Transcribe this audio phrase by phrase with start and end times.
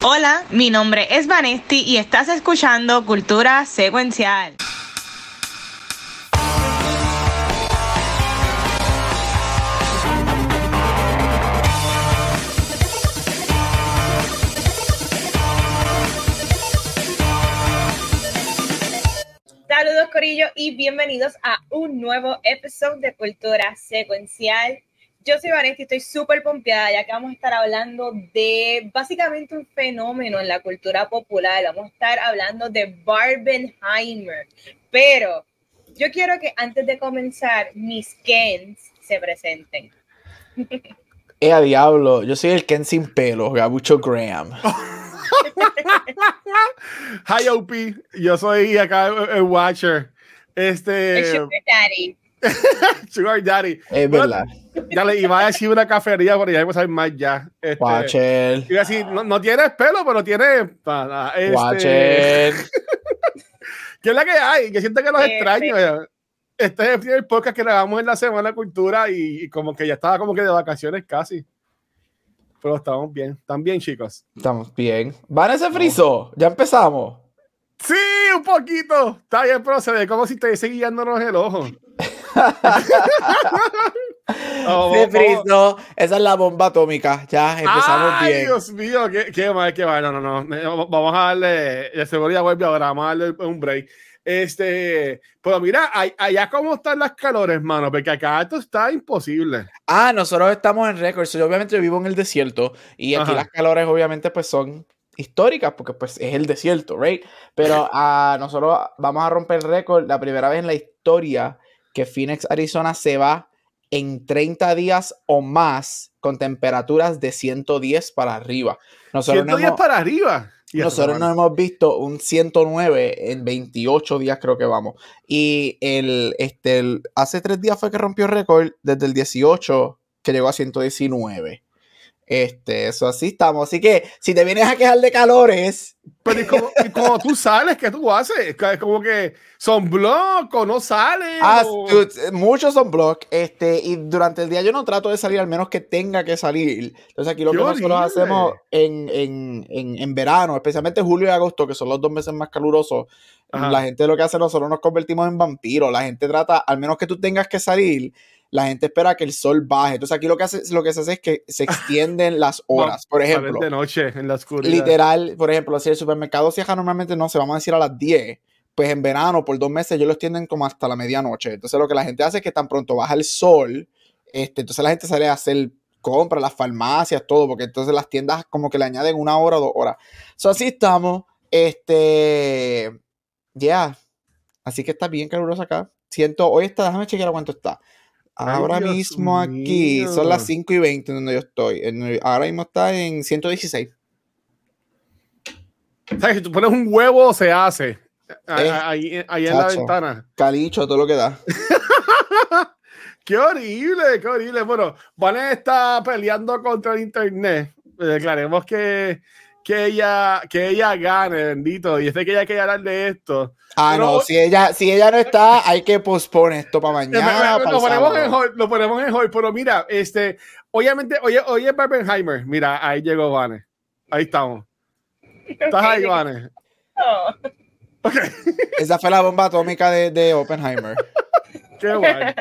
[0.00, 4.54] Hola, mi nombre es Vanesti y estás escuchando Cultura Secuencial.
[19.66, 24.78] Saludos Corillo y bienvenidos a un nuevo episodio de Cultura Secuencial.
[25.24, 29.56] Yo soy Vanessa y estoy súper pompeada ya que vamos a estar hablando de básicamente
[29.56, 31.64] un fenómeno en la cultura popular.
[31.64, 34.46] Vamos a estar hablando de Barbenheimer.
[34.90, 35.44] Pero
[35.96, 39.90] yo quiero que antes de comenzar, mis Kens se presenten.
[41.40, 44.50] Eh, a diablo, yo soy el Ken sin pelo, Gabucho Graham.
[47.28, 47.72] Hi OP,
[48.14, 50.10] yo soy acá el, Watcher.
[50.56, 51.20] Este.
[51.20, 52.16] El Sugar Daddy.
[53.10, 53.80] Sugar Daddy.
[53.90, 54.44] Es verdad.
[54.90, 57.48] Dale, iba a decir una cafetería, pero ya vamos a ver más ya.
[57.60, 58.64] Este, Watcher.
[58.68, 60.62] Iba a decir, no, no tienes pelo, pero tienes.
[61.36, 62.54] Este, Watcher.
[64.00, 64.72] ¿Qué es la que hay?
[64.72, 65.74] Que siento que los extraño.
[66.56, 69.74] Este es el primer podcast que grabamos en la Semana de Cultura y, y como
[69.74, 71.44] que ya estaba como que de vacaciones casi.
[72.60, 73.32] Pero estamos bien.
[73.32, 74.24] ¿Están bien, chicos?
[74.36, 75.14] Estamos bien.
[75.28, 76.32] ¿Van ese friso?
[76.36, 77.18] ¿Ya empezamos?
[77.78, 77.94] Sí,
[78.36, 79.18] un poquito.
[79.22, 81.66] Está bien, pero se ve como si estuviese guiándonos el ojo.
[84.68, 85.76] oh, se frizó.
[85.96, 87.26] Esa es la bomba atómica.
[87.28, 88.46] Ya empezamos Ay, bien.
[88.46, 90.02] Dios mío, qué, qué mal, qué mal.
[90.02, 90.88] No, no, no.
[90.88, 91.90] Vamos a darle.
[91.90, 92.86] De seguridad vuelve ahora.
[92.86, 93.90] Vamos a darle un break.
[94.24, 99.70] Este, pero mira, allá cómo están las calores, hermano, porque acá esto está imposible.
[99.86, 101.26] Ah, nosotros estamos en récord.
[101.26, 103.32] Yo obviamente vivo en el desierto y aquí Ajá.
[103.32, 107.24] las calores obviamente pues son históricas porque pues es el desierto, right?
[107.54, 107.90] Pero uh,
[108.38, 111.58] nosotros vamos a romper récord la primera vez en la historia
[111.92, 113.48] que Phoenix, Arizona se va
[113.90, 118.78] en 30 días o más con temperaturas de 110 para arriba.
[119.12, 120.50] Nosotros 110 hemos, para arriba.
[120.72, 124.96] Y nosotros no hemos visto un 109 en 28 días, creo que vamos.
[125.26, 129.98] Y el, este, el, hace tres días fue que rompió el récord desde el 18
[130.22, 131.62] que llegó a 119.
[132.28, 133.68] Este, eso así estamos.
[133.68, 135.96] Así que si te vienes a quejar de calores.
[136.22, 138.54] Pero ¿y como, y como tú sales, ¿qué tú haces?
[138.78, 141.38] Como que son block o no sales.
[141.40, 141.88] Ah, o...
[141.88, 143.24] dude, muchos son block.
[143.30, 146.36] Este, y durante el día yo no trato de salir, al menos que tenga que
[146.36, 146.94] salir.
[147.08, 148.22] Entonces aquí lo que nosotros horrible.
[148.22, 152.34] hacemos en, en, en, en, verano, especialmente julio y agosto, que son los dos meses
[152.34, 153.06] más calurosos,
[153.50, 153.70] Ajá.
[153.70, 155.90] la gente lo que hace, nosotros nos convertimos en vampiros.
[155.90, 158.12] La gente trata, al menos que tú tengas que salir,
[158.50, 159.94] la gente espera que el sol baje.
[159.94, 163.06] Entonces aquí lo que, hace, lo que se hace es que se extienden las horas.
[163.06, 164.70] Por ejemplo, de noche en la oscuridad.
[164.72, 167.98] Literal, por ejemplo, si el supermercado cierra normalmente, no se vamos a decir a las
[167.98, 168.38] 10,
[168.74, 171.54] pues en verano por dos meses ellos lo extienden como hasta la medianoche.
[171.54, 173.88] Entonces lo que la gente hace es que tan pronto baja el sol,
[174.32, 175.70] este, entonces la gente sale a hacer
[176.00, 179.60] compras, las farmacias, todo, porque entonces las tiendas como que le añaden una hora o
[179.60, 179.96] dos horas.
[180.36, 181.24] So, así estamos.
[181.50, 182.92] Este,
[183.54, 183.66] ya.
[183.66, 183.98] Yeah.
[184.64, 185.90] Así que está bien caluroso acá.
[186.10, 187.80] Siento, hoy está, déjame chequear cuánto está.
[188.38, 189.62] Ahora mismo mío.
[189.62, 191.82] aquí son las 5 y 20 donde yo estoy.
[192.22, 193.88] Ahora mismo está en 116.
[196.20, 196.36] ¿Sabes?
[196.36, 197.98] Si tú pones un huevo, se hace.
[198.46, 200.28] Eh, ahí, ahí en la ventana.
[200.36, 201.38] Calicho, todo lo que da.
[203.24, 204.62] qué horrible, qué horrible.
[204.62, 207.74] Bueno, Vane está peleando contra el internet.
[207.98, 209.20] Declaremos que,
[209.68, 212.00] que, ella, que ella gane, bendito.
[212.00, 213.54] Y es de que ella quiere hablar de esto.
[213.76, 217.58] Ah, Pero, no, si ella, si ella no está, hay que posponer esto para mañana.
[217.58, 220.38] lo, ponemos en hold, lo ponemos en hold, pero mira, este,
[220.70, 223.66] obviamente, oye, oye, Barbenheimer, mira, ahí llegó Vane.
[224.10, 224.64] Ahí estamos.
[225.46, 226.48] ¿Estás ahí, Vane?
[226.96, 227.34] Oh.
[228.08, 228.30] Okay.
[228.78, 230.96] Esa fue la bomba atómica de, de Oppenheimer.
[231.78, 232.34] Qué guay.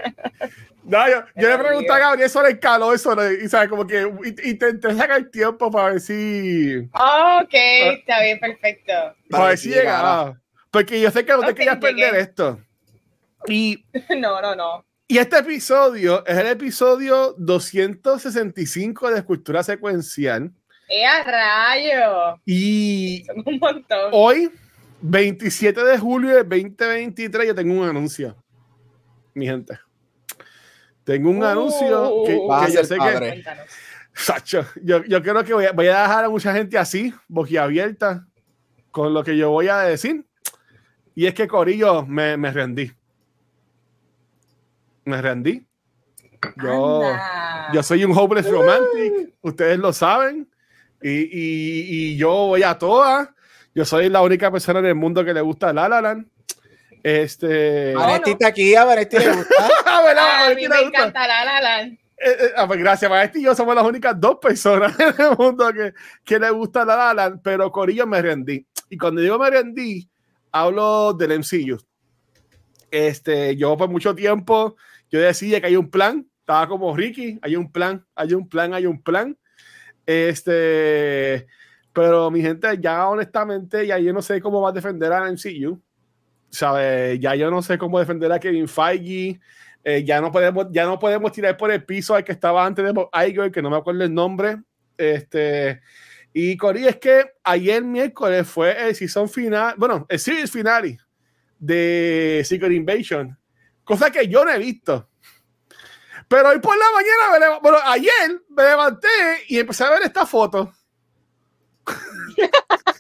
[0.88, 4.09] No, yo, yo le pregunté a Gabriel sobre el calor, sobre, y sabes, como que
[4.46, 6.90] intenté sacar tiempo para ver si.
[6.94, 8.94] Oh, ok, está bien, perfecto.
[8.94, 10.42] Para, para ver si llegaba.
[10.72, 12.62] Porque yo sé que no te okay, querías perder esto.
[13.48, 13.84] Y.
[14.18, 14.86] No, no, no.
[15.09, 20.54] Y este episodio es el episodio 265 de Escultura Secuencial.
[20.88, 22.42] ¡Eh, a rayo!
[22.46, 23.25] Y.
[23.25, 24.10] Son un montón.
[24.13, 24.50] Hoy,
[25.01, 28.38] 27 de julio de 2023, yo tengo un anuncio.
[29.33, 29.78] Mi gente.
[31.07, 33.42] Tengo un uh, anuncio que, que yo sé padre.
[33.42, 33.50] que.
[34.13, 38.27] Sacho, yo, yo creo que voy a, voy a dejar a mucha gente así, boquiabierta,
[38.92, 40.25] con lo que yo voy a decir.
[41.15, 42.92] Y es que, Corillo, me, me rendí.
[45.06, 45.65] Me rendí.
[46.62, 47.13] Yo,
[47.74, 50.50] yo soy un hopeless romantic, ustedes lo saben.
[51.01, 53.30] Y, y, y, yo voy a todas.
[53.74, 56.27] Yo soy la única persona en el mundo que le gusta La La Land.
[57.03, 57.94] Este.
[57.94, 59.15] Vanetti está aquí, a le gusta.
[59.85, 60.81] a, ver, a, a mí me gusta.
[60.81, 61.94] encanta La La Land.
[62.17, 65.38] eh, eh, ah, pues gracias, Maestro y yo somos las únicas dos personas en el
[65.38, 68.65] mundo que, que le gusta la Alan, pero Corillo me rendí.
[68.89, 70.09] Y cuando digo me rendí,
[70.51, 71.77] hablo del MCU.
[72.89, 74.75] Este, yo por mucho tiempo,
[75.11, 78.73] yo decía que hay un plan, estaba como Ricky, hay un plan, hay un plan,
[78.73, 79.38] hay un plan.
[80.05, 81.45] Este,
[81.94, 85.81] pero mi gente, ya honestamente, ya yo no sé cómo va a defender a MCU.
[86.51, 89.39] Ya yo no sé cómo defender a Kevin Feige.
[89.83, 92.83] Eh, ya, no podemos, ya no podemos tirar por el piso al que estaba antes
[92.83, 94.57] de Igor, que no me acuerdo el nombre.
[94.97, 95.81] Este,
[96.33, 100.97] y Cory, es que ayer miércoles fue el season final, bueno, el series finale
[101.57, 103.38] de Secret Invasion,
[103.83, 105.09] cosa que yo no he visto.
[106.27, 109.07] Pero hoy por la mañana, bueno, ayer me levanté
[109.47, 110.73] y empecé a ver esta foto.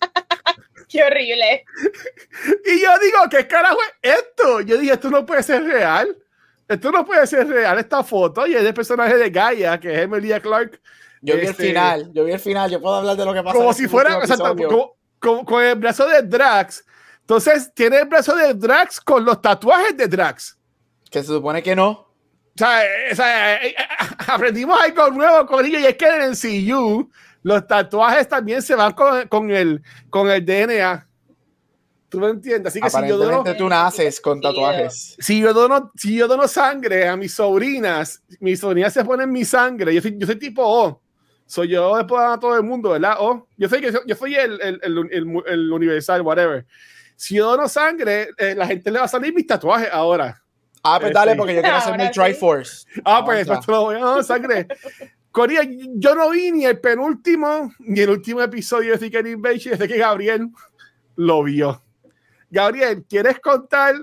[0.87, 1.65] Qué horrible.
[2.65, 4.61] Y yo digo, ¿qué carajo es esto?
[4.61, 6.15] Yo dije, esto no puede ser real.
[6.67, 8.45] Esto no puede ser real, esta foto.
[8.45, 10.79] Y es el personaje de Gaia, que es Emilia Clark.
[11.21, 13.41] Yo vi el este, final, yo vi el final, yo puedo hablar de lo que
[13.41, 13.57] pasa.
[13.57, 14.19] Como si fuera,
[15.19, 16.85] como, con el brazo de Drax.
[17.21, 20.57] Entonces, tiene el brazo de Drax con los tatuajes de Drax.
[21.09, 21.89] Que se supone que no.
[21.89, 22.05] O
[22.55, 23.75] sea, eh, eh, eh,
[24.27, 27.11] aprendimos algo nuevo con ellos y es que en el CU
[27.47, 31.07] los tatuajes también se van con, con, el, con el DNA.
[32.09, 32.73] ¿Tú me entiendes?
[32.73, 35.15] Así que si yo dono, tú naces con tatuajes.
[35.17, 39.45] Si yo, dono, si yo dono sangre a mis sobrinas, mis sobrinas se ponen mi
[39.45, 39.95] sangre.
[39.95, 41.01] Yo soy, yo soy tipo O.
[41.45, 43.15] Soy yo después a todo el mundo, ¿verdad?
[43.19, 43.47] O.
[43.55, 46.65] Yo soy, yo soy el, el, el, el universal, whatever.
[47.15, 50.43] Si yo dono sangre, eh, la gente le va a salir mis tatuajes ahora.
[50.83, 52.85] Ah, pues dale, porque yo quiero hacerme el Triforce.
[53.05, 54.67] Ah, pues, pues te lo voy a dar sangre.
[55.37, 59.87] Corea, yo no vi ni el penúltimo ni el último episodio de Secret Invasion desde
[59.87, 60.49] que Gabriel
[61.15, 61.79] lo vio.
[62.49, 63.93] Gabriel, ¿quieres contar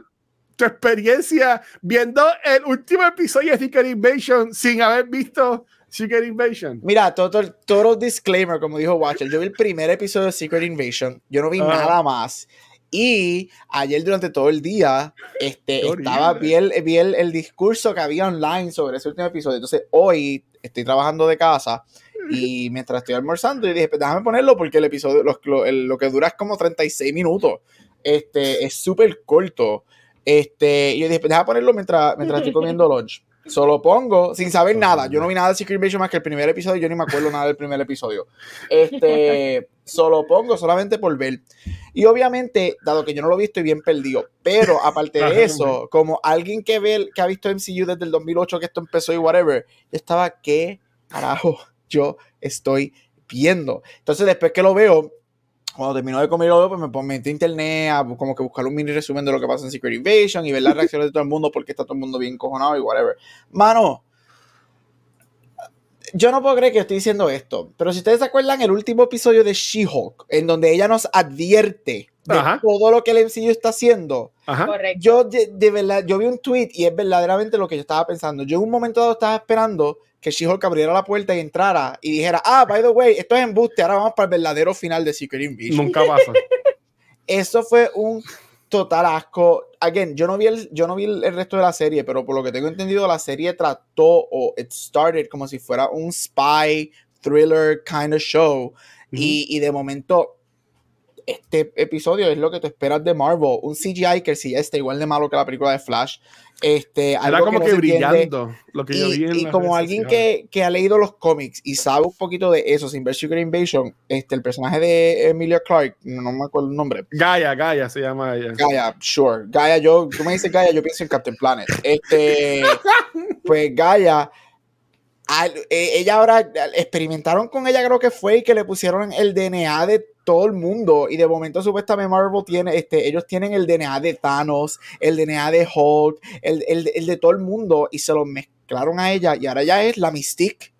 [0.54, 6.78] tu experiencia viendo el último episodio de Secret Invasion sin haber visto Secret Invasion?
[6.84, 9.28] Mira, todo, todo disclaimer, como dijo Watcher.
[9.28, 11.20] Yo vi el primer episodio de Secret Invasion.
[11.28, 12.46] Yo no vi nada más.
[12.92, 16.70] Y ayer durante todo el día este, estaba, vi, el,
[17.16, 19.56] el, discurso que había online sobre ese último episodio.
[19.56, 21.84] Entonces hoy estoy trabajando de casa
[22.30, 26.08] y mientras estoy almorzando, y dije, pues déjame ponerlo porque el episodio, lo, lo, que
[26.08, 27.60] dura es como 36 minutos.
[28.02, 29.84] Este, es súper corto.
[30.24, 33.22] Este, y yo dije, pues déjame ponerlo mientras, mientras estoy comiendo lunch.
[33.46, 35.06] Solo pongo sin saber nada.
[35.06, 36.80] Yo no vi nada de Secret Invasion más que el primer episodio.
[36.80, 38.26] Yo ni me acuerdo nada del primer episodio.
[38.70, 41.40] Este, solo pongo solamente por ver.
[41.92, 44.28] Y obviamente, dado que yo no lo he visto, estoy bien perdido.
[44.42, 48.58] Pero aparte de eso, como alguien que ve, que ha visto MCU desde el 2008
[48.58, 51.58] que esto empezó y whatever, yo estaba, ¿qué carajo
[51.88, 52.94] yo estoy
[53.28, 53.82] viendo?
[53.98, 55.12] Entonces, después que lo veo,
[55.76, 58.92] cuando terminó de comer pues me metí a internet a como que buscar un mini
[58.92, 61.28] resumen de lo que pasa en Secret Invasion y ver las reacciones de todo el
[61.28, 63.16] mundo porque está todo el mundo bien cojonado y whatever.
[63.50, 64.04] Mano,
[66.12, 69.02] yo no puedo creer que estoy diciendo esto, pero si ustedes se acuerdan el último
[69.02, 73.68] episodio de She-Hulk, en donde ella nos advierte de todo lo que el MCU está
[73.70, 74.32] haciendo,
[74.98, 78.44] yo de, verdad, yo vi un tweet y es verdaderamente lo que yo estaba pensando.
[78.44, 82.12] Yo en un momento dado estaba esperando que She-Hulk abriera la puerta y entrara y
[82.12, 85.12] dijera, ah, by the way, esto es embuste, ahora vamos para el verdadero final de
[85.12, 85.76] Secret Invasion.
[85.76, 86.32] Nunca pasa.
[87.26, 88.22] Eso fue un
[88.70, 89.66] total asco.
[89.80, 92.34] Again, yo no vi el, yo no vi el, resto de la serie, pero por
[92.34, 96.90] lo que tengo entendido, la serie trató o it started como si fuera un spy
[97.20, 98.72] thriller kind of show.
[99.12, 100.38] y, y, de momento
[101.26, 103.58] este episodio es lo que te esperas de Marvel.
[103.62, 106.18] Un CGI que sí está igual de malo que la película de Flash.
[106.62, 110.62] Este, Era como que, brillando lo que y, yo vi y como alguien que, que,
[110.62, 114.34] ha leído los cómics y sabe un poquito de eso, sin ver Secret Invasion, este,
[114.34, 117.06] el personaje de Emilia Clark, no, me acuerdo el nombre.
[117.10, 118.52] Gaia, Gaia se llama ella.
[118.56, 119.44] Gaia, sure.
[119.48, 121.66] Gaia, yo, tú me dices Gaia, yo pienso en Captain Planet.
[121.82, 122.62] Este,
[123.44, 124.30] pues Gaia
[125.70, 129.86] e, ella ahora experimentaron con ella, creo que fue, y que le pusieron el DNA
[129.86, 131.06] de todo el mundo.
[131.08, 135.50] Y de momento, supuestamente, Marvel tiene, este, ellos tienen el DNA de Thanos, el DNA
[135.50, 139.36] de Hulk, el, el, de todo el mundo, y se lo mezclaron a ella.
[139.38, 140.72] Y ahora ya es la Mystique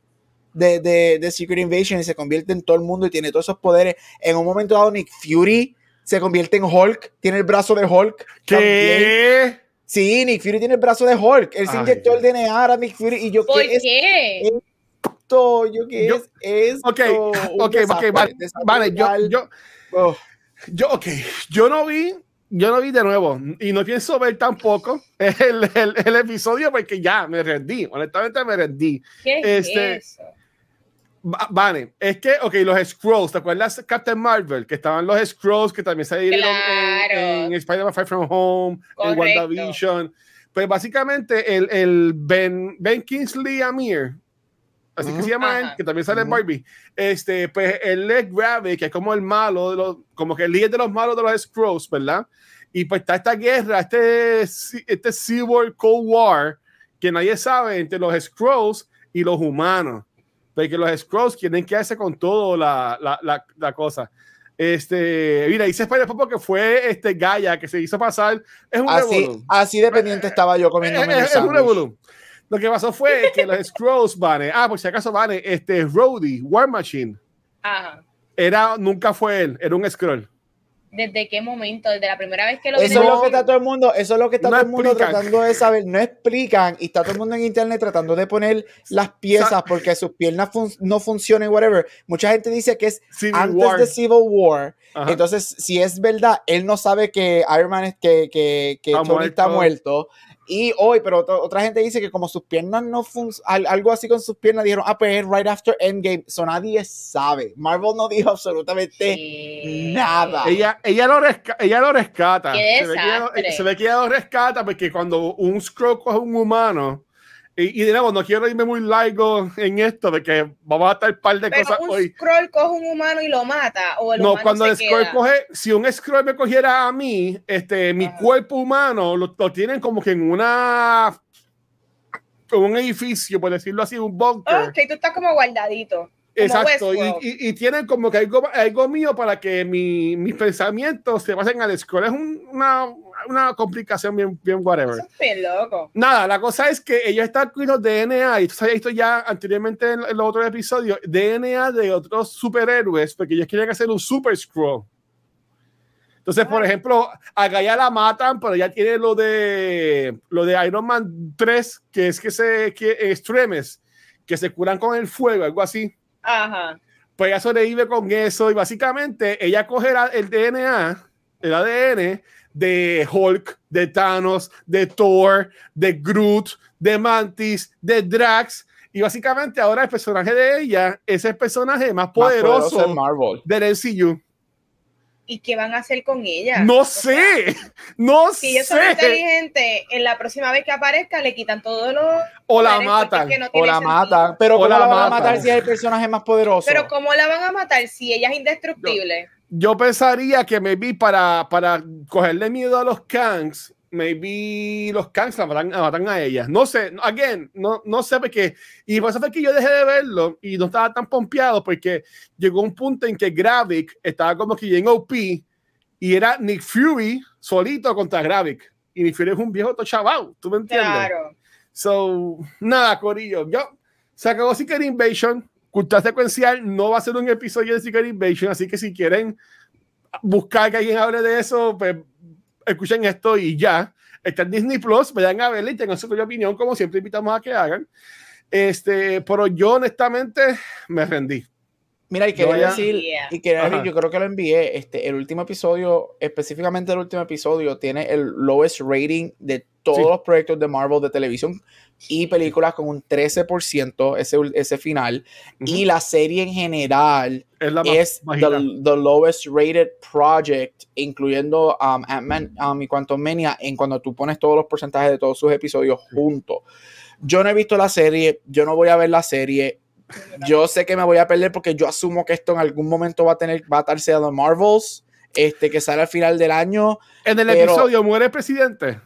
[0.55, 3.47] de, de, de, Secret Invasion y se convierte en todo el mundo y tiene todos
[3.47, 3.97] esos poderes.
[4.21, 8.27] En un momento dado, Nick Fury se convierte en Hulk, tiene el brazo de Hulk.
[8.47, 9.61] ¿Qué?
[9.87, 11.55] Sí, Nick Fury tiene el brazo de Hulk.
[11.55, 13.77] Él se inyectó el DNA a Nick Fury y yo ¿Por qué?
[13.77, 13.83] Es
[15.25, 15.67] esto?
[15.67, 16.89] ¿Yo qué es esto?
[16.89, 17.01] Ok,
[17.59, 19.49] ok, ok, vale, vale, yo, yo,
[19.93, 20.17] oh.
[20.69, 21.07] yo, ok,
[21.49, 22.15] yo no vi,
[22.51, 27.01] yo no vi de nuevo y no pienso ver tampoco el, el, el episodio porque
[27.01, 29.03] ya me rendí, honestamente me rendí.
[29.23, 30.23] ¿Qué este, es eso?
[31.27, 34.67] Vale, es que, ok, los Scrolls, ¿te acuerdas Captain Marvel?
[34.67, 36.47] Que estaban los Scrolls que también se dieron
[37.11, 40.13] en, Spider-Man Far From Home, en WandaVision.
[40.53, 44.17] Pues básicamente el, el Ben, ben Kingsley Amir,
[44.97, 46.65] así que se llama él, que también sale en Barbie.
[46.95, 50.53] Este, pues él es Gravik, que es como el malo, de los, como que el
[50.53, 52.27] líder de los malos de los Scrolls, ¿verdad?
[52.73, 56.59] Y pues está esta guerra, este, este Civil Cold War,
[56.99, 60.05] que nadie sabe entre los Scrolls y los humanos.
[60.55, 64.11] Porque los Scrolls quieren quedarse con todo la, la, la, la cosa.
[64.57, 68.41] Este, mira, hice spoiler porque fue este Gaia que se hizo pasar.
[68.71, 71.99] Es un así, así dependiente estaba yo comiendo es, es, un
[72.55, 76.41] Lo que pasó fue que los Scrolls van, ah, por si acaso van, este Rhodey,
[76.43, 77.17] War Machine.
[77.63, 78.01] Ajá.
[78.37, 80.29] Era, nunca fue él, era un Scroll.
[80.93, 81.91] ¿Desde qué momento?
[81.91, 84.15] ¿Desde la primera vez que lo Eso es lo que está todo el mundo, eso
[84.15, 85.85] es lo que está todo el mundo tratando de saber.
[85.85, 89.97] No explican y está todo el mundo en internet tratando de poner las piezas porque
[89.97, 91.85] sus piernas no funcionan, whatever.
[92.07, 94.77] Mucha gente dice que es antes de Civil War.
[95.09, 99.27] Entonces, si es verdad, él no sabe que Iron Man es que, que, que Tony
[99.27, 100.09] está muerto.
[100.47, 104.21] Y hoy, pero otra gente dice que como sus piernas no funcionan, algo así con
[104.21, 106.25] sus piernas, dijeron, ah, pues es right after Endgame.
[106.27, 107.55] So nadie sabe.
[107.57, 110.45] Marvel no dijo absolutamente nada.
[110.47, 111.21] Ella, ella, lo,
[111.59, 112.53] ella lo rescata.
[112.53, 112.87] Se
[113.63, 117.05] ve, que ella lo, rescata porque cuando un Skrull coge un humano,
[117.57, 121.11] y, y nuevo, no quiero irme muy largo en esto, de que vamos a estar
[121.11, 122.09] un par de Pero cosas un hoy.
[122.09, 124.01] Scroll coge un humano y lo mata.
[124.01, 127.95] O el no, cuando el Scroll coge, si un Scroll me cogiera a mí, este,
[127.95, 131.17] mi cuerpo humano lo, lo, tienen como que en una.
[132.49, 134.69] como un edificio, por decirlo así, un bunker.
[134.69, 136.11] Ok, tú estás como guardadito.
[136.37, 141.23] Exacto, y, y, y, tienen como que algo, algo mío para que mi, mis pensamientos
[141.23, 142.05] se pasen al Scroll.
[142.05, 142.87] Es un, una,
[143.29, 144.97] una complicación bien, bien whatever.
[145.19, 145.91] bien loco.
[145.95, 150.01] Nada, la cosa es que ellos están con DNA, y sabes esto ya anteriormente en,
[150.01, 154.85] los otros episodios, DNA de otros superhéroes, porque ellos quieren hacer un super scroll.
[156.19, 160.87] Entonces, por ejemplo, a Gaia la matan, pero ya tiene lo de lo de Iron
[160.87, 163.83] Man 3, que es que se que extremes,
[164.25, 165.95] que se curan con el fuego, algo así.
[166.23, 166.79] Ajá.
[167.15, 171.11] Pues ella sobrevive con eso y básicamente ella coge el DNA,
[171.43, 172.23] el ADN
[172.55, 178.67] de Hulk, de Thanos, de Thor, de Groot, de Mantis, de Drax.
[178.93, 183.43] Y básicamente ahora el personaje de ella es el personaje más poderoso, Marvel.
[183.45, 184.23] del MCU.
[185.27, 186.61] ¿Y qué van a hacer con ella?
[186.61, 187.57] No sé,
[187.97, 188.41] no sé.
[188.41, 192.03] Si ellos son inteligentes, en la próxima vez que aparezca le quitan todo lo...
[192.47, 193.31] O la matan.
[193.53, 194.37] o la matan.
[194.39, 196.67] Pero ¿cómo la, van a matar si es el personaje más poderoso?
[196.69, 199.25] Pero ¿cómo la van a matar si ella es indestructible?
[199.25, 199.35] yo
[199.77, 206.09] pensaría que maybe para, para cogerle miedo a los Kangs, maybe los Kangs la matan,
[206.09, 206.47] a ella.
[206.49, 208.55] No sé, again, no, no sé por qué.
[208.85, 212.03] Y por eso fue que yo dejé de verlo y no estaba tan pompeado porque
[212.37, 217.23] llegó un punto en que Gravik estaba como que en OP y era Nick Fury
[217.39, 218.73] solito contra Gravik.
[218.93, 220.89] Y Nick Fury es un viejo chaval, ¿tú me entiendes?
[220.89, 221.37] Claro.
[221.73, 223.49] So, nada, Corillo.
[223.49, 223.79] Yo,
[224.15, 228.49] se acabó Secret Invasion Cultura secuencial no va a ser un episodio de Secret Invasion,
[228.49, 229.37] así que si quieren
[230.23, 231.97] buscar que alguien hable de eso, pues
[232.65, 233.93] escuchen esto y ya.
[234.23, 237.37] Está en Disney Plus, vayan a verla y tengan su propia opinión, como siempre invitamos
[237.37, 237.89] a que hagan.
[238.53, 240.43] Este, pero yo honestamente
[240.87, 241.45] me rendí.
[242.15, 243.03] Mira, y quería decir,
[243.33, 247.77] y quería yo creo que lo envié, este, el último episodio, específicamente el último episodio,
[247.79, 251.61] tiene el lowest rating de todos los proyectos de Marvel de televisión
[252.09, 255.25] y películas con un 13% ese, ese final.
[255.59, 257.45] Y la serie en general
[257.85, 264.15] es, the, lowest rated project, incluyendo um, Ant-Man um, y Quantum Mania, en cuando tú
[264.15, 266.59] pones todos los porcentajes de todos sus episodios juntos.
[267.21, 269.81] Yo no he visto la serie, yo no voy a ver la serie.
[270.47, 273.25] Yo sé que me voy a perder porque yo asumo que esto en algún momento
[273.25, 275.05] va a tener, va a estarse a los Marvels,
[275.35, 276.99] este, que sale al final del año.
[277.25, 279.01] En el episodio muere el presidente.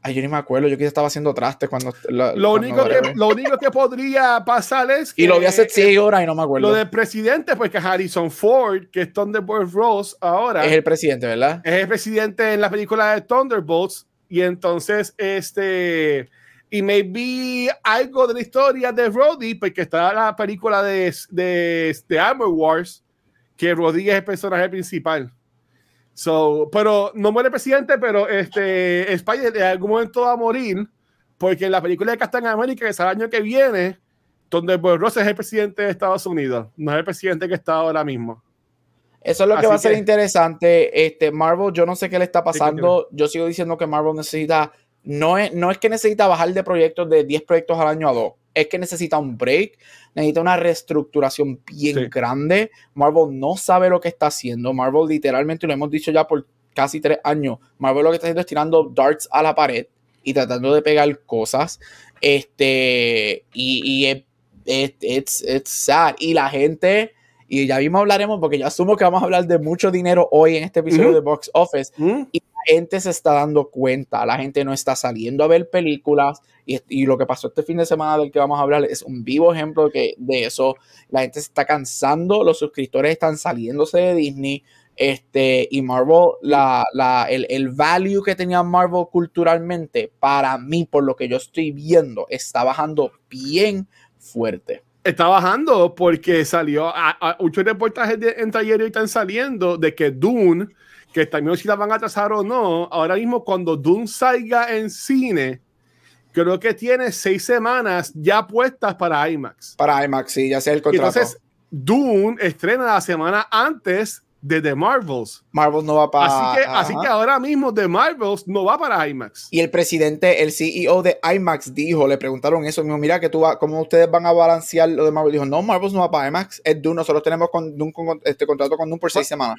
[0.00, 1.92] Ay, yo ni me acuerdo, yo quizás estaba haciendo trastes cuando...
[2.08, 5.22] lo, único que, lo único que podría pasar es que...
[5.22, 6.68] Y lo vi hace seis horas y no me acuerdo.
[6.68, 10.64] Lo del presidente, pues que Harrison Ford, que es Thunderbolt Ross ahora...
[10.64, 11.60] Es el presidente, ¿verdad?
[11.64, 14.06] Es el presidente en la película de Thunderbolts.
[14.28, 16.28] Y entonces, este...
[16.70, 22.18] Y maybe algo de la historia de Roddy, porque está la película de, de, de
[22.18, 23.02] Armor Wars,
[23.56, 25.32] que Roddy es el personaje principal.
[26.12, 30.86] So, pero no muere el presidente, pero este, España en algún momento va a morir,
[31.38, 33.98] porque en la película de Captain América, que es el año que viene,
[34.50, 38.02] donde Ross es el presidente de Estados Unidos, no es el presidente que está ahora
[38.02, 38.42] mismo.
[39.20, 41.06] Eso es lo que va a ser interesante.
[41.06, 43.08] Este, Marvel, yo no sé qué le está pasando.
[43.10, 44.72] Yo sigo diciendo que Marvel necesita,
[45.04, 48.12] no es, no es que necesita bajar de proyectos de 10 proyectos al año a
[48.12, 49.78] 2 es que necesita un break,
[50.14, 52.70] necesita una reestructuración bien grande.
[52.94, 54.72] Marvel no sabe lo que está haciendo.
[54.72, 58.40] Marvel literalmente, lo hemos dicho ya por casi tres años, Marvel lo que está haciendo
[58.40, 59.86] es tirando darts a la pared
[60.22, 61.80] y tratando de pegar cosas.
[62.20, 64.24] Este, y,
[64.64, 66.16] it's, it's sad.
[66.18, 67.12] Y la gente,
[67.48, 70.56] y ya mismo hablaremos, porque yo asumo que vamos a hablar de mucho dinero hoy
[70.56, 71.92] en este episodio de Box Office.
[72.32, 76.40] Y gente se está dando cuenta, la gente no está saliendo a ver películas.
[76.66, 79.02] Y, y, lo que pasó este fin de semana del que vamos a hablar es
[79.02, 80.76] un vivo ejemplo de, que, de eso.
[81.08, 84.64] La gente se está cansando, los suscriptores están saliéndose de Disney.
[84.94, 91.04] Este, y Marvel, la, la, el, el, value que tenía Marvel culturalmente, para mí, por
[91.04, 93.86] lo que yo estoy viendo, está bajando bien
[94.18, 94.82] fuerte.
[95.04, 100.66] Está bajando porque salió, a, muchos reportajes en taller están saliendo de que Dune,
[101.12, 104.90] que también si la van a atrasar o no, ahora mismo cuando Dune salga en
[104.90, 105.60] cine,
[106.32, 109.74] creo que tiene seis semanas ya puestas para IMAX.
[109.76, 111.08] Para IMAX, sí, ya sea el contrato.
[111.08, 115.44] Entonces, Dune estrena la semana antes de The Marvels.
[115.50, 116.52] Marvels no va para.
[116.52, 119.48] Así que, así que ahora mismo The Marvels no va para IMAX.
[119.50, 123.40] Y el presidente, el CEO de IMAX dijo, le preguntaron eso, mismo, mira que tú
[123.40, 125.32] va, cómo ustedes van a balancear lo de Marvel.
[125.32, 128.76] Dijo, no, Marvels no va para IMAX, es Dune, nosotros tenemos con, con, este contrato
[128.76, 129.58] con Dune por seis semanas.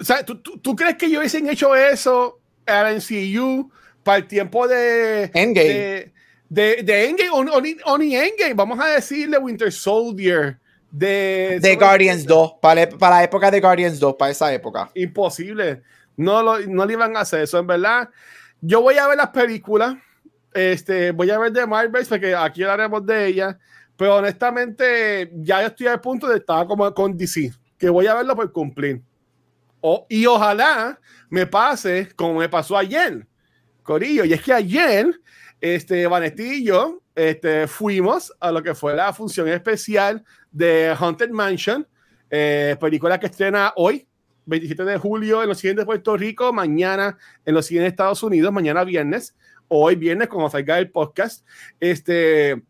[0.00, 3.70] O sea, ¿tú, tú, tú crees que ellos hubiesen hecho eso a MCU
[4.02, 5.68] para el tiempo de Endgame?
[5.68, 6.12] De,
[6.48, 10.58] de, de Endgame o, o, ni, o ni Endgame, vamos a decirle Winter Soldier
[10.90, 14.90] de, de Guardians 2, para, para, la época de Guardians 2, para esa época.
[14.94, 15.82] Imposible.
[16.16, 18.08] No, lo, no le iban a hacer eso, en verdad.
[18.60, 19.96] Yo voy a ver las películas.
[20.52, 23.58] Este, voy a ver de Marvel, porque aquí hablaremos de ella.
[23.96, 28.34] Pero honestamente, ya estoy al punto de estar como con DC, que voy a verlo
[28.34, 29.02] por cumplir.
[29.80, 30.98] O, y ojalá
[31.30, 33.26] me pase como me pasó ayer,
[33.82, 34.24] Corillo.
[34.24, 35.20] Y es que ayer,
[35.60, 36.08] este,
[36.62, 41.86] yo este, fuimos a lo que fue la función especial de Haunted Mansion,
[42.30, 44.06] eh, película que estrena hoy,
[44.46, 48.84] 27 de julio, en los siguientes Puerto Rico, mañana en los siguientes Estados Unidos, mañana
[48.84, 49.36] viernes,
[49.68, 51.46] hoy viernes, como salga el podcast.
[51.78, 52.62] Este,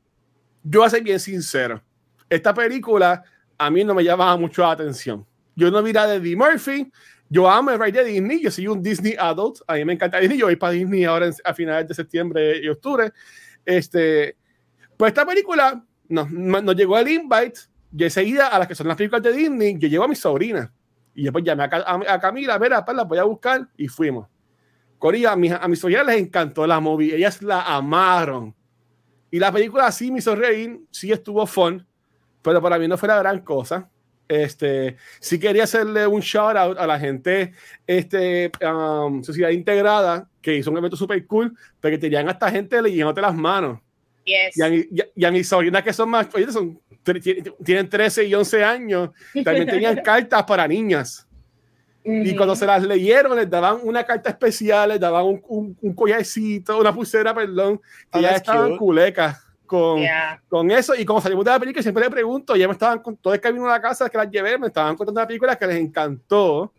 [0.62, 1.82] yo voy a ser bien sincero,
[2.28, 3.22] esta película
[3.56, 5.26] a mí no me llamaba mucho la atención.
[5.58, 6.88] Yo no vi la de Eddie Murphy,
[7.28, 10.20] yo amo el rey de Disney, yo soy un Disney adult, a mí me encanta
[10.20, 13.12] Disney, yo voy para Disney ahora a finales de septiembre y octubre.
[13.64, 14.36] Este,
[14.96, 17.58] pues esta película nos, nos llegó el invite
[17.92, 20.72] y enseguida a las que son las películas de Disney, yo llevo a mi sobrina.
[21.12, 23.88] Y después llamé a, a, a Camila, a ver, a la voy a buscar y
[23.88, 24.28] fuimos.
[24.96, 28.54] Coría, a, mi, a mis sobrinas les encantó la movie, ellas la amaron.
[29.28, 31.84] Y la película sí me hizo reír, sí estuvo fun,
[32.42, 33.90] pero para mí no fue la gran cosa.
[34.28, 37.54] Este, sí quería hacerle un shout out a la gente,
[37.86, 43.22] este, um, Sociedad Integrada, que hizo un evento super cool, porque tenían hasta gente leyéndote
[43.22, 43.80] las manos.
[44.24, 44.58] Yes.
[44.58, 46.78] Y, a, y, y, a, mis sobrinas que son más, oye, son
[47.64, 49.10] tienen 13 y 11 años,
[49.42, 51.26] también tenían cartas para niñas.
[52.04, 55.94] Y cuando se las leyeron, les daban una carta especial, les daban un, un, un
[55.94, 57.78] collarcito, una pulsera, perdón,
[58.10, 60.42] que oh, ya estaban culecas con, yeah.
[60.48, 60.96] con eso.
[60.96, 63.40] Y como salimos de la película, siempre le pregunto, ya me estaban con todo el
[63.40, 66.72] camino a la casa que las llevé, me estaban contando la película que les encantó.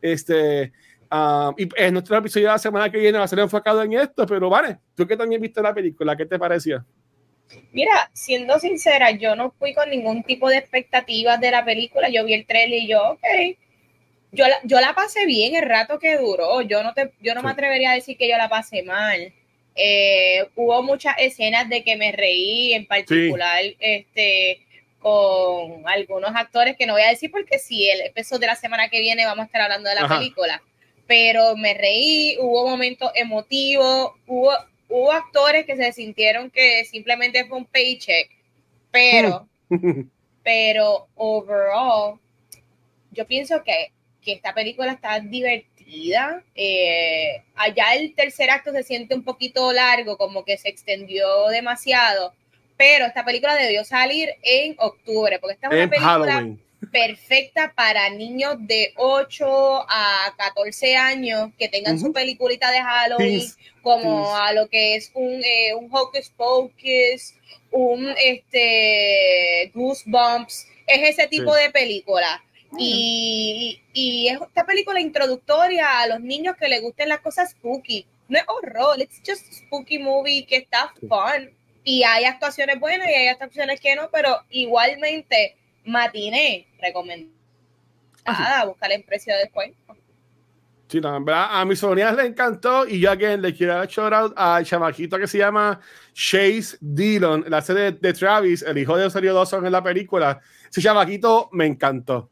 [0.00, 0.72] Este,
[1.10, 3.94] um, y en nuestro episodio de la semana que viene va a ser enfocado en
[3.94, 6.84] esto, pero vale, tú que también viste la película, ¿qué te pareció?
[7.72, 12.08] Mira, siendo sincera, yo no fui con ningún tipo de expectativas de la película.
[12.08, 13.24] Yo vi el trailer y yo, ok.
[14.32, 16.62] Yo la, yo la pasé bien el rato que duró.
[16.62, 17.46] Yo no, te, yo no sí.
[17.46, 19.32] me atrevería a decir que yo la pasé mal.
[19.74, 23.76] Eh, hubo muchas escenas de que me reí, en particular, sí.
[23.80, 24.60] este,
[25.00, 28.88] con algunos actores que no voy a decir porque si el episodio de la semana
[28.88, 30.18] que viene vamos a estar hablando de la Ajá.
[30.18, 30.62] película.
[31.06, 34.52] Pero me reí, hubo momentos emotivos, hubo
[34.94, 38.30] hubo actores que se sintieron que simplemente fue un paycheck,
[38.90, 39.48] pero,
[40.44, 42.20] pero overall,
[43.10, 45.73] yo pienso que, que esta película está divertida.
[46.54, 52.32] Eh, allá el tercer acto se siente un poquito largo, como que se extendió demasiado,
[52.76, 56.60] pero esta película debió salir en octubre, porque esta es una película Halloween.
[56.90, 62.06] perfecta para niños de 8 a 14 años que tengan uh -huh.
[62.06, 63.42] su peliculita de Halloween.
[63.82, 67.34] Como a lo que es un, eh, un Hocus Pocus,
[67.70, 71.62] un este, Goosebumps, es ese tipo sí.
[71.62, 72.42] de película.
[72.78, 78.06] Y, y, es esta película introductoria a los niños que les gusten las cosas spooky.
[78.28, 81.50] No es horror, it's just a spooky movie que está fun.
[81.84, 87.30] Y hay actuaciones buenas y hay actuaciones que no, pero igualmente matiné, recomendada,
[88.24, 89.72] ah, buscar el precio después.
[90.88, 93.74] Sí, no, en verdad, a mis sobrinas le encantó y yo a quien le quiero
[93.74, 95.80] dar shout out al chamaquito que se llama
[96.12, 100.40] Chase Dillon, la serie de, de, Travis, el hijo de Osorio Dawson en la película.
[100.70, 102.30] Ese chamaquito me encantó.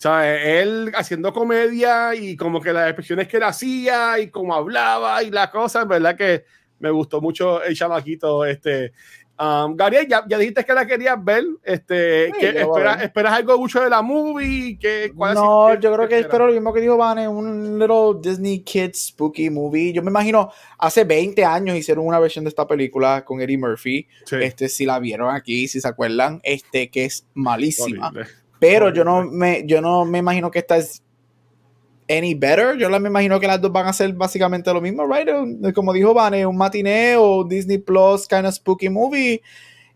[0.00, 4.54] O sea, él haciendo comedia y como que las expresiones que él hacía y cómo
[4.54, 6.46] hablaba y la cosa, en verdad que
[6.78, 8.46] me gustó mucho el chamaquito.
[8.46, 8.94] Este,
[9.40, 11.42] Um, Gabriel, ya, ya, dijiste que la querías ver.
[11.64, 14.76] Este, ¿Esperas algo mucho de la movie?
[14.78, 19.06] ¿Qué, no, yo creo que espero lo mismo que dijo Vane, un little Disney Kids
[19.06, 19.94] spooky movie.
[19.94, 24.06] Yo me imagino, hace 20 años hicieron una versión de esta película con Eddie Murphy.
[24.30, 28.12] Este, si la vieron aquí, si se acuerdan, este, que es malísima.
[28.60, 31.02] Pero yo no me, yo no me imagino que esta es
[32.08, 32.76] any better.
[32.76, 35.28] Yo me imagino que las dos van a ser básicamente lo mismo, right?
[35.74, 39.42] Como dijo Vane, un matiné o Disney Plus kind of spooky movie.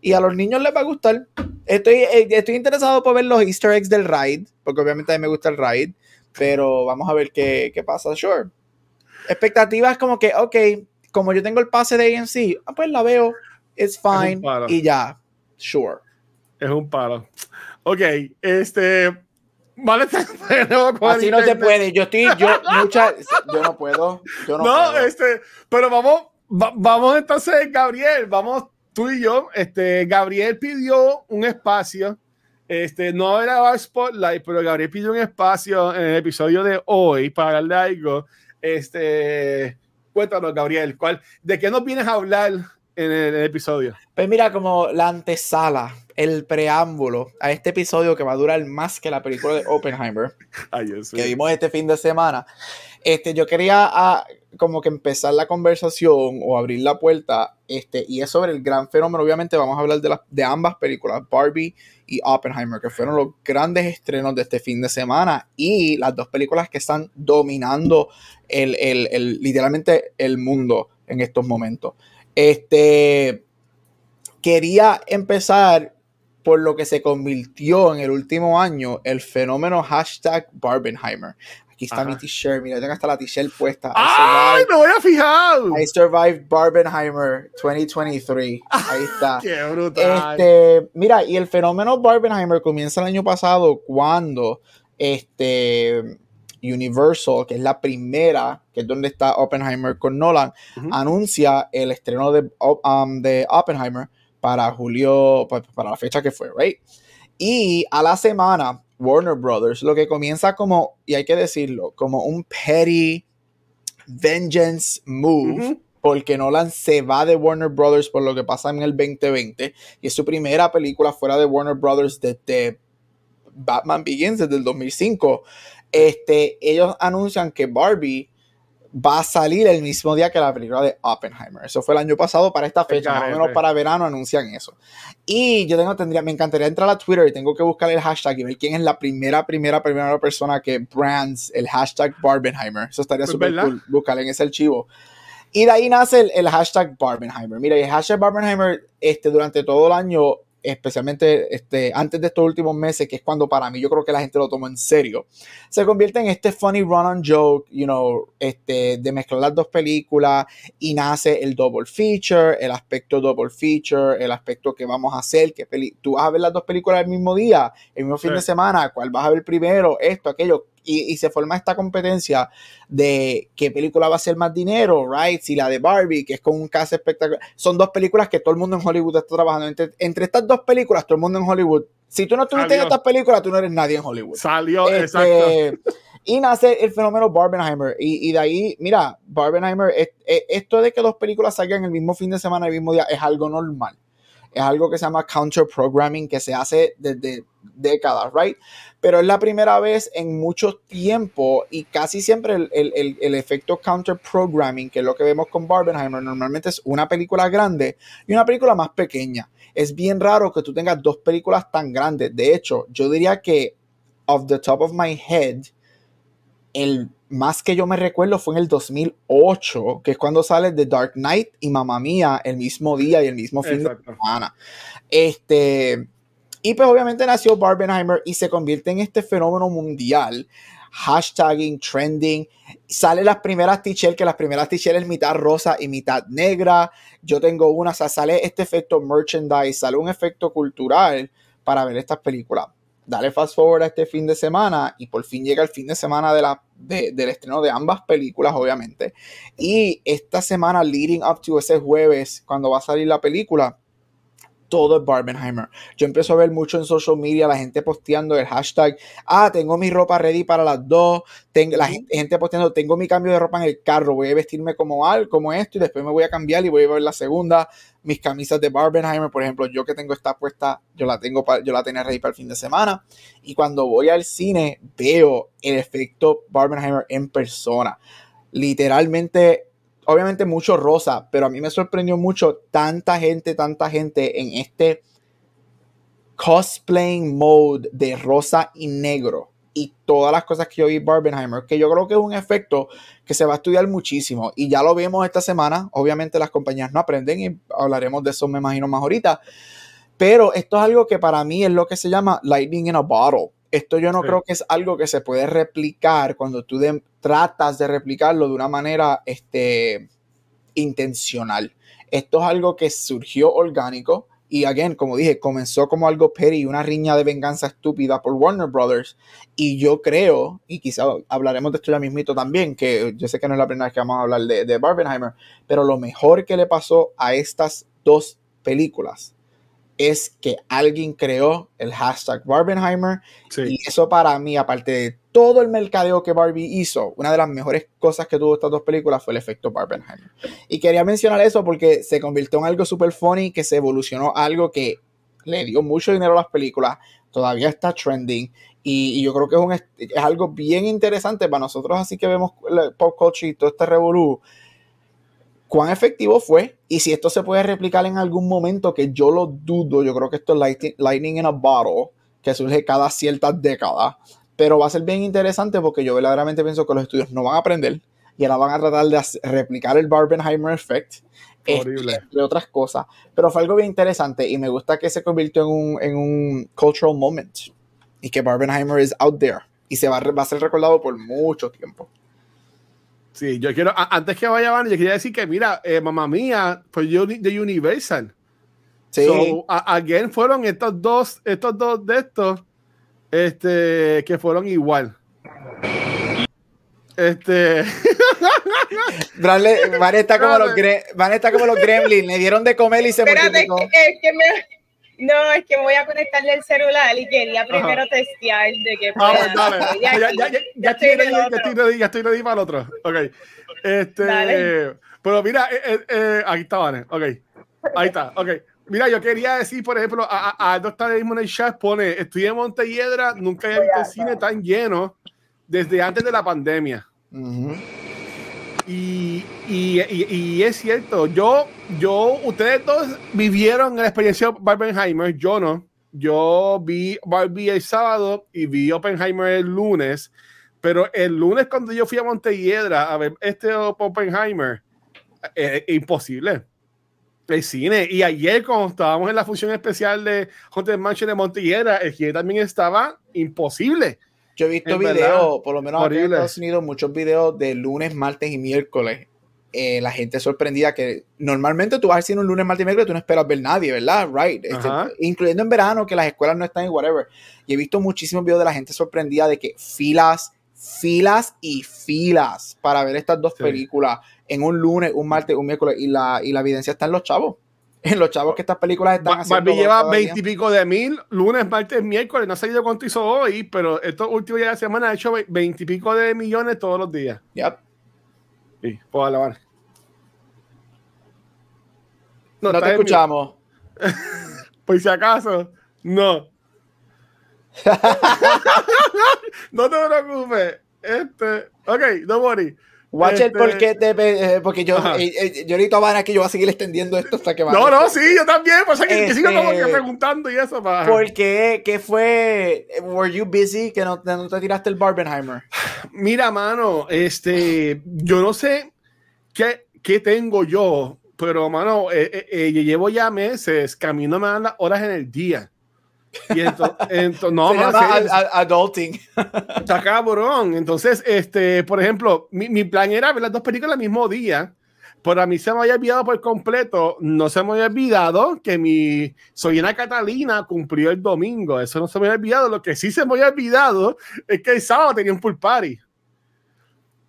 [0.00, 1.28] Y a los niños les va a gustar.
[1.66, 5.22] Estoy, eh, estoy interesado por ver los easter eggs del ride, porque obviamente a mí
[5.22, 5.94] me gusta el ride,
[6.38, 8.14] pero vamos a ver qué, qué pasa.
[8.14, 8.50] Sure.
[9.28, 10.56] Expectativas como que, ok,
[11.10, 13.32] como yo tengo el pase de AMC, ah, pues la veo,
[13.76, 15.18] it's fine, y ya,
[15.56, 15.98] sure.
[16.60, 17.26] Es un paro.
[17.84, 18.00] Ok,
[18.40, 19.24] este,
[19.76, 20.04] Vale,
[21.00, 21.92] Así no se puede.
[21.92, 22.48] Yo estoy, yo,
[22.80, 23.14] mucha,
[23.52, 24.22] yo no puedo.
[24.46, 29.48] Yo no, no este, pero vamos, vamos entonces, Gabriel, vamos tú y yo.
[29.54, 32.18] Este, Gabriel pidió un espacio.
[32.66, 37.60] Este, no era Spotlight, pero Gabriel pidió un espacio en el episodio de hoy para
[37.62, 38.26] de algo.
[38.62, 39.76] Este,
[40.12, 42.52] cuéntanos, Gabriel, ¿cuál, ¿de qué nos vienes a hablar
[42.96, 43.94] en el, episodio?
[44.14, 49.00] Pues mira, como la antesala, el preámbulo a este episodio que va a durar más
[49.00, 50.34] que la película de Oppenheimer
[51.14, 52.46] que vimos este fin de semana.
[53.02, 54.26] Este, yo quería ah,
[54.56, 58.88] como que empezar la conversación o abrir la puerta, este, y es sobre el gran
[58.88, 59.22] fenómeno.
[59.22, 61.74] Obviamente vamos a hablar de, de ambas películas, Barbie
[62.06, 66.28] y Oppenheimer, que fueron los grandes estrenos de este fin de semana y las dos
[66.28, 68.08] películas que están dominando
[68.48, 71.94] el, el, literalmente el mundo en estos momentos.
[72.34, 73.44] Este,
[74.42, 75.94] quería empezar
[76.42, 81.36] por lo que se convirtió en el último año el fenómeno hashtag Barbenheimer.
[81.72, 83.92] Aquí está mi t-shirt, mira, tengo hasta la t-shirt puesta.
[83.96, 85.60] ¡Ay, me voy a fijar!
[85.76, 88.60] I survived Barbenheimer 2023.
[88.70, 89.38] Ahí está.
[89.42, 90.38] ¡Qué brutal!
[90.38, 94.60] Este, mira, y el fenómeno Barbenheimer comienza el año pasado cuando
[94.98, 96.18] este,
[96.72, 100.52] Universal, que es la primera, que es donde está Oppenheimer con Nolan,
[100.90, 104.08] anuncia el estreno de, um, de Oppenheimer
[104.40, 106.78] para julio, para la fecha que fue, right?
[107.38, 112.24] Y a la semana, Warner Brothers, lo que comienza como, y hay que decirlo, como
[112.24, 113.24] un petty
[114.06, 118.96] vengeance move, porque Nolan se va de Warner Brothers por lo que pasa en el
[118.96, 122.78] 2020, y es su primera película fuera de Warner Brothers desde
[123.54, 125.42] Batman Begins, desde el 2005
[125.94, 128.28] este, ellos anuncian que Barbie
[128.94, 131.64] va a salir el mismo día que la película de Oppenheimer.
[131.64, 134.74] Eso fue el año pasado para esta fecha, más o menos para verano anuncian eso.
[135.24, 138.40] Y yo tengo, tendría, me encantaría entrar a Twitter y tengo que buscar el hashtag
[138.40, 142.88] y ver quién es la primera, primera, primera persona que brands el hashtag Barbenheimer.
[142.90, 144.88] Eso estaría pues, súper cool, buscar en ese archivo.
[145.52, 147.60] Y de ahí nace el, el, hashtag Barbenheimer.
[147.60, 152.74] Mira, el hashtag Barbenheimer este, durante todo el año especialmente este, antes de estos últimos
[152.74, 155.26] meses, que es cuando para mí yo creo que la gente lo tomó en serio,
[155.68, 160.46] se convierte en este funny run-on joke, you know, este, de mezclar las dos películas
[160.78, 165.52] y nace el double feature, el aspecto double feature, el aspecto que vamos a hacer,
[165.52, 165.68] que
[166.00, 168.90] tú vas a ver las dos películas el mismo día, el mismo fin de semana,
[168.94, 172.50] cuál vas a ver primero, esto, aquello, y, se forma esta competencia
[172.88, 175.40] de qué película va a ser más dinero, right?
[175.40, 177.40] Si la de Barbie, que es con un caso espectacular.
[177.56, 179.66] Son dos películas que todo el mundo en Hollywood está trabajando.
[179.98, 181.84] Entre, estas dos películas, todo el mundo en Hollywood.
[182.08, 184.36] Si tú no estuviste en estas películas, tú no eres nadie en Hollywood.
[184.36, 185.90] Salió, este, exacto.
[186.26, 187.96] Y nace el fenómeno Barbenheimer.
[187.98, 189.92] Y, de ahí, mira, Barbenheimer,
[190.48, 193.20] esto de que dos películas salgan el mismo fin de semana, el mismo día, es
[193.20, 193.96] algo normal.
[194.52, 198.56] Es algo que se llama counter programming, que se hace desde décadas, right?
[199.00, 203.78] Pero es la primera vez en mucho tiempo y casi siempre el, el, el, efecto
[203.78, 207.96] counter programming, que es lo que vemos con Barbenheimer, normalmente es una película grande
[208.26, 209.48] y una película más pequeña.
[209.74, 212.34] Es bien raro que tú tengas dos películas tan grandes.
[212.34, 213.76] De hecho, yo diría que,
[214.26, 215.64] off the top of my head,
[216.72, 220.86] el más que yo me recuerdo fue en el 2008, que es cuando sale The
[220.86, 224.54] Dark Knight y Mamma Mía el mismo día y el mismo fin de semana.
[225.10, 226.08] Este,
[226.66, 230.48] y pues obviamente nació Barbenheimer y se convierte en este fenómeno mundial.
[230.92, 232.48] Hashtagging, trending.
[232.86, 236.90] Sale las primeras t-shirts, que las primeras t-shirts es mitad rosa y mitad negra.
[237.20, 241.30] Yo tengo una, o sea, sale este efecto merchandise, sale un efecto cultural
[241.64, 242.68] para ver estas películas.
[243.04, 245.94] Dale fast forward a este fin de semana y por fin llega el fin de
[245.94, 249.12] semana de la, del estreno de ambas películas, obviamente.
[249.58, 253.78] Y esta semana, leading up to ese jueves, cuando va a salir la película,
[254.68, 255.68] todo es Barbenheimer.
[255.96, 258.96] Yo empiezo a ver mucho en social media la gente posteando el hashtag,
[259.26, 261.22] ah, tengo mi ropa ready para las dos,
[261.52, 264.74] tengo, la gente, posteando, tengo mi cambio de ropa en el carro, voy a vestirme
[264.74, 267.12] como algo, como esto y después me voy a cambiar y voy a ver la
[267.12, 267.68] segunda.
[268.02, 271.72] Mis camisas de Barbenheimer, por ejemplo, yo que tengo esta puesta, yo la tengo, yo
[271.72, 273.04] la tenía ready para el fin de semana
[273.42, 277.98] y cuando voy al cine veo el efecto Barbenheimer en persona.
[278.50, 279.68] Literalmente
[280.06, 285.02] obviamente mucho rosa, pero a mí me sorprendió mucho tanta gente, tanta gente en este
[286.36, 291.78] cosplaying mode de rosa y negro y todas las cosas que yo vi Barbenheimer, que
[291.78, 292.88] yo creo que es un efecto
[293.24, 295.88] que se va a estudiar muchísimo y ya lo vemos esta semana.
[295.92, 299.40] Obviamente las compañías no aprenden y hablaremos de eso, me imagino, más ahorita.
[300.16, 303.00] Pero esto es algo que para mí es lo que se llama lightning in a
[303.00, 303.50] bottle.
[303.74, 306.80] Esto yo no creo que es algo que se puede replicar cuando tú
[307.18, 310.10] tratas de replicarlo de una manera este,
[310.74, 311.74] intencional.
[312.12, 316.84] Esto es algo que surgió orgánico y, again, como dije, comenzó como algo petty, una
[316.84, 319.16] riña de venganza estúpida por Warner Brothers.
[319.56, 323.48] Y yo creo, y quizá hablaremos de esto ya mismito también, que yo sé que
[323.48, 325.32] no es la primera vez que vamos a hablar de, de Barbenheimer,
[325.66, 329.34] pero lo mejor que le pasó a estas dos películas
[329.98, 333.20] es que alguien creó el hashtag Barbenheimer.
[333.56, 337.48] Y eso para mí, aparte de todo el mercadeo que Barbie hizo, una de las
[337.48, 340.30] mejores cosas que tuvo estas dos películas fue el efecto Barbenheimer.
[340.68, 344.44] Y quería mencionar eso porque se convirtió en algo super funny, que se evolucionó a
[344.44, 344.96] algo que
[345.44, 346.98] le dio mucho dinero a las películas,
[347.30, 348.52] todavía está trending.
[348.82, 352.52] Y, yo creo que es, un, es algo bien interesante para nosotros, así que vemos
[352.98, 354.40] pop culture y todo este revolú
[355.68, 359.46] cuán efectivo fue y si esto se puede replicar en algún momento, que yo lo
[359.46, 362.10] dudo, yo creo que esto es lightning, in a bottle,
[362.42, 364.16] que surge cada ciertas décadas,
[364.56, 367.56] pero va a ser bien interesante porque yo verdaderamente pienso que los estudios no van
[367.56, 368.00] a aprender
[368.36, 371.14] y ahora van a tratar de replicar el Barbenheimer Effect,
[371.64, 375.62] este, entre otras cosas, pero fue algo bien interesante y me gusta que se convirtió
[375.62, 377.56] en un, en un cultural moment
[378.20, 381.70] y que Barbenheimer is out there y se va, va a ser recordado por mucho
[381.70, 382.08] tiempo.
[383.34, 387.08] Sí, yo quiero, antes que vaya, yo quería decir que, mira, eh, mamá mía, pues
[387.08, 388.32] yo de Universal.
[389.10, 389.26] Sí.
[389.26, 392.62] So, again, fueron estos dos, estos dos de estos,
[393.32, 395.16] este, que fueron igual.
[397.16, 397.84] Este.
[399.98, 400.70] Van está como los,
[401.14, 404.44] van está como los gremlins, le dieron de comer y se Espérate, es que me,
[405.18, 409.34] no, es que voy a conectarle el celular y quería primero testear de que ah,
[409.36, 409.78] pues dale.
[410.00, 412.88] Ya, ya, ya, ya, estoy ready, ya, estoy ready, ya estoy ready para el otro.
[413.04, 413.16] Ok.
[413.82, 414.96] Este, dale.
[415.22, 417.04] pero mira, eh, eh, eh, ahí está, Vane.
[417.08, 417.22] Ok.
[417.96, 418.32] Ahí está.
[418.36, 418.48] Ok.
[418.86, 422.46] Mira, yo quería decir, por ejemplo, a, a, está mismo en el chat pone, estoy
[422.46, 425.16] en Montelledra, nunca había visto el cine tan lleno
[425.66, 427.06] desde antes de la pandemia.
[427.32, 427.74] Uh
[428.86, 431.66] y, y, y, es cierto, yo,
[431.98, 435.86] yo, ustedes dos vivieron la experiencia de Barbenheimer, yo no.
[436.12, 440.30] Yo vi Barbie el sábado y vi Oppenheimer el lunes,
[440.80, 444.82] pero el lunes cuando yo fui a Montelledra a ver este Oppenheimer,
[445.54, 446.64] es, eh, imposible.
[447.48, 448.06] El cine.
[448.10, 452.32] Y ayer, cuando estábamos en la función especial de Haunted Mansion de Montelledra, el cine
[452.32, 454.18] también estaba imposible.
[454.56, 458.50] Yo he visto videos, por lo menos en Estados Unidos, muchos videos de lunes, martes
[458.50, 459.28] y miércoles.
[459.72, 463.08] Eh, la gente sorprendida que normalmente tú vas a decir un lunes, martes y miércoles,
[463.08, 464.28] tú no esperas ver nadie, ¿verdad?
[464.32, 464.64] Right.
[464.64, 464.88] Este,
[465.18, 467.26] incluyendo en verano, que las escuelas no están en whatever.
[467.66, 472.78] Y he visto muchísimos videos de la gente sorprendida de que filas, filas y filas
[472.80, 475.96] para ver estas dos películas en un lunes, un martes, un miércoles.
[475.98, 477.56] Y la, y la evidencia está en los chavos
[478.04, 479.70] en los chavos que estas películas están haciendo.
[479.70, 484.00] Barbie lleva veintipico de mil, lunes, martes, miércoles, no ha salido cuánto hizo hoy, pero
[484.02, 487.40] estos últimos días de semana ha hecho veintipico de millones todos los días.
[487.54, 487.78] Yep.
[488.82, 489.58] Sí, pues alabar.
[492.60, 493.54] No, no te escuchamos.
[494.84, 496.48] Por si acaso, no.
[499.72, 500.80] no te preocupes.
[501.00, 502.76] Este, ok, don't worry.
[503.14, 506.50] Watch el porque te, eh, porque yo, eh, eh, yo van aquí, yo voy a
[506.50, 507.72] seguir extendiendo esto hasta que va.
[507.72, 510.82] No, no, sí, yo también, pues que, que sigo como que este, preguntando y eso.
[510.82, 511.06] Para...
[511.06, 511.82] ¿Por qué?
[511.84, 512.88] ¿Qué fue?
[513.02, 515.62] ¿Were you busy que no, no, te tiraste el Barbenheimer?
[516.10, 518.92] Mira, mano, este, yo no sé
[519.52, 525.30] qué, qué tengo yo, pero, mano, yo llevo ya meses caminando las horas en el
[525.30, 525.70] día.
[526.54, 528.14] Y entonces, no, Se llama
[528.52, 529.20] adulting.
[529.76, 530.74] Está cabrón.
[530.74, 534.74] Entonces, este, por ejemplo, mi, mi, plan era ver las dos películas el mismo día.
[535.24, 538.76] Pero a mí se me había olvidado por completo, no se me había olvidado que
[538.76, 541.80] mi una Catalina cumplió el domingo.
[541.80, 542.68] Eso no se me había olvidado.
[542.68, 545.98] Lo que sí se me había olvidado es que el sábado tenía un pool party.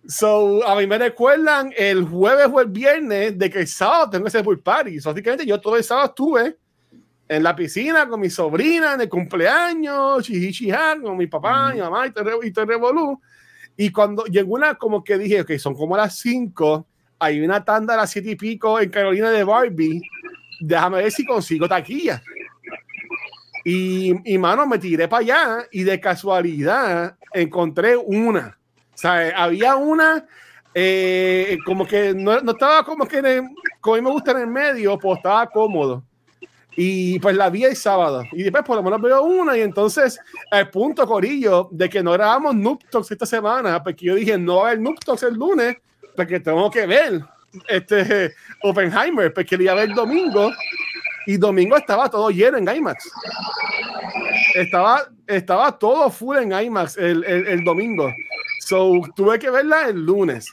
[0.06, 4.26] So, a mí me recuerdan el jueves o el viernes de que el sábado tengo
[4.26, 5.00] ese pool party.
[5.00, 6.58] So, básicamente yo todo el sábado estuve
[7.28, 12.06] en la piscina con mi sobrina en el cumpleaños, chihichihan, con mi papá, mi mamá
[12.06, 13.20] y todo, y revolú.
[13.76, 16.86] Y cuando llegó una, como que dije, que son como las 5,
[17.18, 20.00] hay una tanda a las 7 y pico en Carolina de Barbie,
[20.60, 22.22] déjame ver si consigo taquilla.
[23.64, 28.58] Y, y mano, me tiré para allá y de casualidad encontré una.
[28.94, 30.24] O sea, había una
[30.78, 33.42] eh, como que no, no, estaba como que
[33.80, 36.04] como a mí me gusta en el medio, pues estaba cómodo.
[36.76, 38.24] Y pues la vi el sábado.
[38.32, 39.56] Y después por lo menos veo una.
[39.56, 40.18] Y entonces,
[40.50, 44.68] el punto, Corillo, de que no grabamos Noob esta semana, porque yo dije, no va
[44.68, 44.80] a haber
[45.22, 45.76] el lunes,
[46.14, 47.22] porque tengo que ver
[47.68, 50.50] este Oppenheimer, porque quería ver domingo.
[51.26, 53.10] Y domingo estaba todo lleno en IMAX.
[54.54, 58.12] Estaba, estaba todo full en IMAX el, el, el domingo.
[58.60, 60.52] So tuve que verla el lunes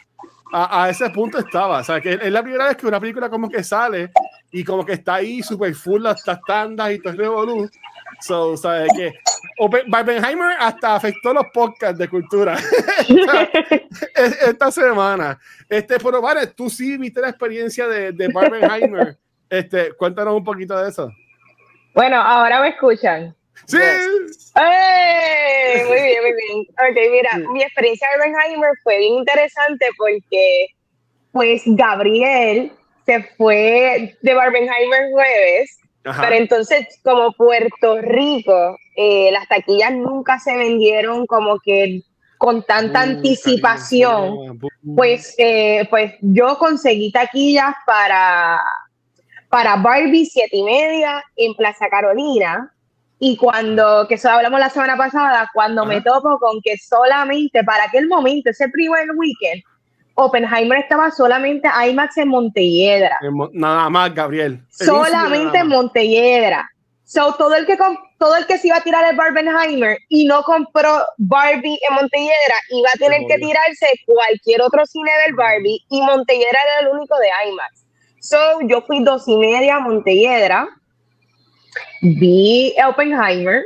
[0.53, 1.79] a, ese punto estaba.
[1.79, 4.11] O sea, que es la primera vez que una película como que sale
[4.51, 7.69] y como que está ahí super full las tandas y todo el revolú.
[8.21, 9.13] So, ¿sabes que
[9.87, 12.57] Barbenheimer hasta afectó los podcasts de cultura
[14.15, 15.39] esta, semana.
[15.67, 19.17] Este, pero vale, tú sí viste la experiencia de, de Barbenheimer.
[19.49, 21.11] Este, cuéntanos un poquito de eso.
[21.93, 23.35] Bueno, ahora me escuchan.
[23.65, 23.77] Sí.
[24.55, 25.81] ¡Hey!
[25.87, 26.59] Muy bien, muy bien.
[26.59, 30.67] Ok, mira, mi experiencia de Barbenheimer fue bien interesante porque,
[31.31, 32.71] pues, Gabriel
[33.05, 40.55] se fue de Barbenheimer jueves, pero entonces, como Puerto Rico, eh, las taquillas nunca se
[40.55, 42.01] vendieron como que
[42.37, 44.59] con tanta uh, anticipación,
[44.95, 48.59] pues, eh, pues yo conseguí taquillas para,
[49.49, 52.73] para Barbie siete y media en Plaza Carolina
[53.25, 57.85] y cuando, que eso hablamos la semana pasada, cuando me topo con que solamente para
[57.85, 59.63] aquel momento, ese primer weekend,
[60.15, 63.17] Oppenheimer estaba solamente IMAX en Montelledra.
[63.53, 64.61] Nada más, Gabriel.
[64.69, 66.69] Solamente en Montelledra.
[67.05, 67.77] So, todo el que
[68.19, 72.55] todo el que se iba a tirar el Barbenheimer y no compró Barbie en Montelledra
[72.71, 77.15] iba a tener que tirarse cualquier otro cine del Barbie y Montelledra era el único
[77.19, 77.85] de IMAX.
[78.19, 80.67] So, yo fui dos y media a Montelledra
[82.01, 83.63] vi Oppenheimer,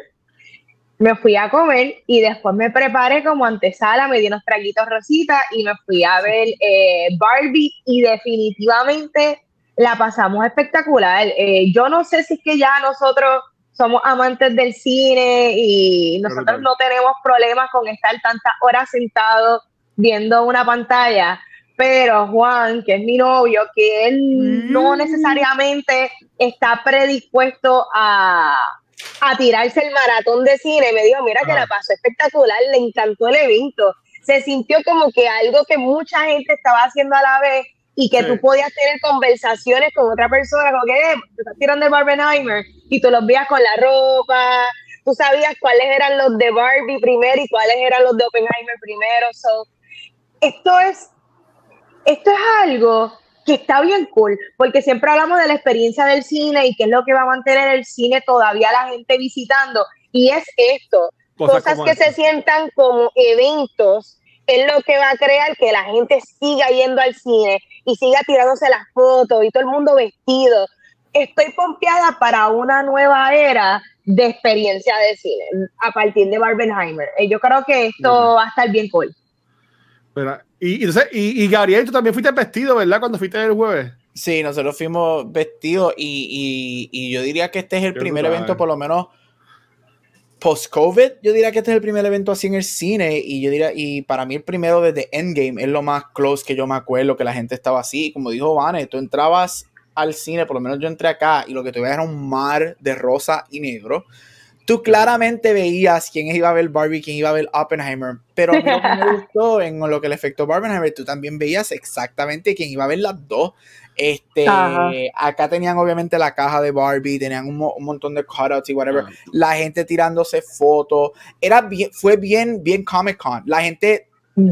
[0.99, 5.41] me fui a comer y después me preparé como antesala, me di unos traguitos rositas
[5.51, 9.41] y me fui a ver eh, Barbie y definitivamente
[9.75, 11.27] la pasamos espectacular.
[11.37, 13.43] Eh, yo no sé si es que ya nosotros
[13.73, 19.61] somos amantes del cine y nosotros no tenemos problemas con estar tantas horas sentados
[19.95, 21.39] viendo una pantalla,
[21.77, 24.97] pero Juan, que es mi novio, que él no mm.
[24.97, 28.57] necesariamente está predispuesto a,
[29.37, 33.35] tirarse el maratón de cine, me dijo, mira que la pasó espectacular, le encantó el
[33.35, 38.09] evento, se sintió como que algo que mucha gente estaba haciendo a la vez y
[38.09, 41.91] que tú podías tener conversaciones con otra persona, como que eh, te estás tirando el
[41.91, 44.65] Barbenheimer y tú los veías con la ropa,
[45.05, 49.27] tú sabías cuáles eran los de Barbie primero y cuáles eran los de Oppenheimer primero.
[49.33, 49.67] So,
[50.41, 51.11] esto es
[52.07, 53.13] esto es algo
[53.45, 56.89] que está bien cool, porque siempre hablamos de la experiencia del cine y qué es
[56.89, 61.77] lo que va a mantener el cine todavía la gente visitando, y es esto, cosas,
[61.85, 66.67] que se sientan como eventos, es lo que va a crear que la gente siga
[66.69, 70.65] yendo al cine y siga tirándose las fotos y todo el mundo vestido.
[71.11, 75.43] Estoy pompeada para una nueva era de experiencia de cine
[75.81, 77.09] a partir de Barbenheimer.
[77.17, 79.13] Eh, yo creo que esto va a estar bien cool.
[80.59, 82.99] Y, y, Gabriel, tú también fuiste vestido, ¿verdad?
[82.99, 83.91] Cuando fuiste el jueves.
[84.13, 88.67] Sí, nosotros fuimos vestidos y, y yo diría que este es el primer evento, por
[88.67, 89.07] lo menos
[90.39, 93.49] post-COVID, yo diría que este es el primer evento así en el cine y yo
[93.49, 96.75] diría, y para mí el primero desde Endgame es lo más close que yo me
[96.75, 99.65] acuerdo, que la gente estaba así, como dijo Vane, tú entrabas
[99.95, 102.77] al cine, por lo menos yo entré acá y lo que tuve era un mar
[102.79, 104.05] de rosa y negro
[104.67, 108.61] tú claramente veías quién iba a ver Barbie, quién iba a ver Oppenheimer, pero lo
[108.61, 112.83] que me gustó en lo que le afectó Barbenheimer, tú también veías exactamente quién iba
[112.83, 113.53] a ver las dos.
[113.95, 114.45] Este,
[115.15, 119.05] acá tenían obviamente la caja de Barbie, tenían un, montón de cutouts y whatever.
[119.31, 121.11] La gente tirándose fotos.
[121.39, 123.43] Era bien, fue bien, bien Comic Con.
[123.45, 124.06] La gente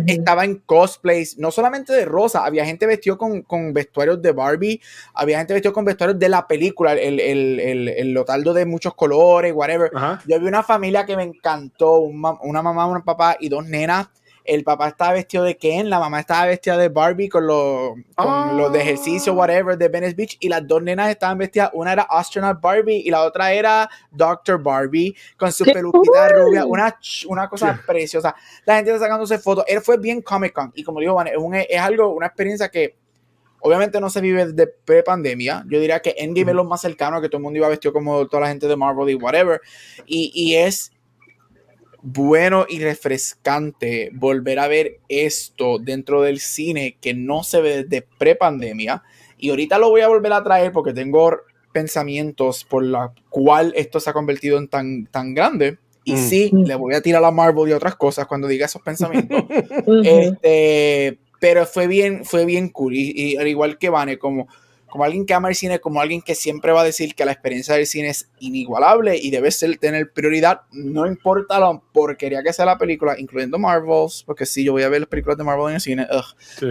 [0.07, 4.81] estaba en cosplays, no solamente de rosa, había gente vestido con, con, vestuarios de Barbie,
[5.13, 8.95] había gente vestido con vestuarios de la película, el, el, el, el lotaldo de muchos
[8.95, 9.91] colores, whatever.
[10.27, 14.07] Yo vi una familia que me encantó, una mamá, un papá y dos nenas
[14.45, 18.71] el papá estaba vestido de Ken, la mamá estaba vestida de Barbie con los con
[18.71, 19.35] de ejercicio, ah.
[19.35, 23.09] whatever, de Venice Beach, y las dos nenas estaban vestidas, una era Astronaut Barbie y
[23.09, 28.35] la otra era Doctor Barbie, con su peluquita rubia, una, una cosa preciosa.
[28.65, 29.65] La gente está sacándose fotos.
[29.67, 32.95] Él fue bien Comic Con, y como digo, es, es algo, una experiencia que
[33.65, 35.65] Obviamente no se vive de pre-pandemia.
[35.67, 38.27] Yo diría que Endgame es lo más cercano, que todo el mundo iba vestido como
[38.27, 39.59] toda la gente de Marvel y whatever.
[40.05, 40.91] Y, y es
[42.07, 48.07] bueno y refrescante volver a ver esto dentro del cine que no se ve desde
[48.19, 49.01] pre-pandemia.
[49.39, 51.35] Y ahorita lo voy a volver a traer porque tengo
[51.73, 55.79] pensamientos por la cual esto se ha convertido en tan, tan grande.
[56.03, 56.17] Y mm.
[56.17, 59.43] sí, le voy a tirar a Marvel y otras cosas cuando diga esos pensamientos.
[60.03, 62.93] este, pero fue bien, fue bien cool.
[62.95, 64.47] Y, al igual que Vane, como,
[64.95, 67.33] como alguien que ama el cine, como alguien que siempre va a decir que la
[67.33, 72.53] experiencia del cine es inigualable y debe ser tener prioridad, no importa la porquería que
[72.53, 75.67] sea la película, incluyendo Marvels, porque sí, yo voy a ver las películas de Marvel
[75.67, 76.07] en el cine.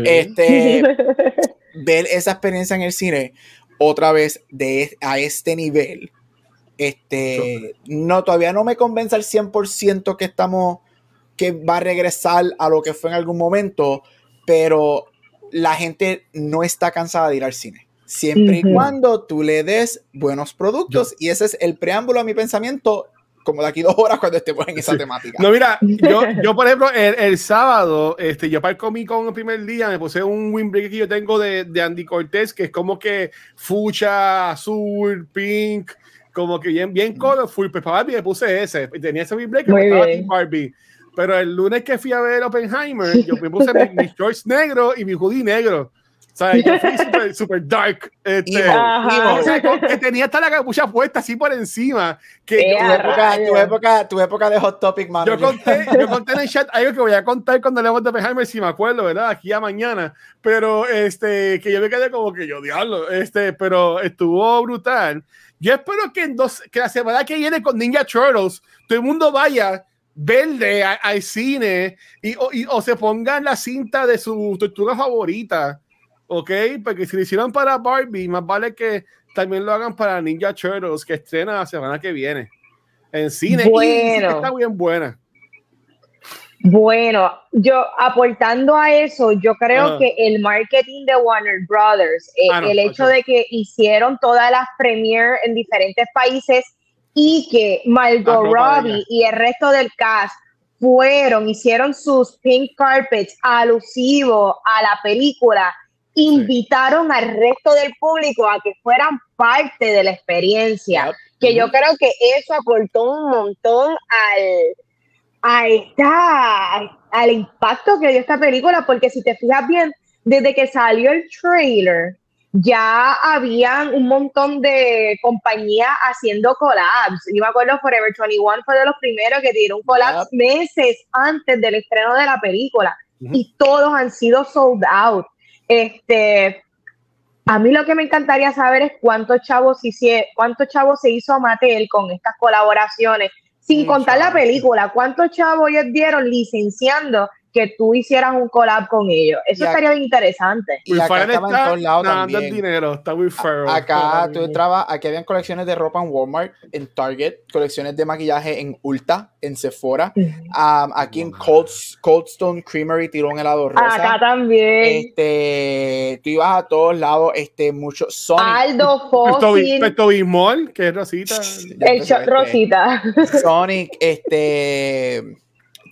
[0.06, 0.82] Este,
[1.74, 3.34] ver esa experiencia en el cine
[3.78, 6.10] otra vez de, a este nivel
[6.78, 10.78] este, no, todavía no me convence al 100% que estamos,
[11.36, 14.02] que va a regresar a lo que fue en algún momento,
[14.46, 15.08] pero
[15.52, 17.83] la gente no está cansada de ir al cine.
[18.06, 22.34] Siempre y cuando tú le des buenos productos, y ese es el preámbulo a mi
[22.34, 23.08] pensamiento,
[23.44, 25.42] como de aquí dos horas cuando estemos en esa temática.
[25.42, 29.32] No, mira, yo, yo por ejemplo, el, sábado, este, yo para el Comic Con el
[29.34, 32.70] primer día me puse un windbreaker que yo tengo de, de Andy Cortés, que es
[32.70, 35.92] como que fucha, azul, pink,
[36.34, 40.24] como que bien, bien colorful, pues para Barbie le puse ese, tenía ese Black que
[40.26, 40.74] Barbie.
[41.14, 45.04] Pero el lunes que fui a ver Oppenheimer, yo me puse mis, shorts negros y
[45.04, 45.92] mi hoodie negro.
[46.34, 48.10] O sea, yo fui super, super dark.
[48.24, 48.64] Este,
[49.86, 52.18] que tenía hasta la capucha puesta así por encima.
[52.44, 55.26] Que tu, época, tu, época, tu época de Hot Topic, mano.
[55.26, 58.10] Yo conté, yo conté en el chat algo que voy a contar cuando leemos de
[58.10, 59.28] Oppenheimer, si me acuerdo, ¿verdad?
[59.28, 60.12] Aquí a mañana.
[60.40, 63.08] Pero este, que yo me quedé como que yo, diablo.
[63.10, 65.22] Este, pero estuvo brutal.
[65.60, 69.04] Yo espero que, en dos, que la semana que viene con Ninja Turtles todo el
[69.04, 72.34] mundo vaya verde al cine y
[72.68, 75.80] o, se pongan la cinta de su tortuga favorita,
[76.26, 76.50] ¿ok?
[76.84, 79.04] Porque si lo hicieron para Barbie, más vale que
[79.34, 82.48] también lo hagan para Ninja Turtles, que estrena la semana que viene
[83.12, 83.68] en cine.
[83.68, 84.30] Bueno.
[84.30, 85.18] Y está bien buena.
[86.66, 92.62] Bueno, yo aportando a eso, yo creo que el marketing de Warner Brothers, eh, ah,
[92.66, 96.64] el hecho de que hicieron todas las premiers en diferentes países
[97.12, 100.34] y que Margot Robbie y el resto del cast
[100.80, 105.70] fueron, hicieron sus pink carpets alusivos a la película,
[106.14, 111.96] invitaron al resto del público a que fueran parte de la experiencia, que yo creo
[111.98, 114.74] que eso aportó un montón al
[115.44, 119.92] ahí está, al impacto que dio esta película, porque si te fijas bien,
[120.24, 122.16] desde que salió el trailer,
[122.52, 127.20] ya habían un montón de compañías haciendo collabs.
[127.34, 131.74] Yo me acuerdo Forever 21 fue de los primeros que dieron collabs meses antes del
[131.74, 135.26] estreno de la película y todos han sido sold out.
[135.68, 136.62] Este,
[137.46, 139.80] a mí lo que me encantaría saber es cuántos chavos,
[140.34, 143.30] cuántos chavos se hizo Mattel con estas colaboraciones.
[143.60, 149.08] Sin contar la película, ¿cuántos chavos ellos dieron licenciando que tú hicieras un collab con
[149.08, 149.40] ellos?
[149.46, 150.80] Eso estaría bien interesante.
[150.84, 152.42] Y acá estaba en todos lados también.
[152.42, 153.70] El dinero, está muy feo.
[153.70, 158.60] Acá tú entrabas, aquí habían colecciones de ropa en Walmart, en Target, colecciones de maquillaje
[158.60, 160.12] en Ulta, en Sephora,
[160.52, 161.68] aquí en Cold,
[162.26, 163.94] Stone Creamery tiró un helado rosa.
[163.94, 165.06] Acá también.
[165.06, 168.44] Este, tú ibas a todos lados, este, mucho Sonic.
[168.44, 169.78] Aldo Fossil.
[169.80, 171.40] Pesto Bismol, que es Rosita.
[171.80, 173.02] El shot Rosita.
[173.40, 175.43] Sonic, este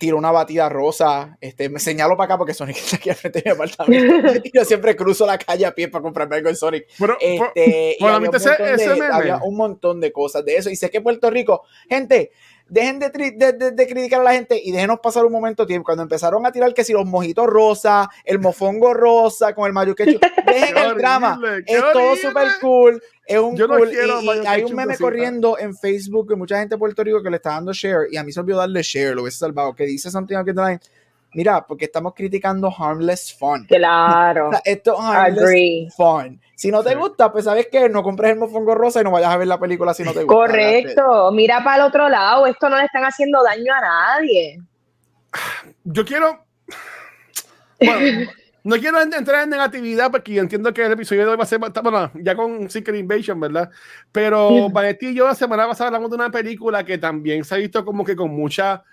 [0.03, 1.37] tiró una batida rosa.
[1.39, 4.41] Este, me señalo para acá porque Sonic está aquí al frente de mi apartamento.
[4.53, 6.87] yo siempre cruzo la calle a pie para comprarme algo en Sonic.
[7.21, 10.69] este, y había, un montón de cosas de eso.
[10.69, 12.31] Y sé que Puerto Rico, gente,
[12.69, 15.85] dejen de, de, criticar a la gente y déjenos pasar un momento de tiempo.
[15.85, 19.95] Cuando empezaron a tirar que si los mojitos rosa, el mofongo rosa con el mayo
[19.97, 21.39] dejen el drama.
[21.65, 23.01] Es todo súper cool.
[23.25, 23.91] Es un cool.
[23.93, 27.37] y, hay un meme corriendo en Facebook que mucha gente de Puerto Rico que le
[27.37, 30.11] está dando share y a mí se olvidó darle share, lo hubiese salvado, que dice
[30.11, 30.79] something like
[31.33, 33.65] Mira, porque estamos criticando harmless fun.
[33.65, 34.51] Claro.
[34.65, 36.39] esto es harmless fun.
[36.55, 39.33] Si no te gusta, pues sabes que no compres el mofongo rosa y no vayas
[39.33, 40.33] a ver la película si no te gusta.
[40.33, 41.31] Correcto.
[41.31, 42.45] Mira para el otro lado.
[42.45, 44.61] Esto no le están haciendo daño a nadie.
[45.83, 46.45] Yo quiero.
[47.79, 48.31] Bueno,
[48.63, 51.47] no quiero entrar en negatividad porque yo entiendo que el episodio de hoy va a
[51.47, 53.69] ser bueno, ya con Secret Invasion, ¿verdad?
[54.11, 57.57] Pero Vanetti y yo la semana pasada hablamos de una película que también se ha
[57.57, 58.83] visto como que con mucha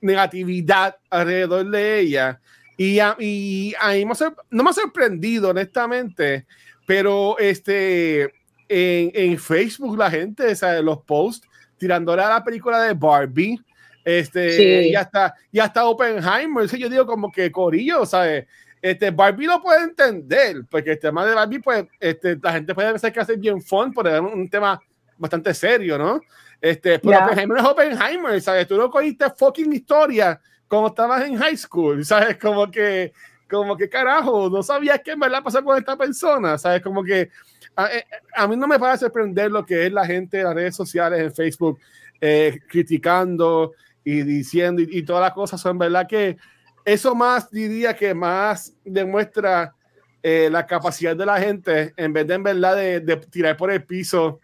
[0.00, 2.40] negatividad alrededor de ella.
[2.76, 4.04] Y a, y a mí
[4.50, 6.46] no me ha sorprendido, honestamente,
[6.86, 8.22] pero este,
[8.68, 13.58] en, en Facebook la gente, los posts, tirándole a la película de Barbie,
[14.04, 16.68] Este, ya está, ya está Oppenheimer.
[16.78, 18.46] yo digo como que Corillo, ¿sabes?
[18.80, 22.90] Este, Barbie lo puede entender, porque el tema de Barbie, pues, este, la gente puede
[22.90, 24.80] pensar que hace bien fun, pero es un tema
[25.18, 26.20] bastante serio, ¿no?
[26.60, 28.66] Este, pero Oppenheimer es Oppenheimer, ¿sabes?
[28.66, 32.36] Tú no cogiste fucking historia cuando estabas en high school, ¿sabes?
[32.38, 33.12] Como que,
[33.48, 36.82] como que carajo, no sabías qué en verdad pasó con esta persona, ¿sabes?
[36.82, 37.30] Como que
[37.74, 38.04] a, eh,
[38.34, 41.20] a, mí no me parece sorprender lo que es la gente en las redes sociales,
[41.20, 41.78] en Facebook,
[42.20, 46.36] eh, criticando y diciendo y, todas las cosas son verdad que
[46.84, 49.74] eso más diría que más demuestra
[50.22, 53.70] eh, la capacidad de la gente en vez de en verdad de, de tirar por
[53.70, 54.40] el piso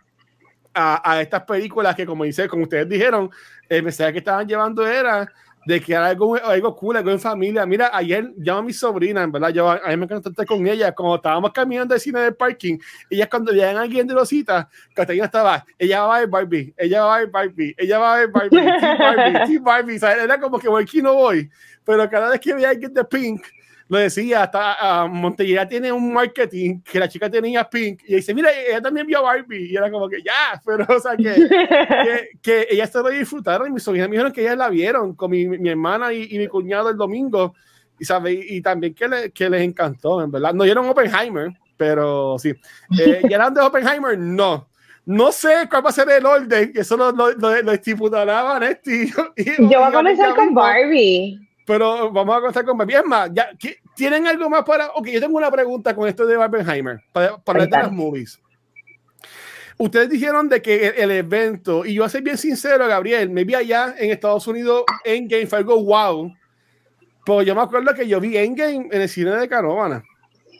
[0.74, 3.30] a, a, estas películas que como dice como ustedes dijeron
[3.68, 5.28] el mensaje que estaban llevando era
[5.64, 7.64] de que era algo, algo cool, algo en familia.
[7.66, 10.92] Mira, ayer llama a mi sobrina, en verdad, yo a mí me encanta con ella,
[10.92, 15.26] cuando estábamos caminando del cine del parking, ella cuando llegan alguien de los citas, Catalina
[15.26, 18.28] estaba, ella va a ver Barbie, ella va a ver Barbie, ella va a ver
[18.28, 18.50] Barbie,
[18.80, 21.48] Team Barbie, Team Barbie, era como que voy aquí no voy,
[21.84, 23.42] pero cada vez que veía a alguien de Pink,
[23.93, 25.34] lo decía, hasta uh,
[25.68, 29.70] tiene un marketing que la chica tenía Pink y dice, mira, ella también vio Barbie
[29.70, 33.68] y era como que ya, pero o sea que, que, que ella se lo disfrutaron
[33.68, 36.38] y mis sobrinas me dijeron que ellas la vieron con mi, mi hermana y, y,
[36.38, 37.55] mi cuñado el domingo
[37.99, 40.55] y, sabe, y, también que, le, que, les encantó, en verdad.
[40.55, 42.55] No dieron Oppenheimer, pero sí.
[42.99, 44.18] Eh, ¿Y eran de Oppenheimer?
[44.18, 44.68] No.
[45.05, 49.11] No sé cuál va a ser el orden, eso lo, lo, lo, lo estipulará Vanetti.
[49.11, 51.38] Yo voy a comenzar con Barbie.
[51.66, 52.97] Pero vamos a comenzar con Barbie.
[52.97, 53.51] Es más, ya,
[53.95, 54.88] ¿tienen algo más para.?
[54.95, 58.40] Ok, yo tengo una pregunta con esto de Barbenheimer, para, para de las movies.
[59.78, 63.55] Ustedes dijeron de que el, evento, y yo a ser bien sincero, Gabriel, me vi
[63.55, 66.32] allá en Estados Unidos en Game fue algo wow.
[67.24, 70.03] Pero yo me acuerdo que yo vi Endgame en el cine de Canovana.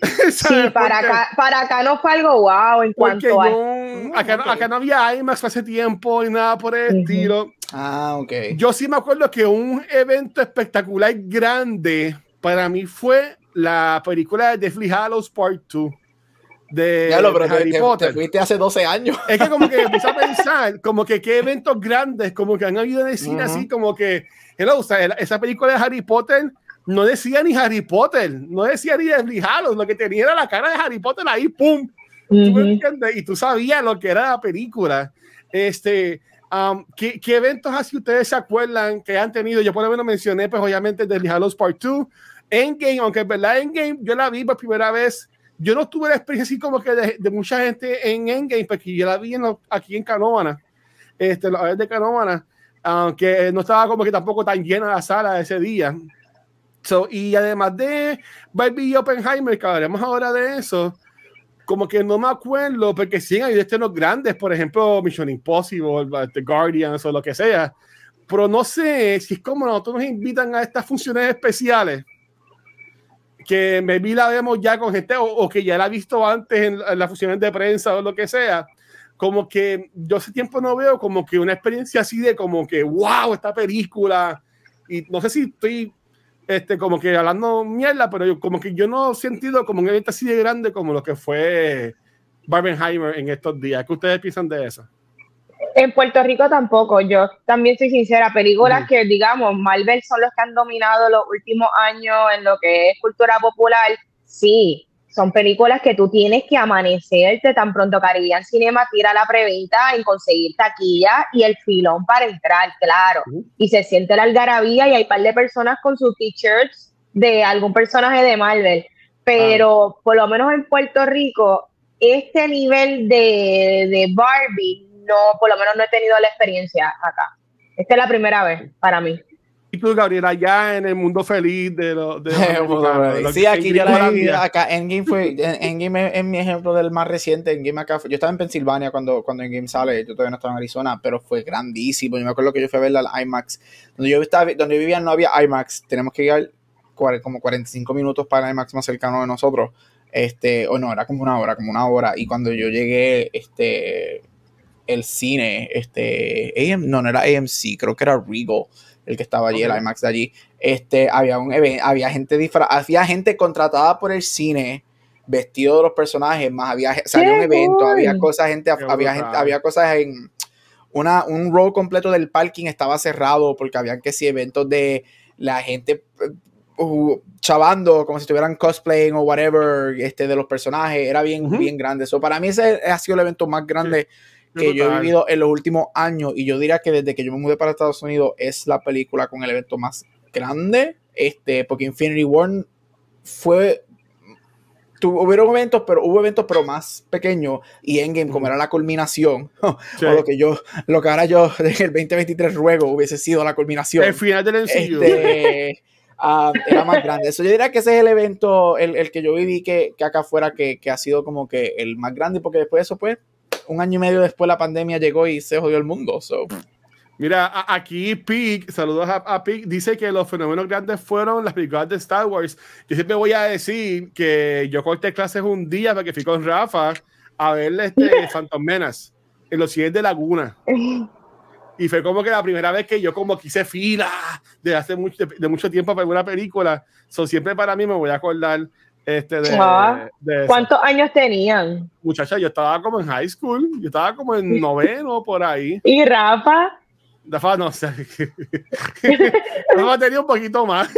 [0.33, 4.19] sí, para acá, para acá no fue algo wow en cuanto a.
[4.19, 7.53] Acá, acá, no había IMAX hace tiempo y nada por el estilo.
[7.73, 8.33] Ah, ok.
[8.57, 14.59] Yo sí me acuerdo que un evento espectacular grande para mí fue la película de
[14.59, 15.91] Deathly Hallows Part 2
[16.71, 18.09] de, ya lo, pero Harry te, Potter.
[18.09, 19.19] Te fuiste hace 12 años.
[19.29, 22.79] Es que como que empecé a pensar, como que qué eventos grandes, como que han
[22.79, 24.27] habido en el cine así, como que,
[24.57, 26.51] hello, o sea, esa película de Harry Potter
[26.87, 30.49] no decía ni Harry Potter, no decía ni Deathly Hallows, lo que tenía era la
[30.49, 31.89] cara de Harry Potter ahí, pum.
[32.29, 33.17] ¿Tú me entiendes?
[33.17, 35.13] Y tú sabías lo que era la película.
[35.51, 36.23] Este,
[36.53, 39.63] Um, ¿qué, ¿qué, eventos así ustedes se acuerdan que han tenido?
[39.63, 42.07] Yo por lo menos mencioné, pues obviamente, The Hallows Part 2,
[42.53, 45.31] Endgame, aunque es verdad, Endgame, yo la vi por primera vez.
[45.57, 48.95] Yo no tuve la experiencia así como que de, de mucha gente en Endgame, porque
[48.95, 50.63] yo la vi en aquí en Canóvana,
[51.19, 52.45] este, la vez de Canóvana,
[52.83, 55.97] aunque no estaba como que tampoco tan llena la sala ese día.
[56.83, 58.19] So, y además de
[58.53, 60.95] Barbie y Oppenheimer, que hablaremos ahora de eso,
[61.65, 66.43] como que no me acuerdo, porque sí hay estrenos grandes, por ejemplo, Mission Impossible, The
[66.43, 67.73] Guardians o lo que sea,
[68.27, 72.05] pero no sé si es como nosotros nos invitan a estas funciones especiales,
[73.43, 76.61] que me vi la vemos ya con gente o, que ya la he visto antes
[76.61, 78.67] en, las funciones de prensa o lo que sea,
[79.17, 82.83] como que yo hace tiempo no veo como que una experiencia así de como que,
[82.83, 84.43] wow, esta película,
[84.89, 85.93] y no sé si estoy
[86.47, 89.89] este, como que hablando mierda, pero yo, como que yo no he sentido como un
[89.89, 91.95] evento así de grande como lo que fue
[92.47, 93.85] Barbenheimer en estos días.
[93.87, 94.89] ¿Qué ustedes piensan de eso?
[95.75, 100.43] En Puerto Rico tampoco, yo también soy sincera, películas que digamos, Marvel son los que
[100.43, 103.91] han dominado los últimos años en lo que es cultura popular,
[104.25, 109.95] sí, son películas que tú tienes que amanecerte tan pronto Caribbean Cinema tira la preventa
[109.95, 113.23] en conseguir taquilla y el filón para entrar, claro.
[113.59, 117.45] Y se siente la algarabía y hay un par de personas con sus t-shirts de
[117.45, 118.87] algún personaje de Marvel.
[119.25, 121.69] Pero por lo menos en Puerto Rico,
[122.01, 127.37] este nivel de, de Barbie, no, por lo menos no he tenido la experiencia acá.
[127.77, 129.21] Esta es la primera vez para mí.
[129.75, 132.23] Y tú, Gabriela, ya en el mundo feliz de los.
[133.33, 134.29] sí, aquí yo la vi.
[134.29, 135.35] Acá Endgame fue.
[135.39, 137.53] Endgame es, mi ejemplo del más reciente.
[137.53, 140.05] Endgame acá yo estaba en Pensilvania cuando, cuando Endgame sale.
[140.05, 142.19] Yo todavía no estaba en Arizona, pero fue grandísimo.
[142.19, 143.61] Yo me acuerdo que yo fui a verla al IMAX.
[143.97, 145.85] Donde yo, estaba, donde vivía no había IMAX.
[145.89, 146.53] Tenemos que ir
[146.95, 149.71] como 45 minutos para el IMAX más cercano de nosotros.
[150.11, 152.13] Este, o no, era como una hora, como una hora.
[152.15, 154.21] Y cuando yo llegué, este.
[154.87, 156.53] El cine, este.
[156.57, 158.67] AM, no, no era AMC, creo que era Regal
[159.07, 161.53] el que estaba allí, el IMAX de allí, este, había un
[161.83, 164.85] había gente había gente contratada por el cine
[165.27, 169.61] vestido de los personajes, más había, salió un evento, había cosas, gente, había gente, había
[169.61, 170.31] cosas en
[170.93, 175.05] una, un row completo del parking estaba cerrado porque habían que si eventos de
[175.39, 176.05] la gente
[176.77, 181.79] uh, chavando como si estuvieran cosplaying o whatever este de los personajes era bien bien
[181.79, 182.05] grande.
[182.05, 184.07] Eso para mí ese ha sido el evento más grande
[184.55, 187.33] que yo he vivido en los últimos años y yo diría que desde que yo
[187.33, 191.85] me mudé para Estados Unidos es la película con el evento más grande, este, porque
[191.85, 192.67] Infinity War
[193.23, 193.85] fue
[195.09, 199.77] hubieron eventos, pero hubo eventos pero más pequeños y Endgame como era la culminación, o
[200.01, 204.05] lo que yo, lo que ahora yo en el 2023 ruego hubiese sido la culminación.
[204.05, 205.83] El final del este,
[206.23, 207.29] uh, era más grande.
[207.29, 210.05] Eso yo diría que ese es el evento, el, el que yo viví que, que
[210.05, 212.97] acá afuera que, que, ha sido como que el más grande, porque después de eso,
[212.97, 213.19] pues,
[213.69, 216.21] un año y medio después la pandemia llegó y se jodió el mundo.
[216.21, 216.47] So.
[217.19, 221.89] Mira, aquí Pig, saludos a, a Pig, dice que los fenómenos grandes fueron las películas
[221.89, 222.57] de Star Wars.
[222.89, 226.45] Yo siempre voy a decir que yo corté clases un día para que fui con
[226.45, 226.95] Rafa
[227.37, 229.13] a ver este Phantom Menace
[229.51, 230.57] en los cielos de Laguna.
[231.79, 234.11] Y fue como que la primera vez que yo como quise fila
[234.63, 236.85] de hace mucho, de, mucho tiempo para una película.
[237.09, 238.69] So, siempre para mí me voy a acordar
[239.05, 240.09] este de, ah,
[240.47, 241.91] ¿Cuántos años tenían?
[242.03, 245.81] Muchacha, yo estaba como en high school, yo estaba como en noveno por ahí.
[245.85, 246.79] ¿Y Rafa?
[247.25, 247.89] Rafa no sé.
[249.77, 250.89] Rafa tenía un poquito más.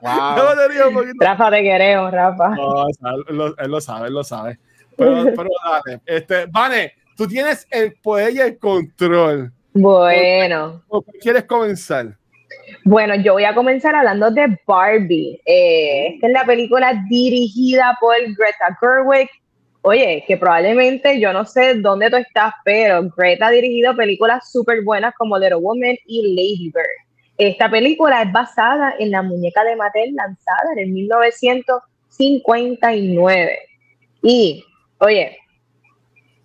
[0.00, 0.56] Wow.
[0.68, 2.48] tenía un poquito Rafa, te queremos, Rafa.
[2.50, 4.58] No, él, lo, él, lo, sabe, él lo sabe.
[4.96, 6.00] Pero, pero dale.
[6.06, 9.52] Este, Vane, tú tienes el poder y el control.
[9.72, 10.82] Bueno.
[10.88, 12.16] ¿Por qué quieres comenzar?
[12.84, 15.38] Bueno, yo voy a comenzar hablando de Barbie.
[15.46, 19.28] Eh, esta es la película dirigida por Greta Gerwig.
[19.82, 24.82] Oye, que probablemente yo no sé dónde tú estás, pero Greta ha dirigido películas súper
[24.84, 26.86] buenas como Little Woman y Lady Bird.
[27.38, 33.58] Esta película es basada en la muñeca de Mattel lanzada en 1959.
[34.22, 34.62] Y,
[34.98, 35.38] oye,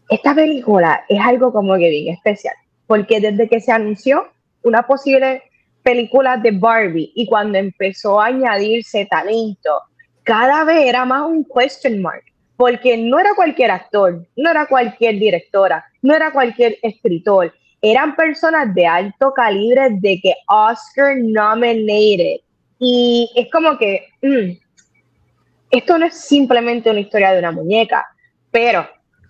[0.09, 2.55] esta película es algo como que bien especial,
[2.87, 4.27] porque desde que se anunció
[4.63, 5.43] una posible
[5.87, 9.71] película de Barbie y cuando empezó a añadirse talento,
[10.23, 12.25] cada vez era más un question mark,
[12.57, 18.75] porque no era cualquier actor, no era cualquier directora, no era cualquier escritor, eran personas
[18.75, 22.41] de alto calibre de que Oscar nominated.
[22.79, 24.57] Y es como que mm,
[25.71, 28.05] esto no es simplemente una historia de una muñeca,
[28.51, 28.85] pero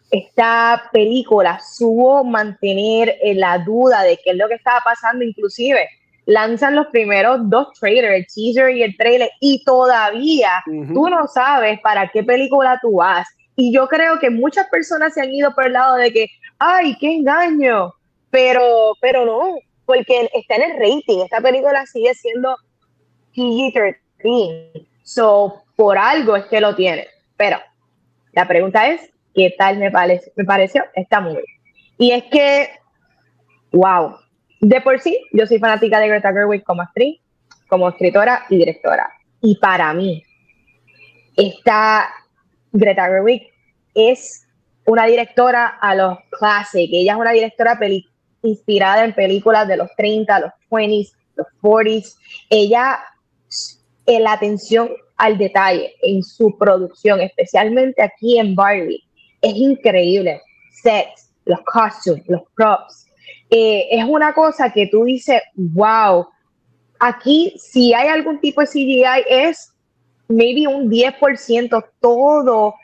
[0.09, 5.87] esta película supo mantener la duda de qué es lo que estaba pasando, inclusive
[6.27, 11.79] lanzan los primeros dos trailers, el teaser y el trailer, y todavía tú no sabes
[11.79, 13.25] para qué película tú vas.
[13.55, 16.27] Y yo creo que muchas personas se han ido por el lado de que,
[16.59, 17.93] ay, qué engaño,
[18.29, 19.55] pero, pero no,
[19.85, 22.55] porque está en el rating, esta película sigue siendo
[23.33, 27.07] PG-13, so por algo es que lo tiene.
[27.37, 27.57] Pero
[28.33, 31.45] la pregunta es, qué tal me, parece, me pareció esta movie.
[31.97, 32.69] Y es que,
[33.71, 34.17] wow,
[34.59, 37.19] de por sí, yo soy fanática de Greta Gerwig como actriz,
[37.67, 39.09] como escritora y directora.
[39.41, 40.23] Y para mí,
[41.35, 42.09] esta
[42.71, 43.47] Greta Gerwig
[43.93, 44.47] es
[44.85, 46.93] una directora a los clásicos.
[46.93, 47.79] Ella es una directora
[48.41, 52.15] inspirada en películas de los 30, los 20s, los 40s.
[52.49, 52.99] Ella,
[54.05, 59.03] en la atención al detalle en su producción, especialmente aquí en Barbie,
[59.41, 60.41] es increíble.
[60.83, 63.06] Sets, los costumes, los props.
[63.49, 66.27] Eh, es una cosa que tú dices, wow,
[66.99, 69.71] aquí si hay algún tipo de CGI es
[70.27, 72.75] maybe un 10%, todo,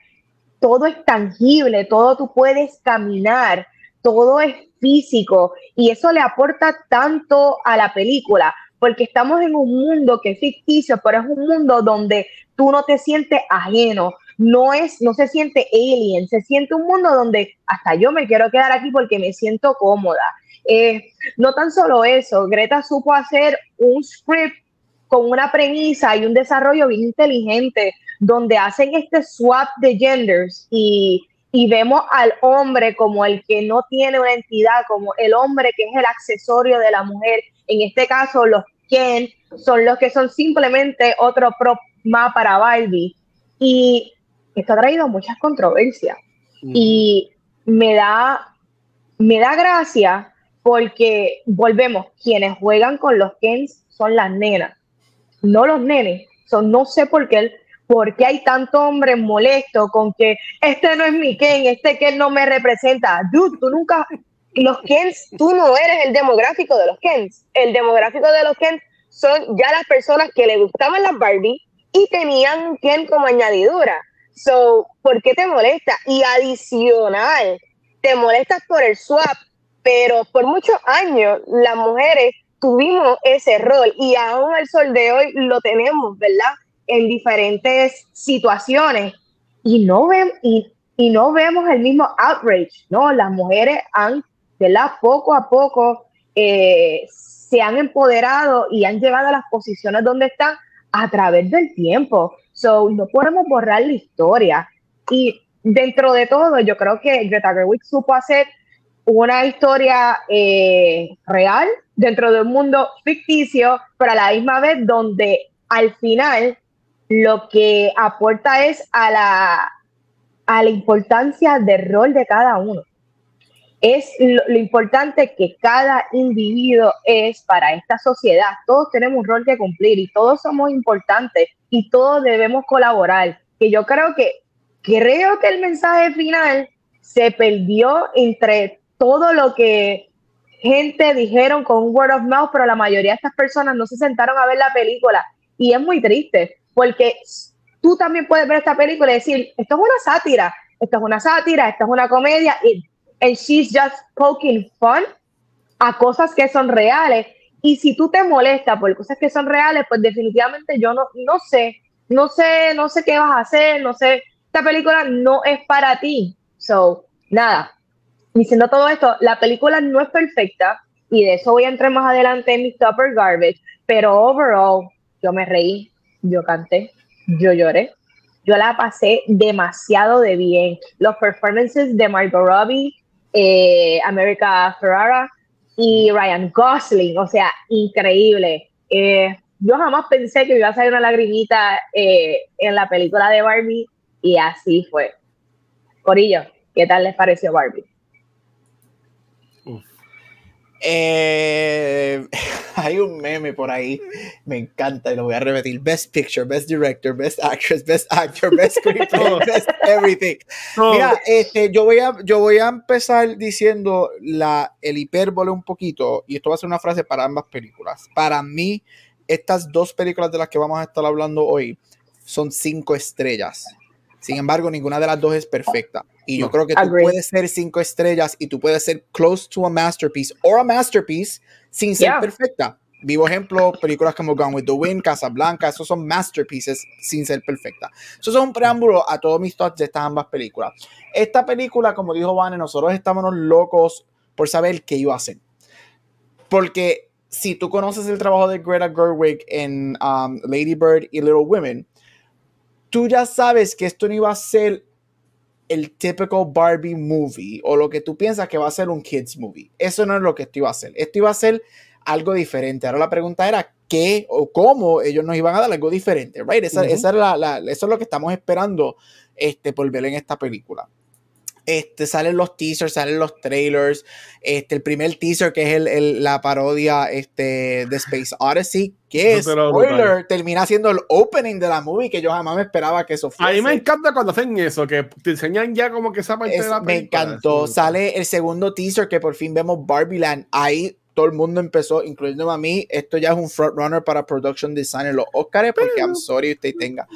[0.59, 3.68] todo es tangible, todo tú puedes caminar,
[4.01, 9.70] todo es físico y eso le aporta tanto a la película porque estamos en un
[9.70, 14.74] mundo que es ficticio, pero es un mundo donde tú no te sientes ajeno, no
[14.74, 18.74] es, no se siente alien, se siente un mundo donde hasta yo me quiero quedar
[18.74, 20.20] aquí porque me siento cómoda.
[20.66, 24.55] Eh, no tan solo eso, Greta supo hacer un script
[25.07, 31.28] con una premisa y un desarrollo bien inteligente, donde hacen este swap de genders y,
[31.51, 35.84] y vemos al hombre como el que no tiene una entidad, como el hombre que
[35.84, 37.41] es el accesorio de la mujer.
[37.68, 43.16] En este caso, los Ken son los que son simplemente otro prop más para Barbie.
[43.59, 44.14] Y
[44.55, 46.18] esto ha traído muchas controversias.
[46.61, 47.32] Y
[47.66, 48.55] me da,
[49.18, 50.33] me da gracia
[50.64, 54.76] porque volvemos, quienes juegan con los Kens son las nenas,
[55.41, 56.28] no los nenes.
[56.47, 57.51] son no sé por qué,
[57.88, 62.18] por qué hay tanto hombre molesto con que este no es mi Ken, este Ken
[62.18, 63.22] no me representa.
[63.32, 64.07] Dude, tú nunca,
[64.53, 67.45] los Kens, tú no eres el demográfico de los Kens.
[67.53, 71.61] El demográfico de los Kens son ya las personas que le gustaban las Barbie
[71.91, 73.95] y tenían un Ken como añadidura.
[74.36, 75.93] So, ¿por qué te molesta?
[76.05, 77.59] Y adicional,
[78.01, 79.38] te molestas por el swap,
[79.84, 85.32] pero por muchos años las mujeres tuvimos ese rol y aún al sol de hoy
[85.34, 86.54] lo tenemos, ¿verdad?
[86.88, 89.14] En diferentes situaciones
[89.64, 93.12] y no ven y y no vemos el mismo outrage, ¿no?
[93.14, 94.24] Las mujeres han,
[94.60, 94.92] ¿verdad?
[95.02, 96.06] Poco a poco
[96.36, 100.56] eh, se han empoderado y han llegado a las posiciones donde están
[100.92, 102.36] a través del tiempo.
[102.52, 104.70] So, no podemos borrar la historia.
[105.10, 108.48] Y dentro de todo, yo creo que Greta Gerwig supo hacer
[109.06, 115.51] una historia eh, real dentro de un mundo ficticio, pero a la misma vez donde
[115.70, 116.58] al final
[117.10, 119.72] lo que aporta es a la,
[120.45, 122.82] a la importancia del rol de cada uno.
[123.82, 128.51] Es lo, importante que cada individuo es para esta sociedad.
[128.66, 133.39] Todos tenemos un rol que cumplir y todos somos importantes y todos debemos colaborar.
[133.60, 134.32] Que yo creo que,
[134.82, 136.70] creo que el mensaje final
[137.01, 140.10] se perdió entre todo lo que
[140.62, 143.97] gente dijeron con un word of mouth, pero la mayoría de estas personas no se
[143.97, 145.22] sentaron a ver la película.
[145.58, 147.18] Y es muy triste, porque
[147.82, 151.20] tú también puedes ver esta película y decir, esto es una sátira, esto es una
[151.20, 152.82] sátira, esto es una comedia, y
[153.20, 155.04] and she's just poking fun
[155.80, 157.28] a cosas que son reales.
[157.62, 161.39] Y si tú te molestas por cosas que son reales, pues definitivamente yo no, no
[161.39, 161.76] sé,
[162.08, 165.99] no sé, no sé qué vas a hacer, no sé, esta película no es para
[165.99, 166.38] ti.
[166.58, 167.74] So, nada,
[168.34, 172.10] diciendo todo esto, la película no es perfecta y de eso voy a entrar más
[172.10, 174.90] adelante en mi Topper Garbage, pero overall
[175.22, 176.92] yo me reí, yo canté,
[177.40, 177.94] yo lloré,
[178.46, 180.80] yo la pasé demasiado de bien.
[181.00, 182.94] Los performances de Margot Robbie,
[183.32, 185.30] eh, America Ferrara
[185.78, 188.70] y Ryan Gosling, o sea, increíble.
[188.90, 193.42] Eh, yo jamás pensé que iba a salir una lagrimita eh, en la película de
[193.42, 193.86] Barbie
[194.22, 195.14] y así fue.
[196.02, 196.42] Corillo,
[196.76, 197.86] ¿qué tal les pareció Barbie?
[200.86, 202.28] Eh,
[202.76, 204.02] hay un meme por ahí,
[204.46, 205.80] me encanta y lo voy a repetir.
[205.80, 210.36] Best Picture, Best Director, Best Actress, Best Actor, Best Screenplay, Best Everything.
[210.78, 216.26] Mira, este, yo, voy a, yo voy a empezar diciendo la, el hipérbole un poquito,
[216.28, 218.10] y esto va a ser una frase para ambas películas.
[218.14, 218.84] Para mí,
[219.28, 221.78] estas dos películas de las que vamos a estar hablando hoy
[222.26, 223.66] son cinco estrellas.
[224.24, 226.05] Sin embargo, ninguna de las dos es perfecta.
[226.26, 229.65] Y yo creo que tú puedes ser cinco estrellas y tú puedes ser close to
[229.65, 232.80] a masterpiece o a masterpiece sin ser perfecta.
[233.01, 237.89] Vivo ejemplo, películas como Gone with the Wind, Casablanca, esos son masterpieces sin ser perfecta.
[238.17, 240.71] Eso es un preámbulo a todos mis thoughts de estas ambas películas.
[241.13, 244.05] Esta película, como dijo Vane, nosotros estábamos locos
[244.36, 245.38] por saber qué iba a hacer.
[246.47, 251.43] Porque si tú conoces el trabajo de Greta Gerwig en um, Lady Bird y Little
[251.45, 251.86] Women,
[252.94, 254.86] tú ya sabes que esto no iba a ser
[255.68, 259.36] el típico Barbie movie o lo que tú piensas que va a ser un kids
[259.39, 259.72] movie.
[259.80, 260.94] Eso no es lo que esto iba a ser.
[260.96, 261.64] Esto iba a ser
[262.06, 262.86] algo diferente.
[262.86, 266.64] Ahora la pregunta era qué o cómo ellos nos iban a dar algo diferente, right?
[266.64, 268.98] Esa, la, eso es lo que estamos esperando
[269.36, 270.88] este, por ver en esta película.
[271.66, 274.05] Este, salen los teasers, salen los trailers.
[274.41, 279.45] Este, el primer teaser, que es el, la parodia este, de Space Odyssey, que es,
[279.45, 283.32] spoiler, termina siendo el opening de la movie, que yo jamás me esperaba que eso
[283.32, 283.51] fuese.
[283.51, 286.61] A mí me encanta cuando hacen eso, que te enseñan ya como que esa parte
[286.61, 286.86] de la película.
[286.86, 287.68] Me encantó.
[287.68, 290.47] Sale el segundo teaser, que por fin vemos Barbie Land.
[290.51, 294.74] Ahí todo el mundo empezó, incluyendo a mí, esto ya es un frontrunner para production
[294.74, 297.07] design en los Oscars, porque I'm sorry usted tenga.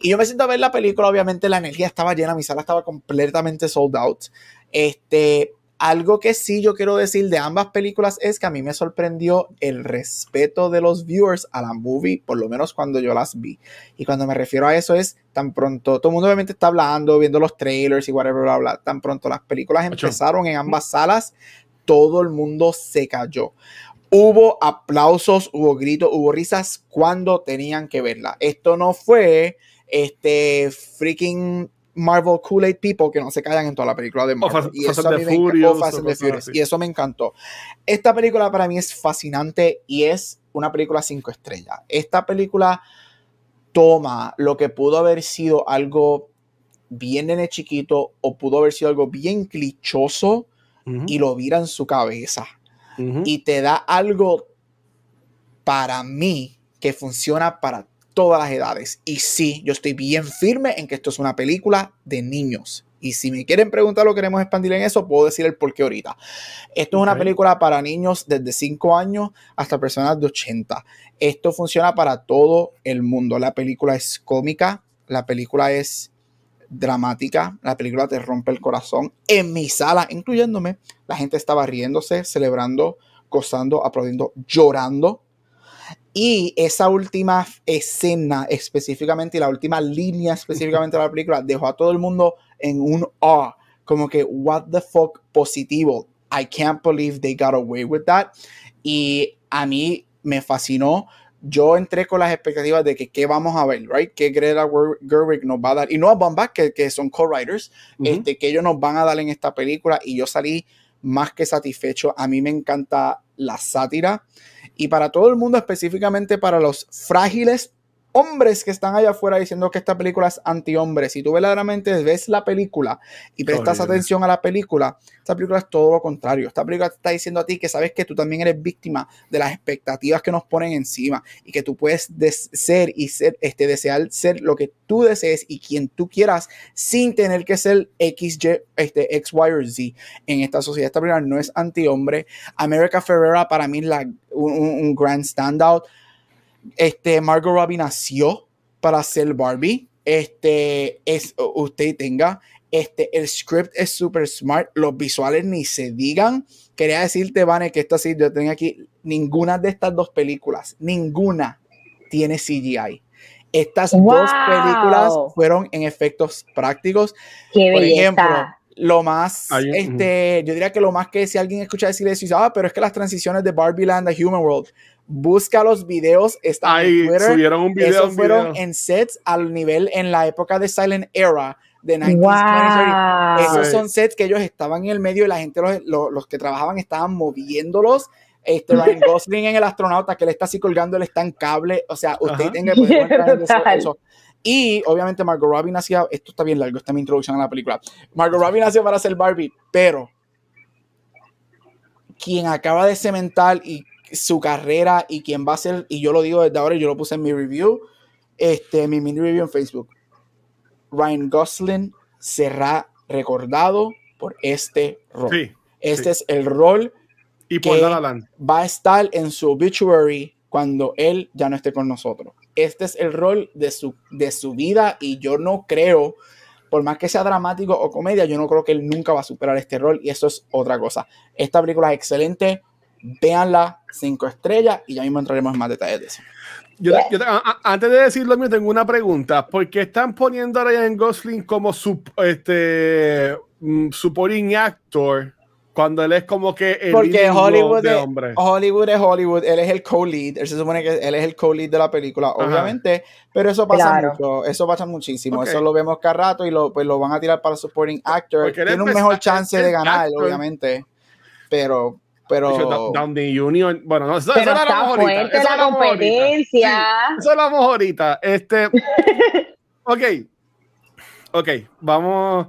[0.00, 2.60] Y yo me siento a ver la película, obviamente la energía estaba llena, mi sala
[2.60, 4.24] estaba completamente sold out.
[4.72, 8.72] Este, algo que sí yo quiero decir de ambas películas es que a mí me
[8.72, 13.40] sorprendió el respeto de los viewers a la movie, por lo menos cuando yo las
[13.40, 13.58] vi.
[13.96, 17.18] Y cuando me refiero a eso es tan pronto, todo el mundo obviamente está hablando,
[17.18, 21.34] viendo los trailers y whatever, bla, bla, tan pronto las películas empezaron en ambas salas,
[21.84, 23.52] todo el mundo se cayó.
[24.10, 28.36] Hubo aplausos, hubo gritos, hubo risas cuando tenían que verla.
[28.38, 29.56] Esto no fue
[29.88, 34.70] este freaking Marvel Kool-Aid People que no se callan en toda la película de Marvel.
[34.72, 35.02] y, eso
[36.52, 37.34] y eso me encantó.
[37.86, 41.80] Esta película para mí es fascinante y es una película cinco estrellas.
[41.88, 42.82] Esta película
[43.72, 46.30] toma lo que pudo haber sido algo
[46.88, 50.46] bien nene chiquito o pudo haber sido algo bien clichoso
[50.84, 52.46] y lo vira en su cabeza.
[53.24, 54.46] Y te da algo
[55.64, 59.00] para mí que funciona para todas las edades.
[59.04, 62.86] Y sí, yo estoy bien firme en que esto es una película de niños.
[63.00, 65.82] Y si me quieren preguntar lo queremos expandir en eso, puedo decir el por qué
[65.82, 66.16] ahorita.
[66.74, 70.84] Esto es una película para niños desde 5 años hasta personas de 80.
[71.20, 73.38] Esto funciona para todo el mundo.
[73.38, 76.13] La película es cómica, la película es
[76.78, 79.12] dramática, la película te rompe el corazón.
[79.26, 82.98] En mi sala, incluyéndome, la gente estaba riéndose, celebrando,
[83.30, 85.22] gozando, aplaudiendo, llorando.
[86.12, 91.76] Y esa última escena específicamente y la última línea específicamente de la película dejó a
[91.76, 96.06] todo el mundo en un ah, como que what the fuck positivo.
[96.30, 98.28] I can't believe they got away with that.
[98.82, 101.06] Y a mí me fascinó.
[101.46, 104.12] Yo entré con las expectativas de que qué vamos a ver, right?
[104.14, 104.66] Que Greta
[105.06, 107.70] Gerwig nos va a dar, y no a Bombach, que, que son co-writers,
[108.02, 110.00] este, que ellos nos van a dar en esta película.
[110.02, 110.64] Y yo salí
[111.02, 112.14] más que satisfecho.
[112.16, 114.24] A mí me encanta la sátira
[114.76, 117.73] y para todo el mundo, específicamente para los frágiles
[118.14, 121.08] hombres que están allá afuera diciendo que esta película es anti-hombre.
[121.08, 123.00] Si tú verdaderamente ves la película
[123.34, 126.46] y prestas atención a la película, esta película es todo lo contrario.
[126.46, 129.40] Esta película te está diciendo a ti que sabes que tú también eres víctima de
[129.40, 132.08] las expectativas que nos ponen encima y que tú puedes
[132.52, 137.16] ser y ser, este, desear ser lo que tú desees y quien tú quieras sin
[137.16, 139.96] tener que ser X, Y, este, X, Y o Z
[140.26, 140.86] en esta sociedad.
[140.86, 142.26] Esta película no es anti-hombre.
[142.54, 145.84] America Ferrera para mí es la, un, un grand standout
[146.76, 148.48] este, Margot Robbie nació
[148.80, 149.88] para ser Barbie.
[150.04, 152.40] Este, es, usted tenga,
[152.70, 156.44] este, el script es super smart, los visuales ni se digan.
[156.74, 161.60] Quería decirte, Vane, que esto sí, yo tengo aquí, ninguna de estas dos películas, ninguna
[162.10, 163.00] tiene CGI.
[163.52, 167.14] Estas dos películas fueron en efectos prácticos.
[167.52, 168.24] Por ejemplo,
[168.74, 172.52] lo más, este, yo diría que lo más que si alguien escucha decir eso, ah,
[172.52, 174.70] pero es que las transiciones de Barbie Land a Human World,
[175.06, 177.90] busca los videos, están Ahí, subieron un video.
[177.90, 183.68] Esos fueron en sets al nivel en la época de Silent Era de 1920 Esos
[183.70, 186.78] son sets que ellos estaban en el medio y la gente, los, los, que trabajaban
[186.78, 188.08] estaban moviéndolos.
[188.42, 191.84] Este Ryan Gosling en el astronauta que le está así colgando, le está en cable.
[191.88, 193.44] O sea, usted tiene que poder
[193.76, 193.98] eso.
[194.42, 197.48] Y obviamente Margot Robbie nació, esto está bien largo, esta es mi introducción a la
[197.48, 197.80] película.
[198.14, 200.10] Margot Robbie nació para ser Barbie, pero
[202.22, 206.22] quien acaba de cementar y su carrera y quién va a ser, y yo lo
[206.22, 207.80] digo desde ahora, yo lo puse en mi review,
[208.38, 209.88] este, mi mini review en Facebook.
[210.90, 215.56] Ryan Gosling será recordado por este rol.
[215.80, 216.92] este es el rol
[217.48, 222.34] y que va a estar en su obituary cuando él ya no esté con nosotros.
[222.54, 226.14] Este es el rol de su, de su vida y yo no creo,
[226.70, 229.24] por más que sea dramático o comedia, yo no creo que él nunca va a
[229.24, 231.08] superar este rol y eso es otra cosa.
[231.34, 232.62] Esta película es excelente,
[233.04, 236.22] véanla, cinco estrellas, y ya mismo entraremos en más detalles de eso.
[236.78, 236.94] Yo,
[237.62, 239.46] antes de decirlo mío, tengo una pregunta.
[239.46, 245.34] ¿Por qué están poniendo a Ryan Gosling como su este, mm, supporting actor
[245.72, 248.32] cuando él es como que el Porque Hollywood, de hombre?
[248.36, 251.70] Hollywood es Hollywood, él es el co-lead, él se supone que él es el co-lead
[251.70, 256.14] de la película, obviamente, pero eso pasa mucho, eso pasa muchísimo, eso lo vemos cada
[256.14, 259.60] rato y lo, pues lo van a tirar para supporting actor, tiene un mejor chance
[259.60, 260.84] de ganar, obviamente,
[261.48, 266.86] pero pero Downey Union, bueno, no, eso, pero eso está fuerte la competencia.
[267.18, 268.18] eso lo vamos ahorita.
[268.22, 268.66] Este,
[269.82, 270.02] ok,
[271.32, 271.48] ok,
[271.80, 272.46] vamos,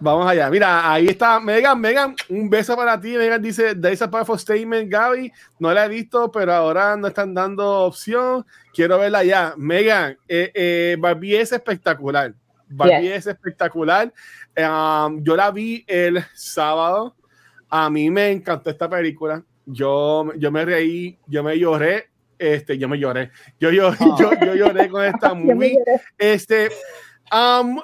[0.00, 0.48] vamos allá.
[0.48, 3.16] Mira, ahí está Megan, Megan, un beso para ti.
[3.16, 5.30] Megan dice, there's a powerful statement, Gaby.
[5.58, 8.46] No la he visto, pero ahora no están dando opción.
[8.72, 9.52] Quiero verla ya.
[9.58, 12.32] Megan, eh, eh, Barbie es espectacular.
[12.66, 14.12] Barbie es espectacular.
[14.56, 17.14] Um, yo la vi el sábado
[17.68, 19.42] a mí me encantó esta película.
[19.66, 22.10] Yo, yo me reí, yo me lloré.
[22.38, 23.30] Este, yo me lloré.
[23.58, 25.78] Yo, yo, yo, yo lloré con esta movie.
[26.16, 26.70] Este,
[27.32, 27.80] um,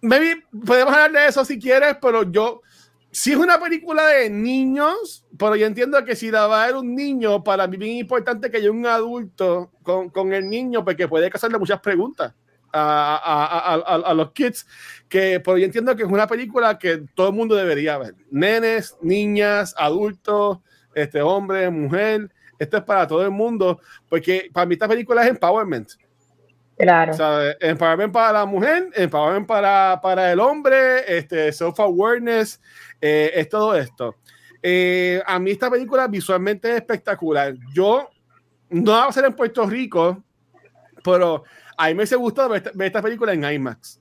[0.00, 2.62] maybe podemos hablar de eso si quieres, pero yo,
[3.10, 6.76] si es una película de niños, pero yo entiendo que si la va a ver
[6.76, 10.84] un niño, para mí es bien importante que haya un adulto con, con el niño,
[10.84, 12.34] porque puede hacerle muchas preguntas
[12.76, 14.66] a, los kids,
[15.08, 18.14] que pues, yo entiendo que es una película que todo el mundo debería ver.
[18.30, 20.58] Nenes, niñas, adultos,
[20.94, 25.30] este hombre, mujer, esto es para todo el mundo, porque para mí esta película es
[25.30, 25.90] empowerment.
[26.78, 27.12] Claro.
[27.60, 32.60] empowerment para la mujer, empowerment para, para el hombre, este, self-awareness,
[33.00, 34.16] eh, es todo esto.
[34.62, 37.54] Eh, a mí esta película visualmente es espectacular.
[37.72, 38.10] Yo
[38.68, 40.22] no va a ser en Puerto Rico,
[41.02, 41.44] pero
[41.76, 44.00] a mí me hubiese gustado ver esta, película en IMAX.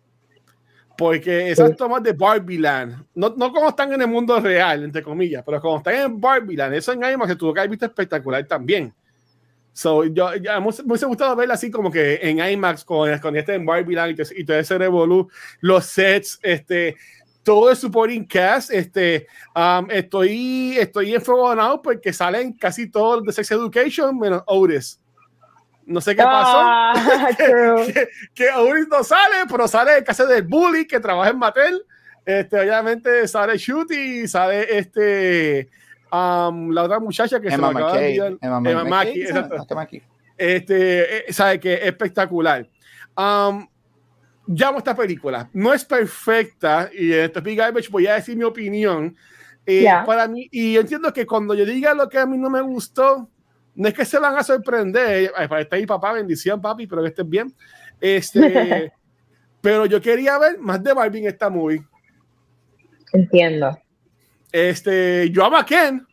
[0.98, 5.04] Porque esas tomas de Barbie Land, no, no como están en el mundo real, entre
[5.04, 7.86] comillas, pero como están en Barbie Land, eso en IMAX se tuvo que haber visto
[7.86, 8.94] espectacular también.
[9.74, 13.66] So, yo, me hubiese gustado verla así como que en IMAX con, con este en
[13.66, 16.96] Barbie Land y, todo ese revolú, los sets, este,
[17.44, 23.52] todo el supporting cast, este, um, estoy, estoy enfogonado porque salen casi todos de Sex
[23.52, 25.00] Education menos Otis.
[25.86, 26.62] No sé qué pasó.
[26.64, 28.50] Ah, que, que,
[28.90, 31.86] no sale, pero sale el caso del bully que trabaja en Mattel.
[32.26, 35.70] Este, obviamente sale Shooty, sale este
[36.12, 38.38] um, la otra muchacha que Emma se me acaba de olvidar.
[38.42, 39.66] Emma, Emma Mackey, exacto.
[40.38, 42.68] Este, eh, sabe que espectacular.
[43.16, 43.68] Um,
[44.48, 45.50] llamo esta película.
[45.54, 49.16] No es perfecta y en este Big Garbage voy a decir mi opinión.
[49.68, 52.62] Eh, para mí, y entiendo que cuando yo diga lo que a mí no me
[52.62, 53.30] gustó,
[53.76, 55.32] no es que se van a sorprender.
[55.34, 57.54] Para estar ahí, papá, bendición, papi, pero que estés bien.
[58.00, 58.92] Este,
[59.62, 61.84] pero yo quería ver más de Barbie en esta movie.
[63.14, 63.78] Entiendo.
[64.52, 66.06] Este, yo amo a Ken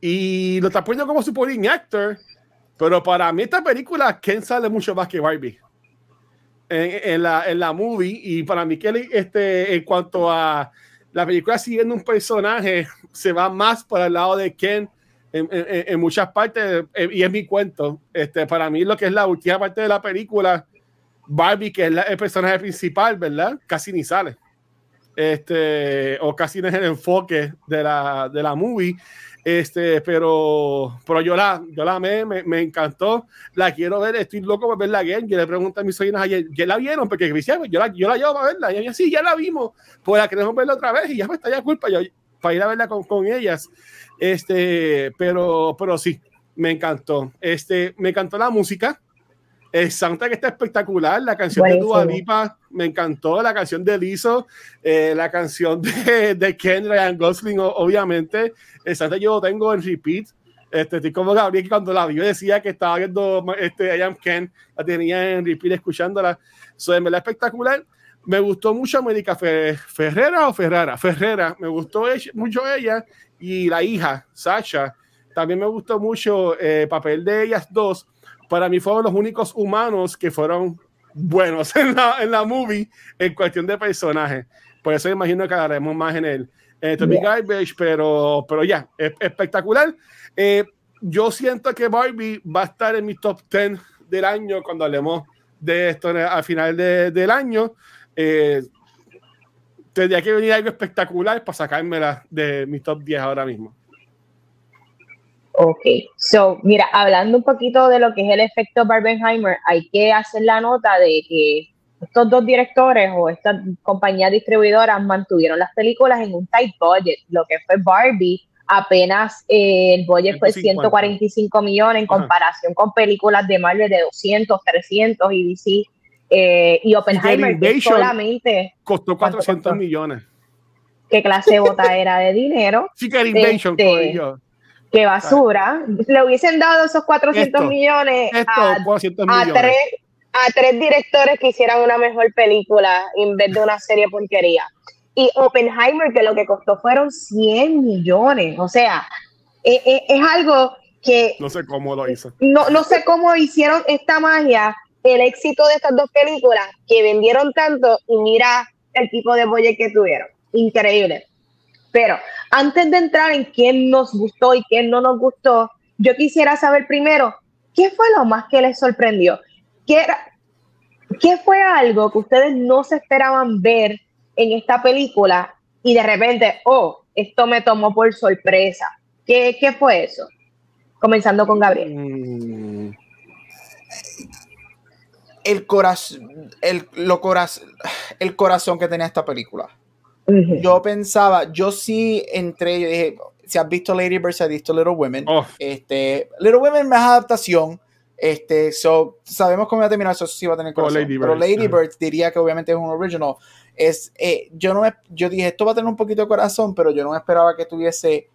[0.00, 2.16] y lo está poniendo como supporting actor,
[2.76, 5.58] pero para mí esta película Ken sale mucho más que Barbie
[6.68, 10.70] en, la, en la movie y para mí que este, en cuanto a
[11.12, 14.88] la película siguiendo un personaje se va más para el lado de Ken
[15.32, 18.00] en, en, muchas partes eh, y es mi cuento.
[18.12, 20.66] Este, para mí lo que es la última parte de la película,
[21.26, 23.58] Barbie, que es el personaje principal, ¿verdad?
[23.66, 24.36] Casi ni sale.
[25.14, 28.96] Este, o casi no es el enfoque de la, de la movie.
[29.44, 34.40] Este, pero, pero yo la, yo la amé, me, me, encantó, la quiero ver, estoy
[34.40, 35.26] loco por verla again.
[35.26, 37.08] Yo le pregunté a mis sobrinas ayer, ¿ya la vieron?
[37.08, 38.72] Porque yo la, yo la llevo a verla.
[38.72, 39.72] Y ella, sí, ya la vimos,
[40.02, 42.00] pues la queremos verla otra vez y ya me está ya culpa yo,
[42.40, 43.68] para ir a verla con, con ellas.
[44.18, 46.20] Este, pero, pero sí,
[46.56, 47.32] me encantó.
[47.40, 49.00] Este, me encantó la música.
[49.70, 51.22] El soundtrack está espectacular.
[51.22, 53.40] La canción de Dua Lipa me encantó.
[53.42, 54.46] La canción de Lizzo,
[54.82, 58.54] eh, la canción de, de Ken Ryan Gosling, obviamente.
[58.84, 60.26] El soundtrack yo lo tengo en repeat.
[60.70, 64.16] Este, estoy como Gabriel que cuando la vio decía que estaba viendo este, I Am
[64.16, 66.38] Ken, la tenía en repeat escuchándola.
[66.76, 67.84] So, en verdad espectacular.
[68.24, 70.98] Me gustó mucho América Ferrera o Ferrara.
[70.98, 72.04] Ferrera, me gustó
[72.34, 73.04] mucho ella
[73.38, 74.94] y la hija, Sasha.
[75.34, 78.08] También me gustó mucho el eh, papel de ellas dos
[78.48, 80.80] para mí fueron los únicos humanos que fueron
[81.14, 84.46] buenos en la, en la movie en cuestión de personaje.
[84.82, 89.94] Por eso imagino que haremos más en el eh, Garbage, pero, pero ya, es espectacular.
[90.34, 90.64] Eh,
[91.00, 93.78] yo siento que Barbie va a estar en mi top 10
[94.08, 95.24] del año cuando hablemos
[95.60, 97.74] de esto al final de, del año.
[98.14, 98.62] Eh,
[99.98, 103.74] tendría que venir algo espectacular para sacármela de mi top 10 ahora mismo.
[105.52, 105.80] Ok,
[106.16, 110.42] so, mira, hablando un poquito de lo que es el efecto Barbenheimer, hay que hacer
[110.42, 111.70] la nota de que
[112.00, 117.18] estos dos directores o estas compañías distribuidoras mantuvieron las películas en un tight budget.
[117.30, 123.48] Lo que fue Barbie, apenas eh, el budget fue 145 millones en comparación con películas
[123.48, 125.82] de Marvel de 200, 300 y DC.
[126.30, 130.22] Eh, y Oppenheimer solamente costó 400 millones.
[131.08, 132.90] ¿Qué clase de bota era de dinero?
[132.94, 134.20] Sí, que Invasion, este,
[134.92, 135.82] qué basura.
[136.06, 138.76] Le hubiesen dado esos 400 millones, a,
[139.54, 139.74] tres,
[140.32, 144.64] a tres directores que hicieran una mejor película en vez de una serie porquería.
[145.14, 148.58] Y Oppenheimer, que lo que costó fueron 100 millones.
[148.58, 149.08] O sea,
[149.64, 151.36] es, e, es, algo que...
[151.40, 152.32] No sé cómo lo hizo.
[152.38, 157.52] No, no sé cómo hicieron esta magia, el éxito de estas dos películas, que vendieron
[157.52, 160.28] tanto y mira el tipo de bolle que tuvieron.
[160.52, 161.26] Increíble.
[161.92, 162.18] Pero
[162.50, 166.86] antes de entrar en quién nos gustó y quién no nos gustó, yo quisiera saber
[166.86, 167.34] primero,
[167.74, 169.40] ¿qué fue lo más que les sorprendió?
[169.86, 170.06] ¿Qué,
[171.20, 174.00] ¿Qué fue algo que ustedes no se esperaban ver
[174.36, 178.86] en esta película y de repente, oh, esto me tomó por sorpresa?
[179.26, 180.28] ¿Qué, qué fue eso?
[181.00, 181.94] Comenzando con Gabriel.
[181.94, 182.67] Mm.
[185.50, 187.20] El, corazón, el, lo
[188.18, 189.68] el corazón que tenía esta película.
[190.60, 194.74] Yo pensaba, yo sí entré, yo dije, si has visto Lady Bird, si has visto
[194.74, 195.46] Little Women, oh.
[195.58, 197.80] este, Little Women es adaptación,
[198.16, 201.34] este, so, sabemos cómo va a terminar, eso sí va a tener oh, Lady pero
[201.34, 203.36] Lady Bird diría que obviamente es un original,
[203.74, 206.74] es, eh, yo no me, yo dije, esto va a tener un poquito de corazón,
[206.74, 208.28] pero yo no me esperaba que tuviese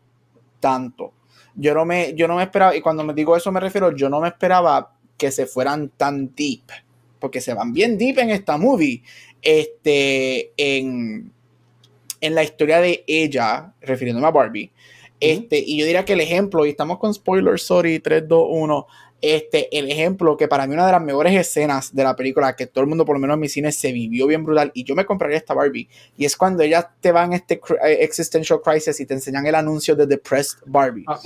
[0.60, 1.14] tanto,
[1.54, 4.10] yo no me, yo no me esperaba, y cuando me digo eso me refiero, yo
[4.10, 6.64] no me esperaba que se fueran tan deep,
[7.24, 9.02] porque se van bien deep en esta movie,
[9.42, 11.32] este, en
[12.20, 14.72] en la historia de ella, refiriéndome a Barbie.
[15.20, 18.88] Este, y yo diría que el ejemplo, y estamos con spoilers, sorry, 3, 2, 1.
[19.22, 22.68] Este, el ejemplo que para mí una de las mejores escenas de la película, que
[22.68, 24.96] todo el mundo, por lo menos en mi cine, se vivió bien brutal, y yo
[24.96, 27.56] me compraría esta Barbie, y es cuando ellas te van este
[27.86, 31.06] eh, existential crisis y te enseñan el anuncio de Depressed Barbie.
[31.08, 31.20] Ah.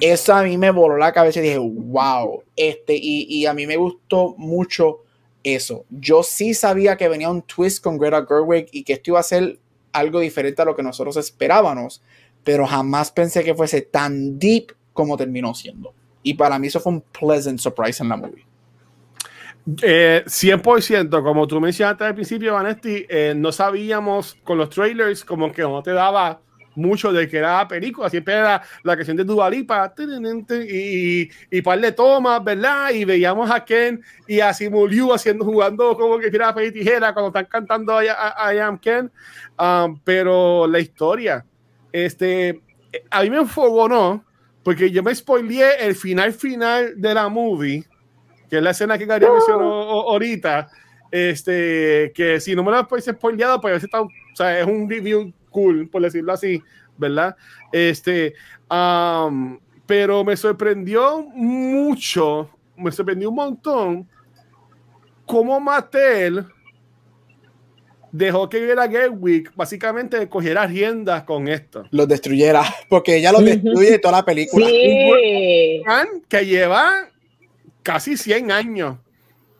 [0.00, 3.66] Eso a mí me voló la cabeza y dije, wow, este, y, y a mí
[3.66, 5.05] me gustó mucho
[5.54, 5.84] eso.
[5.90, 9.22] Yo sí sabía que venía un twist con Greta Gerwig y que esto iba a
[9.22, 9.58] ser
[9.92, 12.02] algo diferente a lo que nosotros esperábamos,
[12.42, 15.94] pero jamás pensé que fuese tan deep como terminó siendo.
[16.22, 18.44] Y para mí eso fue un pleasant surprise en la movie.
[19.66, 25.52] 100%, eh, como tú mencionaste al principio, Vanesti, eh, no sabíamos con los trailers como
[25.52, 26.40] que no te daba
[26.76, 29.92] mucho de que era la película, siempre era la canción de Duvalipa
[30.68, 32.90] y, y par de tomas, ¿verdad?
[32.90, 37.28] Y veíamos a Ken y a Simuliu haciendo, jugando como que era y tijera cuando
[37.28, 39.10] están cantando a, I Am Ken.
[39.58, 41.44] Um, pero la historia,
[41.92, 42.60] este,
[43.10, 44.24] a mí me no
[44.62, 47.84] porque yo me spoileé el final final de la movie,
[48.50, 50.68] que es la escena que Gary mencionó ahorita.
[51.08, 55.32] Este, que si no me lo he spoileado, pues está, o sea, es un review
[55.56, 56.62] cool, por decirlo así,
[56.98, 57.34] ¿verdad?
[57.72, 58.34] Este,
[59.86, 64.08] pero me sorprendió mucho, me sorprendió un montón
[65.24, 66.44] cómo Mattel
[68.12, 71.84] dejó que Greta Gerwig básicamente cogiera riendas con esto.
[71.90, 74.66] Los destruyera, porque ella los destruye toda la película.
[74.66, 75.82] Sí.
[76.28, 77.08] Que lleva
[77.82, 78.98] casi 100 años.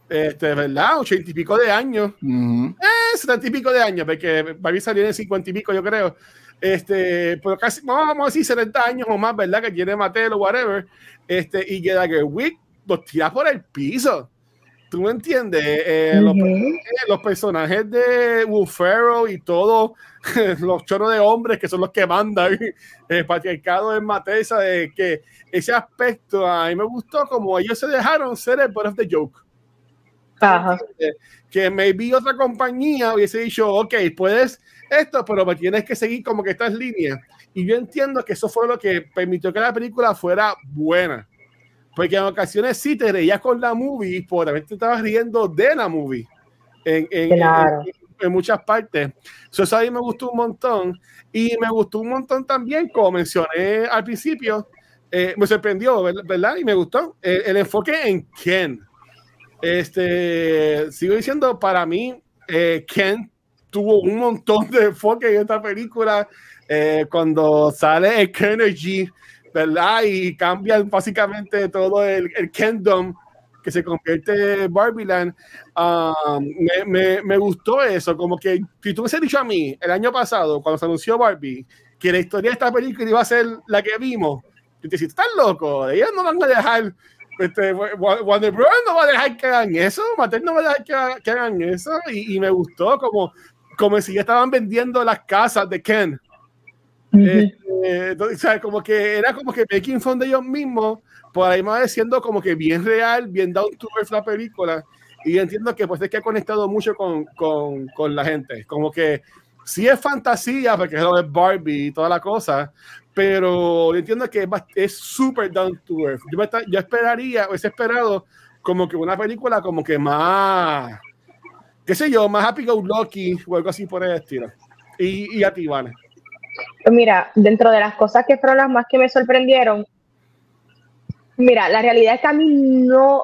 [0.09, 1.00] Este, ¿verdad?
[1.00, 2.12] 80 y pico de años.
[2.22, 6.16] Eh, 70 y pico de años, porque Barbie salió en 50 y pico, yo creo.
[6.61, 9.62] Este, pero casi, vamos a decir 70 años o más, ¿verdad?
[9.62, 10.86] Que tiene Mattel o whatever.
[11.26, 14.30] Este, y Greta Gerwig los tira por el piso.
[14.88, 15.62] ¿Tú me entiendes?
[15.64, 16.20] Eh,
[17.09, 19.92] los, personajes de Wolfero y todos
[20.61, 22.57] los choros de hombres que son los que mandan
[23.09, 27.88] el patriarcado en Matesa, de que ese aspecto a mí me gustó como ellos se
[27.88, 29.45] dejaron ser el butt of the joke.
[30.55, 30.78] Ajá.
[31.51, 36.51] Que maybe otra compañía hubiese dicho, ok, puedes esto, pero tienes que seguir como que
[36.51, 37.18] estas líneas.
[37.55, 41.26] Y yo entiendo que eso fue lo que permitió que la película fuera buena
[41.97, 45.74] porque en ocasiones sí te reías con la movie, pero también te estabas riendo de
[45.74, 46.28] la movie.
[46.84, 47.42] En, en,
[48.20, 49.12] en, muchas partes.
[49.51, 51.01] Eso a mí me gustó un montón.
[51.32, 54.68] Y me gustó un montón también, como mencioné al principio,
[55.11, 56.57] eh, me sorprendió, ¿verdad?
[56.57, 58.80] Y me gustó el, enfoque en Ken.
[59.62, 63.30] Este, sigo diciendo, para mí, eh, Ken
[63.70, 66.28] tuvo un montón de enfoque en esta película.
[66.68, 69.09] Eh, cuando sale el Kennedy
[69.57, 70.02] ¿verdad?
[70.04, 73.14] Y cambian básicamente todo el, el Kingdom
[73.64, 75.34] que se convierte en Barbieland.
[75.74, 79.74] Um, me, me, me, gustó eso, como que si tú me hubieses dicho a mí
[79.80, 81.66] el año pasado, cuando se anunció Barbie,
[81.98, 84.42] que la historia de esta película iba a ser la que vimos,
[84.82, 86.94] yo te decía, estás loco, ellos no van a dejar,
[87.39, 88.68] este, Warner Bros.
[88.87, 91.62] no va a dejar que hagan eso, Mattel no va a dejar que, que hagan
[91.62, 93.32] eso, y, y, me gustó como,
[93.76, 96.20] como si ya estaban vendiendo las casas de Ken.
[97.18, 98.16] Eh,
[98.61, 100.99] como que era como que making fun de ellos mismos,
[101.32, 104.84] por ahí más siendo como que bien real, bien down to earth la película.
[105.24, 108.64] Y entiendo que pues es que ha conectado mucho con, con, con la gente.
[108.64, 109.22] Como que
[109.64, 112.72] sí es fantasía, porque es lo de Barbie y toda la cosa,
[113.17, 116.21] pero entiendo que es súper down to earth.
[116.31, 116.39] Yo,
[116.69, 118.27] yo esperaría, hubiese esperado
[118.61, 121.01] como que una película como que más,
[121.87, 124.53] qué sé yo, más happy go lucky o algo así por el estilo.
[124.99, 125.93] Y, y a ti, Vane.
[126.85, 129.87] Pues mira, dentro de las cosas que fueron las más que me sorprendieron,
[131.39, 133.23] mira, la realidad es que a mí no,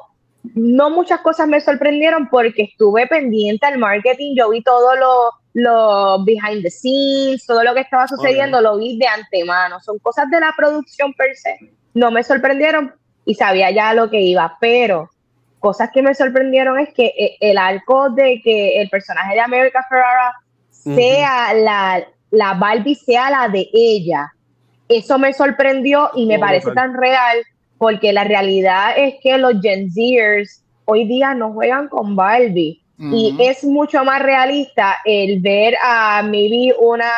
[0.55, 6.23] no muchas cosas me sorprendieron porque estuve pendiente al marketing, yo vi todo lo, lo
[6.23, 10.39] behind the scenes, todo lo que estaba sucediendo, lo vi de antemano, son cosas de
[10.39, 11.57] la producción per se,
[11.93, 12.93] no me sorprendieron
[13.25, 15.09] y sabía ya lo que iba, pero
[15.59, 19.85] cosas que me sorprendieron es que eh, el arco de que el personaje de America
[19.87, 20.33] Ferrara
[20.69, 24.33] sea la, la Barbie sea la de ella.
[24.89, 27.37] Eso me sorprendió y me parece tan real
[27.77, 33.35] porque la realidad es que los Gen Zers hoy día no juegan con Barbie y
[33.39, 37.11] es mucho más realista el ver a maybe una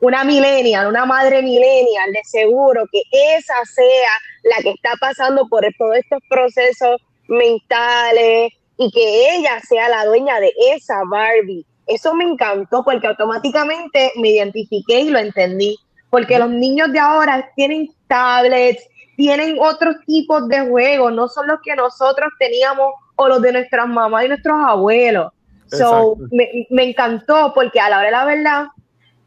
[0.00, 4.10] una millennial, una madre millennial, de seguro que esa sea
[4.44, 10.38] la que está pasando por todos estos procesos mentales y que ella sea la dueña
[10.38, 15.76] de esa Barbie eso me encantó porque automáticamente me identifiqué y lo entendí.
[16.10, 21.58] Porque los niños de ahora tienen tablets, tienen otros tipos de juegos, no son los
[21.62, 25.32] que nosotros teníamos o los de nuestras mamás y nuestros abuelos.
[25.66, 28.66] So, me, me, encantó porque a la hora de la verdad,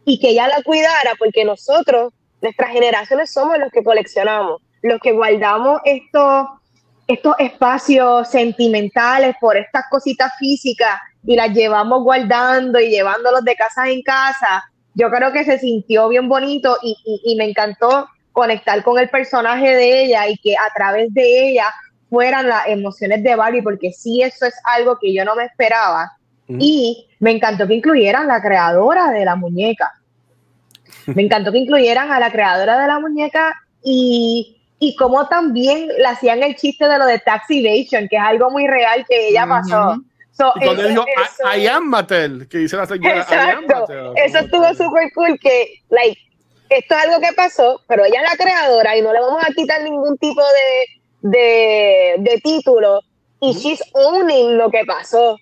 [0.05, 5.11] y que ella la cuidara, porque nosotros, nuestras generaciones, somos los que coleccionamos, los que
[5.11, 6.47] guardamos estos,
[7.05, 13.89] estos espacios sentimentales por estas cositas físicas y las llevamos guardando y llevándolos de casa
[13.89, 14.63] en casa,
[14.95, 19.75] yo creo que se sintió bien bonito y, y, me encantó conectar con el personaje
[19.75, 21.65] de ella y que a través de ella
[22.11, 26.11] fueran las emociones de Barbie, porque sí, eso es algo que yo no me esperaba.
[26.49, 29.89] Y me encantó que incluyeran la creadora de la muñeca.
[31.05, 36.05] Me encantó que incluyeran a la creadora de la muñeca y, y como también le
[36.05, 39.47] hacían el chiste de lo de Taxi Evasion, que es algo muy real que ella
[39.47, 39.95] pasó.
[40.33, 41.05] So, y cuando dijo
[41.57, 44.13] I, am Mattel, que dice la señora, Exacto.
[44.17, 46.19] Eso estuvo súper cool que, like,
[46.67, 49.53] esto es algo que pasó, pero ella es la creadora y no le vamos a
[49.53, 53.01] quitar ningún tipo de, de, título.
[53.39, 55.37] Y she's owning lo que pasó.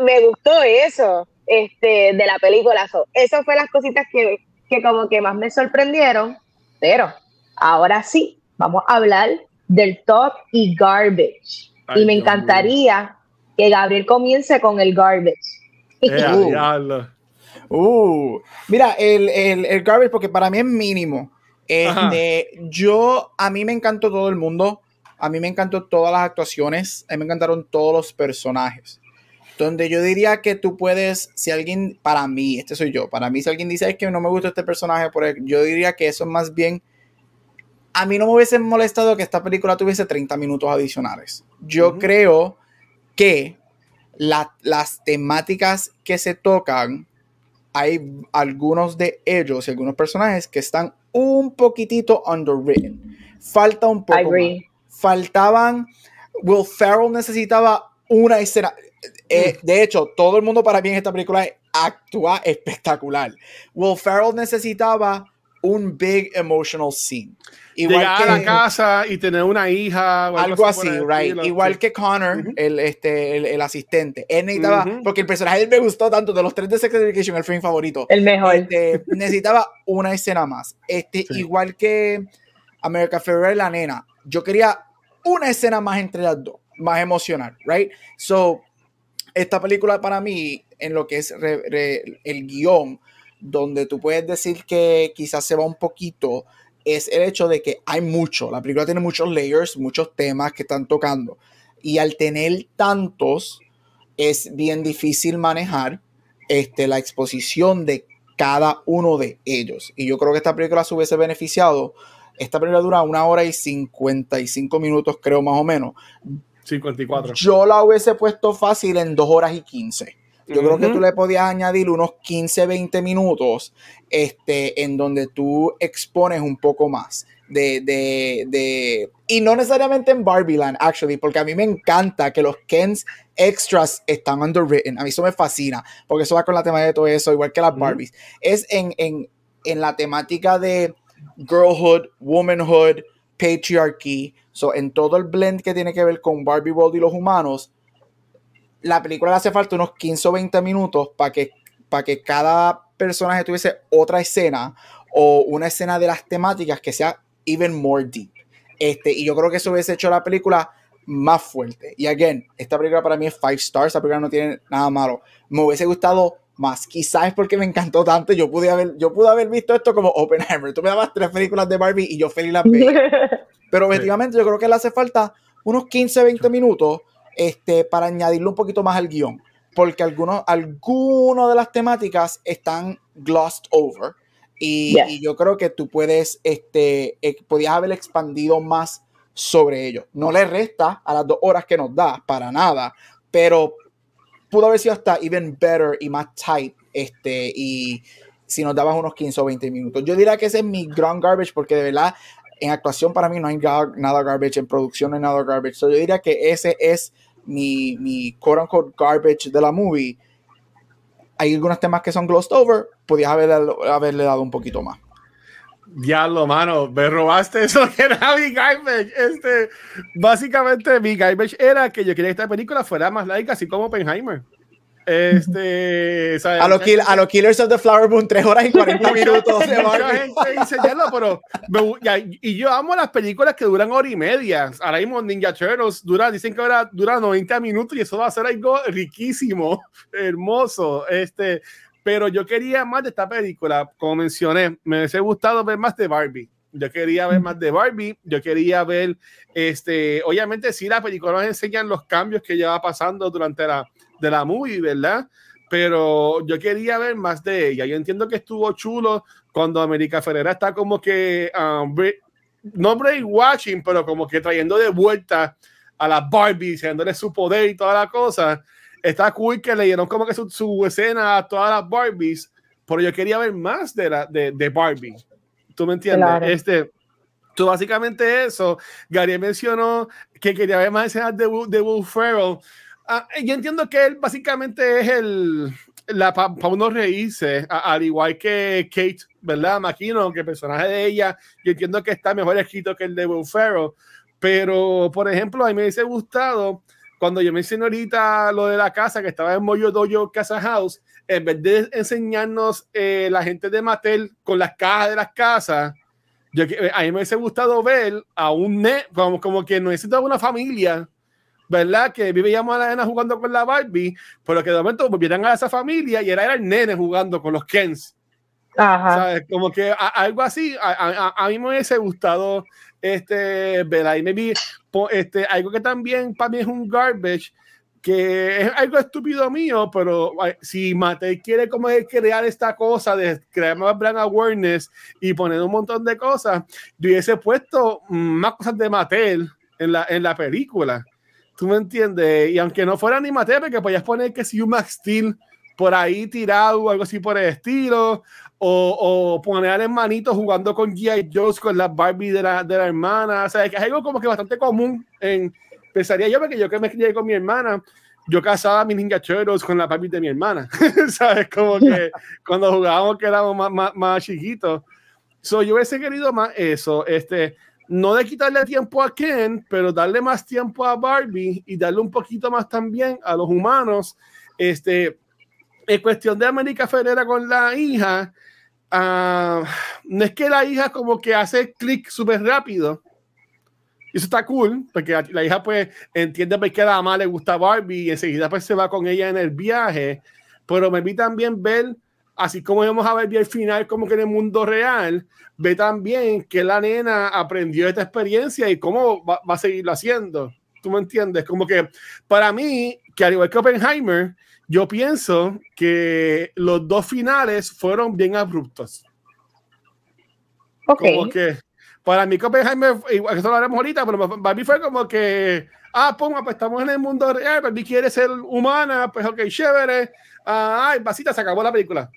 [0.00, 2.88] me gustó eso este, de la película.
[2.88, 4.38] So, eso fue las cositas que,
[4.68, 6.36] que como que más me sorprendieron.
[6.80, 7.12] Pero
[7.56, 9.30] ahora sí, vamos a hablar
[9.68, 11.72] del top y garbage.
[11.94, 13.16] y me encantaría
[13.56, 15.60] que Gabriel comience con el garbage.
[16.00, 17.06] Eh,
[17.68, 18.38] Uh,
[18.68, 21.32] mira, el, el, garbage, porque para mí es mínimo.
[21.66, 24.82] Este, yo, a mí me encantó todo el mundo.
[25.18, 27.04] A mí me encantó todas las actuaciones.
[27.08, 29.00] A mí me encantaron todos los personajes.
[29.58, 33.42] Donde yo diría que tú puedes, si alguien, para mí, este soy yo, para mí,
[33.42, 35.08] si alguien dice es que no me gusta este personaje,
[35.42, 36.82] yo diría que eso es más bien.
[37.94, 41.44] A mí no me hubiese molestado que esta película tuviese 30 minutos adicionales.
[41.62, 42.58] Yo creo
[43.14, 43.56] que
[44.18, 47.06] las temáticas que se tocan
[47.72, 48.00] hay
[48.32, 53.18] algunos de ellos y algunos personajes que están un poquitito underwritten.
[53.38, 54.18] Falta un poco.
[54.98, 55.86] Faltaban.
[56.42, 58.74] Will Ferrell necesitaba una escena.
[59.28, 63.34] Eh, de hecho, todo el mundo para mí en esta película actúa espectacular.
[63.74, 65.26] Will Ferrell necesitaba
[65.62, 67.32] un big emotional scene.
[67.74, 70.28] Igual Llegar a la casa y tener una hija.
[70.28, 71.36] algo así, right.
[71.44, 74.24] Igual que Connor, el, este, el, asistente.
[74.28, 77.44] Él necesitaba, porque el personaje me gustó tanto, de los tres de Sex Education, el
[77.44, 78.06] film favorito.
[78.08, 78.54] El mejor.
[78.54, 80.76] Este, necesitaba una escena más.
[80.88, 82.24] Este, Igual que
[82.80, 84.06] America Ferrer y la nena.
[84.24, 84.85] Yo quería
[85.26, 87.90] una escena más entre las dos, más emocional, right?
[88.16, 88.62] So,
[89.34, 93.00] esta película para mí, en lo que es el guion,
[93.40, 96.46] donde tú puedes decir que quizás se va un poquito
[96.86, 100.62] es el hecho de que hay mucho, la película tiene muchos layers, muchos temas que
[100.62, 101.36] están tocando.
[101.82, 103.60] Y al tener tantos,
[104.16, 106.00] es bien difícil manejar
[106.48, 109.92] este, la exposición de cada uno de ellos.
[109.96, 111.94] Y yo creo que esta película se hubiese beneficiado.
[112.38, 115.94] Esta película dura una hora y 55 minutos, creo más o menos.
[116.64, 117.34] 54.
[117.34, 120.16] Yo la hubiese puesto fácil en dos horas y 15.
[120.48, 123.74] Yo creo que tú le podías añadir unos 15, 20 minutos
[124.10, 130.24] este, en donde tú expones un poco más de, de, de, y no necesariamente en
[130.24, 133.06] Barbieland, actually, porque a mí me encanta que los Kens
[133.36, 134.98] extras están underwritten.
[134.98, 137.52] A mí eso me fascina, porque eso va con la temática de todo eso, igual
[137.52, 138.12] que las Barbies.
[138.40, 139.28] Es en, en,
[139.64, 140.94] en la temática de
[141.36, 143.02] girlhood, womanhood,
[143.36, 147.12] patriarchy, so en todo el blend que tiene que ver con Barbie World y los
[147.12, 147.72] humanos,
[148.82, 151.50] la película le hace falta unos 15 o 20 minutos para que,
[151.88, 154.74] para que cada personaje tuviese otra escena
[155.12, 158.30] o una escena de las temáticas que sea even more deep.
[158.78, 160.70] Este, y yo creo que eso hubiese hecho la película
[161.06, 161.94] más fuerte.
[161.96, 165.22] Y again, esta película para mí es five stars, esta película no tiene nada malo.
[165.48, 169.28] Me hubiese gustado más, quizás es porque me encantó tanto, yo pude haber, yo pude
[169.28, 170.72] haber visto esto como Oppenheimer.
[170.72, 172.92] Tú me dabas tres películas de Barbie y yo feliz las veía.
[173.70, 175.34] Pero objetivamente yo creo que le hace falta
[175.64, 177.00] unos 15, 20 minutos
[177.36, 179.42] este, para añadirle un poquito más al guion,
[179.74, 184.12] porque algunos, algunos de las temáticas están glossed over.
[184.58, 189.02] Y, yo creo que tú puedes, este, eh, podías haber expandido más
[189.34, 190.06] sobre ello.
[190.14, 192.94] No le resta a las dos horas que nos da, para nada,
[193.30, 193.74] pero
[194.50, 198.02] pudo haber sido hasta even better y más tight, este, y
[198.46, 200.04] si nos dabas unos 15 o 20 minutos.
[200.04, 202.14] Yo diría que ese es mi ground garbage, porque de verdad,
[202.60, 205.80] en actuación para mí no hay nada garbage, en producción no hay nada garbage.
[205.80, 207.12] yo diría que ese es
[207.44, 210.16] mi, mi quote unquote garbage de la movie,
[211.38, 214.98] hay algunos temas que son glossed over, podías haberle, haberle dado un poquito más.
[215.86, 219.12] Diablo, mano, me robaste eso que era mi garbage.
[219.16, 219.70] Este,
[220.14, 223.86] básicamente, mi garbage era que yo quería que esta película fuera más laica, así como
[223.86, 224.42] Oppenheimer.
[225.06, 229.64] Este, A los a Killers of the Flower Moon, 3 horas y 40 minutos.
[229.64, 230.76] Mucha gente dice,
[231.12, 231.40] pero
[232.42, 234.72] y yo amo las películas que duran hora y media.
[234.80, 238.32] Ahora mismo Ninja Turtles dura, dicen que ahora dura 90 minutos y eso va a
[238.32, 239.80] ser algo riquísimo,
[240.12, 241.06] hermoso.
[241.06, 241.62] Este,
[242.06, 246.06] pero yo quería más de esta película, como mencioné, me hubiese gustado ver más de
[246.06, 246.48] Barbie.
[246.70, 249.18] Yo quería ver más de Barbie, yo quería ver,
[249.52, 254.30] este, obviamente sí, la película nos enseñan los cambios que lleva pasando durante la, de
[254.30, 255.28] la movie, ¿verdad?
[255.68, 257.86] Pero yo quería ver más de ella.
[257.86, 261.92] Yo entiendo que estuvo chulo cuando América Ferrera está como que, um,
[262.74, 265.56] no brainwashing, pero como que trayendo de vuelta
[265.98, 268.62] a las Barbie, dándole su poder y toda la cosa.
[269.06, 272.52] Está cool que le dieron como que su, su, escena a todas las Barbies,
[272.84, 275.14] pero yo quería ver más de, la, de, de Barbie.
[275.76, 276.28] ¿Tú me entiendes?
[276.42, 276.90] Este,
[277.54, 278.78] tú básicamente eso.
[279.08, 280.08] Gary mencionó
[280.40, 282.58] que quería ver más escenas de, de Will Ferrell.
[283.06, 285.72] Ah, yo entiendo que él básicamente es el,
[286.18, 289.78] para uno reírse, al igual que Kate, ¿verdad?
[289.78, 293.26] Imagino que el personaje de ella, yo entiendo que está mejor escrito que el de
[293.26, 293.90] Will Ferrell,
[294.40, 296.82] pero por ejemplo, a mí me hubiese gustado
[297.18, 301.00] cuando yo mencioné ahorita lo de la casa que estaba en Moyo Dojo Casa House,
[301.26, 305.94] en vez de enseñarnos eh, la gente de Mattel con las cajas de las casas,
[306.52, 309.90] yo, eh, a mí me hubiese gustado ver a un ne como, como que no
[309.90, 311.08] necesita una familia
[311.68, 312.12] ¿verdad?
[312.12, 315.54] Que vivíamos a la nena jugando con la Barbie, pero que de momento volvieran a
[315.54, 318.14] esa familia y era, era el nene jugando con los Kens.
[318.76, 319.14] Ajá.
[319.14, 319.44] ¿Sabes?
[319.50, 322.64] Como que algo así, a, a, mí me hubiese gustado
[323.00, 324.52] este, ver ahí, maybe,
[325.10, 327.52] este, algo que también para mí es un garbage,
[328.00, 333.76] que es algo estúpido mío, pero si Matei quiere como crear esta cosa de crear
[333.76, 334.88] más brand awareness
[335.20, 336.62] y poner un montón de cosas,
[336.98, 341.04] yo hubiese puesto más cosas de Mattel en la, en la película.
[341.56, 342.50] ¿Tú me entiendes?
[342.50, 345.36] Y aunque no fuera ni Mateo, que podías poner que si un Max Steel
[345.76, 348.22] por ahí tirado o algo así por el estilo,
[348.58, 351.30] o, o poner al hermanito jugando con G.I.
[351.32, 354.18] Jones con la Barbie de la, de la hermana, o sea, que es algo como
[354.18, 355.52] que bastante común en,
[355.92, 357.82] pensaría yo, porque yo que me crié con mi hermana,
[358.28, 360.68] yo casaba a mis Ninja Turtles con la Barbie de mi hermana,
[361.08, 361.48] ¿sabes?
[361.48, 362.10] Como que
[362.46, 364.82] cuando jugábamos que éramos más, más, más chiquitos.
[365.40, 367.56] So, yo hubiese querido más eso, este,
[367.88, 372.10] no de quitarle tiempo a Ken, pero darle más tiempo a Barbie y darle un
[372.10, 374.16] poquito más también a los humanos.
[374.58, 375.18] Este,
[375.86, 378.32] en cuestión de América Ferrera con la hija,
[378.92, 379.64] uh,
[380.04, 383.02] no es que la hija como que hace clic súper rápido.
[384.12, 387.56] Eso está cool, porque la hija pues entiende por qué a la mamá le gusta
[387.56, 390.22] Barbie y enseguida pues se va con ella en el viaje.
[390.64, 391.96] Pero me vi también ver
[392.36, 395.26] así como vamos a ver el final como que en el mundo real,
[395.56, 400.52] ve también que la nena aprendió esta experiencia y cómo va, a seguirlo haciendo.
[400.82, 401.44] ¿Tú me entiendes?
[401.44, 401.88] Como que
[402.28, 404.36] para mí, que al igual que Oppenheimer,
[404.68, 409.04] yo pienso que los dos finales fueron bien abruptos.
[410.86, 411.58] Como que
[412.06, 416.14] para mí, Oppenheimer, igual eso lo haremos ahorita, pero para mí fue como que, ah,
[416.16, 420.12] pues, pues estamos en el mundo real, Barbie quiere ser humana, pues ok, chévere,
[420.44, 422.08] ah, ay, vasita, se acabó la película.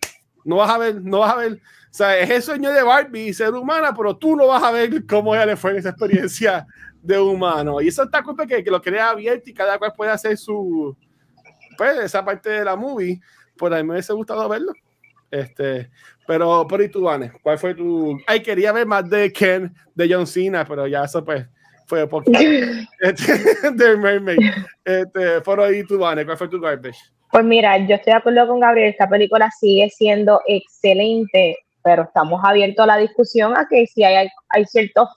[0.45, 1.53] No vas a ver, no vas a ver.
[1.53, 5.05] O sea, es el sueño de Barbie ser humana, pero tú no vas a ver
[5.07, 6.67] cómo ella le fue en esa experiencia
[7.01, 7.81] de humano.
[7.81, 10.95] Y eso está culpa que, que lo crea abierto y cada cual puede hacer su.
[11.79, 13.21] Pues esa parte de la movie.
[13.57, 14.73] Por ahí me hubiese gustado verlo.
[15.31, 15.89] Este,
[16.27, 18.19] pero, por y tú, Vane, ¿cuál fue tu.
[18.27, 21.47] Ay, quería ver más de Ken, de John Cena, pero ya eso pues
[21.85, 22.37] fue poquito.
[22.99, 24.39] este, de Mermaid.
[24.83, 26.99] Este, por ahí tú, Vane, ¿cuál fue tu garbage?
[27.31, 32.41] Pues mira, yo estoy de acuerdo con Gabriel, esta película sigue siendo excelente, pero estamos
[32.43, 35.07] abiertos a la discusión a que si hay, hay ciertos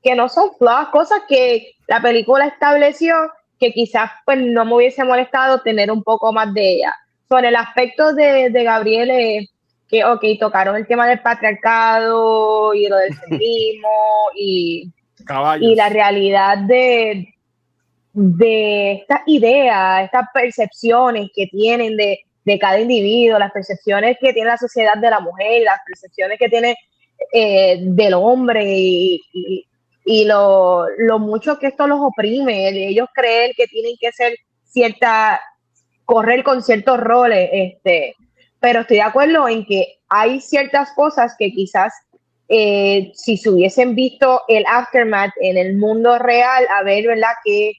[0.00, 3.16] que no son flaws, cosas que la película estableció
[3.58, 6.94] que quizás pues no me hubiese molestado tener un poco más de ella.
[7.28, 9.48] Sobre el aspecto de, de Gabriel, eh,
[9.88, 13.88] que, ok, tocaron el tema del patriarcado y lo del feminismo
[14.36, 14.92] y,
[15.60, 17.34] y la realidad de,
[18.14, 22.20] de estas ideas, estas percepciones que tienen de,
[22.60, 26.76] cada individuo, las percepciones que tiene la sociedad de la mujer, las percepciones que tiene
[27.32, 29.66] eh, del hombre y,
[30.04, 35.40] lo, mucho que esto los oprime, ellos creen que tienen que ser cierta,
[36.04, 38.16] correr con ciertos roles, este,
[38.60, 41.92] pero estoy de acuerdo en que hay ciertas cosas que quizás
[42.48, 47.32] eh, si se hubiesen visto el aftermath en el mundo real, a ver, ¿verdad?
[47.44, 47.72] Que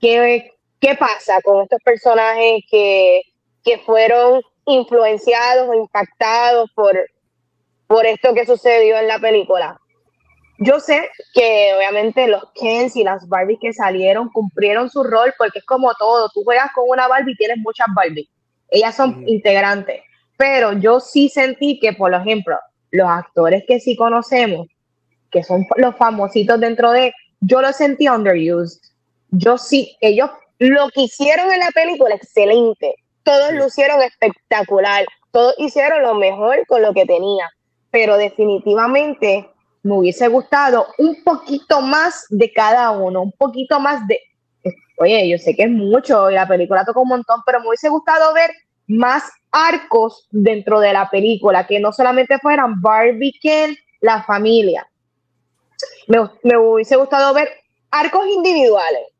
[0.00, 3.20] ¿Qué, qué pasa con estos personajes que,
[3.62, 6.98] que fueron influenciados o impactados por,
[7.86, 9.78] por esto que sucedió en la película?
[10.60, 15.58] Yo sé que obviamente los Kens y las Barbies que salieron cumplieron su rol porque
[15.58, 18.28] es como todo, tú juegas con una Barbie y tienes muchas Barbies,
[18.68, 20.02] ellas son integrantes,
[20.36, 22.56] pero yo sí sentí que, por ejemplo,
[22.90, 24.68] los actores que sí conocemos,
[25.30, 28.90] que son los famositos dentro de, yo lo sentí underused
[29.32, 32.96] yo sí, ellos lo que hicieron en la película, excelente.
[33.22, 35.06] Todos lo hicieron espectacular.
[35.30, 37.48] Todos hicieron lo mejor con lo que tenía.
[37.90, 39.48] Pero definitivamente
[39.82, 44.18] me hubiese gustado un poquito más de cada uno, un poquito más de.
[44.98, 48.34] Oye, yo sé que es mucho, la película toca un montón, pero me hubiese gustado
[48.34, 48.50] ver
[48.86, 54.86] más arcos dentro de la película, que no solamente fueran Barbie, Ken, la familia.
[56.06, 57.48] Me, me hubiese gustado ver
[57.90, 59.10] arcos individuales.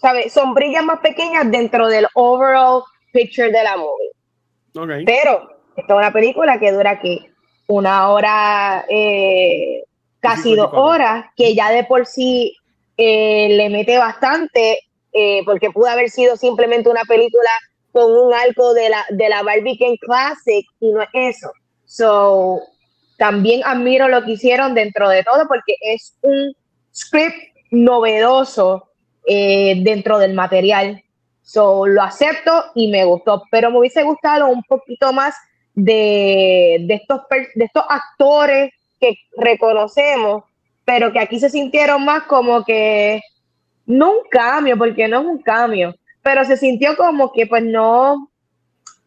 [0.00, 0.32] ¿sabes?
[0.32, 2.82] Sombrillas más pequeñas dentro del overall
[3.12, 5.04] picture de la movie.
[5.04, 7.32] Pero esta es una película que dura que
[7.68, 9.84] una hora, eh,
[10.20, 12.56] casi dos horas, que ya de por sí
[12.96, 14.80] eh, le mete bastante,
[15.12, 17.50] eh, porque pudo haber sido simplemente una película
[17.92, 21.50] con un arco de la, de la Barbie Ken Classic y no es eso.
[21.84, 22.60] So,
[23.16, 26.54] también admiro lo que hicieron dentro de todo porque es un
[26.94, 27.36] script
[27.70, 28.90] novedoso
[29.26, 31.02] eh, dentro del material.
[31.42, 35.34] So, lo acepto y me gustó, pero me hubiese gustado un poquito más
[35.78, 37.20] de, de, estos,
[37.54, 40.42] de estos actores que reconocemos,
[40.84, 43.20] pero que aquí se sintieron más como que,
[43.86, 48.28] no un cambio, porque no es un cambio, pero se sintió como que pues no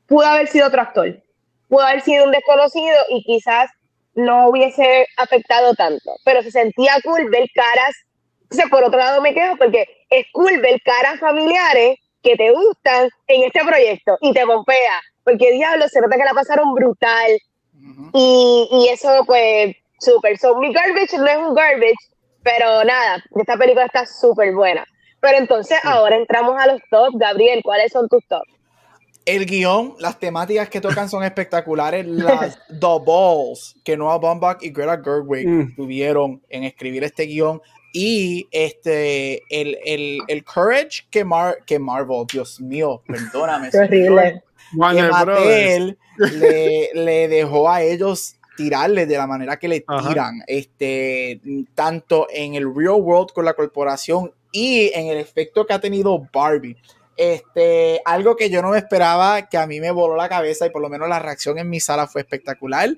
[0.08, 1.22] pudo haber sido otro actor,
[1.68, 3.70] pudo haber sido un desconocido y quizás
[4.16, 7.96] no hubiese afectado tanto, pero se sentía cool ver caras,
[8.50, 12.52] o sea, por otro lado me quedo porque es cool ver caras familiares que te
[12.52, 17.32] gustan en este proyecto y te pompea, porque diablo, se nota que la pasaron brutal
[18.14, 21.96] y, y, eso pues súper, so mi garbage no es un garbage,
[22.44, 24.86] pero nada, esta película está súper buena.
[25.22, 27.14] Pero entonces ahora entramos a los top.
[27.14, 28.42] Gabriel, ¿cuáles son tus top?
[29.26, 32.08] El guion, las temáticas que tocan son espectaculares.
[32.08, 35.76] Las The Balls que Noah Baumbach y Greta Gerwig mm.
[35.76, 37.62] tuvieron en escribir este guion.
[37.94, 43.70] Y este, el, el, el courage que, Mar que Marvel, Dios mío, perdóname.
[43.74, 44.44] horrible.
[44.72, 51.42] Que Mattel le, le dejó a ellos tirarle de la manera que le tiran, este,
[51.74, 56.28] tanto en el real world con la corporación y en el efecto que ha tenido
[56.32, 56.78] Barbie.
[57.18, 60.70] Este, algo que yo no me esperaba, que a mí me voló la cabeza y
[60.70, 62.90] por lo menos la reacción en mi sala fue espectacular.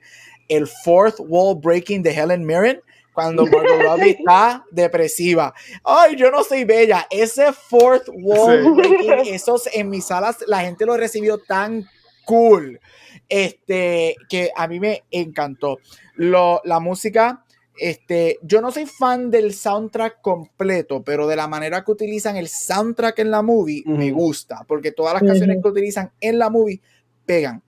[0.47, 2.81] El fourth wall breaking de Helen Mirren
[3.13, 5.53] cuando Margot Robbie está depresiva.
[5.83, 7.07] Ay, yo no soy bella.
[7.09, 11.85] Ese fourth wall breaking, esos en mis salas la gente lo recibió tan
[12.25, 12.79] cool.
[13.29, 15.79] Este, que a mí me encantó.
[16.15, 17.43] Lo, la música,
[17.77, 22.47] este, yo no soy fan del soundtrack completo, pero de la manera que utilizan el
[22.47, 26.81] soundtrack en la movie me gusta, porque todas las canciones que utilizan en la movie
[27.25, 27.63] pegan.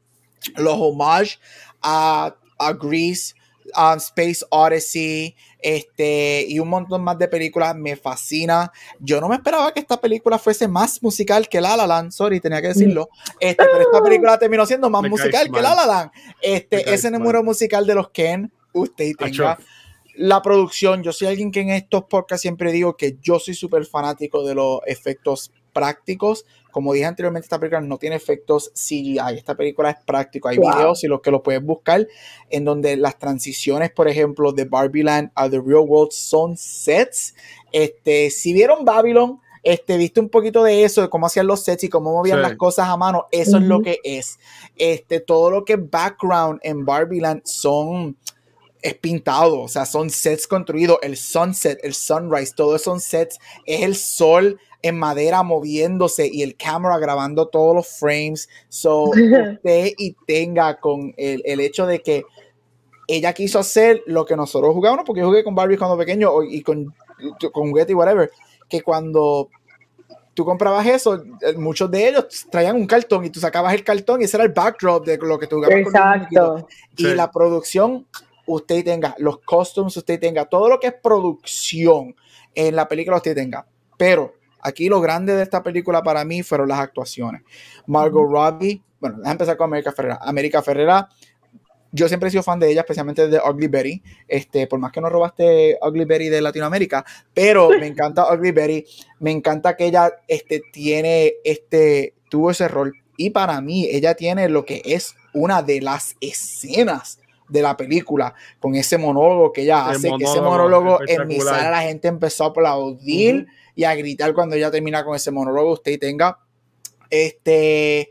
[0.58, 1.40] Los homages
[1.82, 3.35] a, a Grease,
[3.76, 8.72] a Space Odyssey, este, y un montón más de películas, me fascina.
[9.00, 12.40] Yo no me esperaba que esta película fuese más musical que La La Land, sorry,
[12.40, 13.10] tenía que decirlo.
[13.40, 16.12] Este, pero esta película terminó siendo más musical que La La Land.
[16.42, 19.58] Este, ese número musical de los Ken, usted tenga
[20.18, 23.86] la producción, yo soy alguien que en estos podcasts siempre digo que yo soy súper
[23.86, 26.46] fanático de los efectos prácticos.
[26.76, 29.38] Como dije anteriormente, esta película no tiene efectos CGI.
[29.38, 30.50] Esta película es práctico.
[30.50, 32.06] Hay videos y los que lo puedes buscar
[32.50, 37.34] en donde las transiciones, por ejemplo, de Barbie Land a The Real World son sets.
[37.72, 41.86] Este, si vieron Babylon, este, viste un poquito de eso, de cómo hacían los sets
[41.86, 43.28] y cómo movían las cosas a mano.
[43.32, 44.38] Eso es lo que es.
[44.76, 48.18] Este, todo lo que es background en Barbie Land son
[48.82, 53.82] es pintado, o sea, son sets construidos, el sunset, el sunrise, todos son sets, es
[53.82, 58.48] el sol en madera moviéndose y el cámara grabando todos los frames.
[58.70, 62.24] So, usted y tenga con el, el, hecho de que
[63.08, 66.62] ella quiso hacer lo que nosotros jugábamos, porque yo jugué con Barbie cuando pequeño y
[66.62, 66.94] con,
[67.52, 68.30] con juguete y whatever,
[68.70, 69.50] que cuando
[70.36, 74.22] tú comprabas eso, eh, muchos de ellos traían un cartón y tú sacabas el cartón
[74.22, 76.68] y ese era el backdrop de lo que tú jugabas Exacto.
[76.96, 78.06] Y la producción
[78.46, 82.16] usted tenga, los costumes usted tenga, todo lo que es producción
[82.54, 83.66] en la película usted tenga.
[83.98, 84.36] Pero
[84.66, 87.44] aquí lo grande de esta película para mí fueron las actuaciones.
[87.86, 90.20] Margot Robbie, bueno, déjame empezar con América Ferrera.
[90.22, 91.08] América Ferrera,
[91.92, 94.04] yo siempre he sido fan de ella, especialmente de Ugly Betty.
[94.28, 98.86] Este, por más que no robaste Ugly Betty de Latinoamérica, pero me encanta Ugly Betty.
[99.20, 102.94] Me encanta que ella este, tiene este, tuvo ese rol.
[103.18, 108.34] Y para mí, ella tiene lo que es una de las escenas de la película,
[108.60, 112.46] con ese monólogo que ella hace, que ese monólogo en mi sala la gente empezó
[112.46, 116.40] a aplaudir y a gritar cuando ella termina con ese monólogo, usted tenga
[117.10, 118.10] este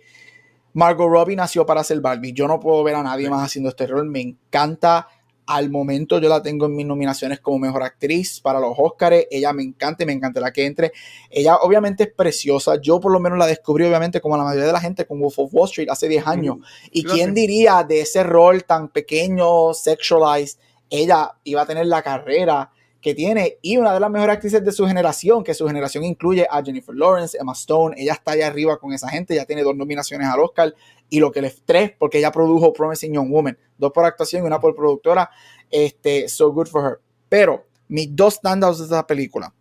[0.74, 2.32] Margot Robbie nació para ser Barbie.
[2.32, 4.07] Yo no puedo ver a nadie más haciendo este rol.
[4.07, 5.09] Me encanta
[5.47, 9.27] al momento yo la tengo en mis nominaciones como mejor actriz para los Oscars.
[9.31, 10.93] Ella me encanta y me encanta la que entre.
[11.31, 12.81] Ella obviamente es preciosa.
[12.81, 15.39] Yo por lo menos la descubrí obviamente como la mayoría de la gente con Wolf
[15.39, 16.57] of Wall Street hace 10 años.
[16.91, 20.59] Y quién diría de ese rol tan pequeño, sexualized,
[20.91, 22.70] ella iba a tener la carrera
[23.05, 26.47] que tiene y una de las mejores actrices de su generación, que su generación incluye
[26.51, 29.76] a Jennifer Lawrence, Emma Stone, ella está allá arriba con esa gente, ya tiene dos
[29.76, 30.74] nominaciones al Oscar
[31.10, 34.47] y lo que le tres, porque ella produjo Promising Young Woman, dos por actuación y
[34.47, 35.28] una por productora,
[35.70, 37.01] este, so good for her.
[37.28, 39.52] Pero mis dos standouts de esta película,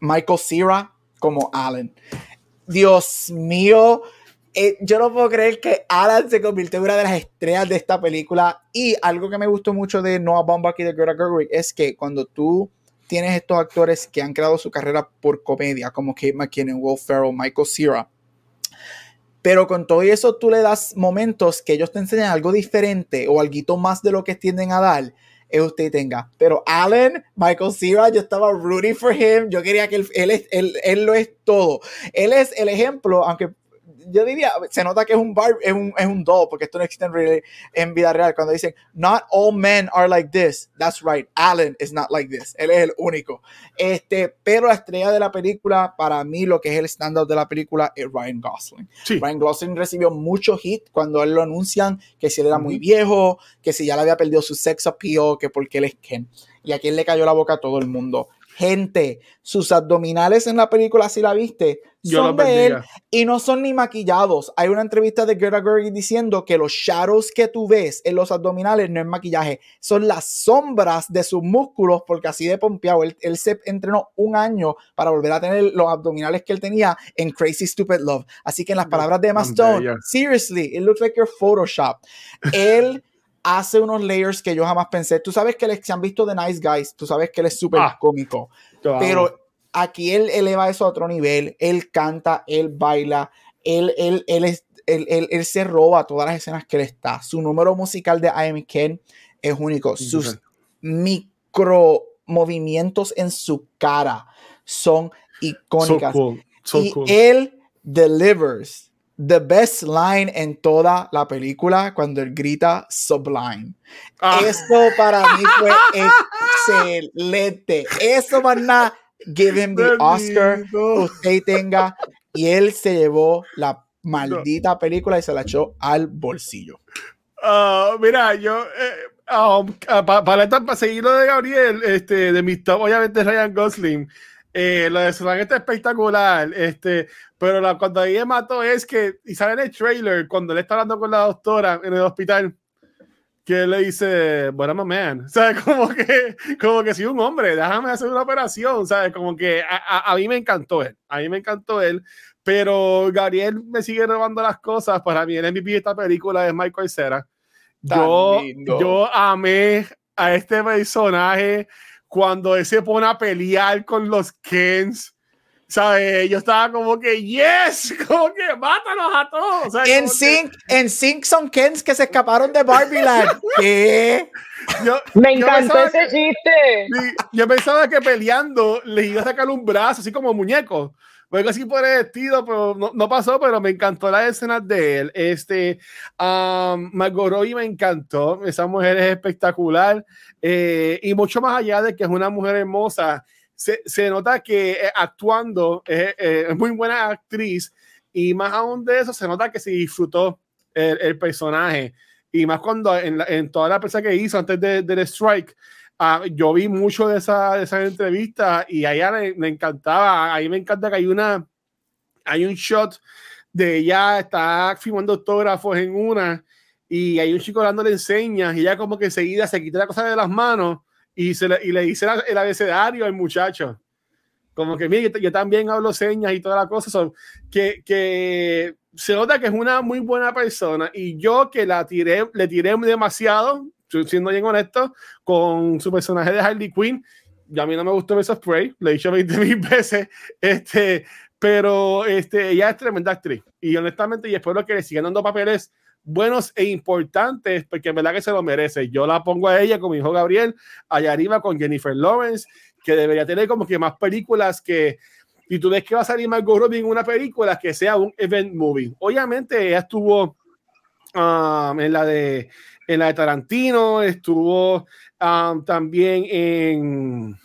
[0.00, 1.94] Michael Cera como Alan.
[2.66, 4.02] Dios mío,
[4.54, 7.76] eh, yo no puedo creer que Alan se convirtió en una de las estrellas de
[7.76, 8.62] esta película.
[8.72, 11.96] Y algo que me gustó mucho de Noah Baumbach y de Greta Gerwig es que
[11.96, 12.70] cuando tú
[13.06, 17.34] tienes estos actores que han creado su carrera por comedia, como Kate McKinnon, Will Ferrell,
[17.36, 18.08] Michael Cera,
[19.42, 23.40] Pero con todo eso tú le das momentos que ellos te enseñan algo diferente o
[23.40, 25.12] algo más de lo que tienden a dar
[25.60, 26.30] usted tenga.
[26.38, 29.48] Pero Allen, Michael Cera, yo estaba rooting for him.
[29.50, 31.80] Yo quería que él, él, él, él, lo es todo.
[32.12, 33.50] Él es el ejemplo, aunque
[34.10, 36.78] yo diría, se nota que es un bar, es un, es un doll, porque esto
[36.78, 38.34] no existe en, en, vida real.
[38.34, 42.54] Cuando dicen, not all men are like this, that's right, Alan is not like this,
[42.58, 43.42] él es el único.
[43.76, 47.34] Este, pero la estrella de la película, para mí, lo que es el estándar de
[47.34, 48.88] la película es Ryan Gosling.
[49.20, 53.38] Ryan Gosling recibió mucho hit cuando él lo anuncian, que si él era muy viejo,
[53.62, 56.28] que si ya le había perdido su sex appeal, que porque él es Ken.
[56.62, 58.28] Y a quien le cayó la boca a todo el mundo.
[58.56, 62.76] Gente, sus abdominales en la película, si la viste, son de él
[63.10, 64.52] y no son ni maquillados.
[64.56, 68.30] Hay una entrevista de Greta Gerwig diciendo que los shadows que tú ves en los
[68.30, 73.02] abdominales no es maquillaje, son las sombras de sus músculos, porque así de pompeado.
[73.02, 76.96] Él, él se entrenó un año para volver a tener los abdominales que él tenía
[77.16, 78.24] en Crazy Stupid Love.
[78.44, 81.98] Así que en las palabras de Emma Stone, seriously, it looks like your Photoshop.
[82.52, 83.02] él
[83.44, 85.20] hace unos layers que yo jamás pensé.
[85.20, 87.80] Tú sabes que se han visto de Nice Guys, tú sabes que él es súper
[87.80, 88.50] ah, cómico,
[88.82, 89.38] pero
[89.72, 91.54] aquí él eleva eso a otro nivel.
[91.60, 93.30] Él canta, él baila,
[93.62, 97.22] él, él, él, es, él, él, se roba todas las escenas que él está.
[97.22, 99.00] Su número musical de I Am Ken
[99.42, 99.96] es único.
[99.96, 100.40] Sus
[100.80, 104.26] micro movimientos en su cara
[104.64, 105.12] son
[105.42, 106.14] icónicas.
[106.72, 113.74] y él delivers the best line en toda la película cuando él grita sublime.
[114.20, 114.40] Ah.
[114.44, 115.70] Eso para mí fue
[116.68, 117.84] excelente.
[118.00, 118.92] Eso van a
[119.34, 121.96] give him the Oscar usted tenga
[122.32, 126.80] y él se llevó la maldita película y se la echó al bolsillo.
[127.42, 132.56] Ah, mira, yo eh, um, ah, para, para, seguir lo de Gabriel, este, de mi
[132.56, 134.08] top, obviamente Ryan Gosling.
[134.56, 139.16] Eh, lo de Sulan está espectacular, este, pero la, cuando ahí me mató es que,
[139.24, 142.56] y sale en el trailer, cuando él está hablando con la doctora en el hospital,
[143.44, 145.60] que le dice, bueno, my man, ¿sabes?
[145.64, 149.12] Como que, como que si un hombre, déjame hacer una operación, ¿sabes?
[149.12, 152.04] Como que a, a, mí me encantó él, a mí me encantó él,
[152.44, 156.54] pero Gabriel me sigue robando las cosas, para mí el MVP de esta película es
[156.54, 157.26] Michael Cera.
[157.82, 158.40] Yo,
[158.80, 159.86] yo amé
[160.16, 161.66] a este personaje,
[162.14, 165.12] cuando él se pone a pelear con los Kens,
[165.66, 166.30] ¿sabes?
[166.30, 169.88] Yo estaba como que, yes, como que mátanos a todos.
[169.88, 173.40] En, Sync, en Sync son Kens que se escaparon de Barbie Land.
[173.56, 174.30] ¿Qué?
[175.14, 176.86] Me encantó ese chiste.
[177.32, 180.94] yo pensaba que peleando le iba a sacar un brazo, así como muñeco.
[181.36, 184.98] Algo así por el estilo, pero no, no, pasó, pero me encantó la escena de
[184.98, 185.12] él.
[185.14, 185.78] Este,
[186.18, 190.04] um, Margot Robbie me encantó, esa mujer es espectacular.
[190.40, 193.24] Eh, y mucho más allá de que es una mujer hermosa,
[193.54, 197.74] se, se nota que eh, actuando es, eh, es, muy buena actriz.
[198.12, 200.40] Y más aún de eso se nota que se disfrutó
[200.72, 201.94] el, el personaje.
[202.30, 205.02] Y más cuando en, la, en toda la prensa que hizo antes del de, de
[205.02, 205.56] strike
[205.98, 210.34] Ah, yo vi mucho de esa, de esa entrevista y a ella le, encantaba.
[210.34, 211.46] A mí me encanta que hay una,
[212.24, 213.00] hay un shot
[213.52, 216.44] de ella está firmando autógrafos en una
[216.88, 220.04] y hay un chico dándole enseñas y ella como que enseguida se quita la cosa
[220.04, 220.78] de las manos
[221.14, 223.80] y, se le, y le dice el abecedario al muchacho.
[224.54, 226.90] Como que, mire, yo, también hablo señas y toda la cosa.
[226.90, 227.12] Son,
[227.50, 232.28] que, que se nota que es una muy buena persona y yo que la tiré,
[232.32, 237.04] le tiré demasiado, siendo bien honesto, con su personaje de Harley Quinn,
[237.48, 240.08] y a mí no me gustó ese spray, le he dicho 20 mil veces,
[240.40, 241.04] este,
[241.38, 243.42] pero este, ella es tremenda actriz.
[243.60, 248.12] Y honestamente, y espero que le sigan dando papeles buenos e importantes, porque en verdad
[248.12, 248.88] que se lo merece.
[248.90, 250.54] Yo la pongo a ella con mi hijo Gabriel,
[250.88, 252.46] allá arriba con Jennifer Lawrence,
[252.84, 254.98] que debería tener como que más películas que,
[255.48, 258.12] y tú ves que va a salir Margot Robbie en una película que sea un
[258.16, 258.94] event movie.
[258.98, 260.36] Obviamente ella estuvo
[261.14, 262.50] um, en la de
[262.86, 264.86] en la de Tarantino, estuvo
[265.20, 267.36] um, también en.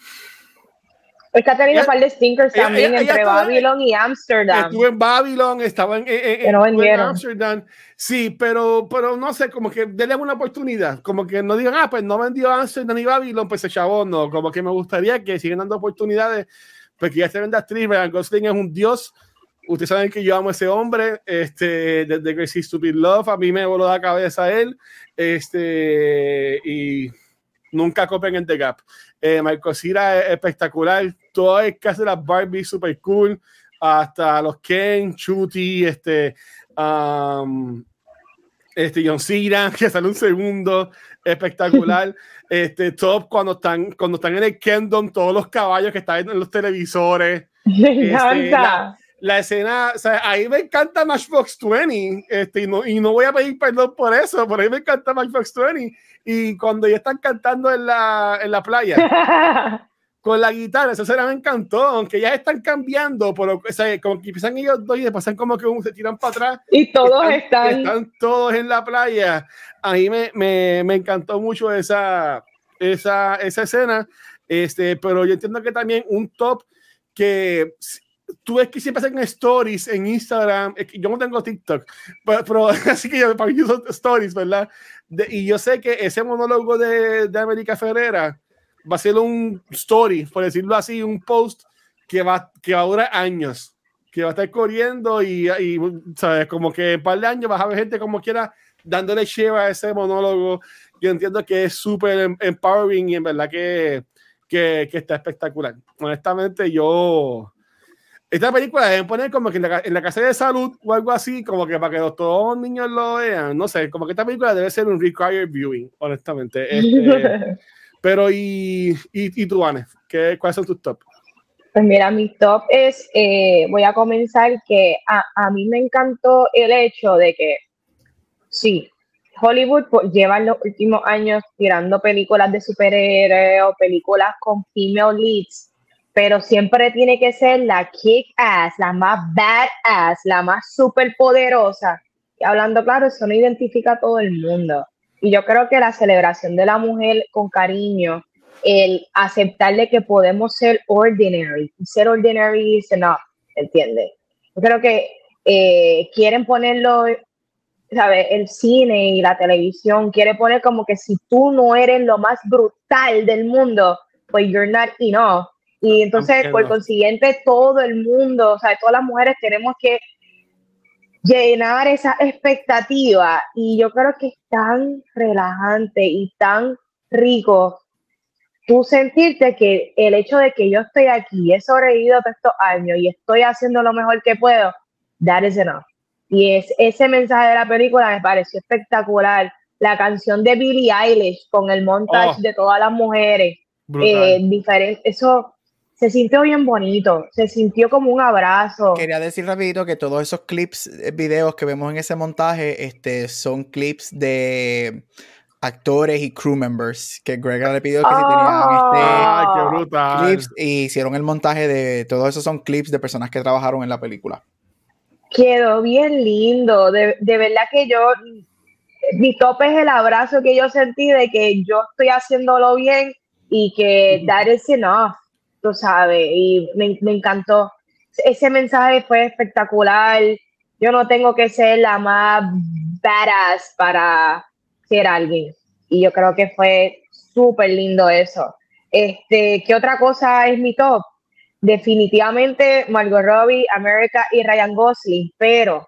[1.32, 4.66] Es que ha tenido un par de stinkers también entre Babylon y Amsterdam.
[4.66, 7.64] Estuvo en Babylon, estaba en, en, en, Amsterdam.
[7.96, 11.02] Sí, pero, pero no sé, como que denle una oportunidad.
[11.02, 14.06] Como que no digan, ah, pues no vendió Amsterdam ni Babylon, pues se chavó.
[14.06, 16.48] No, como que me gustaría que sigan dando oportunidades.
[16.98, 19.14] Porque ya se vende actriz, Ryan Gosling es un dios
[19.70, 23.52] Ustedes saben que yo amo a ese hombre, este, desde Crazy Stupid Love, a mí
[23.52, 24.76] me voló la cabeza él,
[25.16, 27.12] este, y
[27.72, 28.82] nunca copen en The Gap.
[29.22, 29.44] Eh,
[29.74, 33.40] Cera es espectacular, todo es que hace las Barbie super cool,
[33.80, 36.34] hasta los Ken, Chuty, este,
[36.76, 37.86] um,
[38.76, 40.90] este John Cena, que sale un segundo,
[41.24, 42.16] espectacular.
[42.50, 46.40] este, top cuando están, cuando están en el Kingdom, todos los caballos que están en
[46.40, 47.46] los televisores.
[47.66, 52.86] Me este, encanta la escena, o sea, ahí me encanta Matchbox 20, este, y, no,
[52.86, 55.98] y no voy a pedir perdón por eso, pero ahí me encanta Matchbox 20.
[56.26, 58.98] Y cuando ya están cantando en la, en la playa,
[60.22, 64.22] con la guitarra, esa escena me encantó, aunque ya están cambiando, pero, o sea, como
[64.22, 66.60] que empiezan ellos dos y pasan como que se tiran para atrás.
[66.72, 69.48] Y todos están, están, todos en la playa.
[69.82, 72.44] Ahí me, me, me encantó mucho esa,
[72.80, 74.08] esa, esa escena,
[74.48, 76.64] este, pero yo entiendo que también un top
[77.14, 77.76] que
[78.44, 80.76] tú ves que siempre hacen stories en Instagram.
[80.94, 81.86] Yo no tengo TikTok,
[82.26, 84.70] pero, así que yo para mí son stories, ¿verdad?
[85.30, 88.40] y yo sé que ese monólogo de, de América Ferrera
[88.90, 91.64] va a ser un story, por decirlo así, un post
[92.08, 93.76] que va, que va a durar años,
[94.12, 95.80] que va a estar corriendo y, y
[96.16, 96.48] ¿sabes?
[96.48, 98.54] Como que en par de años vas a ver gente como quiera
[98.84, 100.62] dándole lleva a ese monólogo.
[101.02, 104.04] Yo entiendo que es súper em, empowering y en verdad que,
[104.48, 105.76] que, que está espectacular.
[106.00, 107.54] Honestamente, yo
[108.32, 111.12] esta película deben poner como que en la, en la, casa de salud o algo
[111.12, 113.58] así, como que para que todos los niños lo vean.
[113.58, 116.78] No sé, como que esta película debe ser un required viewing, honestamente.
[116.78, 117.58] Este,
[118.02, 119.86] pero, ¿y, y, y tú, Anne?
[120.08, 121.00] ¿Qué, ¿Cuáles son tus top?
[121.74, 126.48] Pues mira, mi top es, eh, voy a comenzar que a, a, mí me encantó
[126.54, 127.58] el hecho de que,
[128.50, 128.92] sí,
[129.42, 135.69] Hollywood lleva en los últimos años tirando películas de superhéroes o películas con female leads
[136.14, 142.02] pero siempre tiene que ser la kick ass, la más badass, la más super poderosa.
[142.40, 144.86] Y hablando claro, eso no identifica a todo el mundo.
[145.22, 148.24] Y yo creo que la celebración de la mujer con cariño,
[148.64, 153.20] el aceptarle que podemos ser ordinary, ser ordinary is enough,
[153.56, 154.12] ¿entiendes?
[154.56, 155.10] Yo creo que
[155.46, 157.06] eh, quieren ponerlo,
[157.92, 158.28] ¿sabes?
[158.30, 162.40] El cine y la televisión quiere poner como que si tú no eres lo más
[162.46, 165.48] brutal del mundo, pues you're not enough
[165.82, 170.00] y entonces, por consiguiente, todo el mundo, o sea, todas las mujeres tenemos que
[171.24, 173.42] llenar esa expectativa.
[173.56, 176.76] Y yo creo que es tan relajante y tan
[177.10, 177.80] rico
[178.68, 182.98] tú sentirte que el hecho de que yo estoy aquí, he sobrevivido todos estos años
[183.00, 184.72] y estoy haciendo lo mejor que puedo,
[185.26, 185.84] that is enough.
[186.28, 189.52] Y es, ese mensaje de la película me pareció espectacular.
[189.80, 192.42] La canción de Billie Eilish con el montaje oh.
[192.42, 193.58] de todas las mujeres.
[194.02, 195.56] Eh, diferente, eso
[196.00, 198.94] se sintió bien bonito, se sintió como un abrazo.
[198.94, 203.28] Quería decir rapidito que todos esos clips, eh, videos que vemos en ese montaje, este,
[203.28, 205.04] son clips de
[205.60, 210.26] actores y crew members que Greg le pidió que si tenían este Ay, qué brutal.
[210.26, 213.90] clips y hicieron el montaje de todos esos son clips de personas que trabajaron en
[213.90, 214.42] la película.
[215.30, 218.00] Quedó bien lindo, de, de verdad que yo
[219.18, 223.12] mi tope es el abrazo que yo sentí de que yo estoy haciéndolo bien
[223.50, 225.12] y que that is enough
[225.62, 227.72] tú sabes, y me, me encantó.
[228.24, 230.22] Ese mensaje fue espectacular.
[230.80, 232.44] Yo no tengo que ser la más
[233.02, 234.46] badass para
[234.88, 235.54] ser alguien.
[235.90, 238.56] Y yo creo que fue súper lindo eso.
[238.92, 241.02] Este, ¿qué otra cosa es mi top?
[241.62, 245.88] Definitivamente Margot Robbie, America y Ryan Gosling, pero,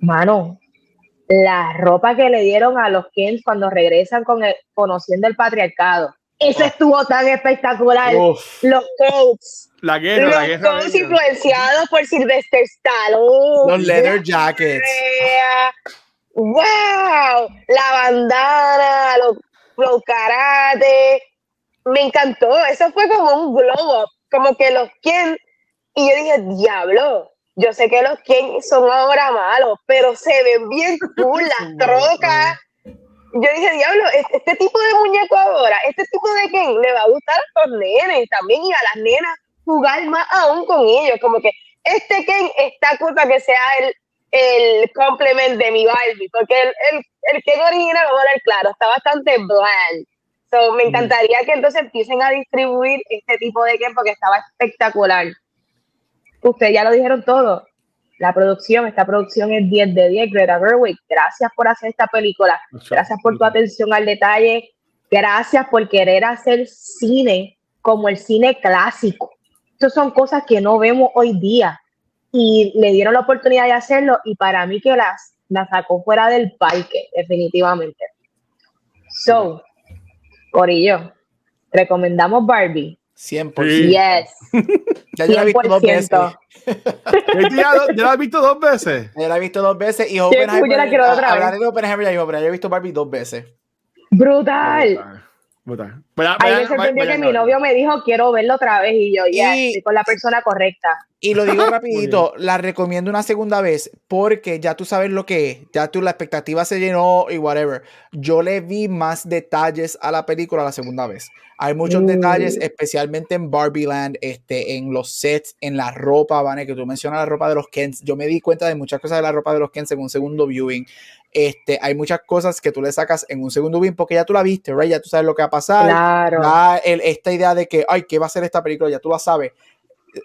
[0.00, 0.58] mano,
[1.28, 6.14] la ropa que le dieron a los Kens cuando regresan con el, conociendo el patriarcado.
[6.38, 8.14] Eso estuvo tan espectacular.
[8.14, 8.62] Uf.
[8.62, 9.70] Los coats.
[9.80, 10.70] La guerra, los la guerra.
[10.70, 13.72] coats influenciados por Sylvester Stallone.
[13.72, 14.88] Los leather jackets.
[16.34, 17.48] ¡Wow!
[17.68, 19.36] La bandana, los,
[19.76, 21.22] los karate.
[21.84, 22.64] Me encantó.
[22.66, 24.08] Eso fue como un glow up.
[24.30, 25.36] Como que los Ken.
[25.94, 27.32] Y yo dije, diablo.
[27.56, 32.56] Yo sé que los Ken son ahora malos, pero se ven bien cool las trocas
[33.32, 37.08] yo dije, diablo, este tipo de muñeco ahora, este tipo de Ken le va a
[37.08, 41.18] gustar a los nenes también y a las nenas jugar más aún con ellos.
[41.20, 41.50] Como que
[41.84, 43.94] este Ken está para que sea el,
[44.30, 48.70] el complement de mi Barbie, porque el, el, el Ken original, vamos a ver claro,
[48.70, 50.06] está bastante bland.
[50.50, 55.26] So, me encantaría que entonces empiecen a distribuir este tipo de Ken porque estaba espectacular.
[56.40, 57.67] Ustedes ya lo dijeron todo
[58.18, 62.60] la producción, esta producción es 10 de 10, Greta Gerwig, gracias por hacer esta película,
[62.90, 64.70] gracias por tu atención al detalle,
[65.10, 69.30] gracias por querer hacer cine como el cine clásico.
[69.72, 71.80] Estas son cosas que no vemos hoy día
[72.32, 76.28] y le dieron la oportunidad de hacerlo y para mí que las, las sacó fuera
[76.28, 78.04] del parque, definitivamente.
[79.24, 79.62] So,
[80.50, 81.12] Corillo,
[81.70, 82.98] recomendamos Barbie.
[83.18, 83.90] 100%.
[83.90, 84.30] Yes.
[85.16, 86.10] ya yo la he visto dos veces.
[87.50, 89.10] ¿Ya, la has visto dos veces?
[89.16, 90.70] Ya la he visto dos veces y Oppenheimer.
[90.70, 91.58] Yo la quiero otra vez.
[91.58, 93.44] de Oppenheimer ya yo he visto Barbie dos veces.
[94.10, 94.94] Brutal.
[94.94, 95.27] Brutal.
[96.38, 99.56] Ahí me sorprendió que mi novio me dijo, quiero verlo otra vez, y yo, ya,
[99.56, 100.88] estoy con la persona correcta.
[101.20, 105.50] Y lo digo rapidito, la recomiendo una segunda vez, porque ya tú sabes lo que
[105.50, 107.82] es, ya tú la expectativa se llenó y whatever.
[108.12, 111.28] Yo le vi más detalles a la película la segunda vez.
[111.60, 112.62] Hay muchos detalles, mm.
[112.62, 117.18] especialmente en Barbie Land, este, en los sets, en la ropa, Vane, que tú mencionas
[117.18, 118.00] la ropa de los Kens.
[118.04, 120.08] Yo me di cuenta de muchas cosas de la ropa de los Kens en un
[120.08, 120.86] segundo viewing.
[121.30, 124.32] Este, hay muchas cosas que tú le sacas en un segundo viewing porque ya tú
[124.32, 124.90] la viste, right?
[124.90, 125.86] Ya tú sabes lo que va a pasar.
[125.86, 126.42] Claro.
[126.84, 128.90] esta idea de que, ay, ¿qué va a ser esta película?
[128.90, 129.52] Ya tú la sabes.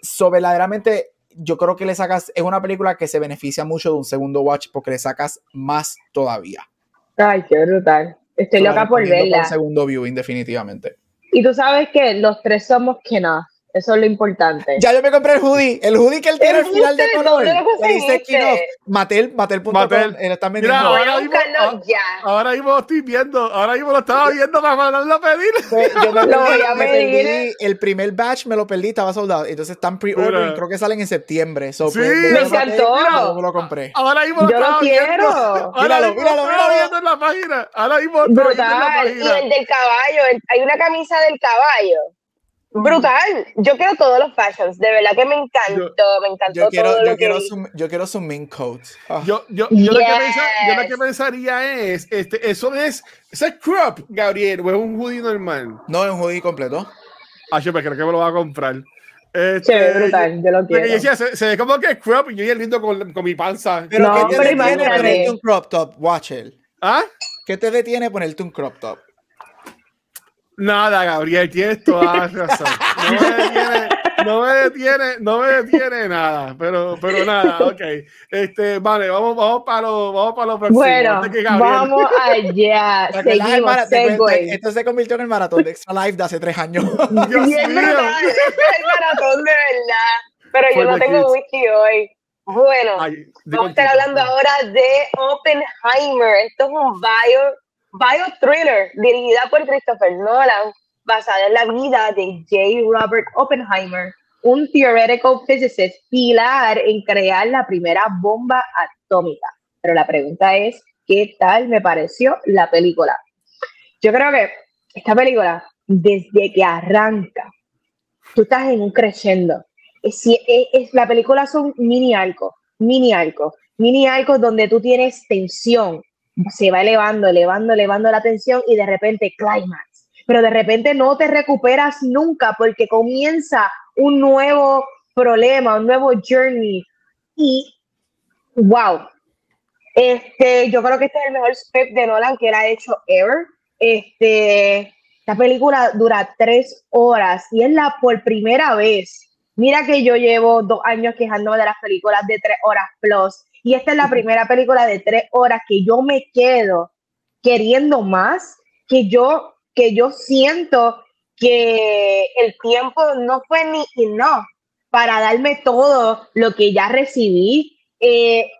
[0.02, 3.98] So, verdaderamente, yo creo que le sacas, es una película que se beneficia mucho de
[3.98, 6.62] un segundo watch porque le sacas más todavía.
[7.16, 8.16] Ay, qué brutal.
[8.36, 9.40] Estoy loca por verla.
[9.40, 10.96] Un segundo viewing, definitivamente.
[11.32, 13.44] Y tú sabes que los tres somos que no.
[13.74, 14.76] Eso es lo importante.
[14.80, 15.80] Ya yo me compré el hoodie.
[15.82, 17.44] El hoodie que él tiene al final de color.
[17.82, 18.46] Que dice Kino.
[18.86, 19.74] Matel, Matel.com.
[19.74, 20.16] Matel.
[20.20, 21.36] Él está Mira, ahora, mismo,
[22.22, 23.40] ahora mismo lo estoy viendo.
[23.52, 25.50] Ahora mismo lo estaba viendo para mandarlo a pedir.
[26.04, 29.44] Yo me, lo voy a me perdí, el primer batch me lo perdí, estaba soldado.
[29.44, 30.54] Entonces están pre-order.
[30.54, 31.72] Creo que salen en septiembre.
[31.72, 32.96] sí, pues, me encantó.
[33.34, 33.90] Yo lo compré.
[33.96, 35.28] Ahora mismo lo yo lo quiero.
[35.28, 36.74] Ahora míralo, míralo, míralo.
[36.74, 37.68] viendo en la página.
[37.74, 39.24] Ahora mismo lo viendo en la página.
[39.24, 40.40] Y el del caballo.
[40.48, 41.98] hay una camisa del caballo.
[42.74, 43.46] Brutal.
[43.56, 44.78] Yo quiero todos los fashions.
[44.78, 45.94] De verdad que me encantó.
[46.20, 48.80] me encantó yo quiero, todo yo quiero Su, yo quiero su main coat.
[49.08, 49.22] Ah.
[49.24, 54.76] Yo, yo, yo, lo que pensaría es, este, eso es, ese crop, Gabriel, o es
[54.76, 55.80] un hoodie normal.
[55.86, 56.88] No, es un hoodie completo.
[57.52, 58.82] Ah, yo creo que me lo va a comprar.
[59.32, 60.86] Este, brutal, yo lo quiero.
[60.86, 63.86] Decía, se, ve como que es crop y yo ya lindo con, con mi panza.
[63.88, 65.94] Pero no, ¿qué te detiene ponerte un crop top?
[65.98, 66.54] Watch it.
[66.80, 67.04] ¿Ah?
[67.46, 68.98] ¿Qué te detiene ponerte un crop top?
[70.56, 72.66] Nada, Gabriel, tienes toda razón.
[73.08, 73.88] No me detiene,
[74.24, 77.80] no me detiene, no me detiene nada, pero, pero nada, ok.
[78.30, 80.78] Este, vale, vamos, vamos para lo, vamos para lo próximo.
[80.78, 81.20] Bueno,
[81.58, 83.10] vamos allá.
[83.22, 83.76] Seguimos,
[84.32, 86.84] Esto se convirtió en el maratón de Extra Life de hace tres años.
[87.28, 87.58] Dios mío.
[87.58, 87.74] es el
[88.84, 90.14] maratón de verdad.
[90.52, 92.10] Pero yo no tengo wiki hoy.
[92.46, 92.98] Bueno,
[93.46, 96.46] vamos a estar hablando ahora de Oppenheimer.
[96.46, 97.40] Esto es un bio
[97.94, 100.72] bio thriller dirigida por Christopher Nolan,
[101.04, 102.80] basada en la vida de J.
[102.90, 104.12] Robert Oppenheimer,
[104.42, 109.46] un theoretical physicist pilar en crear la primera bomba atómica.
[109.80, 113.16] Pero la pregunta es, ¿qué tal me pareció la película?
[114.02, 114.50] Yo creo que
[114.94, 117.50] esta película, desde que arranca,
[118.34, 119.64] tú estás en un crescendo.
[120.02, 126.02] Es, es, la película son mini arcos, mini arcos, mini arcos donde tú tienes tensión,
[126.50, 130.08] se va elevando, elevando, elevando la tensión y de repente climax.
[130.26, 134.84] Pero de repente no te recuperas nunca porque comienza un nuevo
[135.14, 136.82] problema, un nuevo journey.
[137.36, 137.74] Y
[138.56, 139.00] wow,
[139.94, 143.46] este, yo creo que este es el mejor script de Nolan que era hecho ever.
[143.78, 149.30] Este, esta película dura tres horas y es la por primera vez.
[149.56, 153.74] Mira que yo llevo dos años quejándome de las películas de tres horas plus y
[153.74, 156.92] esta es la primera película de tres horas que yo me quedo
[157.42, 161.02] queriendo más, que yo, que yo siento
[161.34, 164.44] que el tiempo no fue ni no
[164.90, 167.78] para darme todo lo que ya recibí.
[168.00, 168.50] Eh,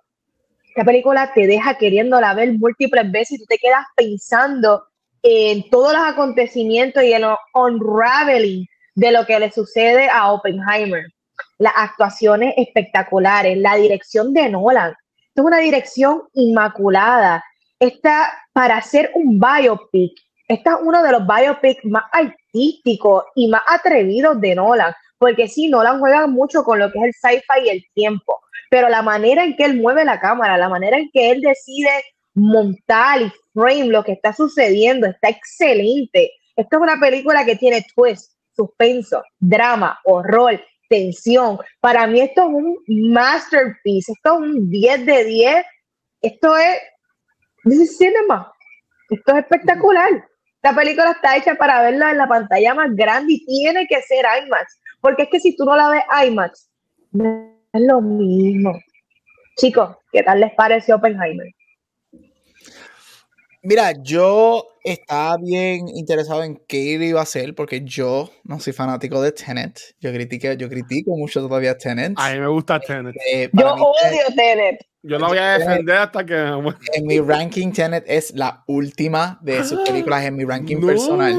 [0.70, 4.86] esta película te deja queriéndola ver múltiples veces y tú te quedas pensando
[5.22, 11.13] en todos los acontecimientos y en los unraveling de lo que le sucede a Oppenheimer
[11.64, 14.90] las actuaciones espectaculares, la dirección de Nolan.
[14.90, 17.42] Esto es una dirección inmaculada.
[17.80, 20.12] Está para hacer un biopic.
[20.46, 25.68] Esta es uno de los biopics más artísticos y más atrevidos de Nolan, porque sí,
[25.68, 29.42] Nolan juega mucho con lo que es el sci-fi y el tiempo, pero la manera
[29.42, 31.88] en que él mueve la cámara, la manera en que él decide
[32.34, 36.30] montar y frame lo que está sucediendo, está excelente.
[36.56, 41.58] Esto es una película que tiene twist, suspenso, drama, horror, tensión.
[41.80, 42.78] Para mí esto es un
[43.12, 45.66] masterpiece, esto es un 10 de 10,
[46.22, 46.78] esto es,
[47.64, 48.52] this cinema,
[49.10, 50.10] esto es espectacular.
[50.56, 54.24] Esta película está hecha para verla en la pantalla más grande y tiene que ser
[54.44, 56.70] IMAX, porque es que si tú no la ves IMAX,
[57.12, 58.72] no es lo mismo.
[59.56, 61.46] Chicos, ¿qué tal les pareció Oppenheimer?
[63.66, 69.22] Mira, yo estaba bien interesado en qué iba a hacer, porque yo no soy fanático
[69.22, 69.80] de Tenet.
[70.00, 72.12] Yo critico, yo critico mucho todavía Tenet.
[72.16, 73.16] A mí me gusta Tenet.
[73.32, 74.86] Eh, yo odio Tenet.
[75.02, 76.34] Yo la voy a defender hasta que.
[76.92, 81.32] En mi ranking, Tenet es la última de sus películas en mi ranking personal.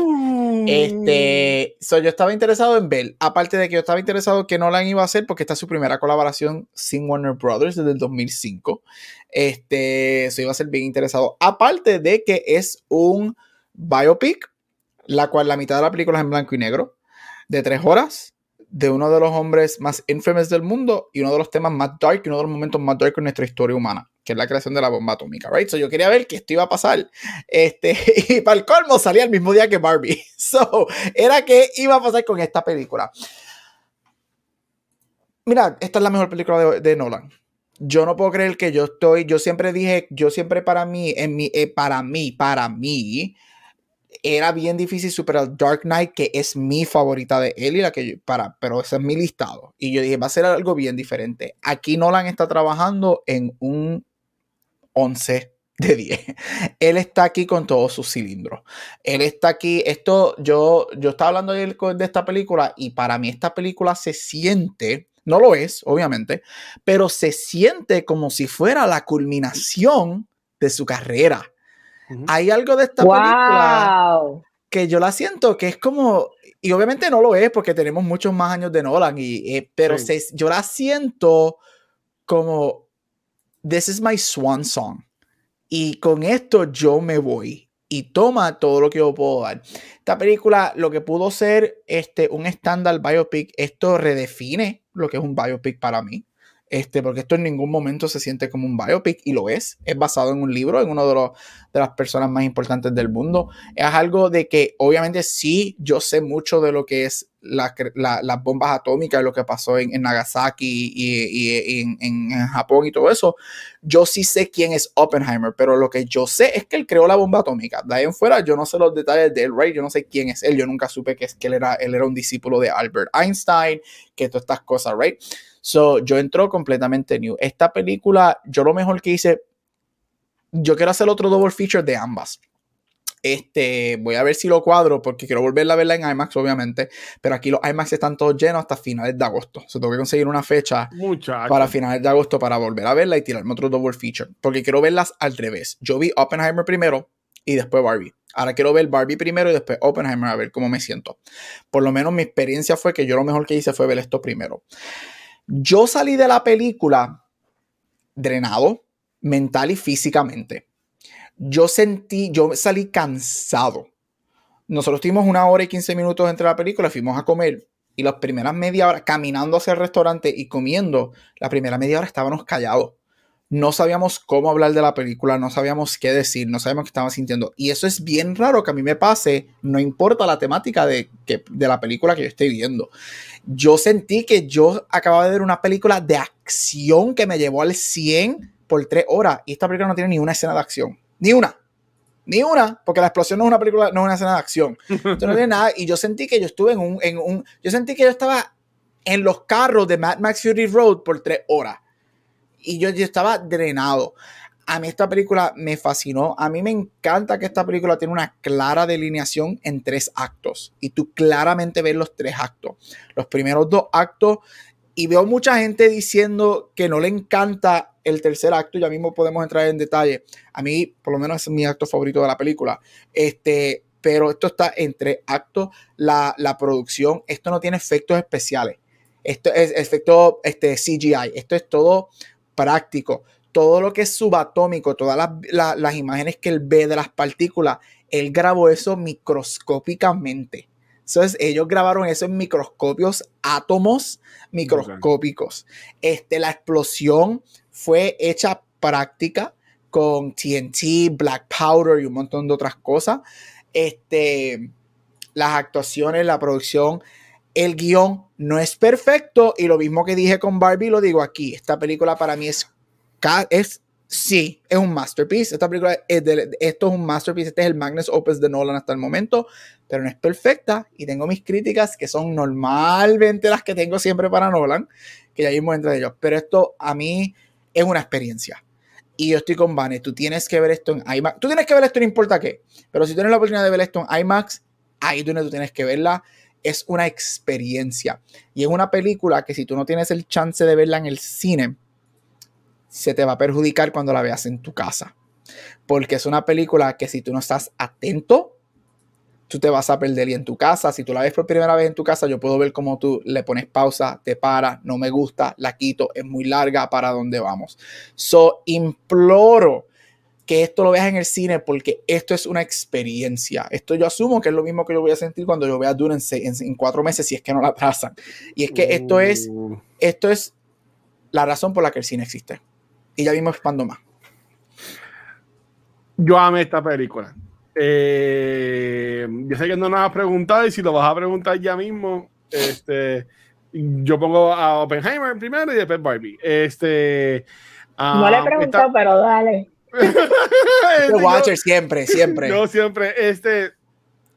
[0.67, 4.87] Este, so yo estaba interesado en ver, aparte de que yo estaba interesado que Nolan
[4.87, 8.81] iba a hacer, porque esta es su primera colaboración sin Warner Brothers desde el 2005.
[9.29, 11.37] Este, eso iba a ser bien interesado.
[11.39, 13.35] Aparte de que es un
[13.73, 14.49] biopic
[15.07, 16.97] la cual la mitad de la película es en blanco y negro,
[17.47, 18.33] de tres horas,
[18.69, 21.91] de uno de los hombres más infamous del mundo y uno de los temas más
[21.99, 24.47] dark y uno de los momentos más dark en nuestra historia humana, que es la
[24.47, 25.69] creación de la bomba atómica, right?
[25.69, 27.09] So yo quería ver que esto iba a pasar.
[27.47, 27.95] Este,
[28.29, 30.21] y para el colmo salía el mismo día que Barbie.
[30.37, 33.11] So, era que iba a pasar con esta película.
[35.45, 37.31] Mira, esta es la mejor película de, Nolan.
[37.79, 41.35] Yo no puedo creer que yo estoy, yo siempre dije, yo siempre para mí, en
[41.35, 43.35] mi, eh, para mí, para mí,
[44.23, 48.19] era bien difícil superar Dark Knight, que es mi favorita de él y la que
[48.23, 49.75] para, pero ese es mi listado.
[49.77, 51.55] Y yo dije, va a ser algo bien diferente.
[51.61, 54.05] Aquí Nolan está trabajando en un
[54.95, 56.19] 11 de 10.
[56.79, 58.61] Él está aquí con todos sus cilindros.
[59.03, 63.29] Él está aquí, esto, yo, yo estaba hablando de, de esta película y para mí
[63.29, 66.41] esta película se siente, no lo es, obviamente,
[66.83, 70.27] pero se siente como si fuera la culminación
[70.59, 71.51] de su carrera
[72.27, 74.21] hay algo de esta película
[74.69, 76.31] que yo la siento que es como,
[76.61, 79.95] y obviamente no lo es porque tenemos muchos más años de Nolan, y, eh, pero
[80.33, 81.57] yo la siento
[82.25, 82.84] como,
[83.67, 85.03] this is my swan song.
[85.67, 89.61] Y con esto yo me voy y toma todo lo que yo puedo dar.
[89.97, 95.23] Esta película, lo que pudo ser este, un estándar biopic, esto redefine lo que es
[95.23, 96.25] un biopic para mí
[96.69, 99.77] este, porque esto en ningún momento se siente como un biopic y lo es.
[99.85, 101.13] Es basado en un libro, en uno de,
[101.73, 103.49] de las personas más importantes del mundo.
[103.75, 108.71] Es algo de que obviamente sí, yo sé mucho de lo que es las bombas
[108.71, 113.35] atómicas, lo que pasó en, Nagasaki y, en, Japón y todo eso.
[113.81, 117.07] Yo sí sé quién es Oppenheimer, pero lo que yo sé es que él creó
[117.07, 117.83] la bomba atómica.
[117.85, 120.29] De ahí en fuera, yo no sé los detalles de él, Yo no sé quién
[120.29, 120.57] es él.
[120.57, 123.81] Yo nunca supe que, es, que él, era, él era un discípulo de Albert Einstein,
[124.15, 125.19] que todas estas cosas, right?
[125.67, 127.37] So, yo entro completamente new.
[127.39, 129.41] Esta película, yo lo mejor que hice,
[130.51, 132.39] yo quiero hacer otro double feature de ambas.
[133.23, 136.89] Este, voy a ver si lo cuadro porque quiero volverla a verla en IMAX, obviamente.
[137.19, 139.61] Pero aquí los IMAX están todos llenos hasta finales de agosto.
[139.61, 140.87] O sea, tengo que conseguir una fecha
[141.49, 144.29] para finales de agosto para volver a verla y tirarme otro double feature.
[144.41, 145.79] Porque quiero verlas al revés.
[145.81, 147.09] Yo vi Oppenheimer primero
[147.43, 148.13] y después Barbie.
[148.35, 151.17] Ahora quiero ver Barbie primero y después Oppenheimer a ver cómo me siento.
[151.71, 154.21] Por lo menos mi experiencia fue que yo lo mejor que hice fue ver esto
[154.21, 154.61] primero.
[155.47, 157.23] Yo salí de la película
[158.15, 158.83] drenado
[159.21, 160.67] mental y físicamente.
[161.37, 163.87] Yo sentí, yo salí cansado.
[164.67, 168.15] Nosotros tuvimos una hora y 15 minutos entre la película, fuimos a comer y las
[168.15, 172.93] primeras media hora, caminando hacia el restaurante y comiendo, la primera media hora estábamos callados
[173.49, 177.13] no sabíamos cómo hablar de la película, no sabíamos qué decir, no sabíamos qué estábamos
[177.13, 177.53] sintiendo.
[177.55, 181.09] Y eso es bien raro que a mí me pase, no importa la temática de,
[181.25, 182.89] que, de la película que yo estoy viendo.
[183.45, 187.75] Yo sentí que yo acababa de ver una película de acción que me llevó al
[187.75, 189.41] 100 por tres horas.
[189.45, 190.97] Y esta película no tiene ni una escena de acción.
[191.19, 191.55] Ni una.
[192.25, 194.77] Ni una, porque la explosión no es una película, no es una escena de acción.
[194.89, 195.71] Esto no tiene nada.
[195.75, 197.45] Y yo sentí que yo estuve en un, en un.
[197.63, 198.55] Yo sentí que yo estaba
[199.03, 201.77] en los carros de Mad Max Fury Road por tres horas
[202.65, 204.15] y yo, estaba drenado.
[204.67, 206.35] A mí esta película me fascinó.
[206.37, 210.73] A mí me encanta que esta película tiene una clara delineación en tres actos.
[210.79, 212.75] Y tú claramente ves los tres actos.
[213.15, 214.39] Los primeros dos actos.
[214.95, 218.79] Y veo mucha gente diciendo que no le encanta el tercer acto.
[218.79, 220.23] Ya mismo podemos entrar en detalle.
[220.53, 222.79] A mí, por lo menos, es mi acto favorito de la película.
[223.13, 225.69] Este, pero esto está entre actos.
[225.95, 227.23] La, la producción.
[227.27, 228.77] Esto no tiene efectos especiales.
[229.25, 231.31] Esto es efecto este, CGI.
[231.33, 232.09] Esto es todo
[232.55, 233.23] práctico.
[233.51, 237.77] Todo lo que es subatómico, todas las, imágenes que él ve de las partículas,
[238.09, 240.67] él grabó eso microscópicamente.
[240.99, 244.19] Entonces, ellos grabaron eso en microscopios, átomos
[244.51, 245.67] microscópicos.
[246.01, 249.53] Este, la explosión fue hecha práctica
[249.89, 253.19] con TNT, Black Powder y un montón de otras cosas.
[253.71, 254.71] Este,
[255.33, 257.03] las actuaciones, la producción,
[257.55, 261.55] el guion no es perfecto y lo mismo que dije con Barbie lo digo aquí.
[261.55, 262.69] Esta película para mí es,
[263.49, 265.55] es sí, es un masterpiece.
[265.55, 267.49] Esta película es de, esto es un masterpiece.
[267.49, 269.47] Este es el Magnus Opus de Nolan hasta el momento,
[269.87, 274.29] pero no es perfecta y tengo mis críticas que son normalmente las que tengo siempre
[274.29, 274.89] para Nolan,
[275.33, 276.13] que ya mismo entre ellos.
[276.19, 277.33] Pero esto a mí
[277.73, 278.61] es una experiencia.
[279.17, 281.39] Y yo estoy con Vane, tú tienes que ver esto en IMAX.
[281.39, 282.63] Tú tienes que ver esto, no importa qué.
[282.91, 284.61] Pero si tienes la oportunidad de ver esto en IMAX,
[284.99, 286.21] ahí tú, tienes que verla
[286.65, 288.21] es una experiencia.
[288.53, 291.19] Y es una película que si tú no tienes el chance de verla en el
[291.19, 291.75] cine,
[292.89, 295.15] se te va a perjudicar cuando la veas en tu casa.
[295.85, 298.57] Porque es una película que si tú no estás atento,
[299.47, 300.29] tú te vas a perder.
[300.29, 302.39] Y en tu casa, si tú la ves por primera vez en tu casa, yo
[302.39, 306.25] puedo ver cómo tú le pones pausa, te para, no me gusta, la quito, es
[306.25, 307.77] muy larga, para dónde vamos.
[308.15, 309.85] So, imploro
[310.45, 313.67] que esto lo veas en el cine porque esto es una experiencia.
[313.71, 315.93] Esto yo asumo que es lo mismo que yo voy a sentir cuando yo vea
[315.93, 318.13] Dune en, cuatro meses si es que no la trazan.
[318.53, 319.77] Y es que esto es, uh.
[319.99, 320.53] esto es
[321.31, 322.61] la razón por la que el cine existe.
[323.15, 323.97] Y ya vimos expando más.
[326.17, 327.33] Yo amé esta película.
[327.73, 331.75] Eh, yo sé que no nos has preguntado y si lo vas a preguntar ya
[331.75, 333.27] mismo, este,
[333.73, 336.37] yo pongo a Oppenheimer primero y después Barbie.
[336.41, 337.45] Este,
[337.97, 339.69] no le he ah, preguntado, pero dale.
[341.21, 342.49] Watcher siempre, siempre.
[342.49, 343.73] Yo siempre, este,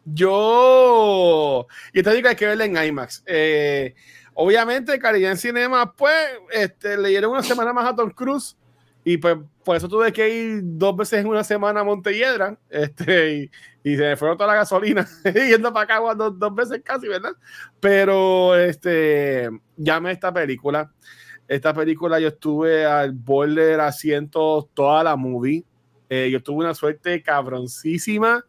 [0.05, 3.23] yo, y esta digo hay que verla en IMAX.
[3.27, 3.95] Eh,
[4.35, 6.15] obviamente, Cariño en Cinema, pues,
[6.53, 8.57] este, le dieron una semana más a Tom Cruise
[9.05, 13.51] y pues por eso tuve que ir dos veces en una semana a Montelledra este,
[13.83, 17.33] y, se me fueron toda la gasolina yendo para acá dos, dos veces casi, ¿verdad?
[17.81, 19.49] Pero este,
[19.79, 20.93] llame esta película.
[21.49, 25.65] Esta película yo estuve al boiler asiento toda la movie.
[26.11, 28.45] Eh, yo tuve una suerte cabroncísima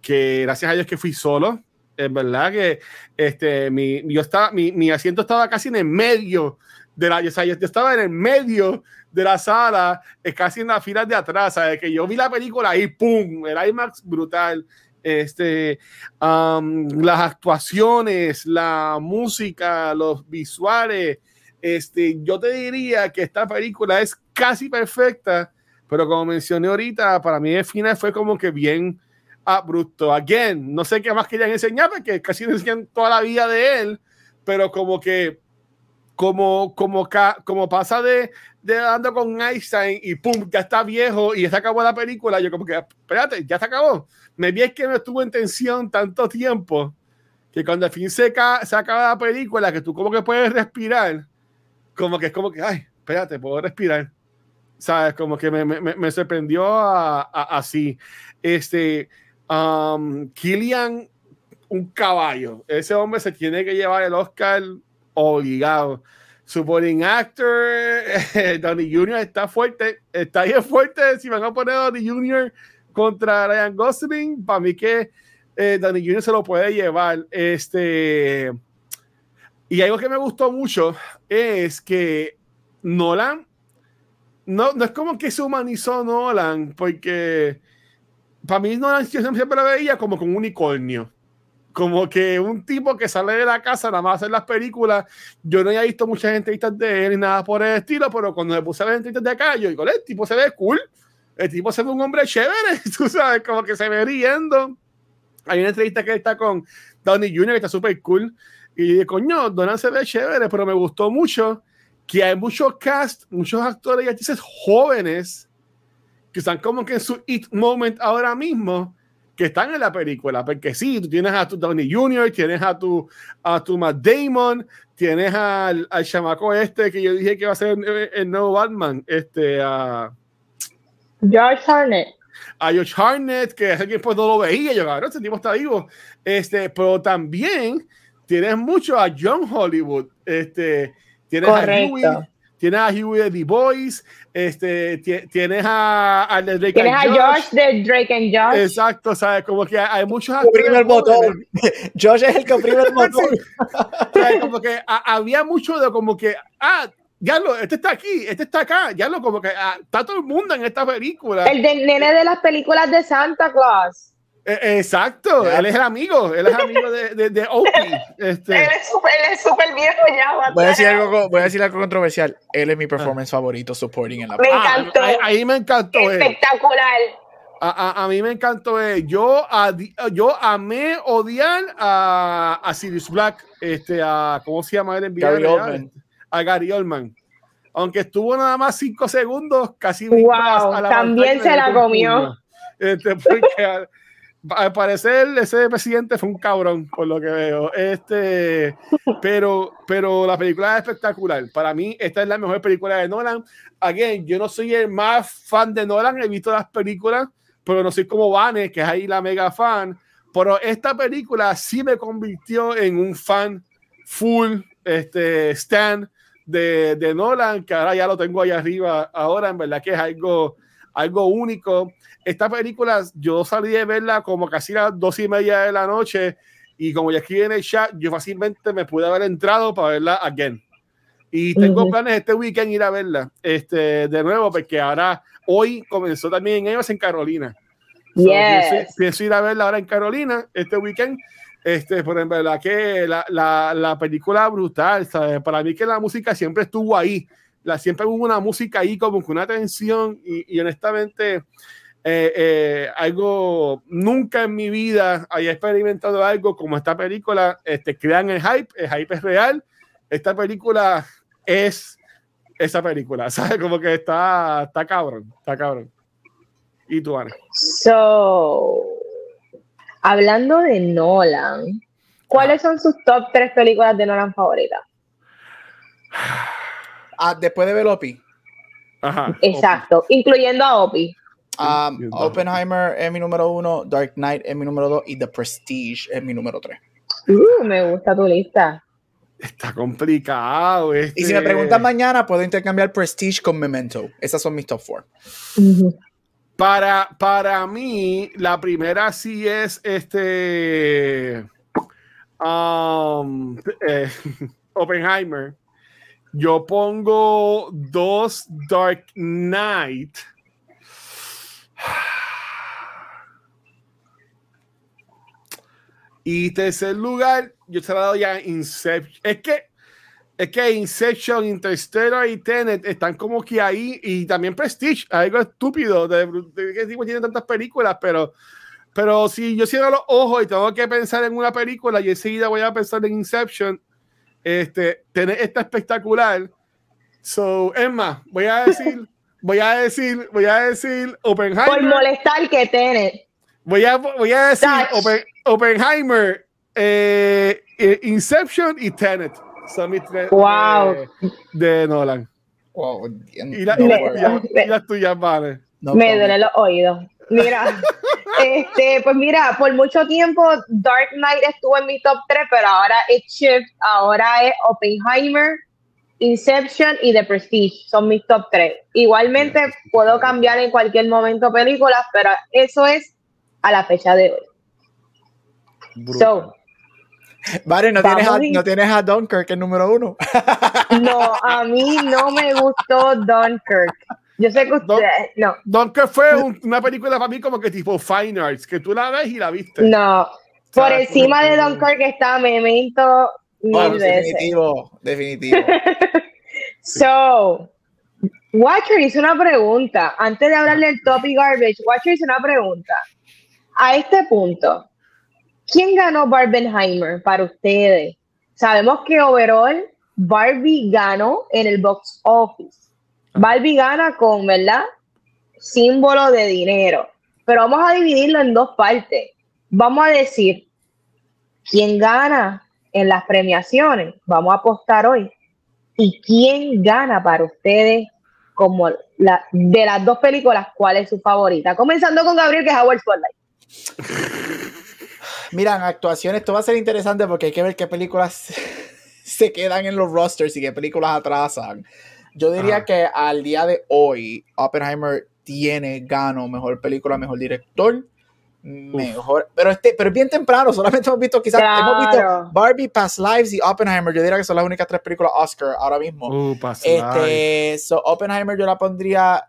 [0.00, 1.60] que gracias a Dios que fui solo.
[1.96, 2.80] Es verdad que
[3.16, 6.58] este, mi, yo estaba, mi, mi asiento estaba casi en el medio
[6.94, 10.68] de la, o sea, yo, estaba en el medio de la sala, eh, casi en
[10.68, 11.80] la fila de atrás, ¿sabes?
[11.80, 13.46] que yo vi la película y ¡pum!
[13.46, 14.66] El IMAX brutal.
[15.02, 15.78] Este,
[16.18, 21.18] las actuaciones, la música, los visuales,
[21.64, 25.50] este, yo te diría que esta película es casi perfecta,
[25.88, 29.00] pero como mencioné ahorita, para mí el final fue como que bien
[29.46, 30.12] abrupto.
[30.12, 34.00] Again, no sé qué más querían enseñar, porque casi enseñan toda la vida de él,
[34.44, 35.40] pero como que,
[36.14, 37.08] como, como,
[37.44, 38.30] como pasa de,
[38.60, 42.40] de ando con Einstein y pum, ya está viejo y ya se acabó la película,
[42.40, 44.06] yo como que, espérate, ya se acabó.
[44.36, 46.94] Me vi es que no estuvo en tensión tanto tiempo
[47.50, 48.34] que cuando al fin se,
[48.64, 51.26] se acaba la película, que tú como que puedes respirar
[51.94, 54.10] como que es como que, ay, espérate, puedo respirar.
[54.78, 55.14] ¿Sabes?
[55.14, 56.66] Como que me, me, me sorprendió
[57.32, 57.96] así.
[58.42, 59.08] Este,
[59.48, 61.08] um, Killian,
[61.68, 62.64] un caballo.
[62.68, 64.62] Ese hombre se tiene que llevar el Oscar
[65.14, 66.02] obligado.
[66.44, 67.46] Supporting actor,
[68.60, 69.16] Donnie Jr.
[69.16, 71.18] está fuerte, está bien fuerte.
[71.18, 72.52] Si van a poner a Donnie Jr.
[72.92, 75.10] contra Ryan Gosling, para mí que
[75.56, 77.26] eh, Donnie se lo puede llevar.
[77.30, 78.52] Este,
[79.68, 80.94] y algo que me gustó mucho
[81.28, 82.36] es que
[82.82, 83.46] Nolan,
[84.46, 87.60] no, no es como que se humanizó Nolan, porque
[88.46, 91.10] para mí Nolan siempre lo veía como con un unicornio.
[91.72, 95.06] Como que un tipo que sale de la casa nada más hacer las películas.
[95.42, 98.54] Yo no había visto muchas entrevistas de él ni nada por el estilo, pero cuando
[98.54, 100.80] me puse a ver entrevistas de acá, yo digo, el tipo se ve cool.
[101.36, 104.76] El tipo se ve un hombre chévere, tú sabes, como que se ve riendo.
[105.46, 106.64] Hay una entrevista que está con
[107.02, 108.34] Downey Jr., que está súper cool.
[108.76, 111.62] Y de coño, Donald se ve chévere, pero me gustó mucho
[112.06, 115.48] que hay muchos cast, muchos actores y actrices jóvenes
[116.32, 118.94] que están como que en su it moment ahora mismo,
[119.36, 120.44] que están en la película.
[120.44, 123.08] Porque sí, tú tienes a tu Downey Jr., tienes a tu,
[123.42, 127.56] a tu Matt Damon, tienes al, al chamaco este que yo dije que va a
[127.56, 127.78] ser
[128.12, 130.12] el, nuevo Batman, este, a.
[131.20, 132.08] George Harnett.
[132.58, 135.88] A George Harnett, que hace tiempo no lo veía, yo, cabrón, tipo está vivo.
[136.24, 137.86] Este, pero también
[138.26, 140.94] tienes mucho a John Hollywood, este,
[141.28, 142.04] tienes a Huey,
[142.58, 147.50] tienes a Huey de The Boys, este, tienes a, a Drake tienes a Josh.
[147.50, 148.62] de Drake and Josh.
[148.62, 151.46] Exacto, sabes, como que hay muchos Oprime el botón.
[152.00, 153.24] Josh es el que oprime el botón.
[154.40, 156.88] como que había mucho de como que, ah,
[157.20, 160.18] ya lo, este está aquí, este está acá, ya lo como que ah, está todo
[160.18, 161.46] el mundo en esta película.
[161.46, 164.13] El del nene de las películas de Santa Claus.
[164.46, 167.48] Eh, exacto, él es el amigo, él es amigo de, de, de
[168.18, 168.64] Este.
[168.64, 168.68] Él
[169.32, 170.50] es súper viejo ya.
[170.52, 172.36] Voy a, decir algo, voy a decir algo controversial.
[172.52, 175.00] Él es mi performance favorito supporting en la Me encantó.
[175.02, 175.98] Ah, ahí, me encantó.
[176.10, 177.00] Espectacular.
[177.62, 178.78] A, a, a, mí me encantó.
[178.98, 179.46] Yo,
[180.12, 185.44] yo amé odiar a, a Sirius Black, este, a, ¿cómo se llama él en Gary
[185.44, 185.90] Oldman.
[186.30, 187.14] A Gary Oldman.
[187.72, 190.06] Aunque estuvo nada más cinco segundos, casi.
[190.06, 192.36] Wow, también se la comió.
[192.78, 193.88] Este, porque,
[194.50, 197.72] al parecer ese presidente fue un cabrón, por lo que veo.
[197.72, 198.76] Este,
[199.22, 201.44] pero, pero la película es espectacular.
[201.52, 203.44] Para mí, esta es la mejor película de Nolan.
[203.80, 207.28] Again, yo no soy el más fan de Nolan, he visto las películas,
[207.62, 209.98] pero no soy como Vane, que es ahí la mega fan.
[210.32, 213.62] Pero esta película sí me convirtió en un fan
[214.04, 216.08] full, este, stand
[216.44, 219.10] de, de Nolan, que ahora ya lo tengo ahí arriba.
[219.14, 220.56] Ahora, en verdad que es algo,
[220.92, 221.92] algo único
[222.24, 225.86] esta película, yo salí de verla como casi a las dos y media de la
[225.86, 226.36] noche
[226.76, 230.14] y como ya escribí en el chat, yo fácilmente me pude haber entrado para verla
[230.16, 230.62] again.
[231.30, 236.30] Y tengo planes este weekend ir a verla, este, de nuevo, porque ahora, hoy comenzó
[236.30, 237.56] también en ellos en Carolina.
[238.96, 241.18] pienso, ir a verla ahora en Carolina este weekend.
[241.64, 245.40] Este, por en verdad que la, la, la, película brutal, ¿sabes?
[245.40, 247.26] Para mí que la música siempre estuvo ahí.
[247.62, 251.42] La, siempre hubo una música ahí como con una tensión y, y honestamente
[252.06, 257.60] eh, eh, algo, nunca en mi vida haya experimentado algo como esta película.
[257.64, 259.64] Este, crean el hype, el hype es real.
[260.10, 261.06] Esta película
[261.46, 261.98] es
[262.58, 263.56] esa película, ¿sabes?
[263.58, 265.90] Como que está, está cabrón, está cabrón.
[266.88, 267.34] ¿Y tú, Ana?
[267.52, 268.82] So,
[270.02, 271.80] hablando de Nolan,
[272.28, 274.82] ¿cuáles son sus top tres películas de Nolan favoritas?
[277.16, 278.20] Ah, después de ver Opi.
[279.00, 279.34] Ajá.
[279.40, 281.16] Exacto, incluyendo a Opi.
[281.58, 286.08] Um, Oppenheimer es mi número uno, Dark Knight es mi número dos y The Prestige
[286.12, 286.78] es mi número tres.
[287.28, 288.84] Uh, me gusta tu lista.
[289.38, 290.94] Está complicado.
[290.94, 291.20] Este...
[291.20, 294.08] Y si me preguntan mañana, puedo intercambiar Prestige con Memento.
[294.20, 295.06] Esas son mis top four.
[296.56, 301.44] Para, para mí, la primera sí es este.
[302.40, 304.08] Um, eh,
[304.72, 305.54] Oppenheimer.
[306.32, 310.16] Yo pongo dos Dark Knight
[316.24, 319.20] y tercer lugar, yo se la doy a Inception.
[319.22, 319.64] Es que,
[320.38, 324.00] es que Inception, Interstellar y Tenet están como que ahí.
[324.02, 326.08] Y también Prestige, algo estúpido.
[326.08, 326.26] De,
[326.74, 328.32] que tipo tiene tantas películas, pero,
[328.94, 332.48] pero si yo cierro los ojos y tengo que pensar en una película y enseguida
[332.48, 333.80] voy a pensar en Inception,
[334.42, 336.50] este, Tenet está espectacular.
[337.20, 339.08] So, es más, voy a decir
[339.44, 341.66] voy a decir, voy a decir Oppenheimer.
[341.66, 343.28] Por molestar que tiene.
[343.64, 344.68] Voy a, voy a decir
[345.46, 349.32] Oppenheimer, eh, eh, Inception y Tenet.
[349.74, 350.94] Son mis tres wow.
[351.52, 352.28] de, Nolan.
[352.74, 355.60] Wow, y, la, y, las tuyas, vale.
[355.80, 356.98] me duele los oídos.
[357.30, 357.80] Mira,
[358.44, 362.96] este, pues mira, por mucho tiempo Dark Knight estuvo en mi top 3, pero ahora
[363.08, 365.56] es Shift, ahora es Oppenheimer,
[366.18, 368.74] Inception y The Prestige son mis top 3.
[368.94, 369.60] Igualmente
[369.90, 373.13] puedo cambiar en cualquier momento películas, pero eso es
[373.64, 376.14] a la fecha de hoy.
[376.18, 376.54] So,
[377.64, 380.16] vale, ¿no tienes, a, ¿no tienes a Dunkirk el número uno?
[381.00, 384.06] no, a mí no me gustó Dunkirk.
[384.36, 384.96] Yo sé que usted,
[385.36, 385.56] no.
[385.64, 389.28] Dunkirk fue una película para mí como que tipo Fine Arts, que tú la ves
[389.28, 389.82] y la viste.
[389.82, 390.28] No,
[390.74, 393.30] por encima de Dunkirk está Memento,
[393.62, 395.58] definitivo, definitivo.
[396.82, 397.70] so,
[398.52, 400.16] Watcher hizo una pregunta.
[400.18, 402.94] Antes de hablarle del topic garbage, Watcher hizo una pregunta.
[403.76, 404.88] A este punto,
[405.66, 408.16] ¿quién ganó Barbenheimer para ustedes?
[408.54, 409.84] Sabemos que overall
[410.16, 412.90] Barbie ganó en el box office.
[413.34, 414.84] Barbie gana con, ¿verdad?
[415.58, 417.08] Símbolo de dinero.
[417.44, 419.30] Pero vamos a dividirlo en dos partes.
[419.70, 420.68] Vamos a decir,
[421.68, 422.64] ¿quién gana
[422.94, 424.14] en las premiaciones.
[424.24, 425.30] Vamos a apostar hoy.
[425.96, 428.08] ¿Y quién gana para ustedes
[428.54, 428.88] como
[429.18, 431.76] la, de las dos películas, cuál es su favorita?
[431.76, 433.36] Comenzando con Gabriel, que es Howard Spotlight.
[435.52, 438.52] Mira, en actuación esto va a ser interesante porque hay que ver qué películas
[439.24, 441.84] se quedan en los rosters y qué películas atrasan.
[442.34, 448.04] Yo diría que al día de hoy, Oppenheimer tiene, gano mejor película, mejor director
[448.64, 449.50] mejor.
[449.54, 453.52] Pero este, pero es bien temprano, solamente hemos visto quizás hemos visto Barbie, Past Lives
[453.52, 454.14] y Oppenheimer.
[454.14, 456.28] Yo diría que son las únicas tres películas Oscar ahora mismo.
[456.28, 459.44] Uh, este, so Oppenheimer yo la pondría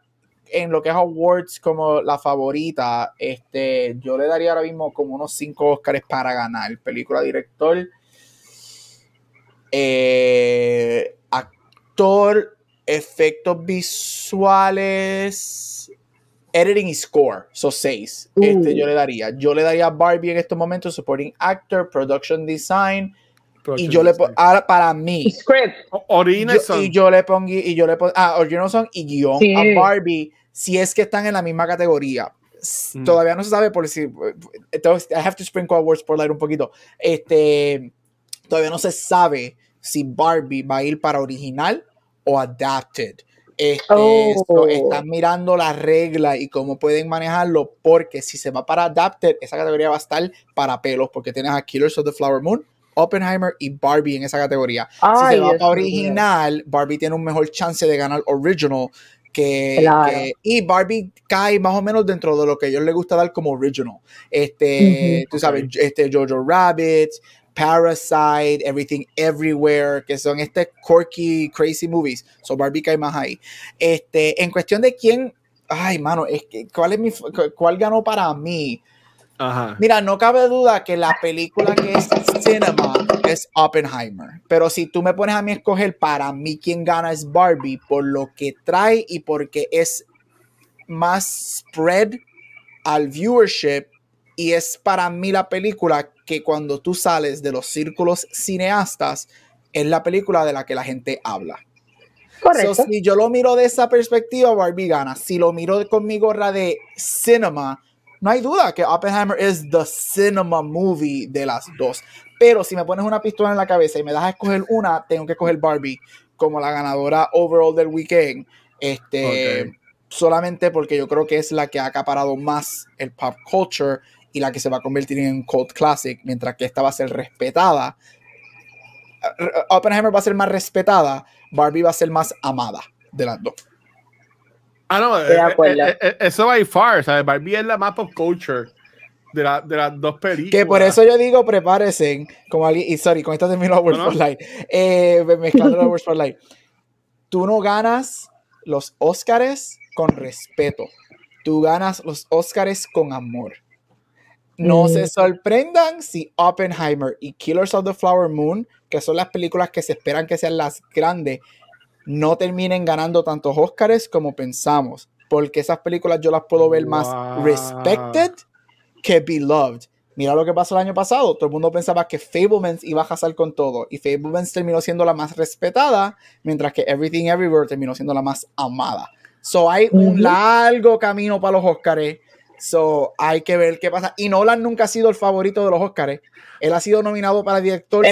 [0.51, 3.13] en lo que es awards como la favorita.
[3.17, 6.77] Este, yo le daría ahora mismo como unos cinco Oscars para ganar.
[6.79, 7.89] Película, director,
[9.71, 15.75] eh, actor, efectos visuales
[16.55, 18.31] editing y score, so seis.
[18.39, 19.37] Este yo le daría.
[19.37, 23.13] Yo le daría a Barbie en estos momentos supporting actor, production design.
[23.77, 25.29] Y yo le pongo, ahora para mí.
[25.31, 25.75] Script.
[26.07, 29.79] Original Y yo le pongo, y yo le pongo, ah, original song y guion a
[29.79, 32.31] Barbie, si es que están en la misma categoría.
[32.93, 33.03] Mm.
[33.03, 34.07] Todavía no se sabe por si,
[34.71, 36.71] entonces, I have to sprinkle words por leer un poquito.
[36.99, 37.91] Este,
[38.47, 41.83] todavía no se sabe si Barbie va a ir para original
[42.23, 43.17] o adapted.
[43.57, 44.67] Este, oh.
[44.67, 49.57] están mirando la regla y cómo pueden manejarlo, porque si se va para Adapted, esa
[49.57, 52.65] categoría va a estar para pelos, porque tienes a Killers of the Flower Moon,
[52.95, 54.89] Oppenheimer y Barbie en esa categoría.
[54.91, 58.87] si se va para original, Barbie tiene un mejor chance de ganar original
[59.31, 63.17] que, y Barbie cae más o menos dentro de lo que a ellos les gusta
[63.17, 63.97] dar como original.
[64.31, 67.09] Este, tú sabes, este Jojo Rabbit,
[67.53, 72.25] Parasite, Everything Everywhere, que son este quirky, crazy movies.
[72.43, 73.39] So Barbie cae más ahí.
[73.77, 75.33] Este, en cuestión de quién,
[75.67, 77.11] ay, mano, es que, ¿cuál, es mi,
[77.55, 78.81] ¿cuál ganó para mí?
[79.37, 79.75] Ajá.
[79.79, 82.07] Mira, no cabe duda que la película que es
[82.41, 82.93] cinema
[83.27, 84.41] es Oppenheimer.
[84.47, 87.79] Pero si tú me pones a mí a escoger, para mí quien gana es Barbie
[87.87, 90.05] por lo que trae y porque es
[90.87, 92.13] más spread
[92.83, 93.87] al viewership
[94.35, 99.27] y es para mí la película que cuando tú sales de los círculos cineastas,
[99.71, 101.59] es la película de la que la gente habla.
[102.41, 102.85] Correcto.
[102.89, 105.15] si yo lo miro de esa perspectiva, Barbie gana.
[105.15, 107.83] Si lo miro con mi gorra de cinema,
[108.21, 112.01] no hay duda que Oppenheimer es the cinema movie de las dos.
[112.39, 115.05] Pero si me pones una pistola en la cabeza y me das a escoger una,
[115.07, 115.99] tengo que escoger Barbie
[116.35, 118.45] como la ganadora overall del weekend.
[118.79, 119.71] Este,
[120.09, 123.99] solamente porque yo creo que es la que ha acaparado más el pop culture
[124.33, 126.91] y la que se va a convertir en cult classic, mientras que esta va a
[126.93, 127.97] ser respetada.
[129.69, 132.81] Oppenheimer va a ser más respetada, Barbie va a ser más amada
[133.11, 133.53] de las dos.
[134.87, 137.25] Ah, no, eh, eh, eh, eso va far, ¿sabes?
[137.25, 138.69] Barbie es la más pop culture
[139.33, 140.51] de, de, las dos películas.
[140.51, 144.11] Que por eso yo digo, prepárense, como alguien, y sorry, con esta termino World no,
[144.11, 144.39] Light,
[144.69, 146.37] eh, mezclando los World Light.
[147.29, 148.29] Tú no ganas
[148.63, 150.85] los Oscars con respeto,
[151.43, 153.53] tú ganas los Oscars con amor.
[154.57, 155.07] No se mm.
[155.07, 159.93] sorprendan si Oppenheimer y Killers of the Flower Moon, que son las películas que se
[159.93, 161.39] esperan que sean las grandes,
[162.05, 165.09] no terminen ganando tantos Oscars como pensamos.
[165.29, 167.07] Porque esas películas yo las puedo ver más
[167.43, 168.31] respected
[169.01, 169.81] que beloved.
[170.15, 171.35] Mira lo que pasó el año pasado.
[171.35, 173.87] Todo el mundo pensaba que Fablemans iba a casar con todo.
[173.89, 178.47] Y Fablemans terminó siendo la más respetada, mientras que Everything Everywhere terminó siendo la más
[178.55, 179.09] amada.
[179.41, 182.17] So hay un largo camino para los Oscars.
[182.59, 184.13] So hay que ver qué pasa.
[184.17, 186.19] Y Nolan nunca ha sido el favorito de los Oscars.
[186.59, 188.05] Él ha sido nominado para director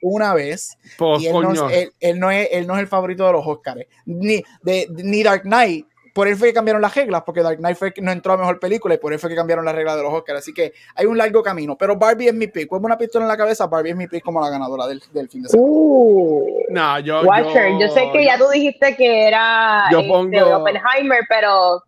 [0.00, 0.78] una vez.
[0.96, 3.46] Pues, y él no, es, él, no es, él no es el favorito de los
[3.46, 3.86] Oscars.
[4.06, 7.76] Ni, de, ni Dark Knight por él fue que cambiaron las reglas, porque Dark Knight
[7.76, 10.04] fue no entró a mejor película y por él fue que cambiaron las reglas de
[10.04, 10.38] los Oscars.
[10.38, 11.76] Así que hay un largo camino.
[11.76, 12.68] Pero Barbie es mi pick.
[12.68, 15.42] Como una pistola en la cabeza, Barbie es mi pick como la ganadora del, fin
[15.42, 15.68] de semana.
[15.68, 21.22] Uh, no, yo, Watcher, yo, sé que ya tú dijiste que era yo este, Oppenheimer,
[21.28, 21.82] pero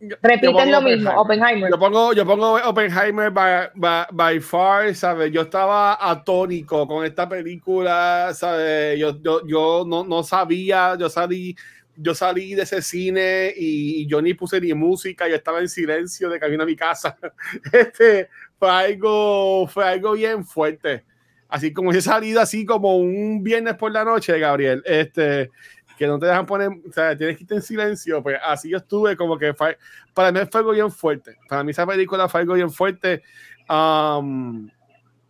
[0.00, 1.70] repiten lo mismo, Oppenheimer.
[1.70, 5.32] Yo pongo, yo pongo Oppenheimer by, far, ¿sabes?
[5.32, 8.98] Yo estaba atónico con esta película, ¿sabes?
[8.98, 11.56] Yo, yo, yo no, no sabía, yo salí
[11.96, 16.28] yo salí de ese cine y, yo ni puse ni música, yo estaba en silencio
[16.28, 17.16] de camino a mi casa.
[17.72, 18.28] Este
[18.58, 21.04] fue algo, fue algo bien fuerte.
[21.48, 25.50] Así como he salido así como un viernes por la noche, Gabriel, este,
[25.96, 28.78] que no te dejan poner, o sea, tienes que irte en silencio, pues así yo
[28.78, 29.54] estuve como que
[30.14, 31.36] para mí fue algo bien fuerte.
[31.48, 33.22] Para mí esa película fue algo bien fuerte.
[33.68, 34.70] Um,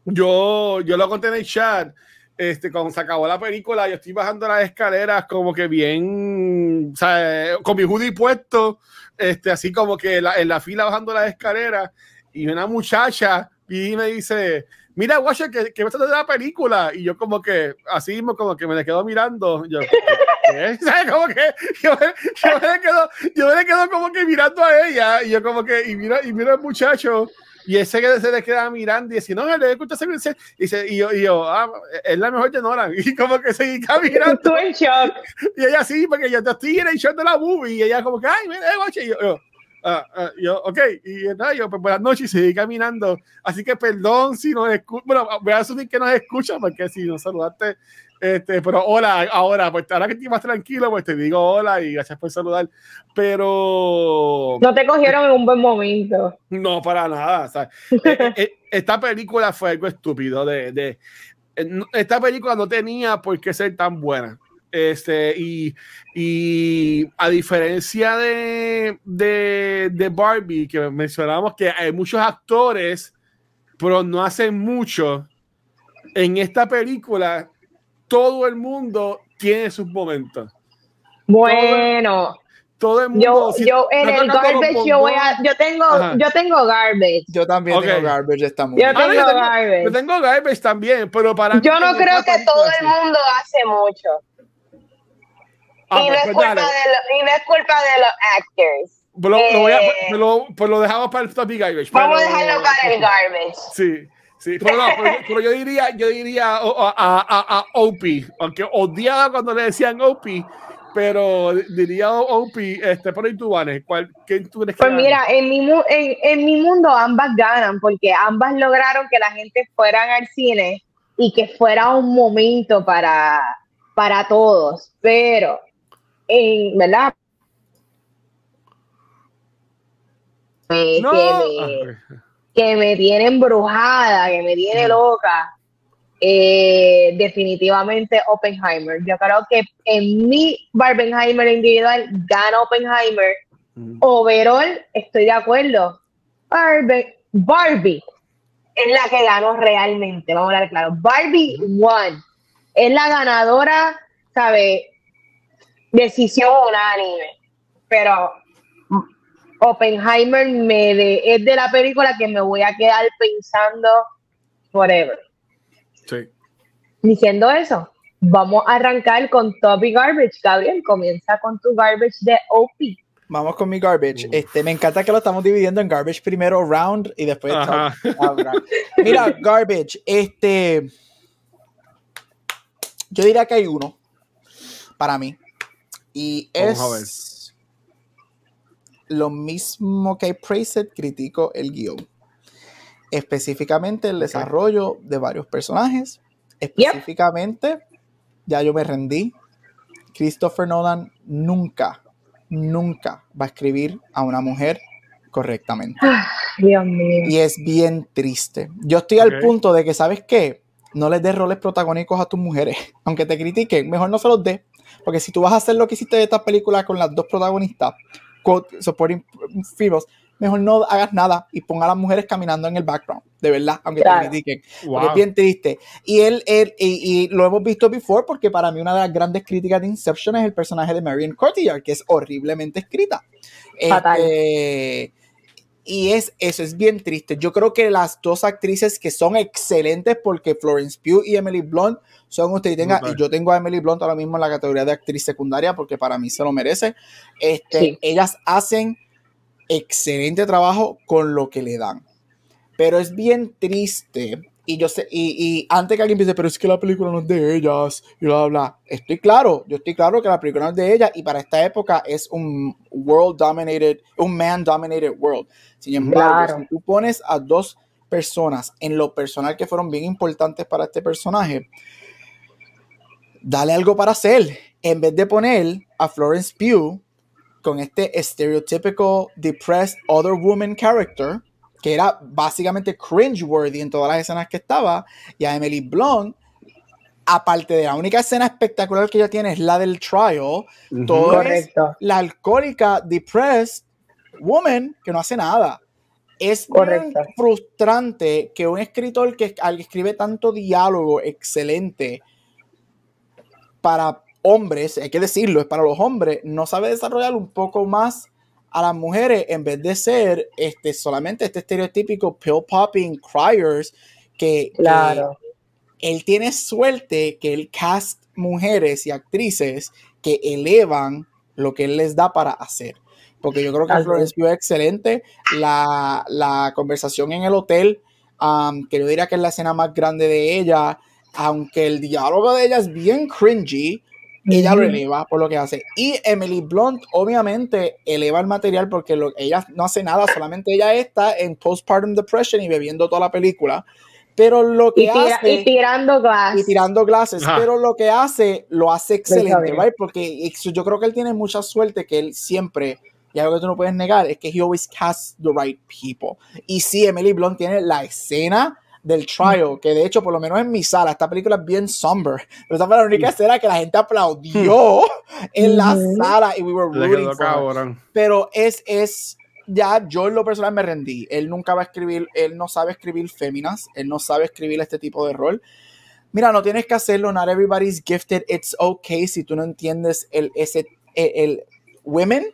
[0.05, 1.95] yo, yo lo conté en el chat
[2.37, 6.97] este, cuando se acabó la película, yo estoy bajando las escaleras como que bien, o
[6.97, 8.81] sea, con mi hoodie puesto,
[9.17, 11.91] este, así como que en la fila bajando las escaleras,
[12.33, 14.67] y una muchacha y me dice,
[14.97, 18.57] mira, Washer, que, que me de la película, y yo como que, así mismo, como
[18.57, 20.79] que me le quedo mirando, yo, ¿qué?
[20.83, 21.11] ¿sabes?
[21.11, 24.89] Como que yo, yo, me le quedo, yo me le quedo como que mirando a
[24.89, 27.29] ella, y yo como que, y mira, y mira al muchacho,
[27.67, 30.07] y ese que se le queda mirando y dice, no, le escucha ese
[30.57, 31.71] y, dice, y yo, y yo, ah,
[32.05, 32.93] es la mejor de Nolan.
[32.97, 34.39] Y como que seguí caminando.
[34.41, 35.13] Tú en shock.
[35.57, 37.75] Y ella sí, porque yo estoy en el shock de la movie.
[37.75, 39.05] Y ella como que, ay, mira, guache.
[39.05, 39.41] Y yo, yo,
[39.87, 40.79] ah, ah, yo, ok.
[41.05, 43.17] Y nada, yo, pues buenas noches y seguí caminando.
[43.43, 45.05] Así que perdón si nos escucha.
[45.07, 47.77] Bueno, voy a asumir que nos escucha, porque si nos saludaste
[48.21, 51.93] este, pero hola, ahora, pues ahora que estoy más tranquilo, pues te digo hola y
[51.93, 52.69] gracias por saludar.
[53.15, 54.59] Pero.
[54.61, 56.39] No te cogieron en un buen momento.
[56.51, 57.71] No, para nada.
[57.91, 60.45] Eh, eh, esta película fue algo estúpido.
[60.45, 60.99] De, de,
[61.57, 64.39] eh, esta película no tenía por qué ser tan buena.
[64.71, 65.75] Este, y,
[66.15, 73.15] y a diferencia de, de, de Barbie, que mencionamos que hay muchos actores,
[73.79, 75.27] pero no hacen mucho.
[76.15, 77.49] En esta película
[78.09, 80.53] todo el mundo tiene sus momentos.
[81.27, 82.37] Bueno.
[82.79, 83.25] Todo el, mundo.
[83.25, 85.87] Yo, yo en el garbage yo voy a, yo tengo,
[86.19, 87.25] yo tengo garbage.
[87.29, 89.85] Yo también tengo garbage esta Yo tengo, yo tengo garbage.
[89.85, 94.09] Yo tengo garbage también, pero para Yo no creo que todo el mundo hace mucho.
[95.89, 98.11] Ah, y, no pues, es pues culpa de lo, y no es culpa de los
[98.39, 99.05] actors.
[99.13, 101.91] Pues lo, lo, voy a, eh, lo, pues lo dejamos para el topic garbage.
[101.91, 103.55] Vamos a dejarlo para el garbage.
[103.75, 104.09] Sí.
[104.39, 104.85] Sí, pero, no,
[105.27, 108.03] pero, yo diría, yo diría a, a, a, OP,
[108.39, 110.27] aunque odiaba cuando le decían OP,
[110.95, 115.49] pero diría OP, este, por ahí tú, Vanes, ¿cuál, ¿quién tú crees Pues mira, en
[115.49, 120.27] mi, en, en mi mundo ambas ganan, porque ambas lograron que la gente fuera al
[120.29, 120.83] cine
[121.17, 123.43] y que fuera un momento para,
[123.95, 125.61] para todos, pero
[126.29, 127.15] en verdad
[130.69, 131.97] que, me,
[132.55, 135.53] que me tiene embrujada, que me tiene loca.
[136.21, 139.01] Eh, definitivamente Oppenheimer.
[139.07, 143.35] Yo creo que en mi Barbenheimer individual gana Oppenheimer.
[144.01, 146.01] Overall, estoy de acuerdo.
[146.49, 148.03] Barbie, Barbie
[148.77, 150.91] es la que ganó realmente, vamos a hablar claro.
[150.99, 152.23] Barbie won.
[152.75, 153.99] Es la ganadora,
[154.35, 154.91] ¿sabe?
[155.93, 157.39] Decisión unánime.
[157.89, 158.33] Pero
[159.61, 163.89] Oppenheimer me de, es de la película que me voy a quedar pensando
[164.71, 165.19] forever.
[166.07, 166.29] Sí.
[167.03, 167.91] Diciendo eso,
[168.21, 170.41] vamos a arrancar con Toby Garbage.
[170.43, 172.97] Gabriel, comienza con tu garbage de OP.
[173.29, 174.29] Vamos con mi garbage.
[174.31, 177.55] Este, me encanta que lo estamos dividiendo en garbage primero round y después
[178.99, 180.87] Mira, garbage, este
[183.11, 183.99] yo diría que hay uno
[184.97, 185.37] para mí.
[186.19, 187.55] Y es
[189.09, 192.09] lo mismo que Praised, critico el guion.
[193.11, 196.21] Específicamente el desarrollo de varios personajes.
[196.59, 197.81] Específicamente,
[198.47, 199.35] ya yo me rendí.
[200.15, 202.03] Christopher Nolan nunca
[202.49, 204.81] nunca va a escribir a una mujer
[205.31, 205.99] correctamente.
[206.03, 206.27] Ah,
[206.59, 207.25] Dios mío.
[207.29, 208.71] Y es bien triste.
[208.85, 210.63] Yo estoy al punto de que, ¿sabes qué?
[210.95, 212.77] No les des roles protagónicos a tus mujeres.
[213.05, 214.61] Aunque te critiquen, mejor no se los des.
[215.05, 217.27] Porque si tú vas a hacer lo que hiciste de esta película con las dos
[217.29, 217.95] protagonistas,
[218.81, 219.25] supporting
[219.77, 220.07] females,
[220.39, 223.81] mejor no hagas nada y ponga a las mujeres caminando en el background, de verdad,
[223.85, 224.63] aunque te critiquen.
[224.63, 225.79] Es bien triste.
[226.05, 229.45] Y él, él y, lo hemos visto before porque para mí una de las grandes
[229.45, 233.23] críticas de Inception es el personaje de Marion Cotillard, que es horriblemente escrita.
[233.89, 234.21] Fatal.
[234.21, 235.13] Este,
[235.87, 237.37] y es, eso es bien triste.
[237.39, 242.01] Yo creo que las dos actrices que son excelentes porque Florence Pugh y Emily Blunt
[242.29, 244.91] son ustedes tenga, y yo tengo a Emily Blunt ahora mismo en la categoría de
[244.91, 246.97] actriz secundaria porque para mí se lo merece.
[247.41, 248.99] Este, Ellas hacen
[249.69, 252.05] excelente trabajo con lo que le dan.
[252.77, 254.43] Pero es bien triste.
[254.69, 257.29] Y yo sé, y, antes que alguien piense, pero es que la película no es
[257.29, 260.77] de ellas, y bla, bla, Estoy claro, yo estoy claro que la película no es
[260.77, 265.47] de ellas, y para esta época es un world dominated, un man dominated world.
[265.79, 267.79] Sin embargo, si tú pones a dos
[268.09, 271.69] personas en lo personal que fueron bien importantes para este personaje,
[273.41, 274.59] dale algo para hacer.
[274.83, 277.01] En vez de poner a Florence Pugh
[277.63, 281.43] con este stereotypical depressed other woman character,
[281.87, 285.07] que era básicamente cringeworthy en todas las escenas que estaba,
[285.39, 286.35] y a Emily Blunt,
[287.25, 290.65] aparte de la única escena espectacular que ella tiene es la del trial,
[291.07, 293.85] todo es la alcohólica depressed
[294.41, 295.81] woman que no hace nada.
[296.41, 296.67] Es
[297.37, 302.21] frustrante que un escritor que, que escribe tanto diálogo excelente
[303.81, 308.27] para hombres, hay que decirlo, es para los hombres, no sabe desarrollar un poco más
[308.71, 313.95] a las mujeres en vez de ser este, solamente este estereotípico pill popping criers
[314.37, 315.39] que, claro.
[315.99, 322.15] él tiene suerte que él cast mujeres y actrices que elevan lo que él les
[322.15, 322.97] da para hacer.
[323.41, 325.23] Porque yo creo que Florence excelente.
[325.57, 328.01] La, la, conversación en el hotel,
[328.41, 330.99] um, que yo diría que es la escena más grande de ella,
[331.35, 334.03] aunque el diálogo de ella es bien cringy,
[334.49, 335.83] ella lo eleva por lo que hace.
[335.97, 340.95] Y Emily Blunt, obviamente, eleva el material porque lo, ella no hace nada, solamente ella
[340.95, 343.85] está en postpartum depression y bebiendo toda la película.
[344.37, 345.55] Pero lo que hace.
[345.55, 346.59] Y tirando glass.
[346.59, 347.43] Y tirando glasses.
[347.57, 349.95] Pero lo que hace, lo hace excelente, ¿right?
[349.97, 352.99] Porque yo creo que él tiene mucha suerte que él siempre.
[353.33, 356.39] Y algo que tú no puedes negar es que he always casts the right people.
[356.67, 360.59] Y sí, Emily Blunt tiene la escena del trial, que de hecho, por lo menos
[360.59, 362.41] en mi sala, esta película es bien somber.
[362.67, 365.03] Pero esta fue la única escena que la gente aplaudió
[365.53, 369.39] en la sala y we were rooting for Pero es, es,
[369.69, 371.25] ya yo en lo personal me rendí.
[371.31, 374.99] Él nunca va a escribir, él no sabe escribir féminas, él no sabe escribir este
[374.99, 375.63] tipo de rol.
[376.33, 380.51] Mira, no tienes que hacerlo, not everybody's gifted, it's okay si tú no entiendes el,
[380.57, 381.65] ese, el, el
[382.03, 382.45] women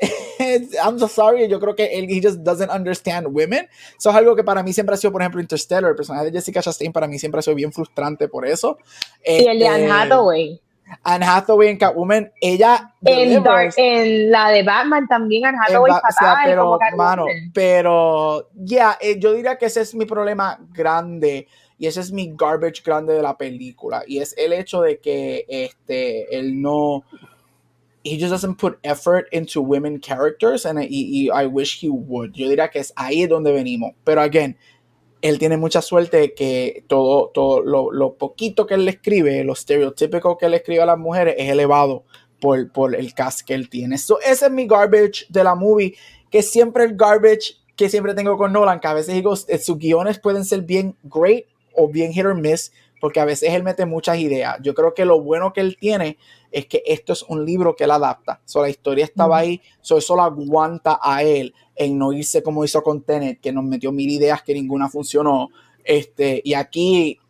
[0.84, 3.68] I'm so sorry, yo creo que él he just doesn't understand women.
[3.98, 6.32] Eso es algo que para mí siempre ha sido, por ejemplo, Interstellar, el personaje de
[6.32, 8.78] Jessica Chastain para mí siempre ha sido bien frustrante por eso.
[9.24, 10.60] Y el de Anne este, Hathaway.
[11.02, 13.44] Anne Hathaway en Catwoman, ella en,
[13.76, 19.58] en la de Batman también Anne Hathaway fatal, pero mano, pero ya eh, yo diría
[19.58, 24.04] que ese es mi problema grande y ese es mi garbage grande de la película
[24.06, 27.04] y es el hecho de que este él no
[28.06, 32.32] he just doesn't put effort into women characters and I, I wish he would.
[32.32, 33.92] Yo diría que es ahí donde venimos.
[34.04, 34.56] Pero again,
[35.22, 40.38] él tiene mucha suerte que todo, todo lo, poquito que él le escribe, lo estereotípico
[40.38, 42.04] que él escribe a las mujeres es elevado
[42.40, 43.98] por, por el cast que él tiene.
[43.98, 45.96] So, ese es mi garbage de la movie,
[46.30, 49.78] que siempre el garbage que siempre tengo con Nolan, que a veces digo, eh, sus
[49.78, 53.84] guiones pueden ser bien great o bien hit or miss, porque a veces él mete
[53.84, 54.56] muchas ideas.
[54.62, 56.16] Yo creo que lo bueno que él tiene
[56.56, 58.40] es que esto es un libro que él adapta.
[58.46, 62.64] So, la historia estaba ahí, so, eso lo aguanta a él en no irse como
[62.64, 65.50] hizo con Tenet, que nos metió mil ideas que ninguna funcionó.
[65.84, 67.20] Este, y aquí,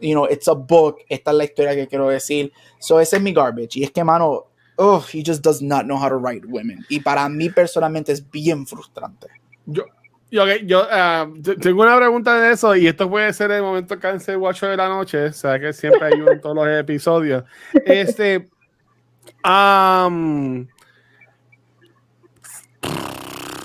[0.00, 2.52] you know, it's a book, esta es la historia que quiero decir.
[2.80, 3.78] So, ese es mi garbage.
[3.78, 6.84] Y es que, mano, oh, he just does not know how to write women.
[6.88, 9.28] Y para mí personalmente es bien frustrante.
[9.66, 9.84] Yo,
[10.32, 11.28] yo, yo ah,
[11.62, 14.88] tengo una pregunta de eso y esto puede ser el momento cancel watch de la
[14.88, 17.44] noche, o sea que siempre hay uno en todos los episodios.
[17.86, 18.48] Este,
[19.44, 20.66] um,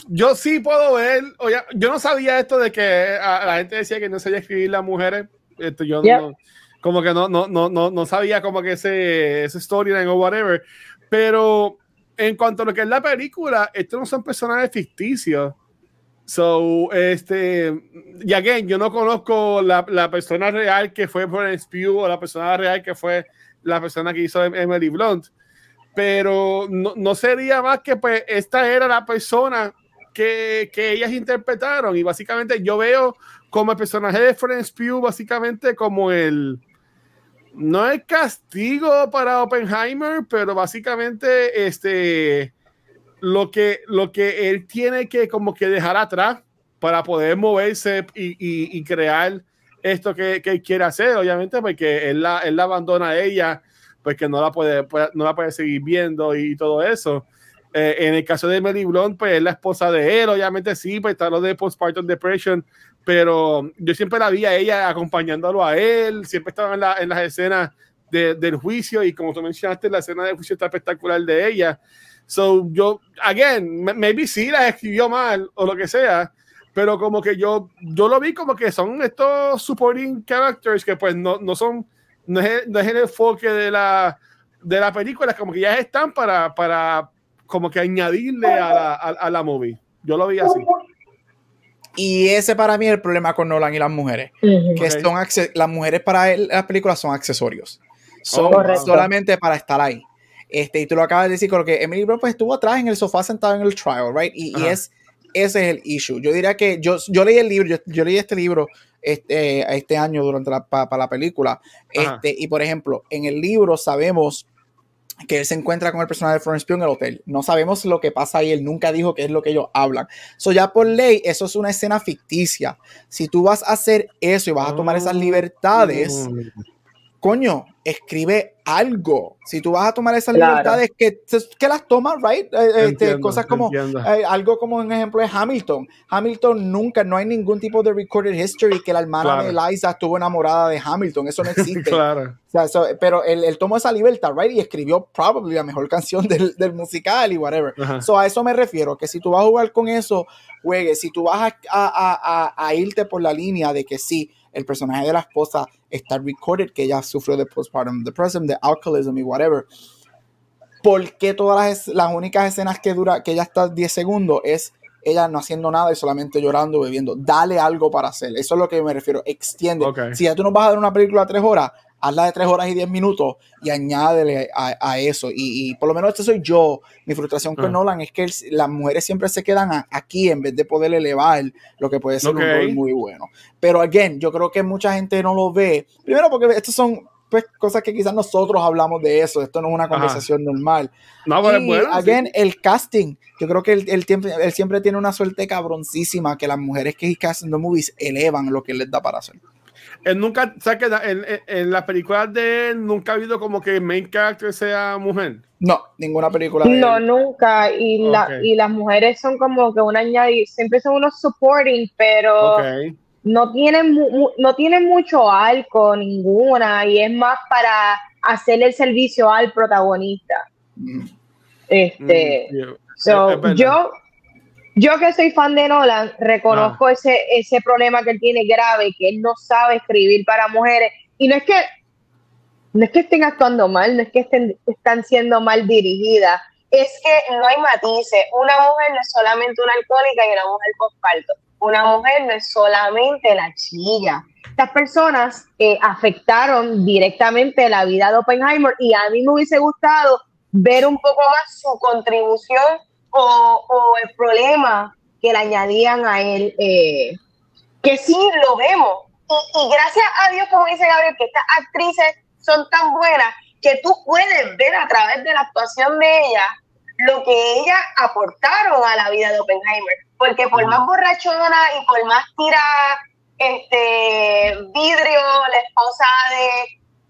[0.08, 4.00] yo sí puedo ver, oye, yo no sabía esto de que ah, la gente decía
[4.00, 5.28] que no sabía escribir las mujeres,
[5.58, 6.34] esto yo no,
[6.82, 10.64] como que no, no, no, no, no sabía como que ese, ese storyline o whatever,
[11.10, 11.78] pero
[12.18, 15.54] en cuanto a lo que es la película, estos no son personajes ficticios.
[16.26, 17.74] So, este,
[18.22, 22.20] y again, yo no conozco la, la persona real que fue Florence Pugh o la
[22.20, 23.26] persona real que fue
[23.64, 25.28] la persona que hizo em-, Emily Blunt,
[26.00, 29.74] pero no, no sería más que pues esta era la persona
[30.14, 31.98] que, que, ellas interpretaron.
[31.98, 33.18] Y básicamente yo veo
[33.50, 36.58] como el personaje de Florence Pugh básicamente como el
[37.54, 42.54] no es castigo para Oppenheimer, pero básicamente este
[43.20, 46.44] lo que, lo que él tiene que como que dejar atrás
[46.80, 49.44] para poder moverse y, y, crear
[49.84, 53.62] esto que, que, él quiere hacer, obviamente, porque él la, él la abandona a ella,
[54.10, 57.28] porque no la puede, no la puede seguir viendo y todo eso.
[57.72, 61.00] Eh, en el caso de Mary Blunt, pues es la esposa de él, obviamente sí,
[61.00, 62.66] pues está lo de postpartum depression,
[63.06, 67.10] pero yo siempre la vi a ella acompañándolo a él, siempre estaba en, la, en
[67.10, 67.70] las escenas
[68.10, 71.80] de, del juicio y como tú mencionaste, la escena del juicio está espectacular de ella.
[72.26, 76.34] So, yo, again, maybe sí la escribió mal o lo que sea,
[76.74, 81.16] pero como que yo, yo lo vi como que son estos supporting characters que pues
[81.16, 81.86] no, no son,
[82.30, 84.18] no es, no es, el enfoque de la,
[84.62, 87.10] de la película, como que ya están para, para
[87.46, 89.78] como que añadirle a la, a, la movie.
[90.04, 90.60] Yo lo vi así.
[91.96, 94.32] Y ese para mí es el problema con Nolan y las mujeres.
[94.42, 95.16] Que son
[95.56, 97.82] las mujeres para él, las películas son accesorios.
[98.22, 100.04] Son solamente para estar ahí.
[100.48, 102.96] Este, y tú lo acabas de decir, porque Emily Blunt pues, estuvo atrás en el
[102.96, 104.34] sofá sentado en el trial, right?
[104.36, 104.92] Y, es,
[105.34, 106.20] ese es el issue.
[106.22, 108.68] Yo diría que yo, yo leí el libro, yo, leí este libro
[109.02, 111.62] este, este año durante la, para la película.
[111.92, 114.46] Este, y por ejemplo, en el libro sabemos
[115.28, 117.22] que él se encuentra con el personaje de Florence Pugh en el hotel.
[117.26, 120.08] No sabemos lo que pasa ahí, él nunca dijo qué es lo que ellos hablan.
[120.38, 122.78] So ya por ley, eso es una escena ficticia.
[123.10, 126.28] Si tú vas a hacer eso y vas a tomar esas oh, libertades,
[127.20, 129.38] coño, escribe algo.
[129.46, 131.22] Si tú vas a tomar esas libertades, que,
[131.58, 132.54] que las tomas, right?
[132.54, 135.88] Eh, este, cosas como eh, algo como un ejemplo de Hamilton.
[136.10, 140.18] Hamilton nunca, no hay ningún tipo de recorded history que la hermana de Eliza estuvo
[140.18, 141.28] enamorada de Hamilton.
[141.28, 141.90] Eso no existe.
[141.90, 142.36] claro.
[143.00, 144.52] pero él, tomó esa libertad, right?
[144.52, 147.74] Y escribió probably la mejor canción del, del musical y whatever.
[148.02, 150.28] So a eso me refiero, que si tú vas a jugar con eso,
[150.62, 150.96] juegue.
[150.96, 154.66] Si tú vas a, a, a, a irte por la línea de que sí, el
[154.66, 159.24] personaje de la esposa está recorded que ella sufrió de postpartum depression, de alcoholism y
[159.24, 159.66] whatever.
[160.84, 164.74] ¿Por qué todas las, las únicas escenas que dura, que ella está 10 segundos, es
[165.02, 167.16] ella no haciendo nada y solamente llorando, bebiendo?
[167.16, 168.32] Dale algo para hacer.
[168.36, 169.22] Eso es lo que me refiero.
[169.26, 169.86] Extiende.
[170.14, 171.72] Si ya tú no vas a dar una película a tres horas,
[172.02, 175.30] hazla de tres horas y diez minutos y añádele a, eso.
[175.34, 176.82] Y, por lo menos este soy yo.
[177.06, 177.70] Mi frustración con ah.
[177.70, 181.44] Nolan es que las mujeres siempre se quedan aquí en vez de poder elevar
[181.80, 183.26] lo que puede ser un rol muy bueno.
[183.60, 185.88] Pero, again, yo creo que mucha gente no lo ve.
[186.04, 189.74] Primero porque estos son pues cosas que quizás nosotros hablamos de eso, esto no es
[189.76, 190.90] una conversación normal.
[191.26, 195.46] No, pero y, again, el casting, yo creo que él, él, siempre tiene una suerte
[195.46, 199.20] cabroncísima que las mujeres que casting de movies elevan lo que él les da para
[199.20, 199.36] hacer.
[200.04, 203.62] Él nunca, o sea, que en, en, las películas de él nunca ha habido como
[203.62, 205.42] que el main character sea mujer.
[205.60, 207.72] No, ninguna película de No, nunca.
[207.72, 212.58] Y, la, y las mujeres son como que una añadir, siempre son unos supporting, pero
[213.24, 213.98] no, tienen
[214.38, 220.36] no tienen mucho arco, ninguna, y es más para hacerle el servicio al protagonista.
[220.78, 221.06] Mm.
[221.68, 223.92] Este, mm, yo
[224.80, 226.94] yo que soy fan de Nolan, reconozco ah.
[226.94, 230.92] ese, ese problema que él tiene grave, que él no sabe escribir para mujeres.
[231.18, 231.56] Y no es que
[232.74, 236.40] no es que estén actuando mal, no es que estén, están siendo mal dirigidas,
[236.72, 238.26] es que no hay matices.
[238.34, 241.34] Una mujer no es solamente una alcohólica y una mujer postparto.
[241.62, 244.24] una mujer no es solamente la chilla.
[244.50, 250.22] Estas personas eh, afectaron directamente la vida de Oppenheimer y a mí me hubiese gustado
[250.52, 252.64] ver un poco más su contribución
[253.12, 257.12] o, el problema que le añadían a él, eh,
[257.84, 259.06] que sí lo vemos.
[259.30, 263.94] Y, gracias a Dios, como dice Gabriel, que estas actrices son tan buenas que tú
[264.06, 266.48] puedes ver a través de la actuación de ellas
[267.08, 269.96] lo que ellas aportaron a la vida de Oppenheimer.
[270.18, 272.62] Porque por más borrachona y por más tira
[273.38, 276.06] este vidrio, la esposa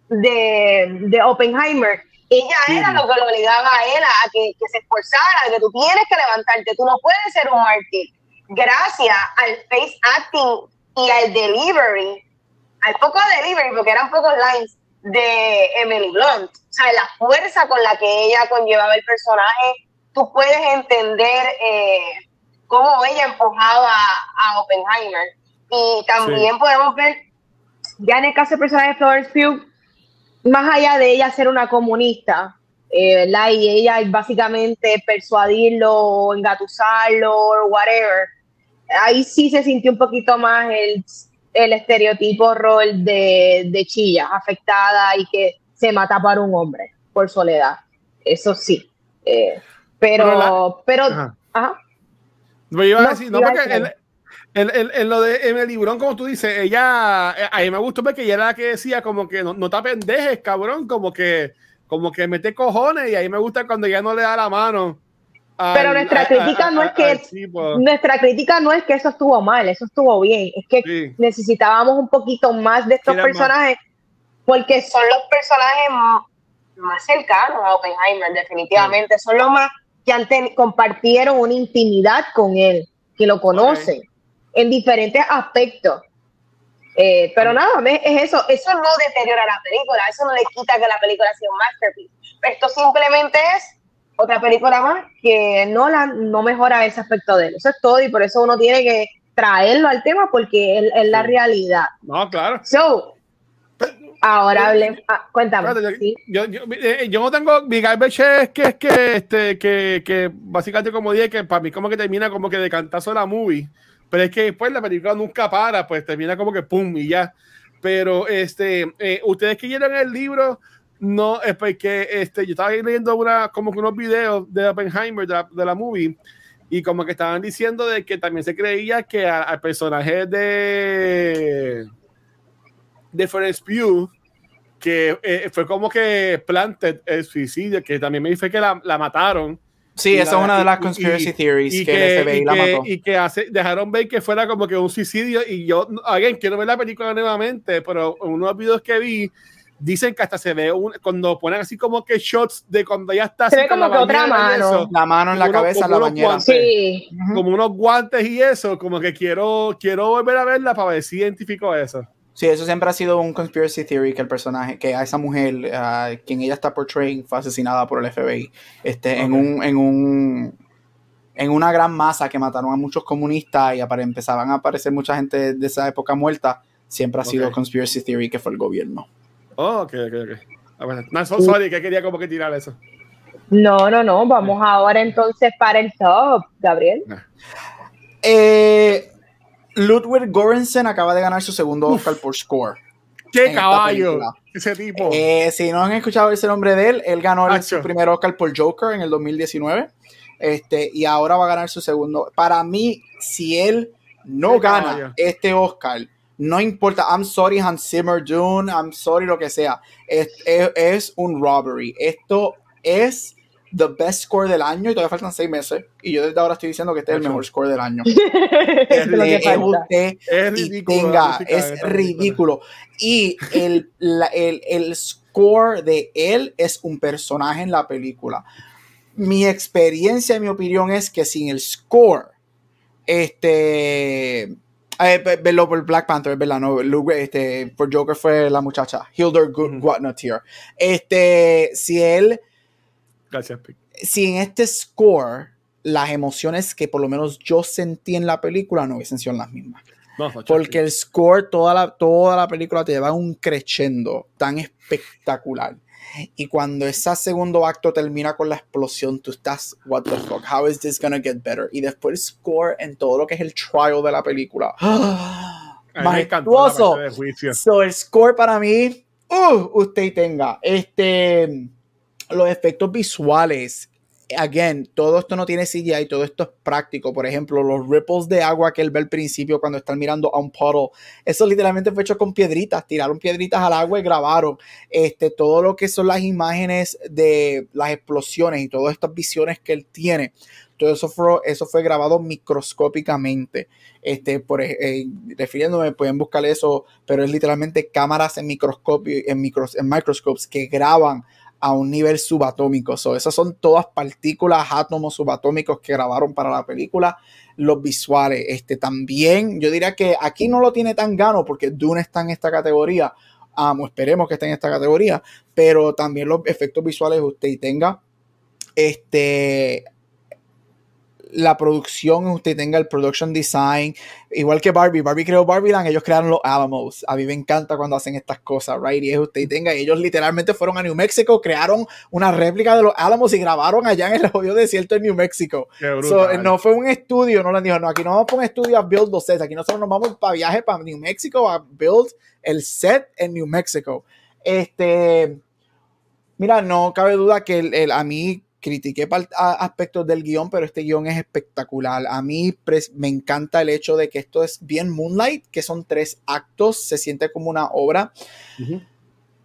[0.10, 4.78] de, de, de Oppenheimer, ella era lo que lo obligaba a él a que, se
[4.78, 8.08] esforzara, que tú tienes que levantarte, tú no puedes ser un mártir.
[8.50, 12.24] Gracias al face acting y al delivery,
[12.82, 17.82] al poco delivery, porque eran pocos lines de Emily Blunt, o sea, la fuerza con
[17.84, 22.28] la que ella conllevaba el personaje, tú puedes entender eh,
[22.68, 23.92] cómo ella empujaba
[24.38, 25.28] a Oppenheimer.
[25.72, 27.18] Y también podemos ver,
[28.00, 29.69] ya en el caso del personaje de Florence Pugh,
[30.50, 32.56] más allá de ella ser una comunista,
[32.90, 33.52] eh, ¿verdad?
[33.52, 38.28] Y ella básicamente persuadirlo o engatusarlo o whatever,
[39.04, 41.04] ahí sí se sintió un poquito más el,
[41.54, 47.30] el estereotipo rol de, de chilla, afectada y que se mata para un hombre por
[47.30, 47.78] soledad.
[48.24, 48.90] Eso sí.
[49.26, 49.62] Eh,
[49.98, 51.06] pero, pero,
[51.54, 51.80] ajá.
[52.70, 53.92] Me iba a decir, no, porque en,
[54.54, 58.16] lo de en el librón, como tú dices, ella, eh, a mí me gustó ver
[58.16, 61.54] que ella era la que decía como que no, no te pendejes, cabrón, como que,
[61.88, 64.98] como que mete cojones y ahí me gusta cuando ella no le da la mano.
[65.58, 67.22] Pero nuestra crítica no es que
[67.80, 72.08] nuestra crítica no es que eso estuvo mal, eso estuvo bien, es que necesitábamos un
[72.08, 73.78] poquito más de estos personajes
[74.46, 76.26] porque son los personajes
[76.78, 79.70] más, cercanos a Oppenheimer, definitivamente, son los más
[80.06, 84.09] que han compartieron una intimidad con él, que lo conocen
[84.54, 86.02] en diferentes aspectos.
[86.96, 90.88] Eh, pero nada, es eso, eso no deteriora la película, eso no le quita que
[90.88, 92.12] la película sea un masterpiece.
[92.42, 93.80] Esto simplemente es
[94.18, 97.56] otra película más que no, la, no mejora ese aspecto de él.
[97.56, 101.24] Eso es todo y por eso uno tiene que traerlo al tema porque es, la
[101.24, 101.86] realidad.
[102.02, 102.60] No, claro.
[102.66, 103.14] So,
[104.20, 105.70] ahora hable, ah, cuéntame.
[106.28, 110.30] yo, yo, eh, yo, no tengo, mi garbage es que es que, este, que, que
[110.34, 113.70] básicamente como dije, que para mí como que termina como que de cantazo la movie
[114.10, 117.34] pero es que después la película nunca para, pues termina como que pum y ya.
[117.82, 120.60] Pero este, eh, ustedes que leyeron el libro,
[121.00, 125.34] no, es porque este, yo estaba leyendo una, como que unos videos de Oppenheimer, de
[125.34, 126.18] la, de la movie,
[126.70, 131.88] y como que estaban diciendo de que también se creía que al personaje de
[133.12, 134.08] de Florence Pugh,
[134.80, 139.60] que eh, fue como que planted el suicidio, que también me dice que la mataron
[140.00, 142.82] Sí, esa es una de las conspiracy theories que, el FBI la mató.
[142.86, 145.42] Y que hace, dejaron ver que fuera como que un suicidio.
[145.48, 149.32] Y yo, alguien quiero ver la película nuevamente, pero en unos videos que vi,
[149.80, 153.26] dicen que hasta se ve un, cuando ponen así como que shots de cuando ya
[153.26, 153.50] está.
[153.50, 154.88] Se ve como que otra mano.
[154.92, 156.40] la mano en la cabeza, la bañera.
[156.40, 157.10] sí.
[157.34, 161.18] Como unos guantes y eso, como que quiero, quiero volver a verla para ver si
[161.18, 162.08] identifico eso.
[162.40, 165.56] Sí, eso siempre ha sido un conspiracy theory que el personaje, que a esa mujer,
[166.26, 168.50] quien ella está portraying, fue asesinada por el FBI.
[168.82, 170.58] Este, en un, en un
[171.36, 175.54] en una gran masa que mataron a muchos comunistas y empezaban a aparecer mucha gente
[175.54, 179.10] de esa época muerta, siempre ha sido conspiracy theory que fue el gobierno.
[179.58, 180.40] Oh, ok, ok, ok.
[180.78, 182.74] Ah, bueno, no, sorry, que quería como que tirar eso.
[183.50, 187.04] No, no, no, vamos ahora entonces para el top, Gabriel.
[188.22, 189.12] Eh,
[189.76, 192.78] Ludwig Göransson acaba de ganar su segundo Oscar por score.
[193.32, 194.20] ¡Qué caballo!
[194.54, 195.10] Ese tipo.
[195.14, 198.56] Eh, si no han escuchado ese nombre de él, él ganó su primer Oscar por
[198.58, 199.90] Joker en el 2019.
[200.40, 202.32] Este, y ahora va a ganar su segundo.
[202.34, 203.92] Para mí, si él
[204.26, 206.02] no gana este Oscar,
[206.38, 211.42] no importa, I'm sorry Hans Zimmer, Dune, I'm sorry lo que sea, es, es un
[211.42, 211.94] robbery.
[212.00, 213.36] Esto es
[213.76, 215.86] the best score del año y todavía faltan seis meses.
[216.02, 218.04] Y yo desde ahora estoy diciendo que este es el mejor score del año.
[218.90, 219.08] es,
[220.52, 221.38] ridículo.
[221.48, 222.62] es ridículo.
[223.00, 223.92] Y el,
[224.34, 228.44] el, el score de él es un personaje en la película.
[229.16, 232.28] Mi experiencia, mi opinión es que sin el score,
[233.06, 234.56] este.
[235.02, 236.60] Eh, verlo por Black Panther, ¿verdad?
[236.60, 236.82] No,
[237.12, 239.82] este, por Joker fue la muchacha, Hildur Good,
[240.78, 242.42] Este, si él
[243.32, 243.60] Gracias,
[244.02, 245.50] Si en este score
[245.84, 249.52] las emociones que por lo menos yo sentí en la película no hubiesen sido las
[249.52, 249.84] mismas.
[250.48, 255.78] Porque el score, toda la, toda la película te lleva a un crescendo tan espectacular
[256.36, 260.68] Y cuando ese segundo acto termina con la explosión, tú estás, what the fuck, how
[260.68, 261.70] is this gonna get better?
[261.72, 264.76] Y después el score en todo lo que es el trial de la película.
[266.04, 266.98] Majestuoso.
[267.54, 270.60] So, el score para mí, uh, usted tenga.
[270.62, 271.70] Este,
[272.30, 273.90] los efectos visuales
[274.38, 277.14] again, todo esto no tiene CGI, todo esto es práctico.
[277.14, 280.40] Por ejemplo, los ripples de agua que él ve al principio cuando están mirando a
[280.40, 280.90] un puddle,
[281.26, 284.58] eso literalmente fue hecho con piedritas, tiraron piedritas al agua y grabaron.
[284.90, 289.74] Este, todo lo que son las imágenes de las explosiones y todas estas visiones que
[289.74, 290.34] él tiene,
[290.78, 293.68] todo eso fue, eso fue grabado microscópicamente.
[294.02, 295.06] Este, por, eh,
[295.38, 300.68] refiriéndome, pueden buscar eso, pero es literalmente cámaras en microscopio, en, micros, en microscopes que
[300.68, 301.26] graban
[301.60, 302.98] a un nivel subatómico.
[302.98, 307.18] So, esas son todas partículas, átomos subatómicos que grabaron para la película.
[307.58, 312.02] Los visuales, este también, yo diría que aquí no lo tiene tan gano porque Dune
[312.02, 313.14] está en esta categoría.
[313.58, 315.22] Um, esperemos que esté en esta categoría,
[315.54, 318.02] pero también los efectos visuales usted tenga.
[318.76, 319.84] Este,
[321.32, 323.96] la producción, usted tenga el production design,
[324.32, 327.06] igual que Barbie, Barbie creó Barbie Land, ellos crearon los Alamos.
[327.08, 329.04] A mí me encanta cuando hacen estas cosas, right?
[329.04, 332.94] Y es usted tenga, ellos literalmente fueron a New Mexico, crearon una réplica de los
[332.96, 335.68] Alamos y grabaron allá en el jodido desierto de New Mexico.
[336.42, 338.82] no fue un estudio, no le dijo, no, aquí no vamos para un estudio a
[338.82, 342.10] build los sets, aquí nosotros nos vamos para viaje para New Mexico a build
[342.42, 344.06] el set en New Mexico.
[344.44, 345.38] Este,
[346.38, 349.08] mira, no cabe duda que el, a mí critiqué
[349.38, 352.04] aspectos del guion, pero este guion es espectacular.
[352.10, 352.56] A mí
[352.94, 356.98] me encanta el hecho de que esto es bien Moonlight, que son tres actos, se
[356.98, 358.14] siente como una obra.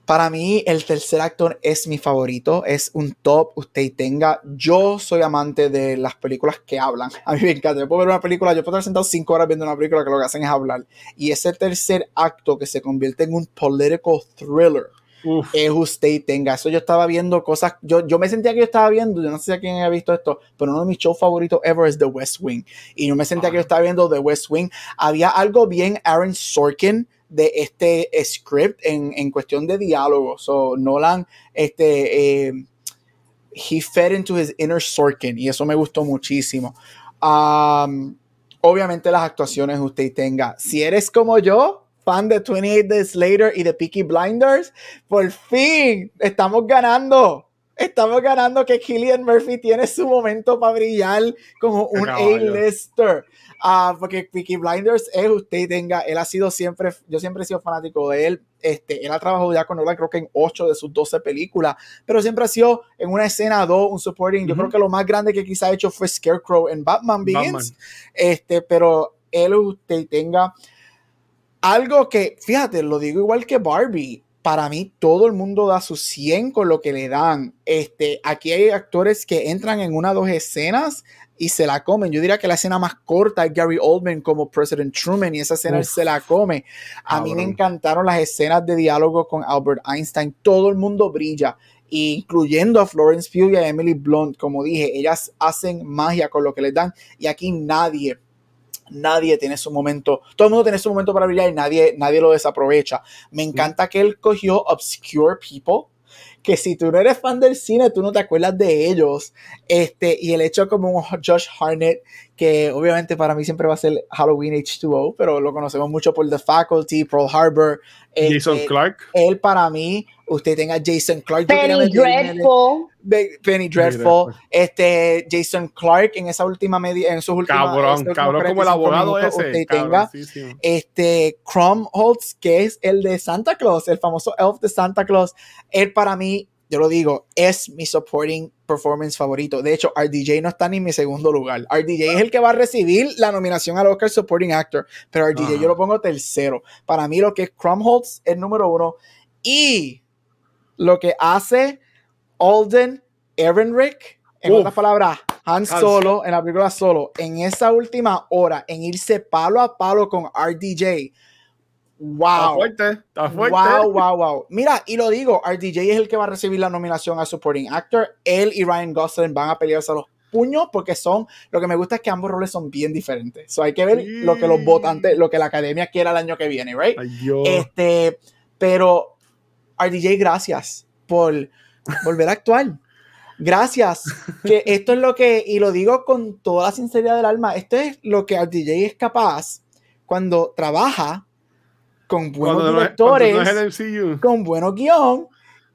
[0.05, 4.43] Para mí, el tercer actor es mi favorito, es un top, usted tenga.
[4.45, 7.11] Yo soy amante de las películas que hablan.
[7.25, 7.81] A mí me encanta.
[7.81, 10.11] Yo puedo ver una película, yo puedo estar sentado cinco horas viendo una película que
[10.11, 10.85] lo que hacen es hablar.
[11.17, 14.91] Y ese tercer acto que se convierte en un political thriller
[15.53, 16.55] es usted y tenga.
[16.55, 19.39] Eso yo estaba viendo cosas, yo, yo me sentía que yo estaba viendo, yo no
[19.39, 22.07] sé si quién ha visto esto, pero uno de mis shows favoritos ever es The
[22.07, 22.63] West Wing.
[22.95, 23.63] Y yo me sentía que yo ah.
[23.63, 24.69] estaba viendo The West Wing.
[24.97, 30.39] Había algo bien Aaron Sorkin de este script en, en cuestión de diálogo.
[30.39, 32.65] So, Nolan, este, eh,
[33.55, 36.75] he fed into his inner Sorkin y eso me gustó muchísimo.
[37.23, 38.17] Um,
[38.61, 40.57] obviamente las actuaciones usted tenga.
[40.59, 44.73] Si eres como yo, fan de 28 Days Later y de Peaky Blinders,
[45.09, 47.49] por fin estamos ganando.
[47.77, 51.23] Estamos ganando que Killian Murphy tiene su momento para brillar
[51.61, 53.25] como un A-lister.
[53.61, 57.61] Ah, porque Peaky Blinders es usted tenga, él ha sido siempre, yo siempre he sido
[57.61, 58.43] fanático de él.
[58.61, 61.75] Este, él ha trabajado ya con Nolan, creo que en 8 de sus 12 películas,
[62.07, 64.47] pero siempre ha sido en una escena 2, un supporting.
[64.47, 67.75] Yo creo que lo más grande que quizá ha hecho fue Scarecrow en Batman Begins.
[68.15, 70.55] Este, pero él usted tenga
[71.65, 74.23] algo que, fíjate, lo digo igual que Barbie.
[74.43, 77.55] Para mí, todo el mundo da su 100 con lo que le dan.
[77.65, 81.05] Este, aquí hay actores que entran en una o dos escenas
[81.39, 82.13] y se la comen.
[82.13, 85.55] Yo diría que la escena más corta es Gary Oldman como President Truman y esa
[85.55, 86.67] escena se la come.
[87.03, 90.37] A mí me encantaron las escenas de diálogo con Albert Einstein.
[90.43, 91.57] Todo el mundo brilla,
[91.89, 94.37] incluyendo a Florence Pugh y a Emily Blunt.
[94.37, 98.19] Como dije, ellas hacen magia con lo que les dan y aquí nadie
[98.91, 102.21] nadie tiene su momento, todo el mundo tiene su momento para brillar y nadie, nadie
[102.21, 103.03] lo desaprovecha.
[103.31, 105.91] Me encanta que él cogió Obscure People,
[106.43, 109.33] que si tú no eres fan del cine, tú no te acuerdas de ellos.
[109.67, 112.03] Este, y el hecho como un Josh Harnett,
[112.37, 116.29] que obviamente para mí siempre va a ser Halloween H2O, pero lo conocemos mucho por
[116.29, 117.81] The Faculty, Pearl Harbor.
[118.15, 118.99] Jason este, Clark.
[119.15, 121.47] Él para mí, usted tenga Jason Clark.
[121.47, 122.89] Penny Dreadful.
[123.43, 124.35] Penny Dreadful.
[124.51, 127.67] Este, Jason Clark en esa última media, en sus últimas.
[127.67, 129.29] Cabrón, cabrón, como el abogado ese.
[129.29, 130.11] Usted tenga
[130.63, 135.35] este, Crumholtz, que es el de Santa Claus, el famoso elf de Santa Claus.
[135.71, 139.63] Él para mí yo lo digo, es mi supporting performance favorito.
[139.63, 141.67] De hecho, RDJ no está ni en mi segundo lugar.
[141.71, 145.61] RDJ es el que va a recibir la nominación al Oscar Supporting Actor, pero RDJ
[145.61, 146.63] yo lo pongo tercero.
[146.87, 148.97] Para mí lo que es Crumholtz es número uno
[149.43, 150.03] y
[150.77, 151.81] lo que hace
[152.39, 153.03] Alden
[153.37, 158.83] Ehrenreich, en otras palabras, Han Solo, en la película Solo, en esa última hora, en
[158.83, 161.13] irse palo a palo con RDJ,
[161.99, 162.57] Wow.
[162.57, 163.57] fuerte, está fuerte.
[163.57, 164.47] Wow, wow, wow.
[164.51, 167.73] Mira, y lo digo, RDJ es el que va a recibir la nominación a Supporting
[167.73, 168.17] Actor.
[168.25, 171.77] Él y Ryan Gosling van a pelearse a los puños porque son, lo que me
[171.77, 173.53] gusta es que ambos roles son bien diferentes.
[173.53, 176.37] So hay que ver lo que los votantes, lo que la academia quiera el año
[176.37, 176.99] que viene, right?
[177.47, 178.19] este,
[178.59, 179.14] pero
[179.79, 181.49] RDJ, gracias por
[182.05, 182.79] volver a actuar.
[183.39, 184.05] Gracias.
[184.45, 187.77] Que esto es lo que, y lo digo con toda la sinceridad del alma, esto
[187.77, 189.63] es lo que RDJ es capaz
[190.07, 191.27] cuando trabaja
[192.07, 193.81] con buenos directores,
[194.21, 195.27] con buenos guion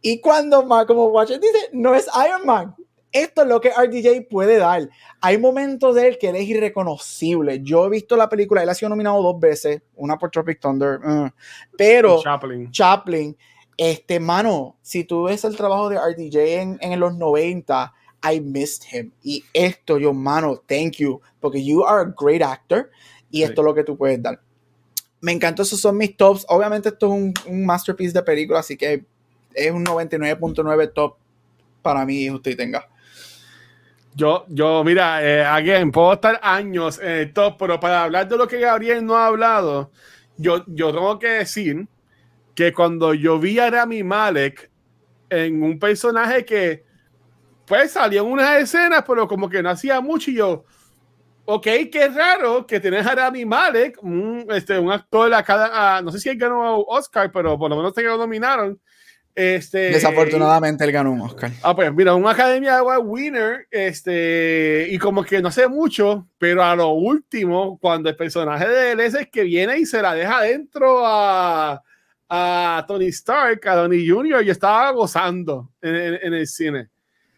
[0.02, 2.76] Y cuando, como Watcher dice, no es Iron Man.
[3.12, 4.88] Esto es lo que RDJ puede dar.
[5.20, 7.60] Hay momentos de él que él es irreconocible.
[7.64, 11.00] Yo he visto la película, él ha sido nominado dos veces, una por Tropic Thunder,
[11.04, 11.30] uh,
[11.76, 12.72] pero Chaplin.
[12.72, 13.36] Chaplin,
[13.80, 17.94] este, mano, si tú ves el trabajo de RDJ en, en los 90,
[18.30, 19.14] I missed him.
[19.24, 22.90] Y esto, yo, mano, thank you, porque you are a great actor
[23.32, 24.42] y esto es lo que tú puedes dar.
[25.22, 26.46] Me encantó, esos son mis tops.
[26.50, 29.06] Obviamente esto es un, un masterpiece de película, así que
[29.54, 31.16] es un 99.9 top
[31.82, 32.86] para mí, usted tenga.
[34.14, 38.36] Yo, yo, mira, eh, again, puedo estar años en el top, pero para hablar de
[38.36, 39.90] lo que Gabriel no ha hablado,
[40.36, 41.88] yo, yo tengo que decir
[42.56, 44.70] que cuando yo vi a Rami Malek
[45.30, 46.84] en un personaje que,
[47.66, 50.66] pues, salía en unas escenas, pero como que no hacía mucho, y yo,
[51.46, 56.12] ok, qué raro que tenés a Rami Malek, un, este, un actor acá, ah, no
[56.12, 58.80] sé si él ganó Oscar, pero por lo menos se lo nominaron
[59.40, 61.52] este, Desafortunadamente él ganó un Oscar.
[61.64, 66.62] Ah, pues mira, un Academia Award winner, este, y como que no sé mucho, pero
[66.62, 70.14] a lo último, cuando el personaje de él es el que viene y se la
[70.14, 71.82] deja adentro a,
[72.30, 76.90] a Tony Stark, a Tony Jr., y estaba gozando en, el cine.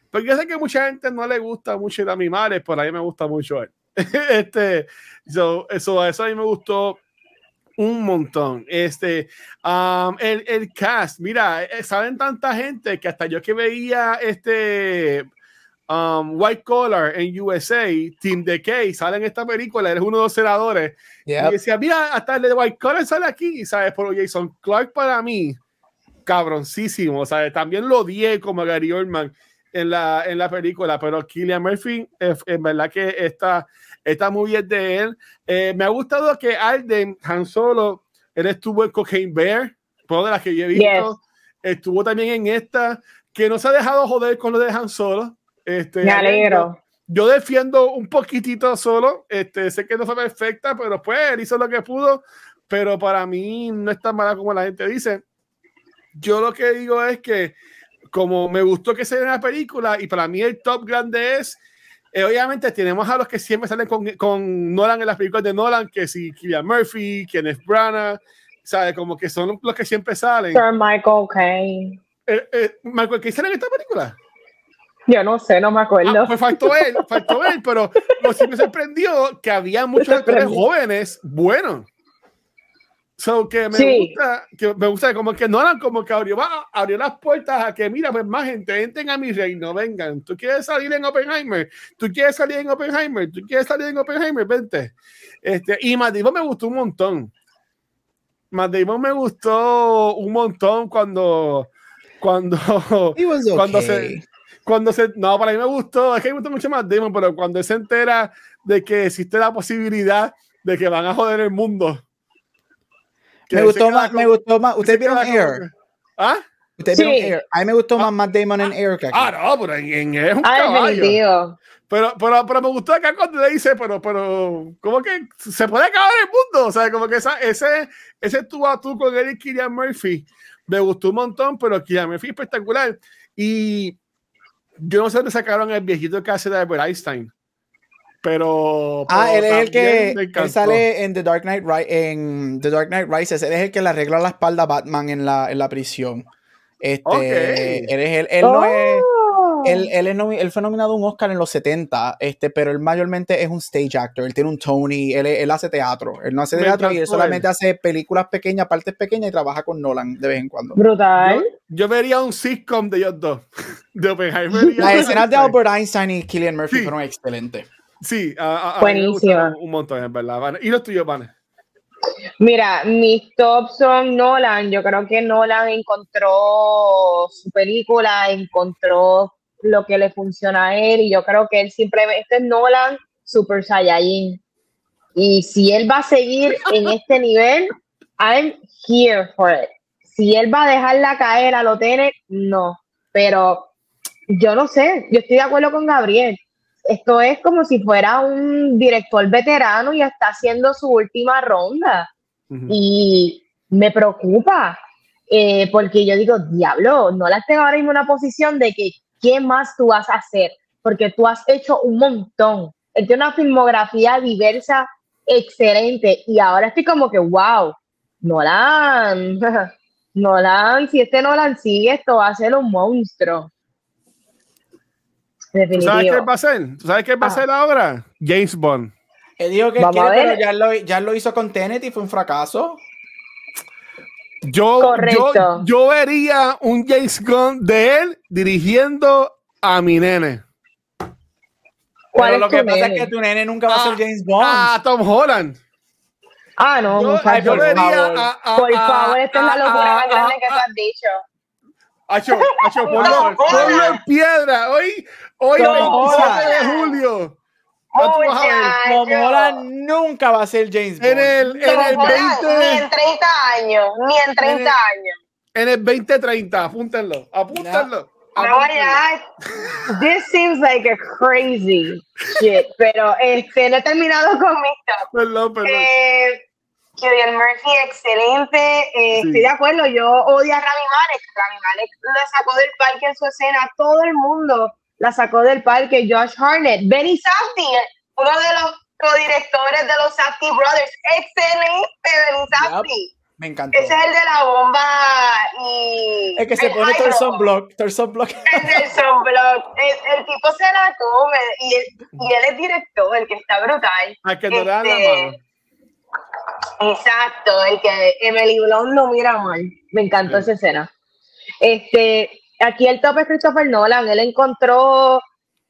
[0.09, 2.99] Porque yo sé que mucha gente no le gusta mucho a animales, por ahí me
[2.99, 3.71] gusta mucho él.
[3.95, 4.87] este,
[5.25, 6.99] eso, eso a mí me gustó
[7.77, 8.65] un montón.
[8.67, 9.29] Este,
[9.63, 15.25] um, el, el, cast, mira, eh, saben tanta gente que hasta yo que veía este
[15.87, 17.87] um, White Collar en USA,
[18.19, 20.93] Team Decay, sale en esta película, eres uno de los senadores.
[21.25, 23.93] Y decía, mira, hasta el de White Collar sale aquí, ¿sabes?
[23.93, 25.53] Por Jason Clark para mí,
[26.23, 27.53] cabroncísimo, ¿sabes?
[27.53, 29.33] También lo odié como Gary Oldman
[29.73, 33.67] en la, en la película, pero Killian Murphy, en verdad que está
[34.03, 35.17] está muy bien de él.
[35.45, 39.75] Eh, me ha gustado que Alden, Han Solo, él estuvo en Cocaine Bear,
[40.07, 41.21] por de las que yo he visto.
[41.61, 42.99] Estuvo también en esta,
[43.31, 45.37] que no se ha dejado joder con lo de Han Solo.
[45.63, 46.80] Este, me alegro.
[47.13, 49.25] Yo defiendo un poquitito solo.
[49.27, 52.23] Este, sé que no fue perfecta, pero pues él hizo lo que pudo.
[52.67, 55.23] Pero para mí no es tan mala como la gente dice.
[56.13, 57.55] Yo lo que digo es que,
[58.11, 61.57] como me gustó que se vea la película, y para mí el top grande es
[62.13, 65.53] eh, obviamente tenemos a los que siempre salen con, con, Nolan en las películas de
[65.53, 68.19] Nolan, que si Killian Murphy, Kenneth Branagh,
[68.63, 68.93] ¿sabes?
[68.93, 70.51] Como que son los que siempre salen.
[70.51, 72.01] Sir Michael Caine.
[72.27, 74.15] Eh, eh, Michael Caine sale en esta película.
[75.07, 76.11] Yo no sé, no me acuerdo.
[76.17, 80.45] Ah, pues faltó él, faltó él, pero lo sí me sorprendió que había muchos actores
[80.45, 81.85] jóvenes buenos.
[83.17, 86.67] So que me gusta, que me gusta como que no eran como que abrió, va,
[86.73, 90.21] abrió las puertas a que mira, pues más gente, entren a mi reino, vengan.
[90.21, 94.47] Tú quieres salir en Oppenheimer, tú quieres salir en Oppenheimer, tú quieres salir en Oppenheimer,
[94.47, 94.93] vente.
[95.39, 97.33] Este, y Matt me gustó un montón.
[98.49, 101.69] Matt me gustó un montón cuando,
[102.19, 102.57] cuando,
[103.55, 104.23] cuando se,
[104.63, 107.35] cuando se, no, para mí me gustó, es que me gustó mucho más Damon, pero
[107.35, 108.31] cuando se entera
[108.63, 110.33] de que existe la posibilidad
[110.63, 112.03] de que van a joder el mundo
[113.51, 114.77] me gustó más, me gustó más.
[114.77, 115.71] ¿Ustedes vieron Air?
[116.17, 116.37] ¿Ah?
[116.77, 117.45] ¿Ustedes vieron Air?
[117.51, 119.17] A mí me gustó más Matt Damon en Air que aquí.
[119.19, 121.57] Ah, no, pero en, Air es un caballo.
[121.87, 125.87] Pero, pero, pero me gustó acá cuando le dice, pero, pero, ¿cómo que se puede
[125.87, 126.69] acabar el mundo?
[126.69, 127.89] O sea, como que esa, ese,
[128.21, 130.25] ese tú a tú con Eric Killian Murphy
[130.67, 132.97] me gustó un montón, pero Killian Murphy espectacular.
[133.35, 133.97] Y
[134.77, 137.31] yo no sé dónde sacaron el viejito que hace de Albert Einstein.
[138.21, 139.05] Pero.
[139.09, 143.07] Ah, él es el que él sale en The Dark Knight en The Dark Knight
[143.09, 143.41] Rises.
[143.41, 146.25] Él es el que le arregla la espalda a Batman en la, en la prisión.
[146.79, 149.01] Este, él es el, él no es.
[149.65, 152.79] Él, él, es él, fue nominado a un Oscar en los 70, este, pero él
[152.79, 154.25] mayormente es un stage actor.
[154.25, 156.21] Él tiene un Tony, él, él hace teatro.
[156.23, 159.81] Él no hace teatro y él solamente hace películas pequeñas, partes pequeñas y trabaja con
[159.81, 160.75] Nolan de vez en cuando.
[160.75, 161.43] Brutal.
[161.67, 163.41] Yo, vería un sitcom de ellos dos.
[163.93, 164.73] De Oppenheimer.
[164.77, 167.67] Las escenas de Albert Einstein y Killian Murphy fueron excelentes.
[168.01, 168.33] Sí,
[168.79, 169.53] Buenísima.
[169.59, 170.53] Un montón, en verdad.
[170.61, 171.29] ¿Y los tuyos, Vane?
[172.39, 174.71] Mira, mis tops son Nolan.
[174.71, 179.33] Yo creo que Nolan encontró su película, encontró
[179.63, 182.97] lo que le funciona a él y yo creo que él simplemente este es Nolan
[183.23, 184.41] Super Saiyajin.
[185.15, 187.67] Y si él va a seguir en este nivel,
[188.19, 188.53] I'm
[188.87, 189.69] here for it.
[190.03, 192.77] Si él va a dejarla caer a lo tiene, no.
[193.11, 193.65] Pero
[194.27, 196.37] yo no sé, yo estoy de acuerdo con Gabriel
[196.83, 202.09] esto es como si fuera un director veterano y está haciendo su última ronda.
[202.69, 204.77] Y me preocupa,
[205.29, 208.89] eh, porque yo digo, diablo, no la tengo ahora en una posición de que,
[209.21, 210.51] ¿qué más tú vas a hacer?
[210.81, 212.71] Porque tú has hecho un montón.
[212.93, 214.89] Él tiene una filmografía diversa,
[215.25, 217.73] excelente, y ahora estoy como que, wow,
[218.19, 219.39] Nolan,
[220.13, 223.51] Nolan, si este Nolan sigue, esto va a ser un monstruo.
[225.51, 226.77] ¿Tú sabes qué va a ser?
[226.77, 228.05] ¿Tú sabes qué va a ser ahora?
[228.19, 228.91] James Bond.
[229.37, 232.09] Él dijo que quiere, pero ya lo, ya lo hizo con Tenet y fue un
[232.09, 232.77] fracaso.
[234.41, 240.43] Yo, yo, yo, vería un James Bond de él dirigiendo a mi nene.
[242.13, 244.47] Pero lo que pasa es que tu nene nunca va a ser ah, James Bond.
[244.47, 245.57] Ah, Tom Holland.
[246.57, 248.17] Ah, no, yo, muchacho, yo por favor.
[248.17, 251.07] A, a, por favor, esta es la locura más grande que te has dicho.
[252.07, 254.71] Acho, Acho, ponlo, ponlo en piedra.
[254.71, 257.37] Hoy, hoy, 27 de julio.
[257.93, 261.11] Tom Holland nunca va a ser James Bond.
[261.11, 265.17] En el, en el 20, ni en 30 años, ni en 30 en el, años.
[265.53, 268.09] En el 2030, apúntenlo, apúntenlo.
[268.37, 269.21] No, ya,
[269.99, 272.01] this seems like a crazy
[272.39, 275.09] shit, pero este, no he terminado con mi top.
[275.11, 275.71] Perdón, perdón.
[275.73, 276.41] Eh,
[277.01, 278.57] Murphy, excelente.
[278.95, 281.21] Eh, Estoy de acuerdo, yo odio a Rami Malek.
[281.35, 283.69] Rami Malek la sacó del parque en su escena.
[283.75, 284.71] Todo el mundo
[285.01, 286.07] la sacó del parque.
[286.09, 287.79] Josh Harnett, Benny Safdie,
[288.17, 290.91] uno de los codirectores de los Safdie Brothers.
[291.17, 293.15] Excelente, Benny Safdie.
[293.37, 293.79] Me encantó.
[293.79, 294.79] Ese es el de la bomba
[295.59, 296.35] y.
[296.37, 297.75] El que se pone todo el sunblock.
[297.75, 298.29] Todo el sunblock.
[298.29, 299.77] El sunblock.
[299.77, 304.17] El, el, tipo se la come y, y él es director, el que está brutal.
[304.23, 306.91] Al que no le dan la este, mano.
[306.91, 309.61] Exacto, el que Emily Blunt no mira mal.
[309.93, 310.91] Me encantó esa escena.
[311.59, 314.07] Este, aquí el top es Christopher Nolan.
[314.07, 315.21] Él encontró,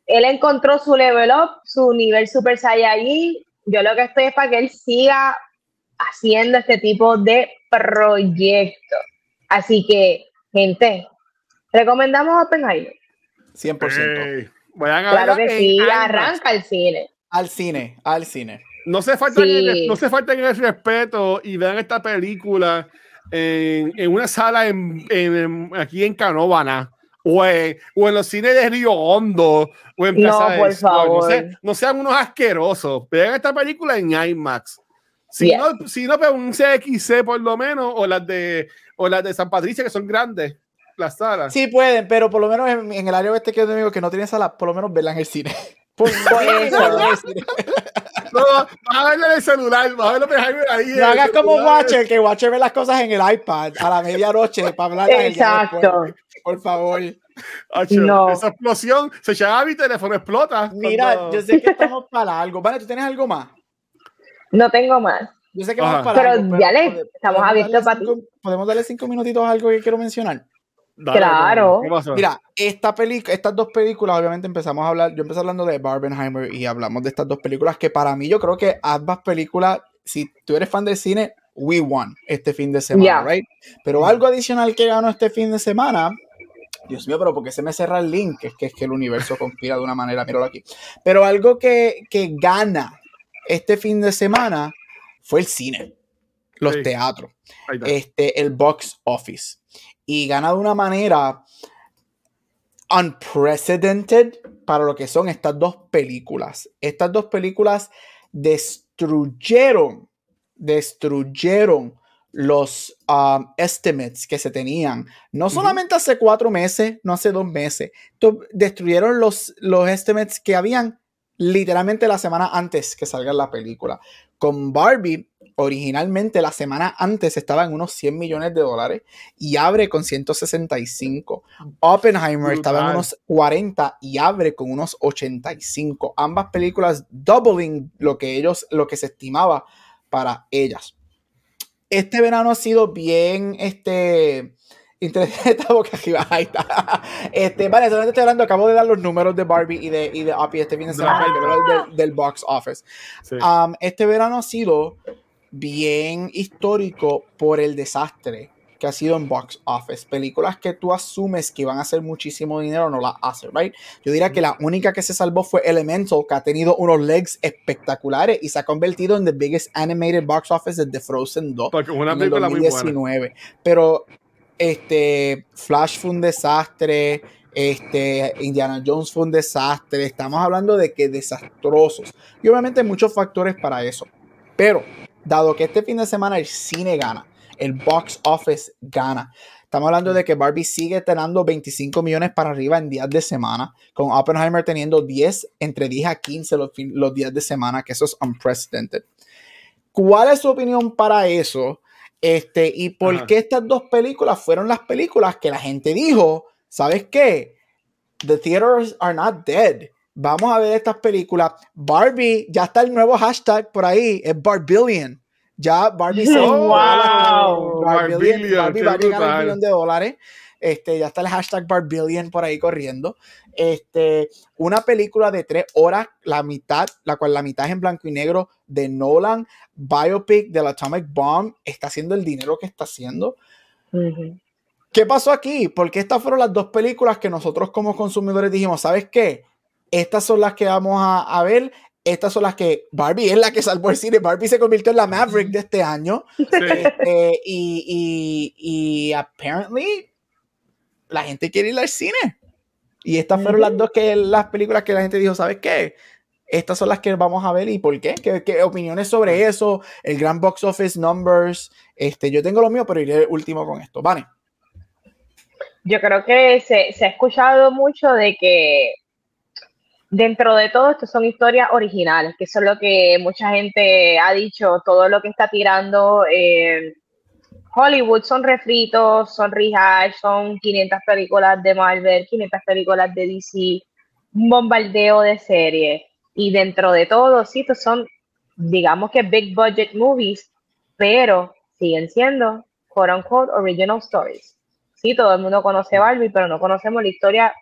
[0.05, 3.35] él encontró su level up, su nivel Super Saiyajin.
[3.65, 5.37] Yo lo que estoy es para que él siga
[5.97, 8.99] haciendo este tipo de proyectos.
[9.49, 11.07] Así que, gente,
[11.71, 12.93] recomendamos Oppenheimer.
[13.53, 14.51] 100%.
[14.77, 17.09] claro que sí, arranca al cine.
[17.29, 18.63] Al cine, al cine.
[18.85, 19.41] No se falta
[19.87, 22.87] no se falta el respeto y vean esta película
[23.31, 26.91] en, en una sala en, en, aquí en Canóvana
[27.23, 31.49] o en, o en los cines de Río Hondo o en no, por favor.
[31.61, 33.03] No, sean unos asquerosos.
[33.09, 34.79] Vean esta película en IMAX.
[35.29, 39.23] Si no, si no, pero un CXC por lo menos, o las de o las
[39.23, 40.57] de San Patricia, que son grandes,
[40.97, 41.53] las salas.
[41.53, 44.09] Sí pueden, pero por lo menos en, el área oeste que yo digo que no
[44.09, 45.55] tiene sala, por lo menos verla en el cine.
[45.95, 47.27] Por, eso,
[48.33, 50.87] no, vas a verlo en el celular, vas a verlo ahí.
[50.87, 54.73] No hagas como Watcher, que Watcher ve las cosas en el iPad a la medianoche
[54.73, 55.09] para hablar.
[55.09, 56.05] Exacto.
[56.43, 57.01] Por favor.
[57.91, 58.29] no.
[58.29, 60.71] Esa explosión, se llama mi teléfono, explota.
[60.73, 62.61] Mira, yo sé que estamos para algo.
[62.61, 63.47] Vale, ¿tú tienes algo más?
[64.51, 65.29] No tengo más.
[65.53, 68.05] Yo sé que vamos para pero, ya le estamos abiertos para ti.
[68.41, 70.45] ¿Podemos darle cinco minutitos a algo que quiero mencionar?
[71.03, 71.81] Claro.
[72.15, 76.53] Mira, esta película, estas dos películas, obviamente empezamos a hablar, yo empecé hablando de Barbenheimer
[76.53, 80.31] y hablamos de estas dos películas que para mí yo creo que ambas películas, si
[80.45, 83.45] tú eres fan del cine, we won este fin de semana, right?
[83.83, 86.11] Pero algo adicional que ganó este fin de semana,
[86.87, 88.43] Dios mío, pero porque se me cerra el link?
[88.43, 90.63] Es que es que el universo conspira de una manera, míralo aquí.
[91.03, 92.99] Pero algo que, que gana
[93.47, 94.71] este fin de semana
[95.21, 95.93] fue el cine,
[96.55, 97.31] los teatros,
[97.85, 99.60] este, el box office.
[100.05, 101.43] Y gana de una manera
[102.89, 106.69] unprecedented para lo que son estas dos películas.
[106.81, 107.89] Estas dos películas
[108.31, 110.09] destruyeron,
[110.55, 111.95] destruyeron
[112.33, 115.07] los um, estimates que se tenían.
[115.31, 117.91] No solamente hace cuatro meses, no hace dos meses.
[118.51, 120.99] Destruyeron los, los estimates que habían
[121.37, 123.99] literalmente la semana antes que salga la película.
[124.37, 129.01] Con Barbie, originalmente la semana antes estaba en unos 100 millones de dólares
[129.37, 131.43] y abre con 165.
[131.79, 136.13] Oppenheimer estaba en unos 40 y abre con unos 85.
[136.17, 139.65] Ambas películas doubling lo que ellos, lo que se estimaba
[140.09, 140.95] para ellas.
[141.89, 144.55] Este verano ha sido bien, este,
[145.01, 147.01] esta boca arriba, ahí está.
[147.33, 150.23] Este, vale, solamente estoy hablando, acabo de dar los números de Barbie y de, y
[150.23, 151.25] de Oppie este fin de semana,
[151.87, 152.83] del, del, box office.
[153.31, 154.97] Um, este verano ha sido
[155.51, 158.49] bien histórico por el desastre
[158.81, 160.07] que ha sido en box office.
[160.09, 163.73] Películas que tú asumes que iban a hacer muchísimo dinero no las hacen, right?
[164.03, 167.37] Yo diría que la única que se salvó fue Elemental, que ha tenido unos legs
[167.43, 172.13] espectaculares y se ha convertido en the biggest animated box office desde Frozen 2 una
[172.13, 173.35] en el 2019.
[173.61, 174.07] Pero
[174.57, 177.21] este, Flash fue un desastre,
[177.53, 182.11] este, Indiana Jones fue un desastre, estamos hablando de que desastrosos.
[182.41, 184.07] Y obviamente muchos factores para eso.
[184.55, 184.83] Pero,
[185.23, 187.25] dado que este fin de semana el cine gana,
[187.57, 189.33] el box office gana.
[189.63, 193.73] Estamos hablando de que Barbie sigue teniendo 25 millones para arriba en días de semana,
[193.93, 198.03] con Oppenheimer teniendo 10, entre 10 a 15 los, los días de semana, que eso
[198.05, 199.05] es unprecedented.
[199.91, 201.79] ¿Cuál es su opinión para eso?
[202.19, 207.05] Este, y por qué estas dos películas fueron las películas que la gente dijo, ¿sabes
[207.05, 207.55] qué?
[208.25, 209.89] The theaters are not dead.
[210.23, 211.53] Vamos a ver estas películas.
[211.73, 215.19] Barbie, ya está el nuevo hashtag por ahí, es Barbillion.
[215.57, 217.81] Ya Barbie se wow.
[217.81, 220.15] Barbie, Barbie va a llegar al millón de dólares.
[220.59, 223.15] Este, ya está el hashtag Barbillion por ahí corriendo.
[223.53, 228.07] Este, una película de tres horas, la mitad, la cual la mitad es en blanco
[228.07, 233.37] y negro de Nolan, biopic del Atomic Bomb, está haciendo el dinero que está haciendo.
[234.91, 235.67] ¿Qué pasó aquí?
[235.67, 239.45] Porque estas fueron las dos películas que nosotros como consumidores dijimos, ¿sabes qué?
[239.91, 241.71] Estas son las que vamos a, ver.
[242.03, 244.19] Estas son las que Barbie es la que salvó el cine.
[244.19, 246.23] Barbie se convirtió en la Maverick de este año.
[246.39, 250.09] Este, y, y, y apparently
[251.09, 252.39] la gente quiere ir al cine.
[253.03, 255.95] Y estas fueron las dos que las películas que la gente dijo, ¿sabes qué?
[256.47, 258.15] Estas son las que vamos a ver y por qué.
[258.15, 259.81] ¿Qué, opiniones sobre eso?
[260.03, 261.71] El gran box office numbers.
[261.95, 264.01] Este, yo tengo lo mío, pero iré último con esto.
[264.01, 264.25] Vale.
[265.83, 268.93] Yo creo que se, se ha escuchado mucho de que
[270.11, 274.33] dentro de todo esto son historias originales, que eso es lo que mucha gente ha
[274.33, 276.93] dicho, todo lo que está tirando eh,
[277.73, 283.81] Hollywood son refritos, son rehash, son 500 películas de Marvel, 500 películas de DC,
[284.33, 286.01] un bombardeo de series.
[286.35, 288.05] Y dentro de todo, sí, son,
[288.57, 290.51] digamos que big budget movies,
[290.97, 294.57] pero siguen siendo, quote unquote, original stories.
[294.95, 297.53] Sí, todo el mundo conoce Barbie, pero no conocemos la historia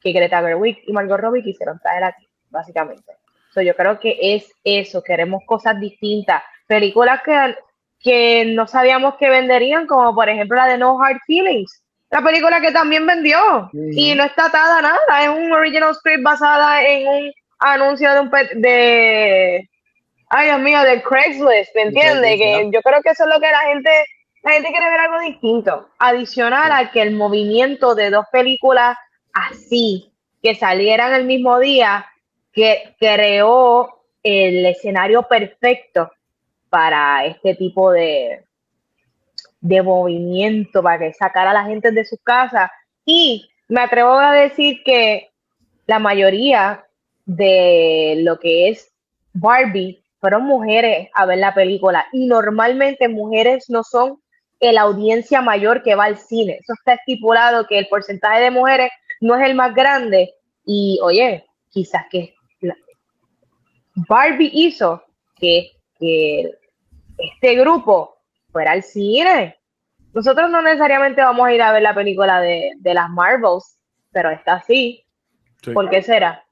[0.00, 3.12] que Greta Gerwig y Margot Robbie quisieron traer aquí, básicamente.
[3.56, 7.56] yo creo que es eso, queremos cosas distintas, películas que
[8.00, 12.60] que no sabíamos que venderían, como por ejemplo la de No Hard Feelings, la película
[12.60, 13.70] que también vendió.
[13.72, 18.20] Y no está atada a nada, es un original script basada en un anuncio de
[18.20, 19.68] un de
[20.28, 22.38] ay Dios mío, de Craigslist, ¿me entiendes?
[22.38, 23.90] Que yo creo que eso es lo que la gente
[24.42, 28.96] la gente quiere ver algo distinto, adicional a que el movimiento de dos películas
[29.46, 32.06] así que salieran el mismo día
[32.52, 36.10] que creó el escenario perfecto
[36.68, 38.44] para este tipo de,
[39.60, 42.70] de movimiento, para que sacara a la gente de sus casas.
[43.04, 45.30] Y me atrevo a decir que
[45.86, 46.84] la mayoría
[47.24, 48.92] de lo que es
[49.32, 54.20] Barbie fueron mujeres a ver la película y normalmente mujeres no son
[54.60, 56.58] la audiencia mayor que va al cine.
[56.60, 58.90] Eso está estipulado que el porcentaje de mujeres
[59.20, 62.34] no es el más grande y oye, quizás que
[64.08, 65.02] Barbie hizo
[65.34, 66.54] que que
[67.18, 68.18] este grupo
[68.50, 69.56] fuera al cine.
[70.14, 73.78] Nosotros no necesariamente vamos a ir a ver la película de, las Marvels,
[74.10, 75.04] pero está así.
[75.74, 76.44] ¿Por qué será?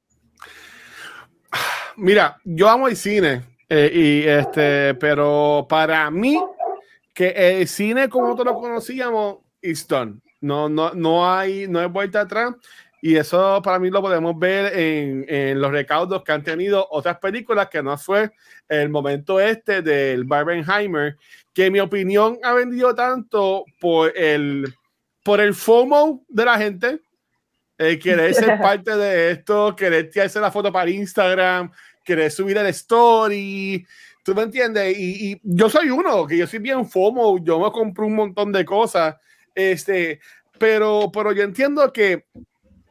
[1.97, 6.39] Mira, yo amo el cine, eh, y este, pero para mí,
[7.15, 10.20] que el cine como nosotros lo conocíamos, is done.
[10.47, 12.55] No, no, no hay, no hay vuelta atrás.
[13.02, 17.68] Y eso para mí lo podemos ver en, los recaudos que han tenido otras películas,
[17.68, 18.33] que no fue
[18.68, 21.16] el momento este del Barbenheimer,
[21.52, 24.75] que en mi opinión ha vendido tanto por el,
[25.23, 27.00] por el FOMO de la gente,
[27.78, 31.70] eh, querer ser parte de esto, querer tirarse la foto para Instagram,
[32.02, 33.86] querer subir el story.
[34.25, 34.99] ¿Tú me entiendes?
[34.99, 38.50] Y, y, yo soy uno, que yo soy bien FOMO, yo me compro un montón
[38.50, 39.16] de cosas,
[39.55, 40.20] este,
[40.59, 42.26] pero, pero yo entiendo que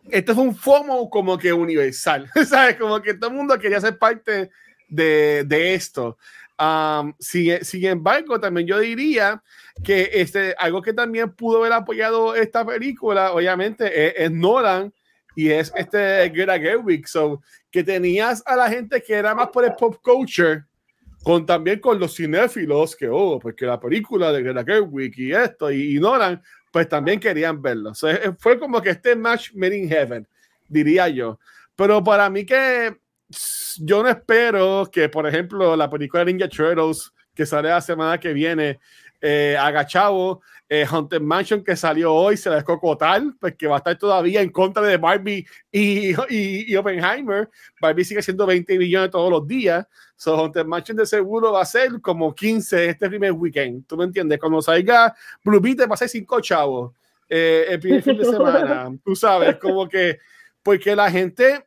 [0.09, 2.75] esto es un FOMO como que universal, ¿sabes?
[2.75, 4.49] Como que todo el mundo quería ser parte
[4.87, 6.17] de, de esto.
[6.57, 9.43] Um, sin, sin, embargo, también yo diría
[9.83, 14.93] que este, algo que también pudo haber apoyado esta película, obviamente, es, Nolan
[15.35, 19.65] y es este Greta Gerwig, so, que tenías a la gente que era más por
[19.65, 20.63] el pop culture,
[21.23, 25.69] con también con los cinéfilos, que, oh, porque la película de Greta Gerwig y esto,
[25.69, 26.41] y, y Nolan,
[26.75, 27.93] pues también querían verlo.
[28.37, 30.27] fue como que este match made in heaven,
[30.67, 31.39] diría yo.
[31.73, 32.97] Pero para mí que
[33.77, 38.33] yo no espero que, por ejemplo, la película Ninja Turtles, que sale la semana que
[38.33, 38.77] viene,
[39.21, 42.65] eh, agachado, eh, Haunted Mansion que salió hoy se la
[42.97, 47.49] tal, pues que va a estar todavía en contra de Barbie y, y, Oppenheimer.
[47.79, 49.85] Barbie sigue siendo 20 millones todos los días.
[50.15, 53.85] So Haunted Mansion de seguro va a ser como 15 este primer weekend.
[53.85, 54.39] ¿Tú me entiendes?
[54.39, 56.93] Cuando salga Blue Beat va a ser 5 chavos
[57.29, 58.91] eh, el primer fin de semana.
[59.03, 60.17] Tú sabes, como que,
[60.63, 61.63] porque la gente,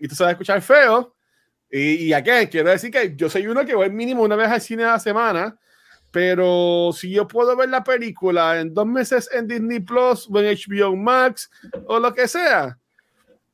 [0.00, 1.14] y tú sabes escuchar feo,
[1.70, 4.60] y, y aquí quiero decir que yo soy uno que voy mínimo una vez al
[4.62, 5.58] cine a la semana
[6.10, 10.56] pero si yo puedo ver la película en dos meses en Disney Plus o en
[10.56, 11.50] HBO Max
[11.86, 12.78] o lo que sea,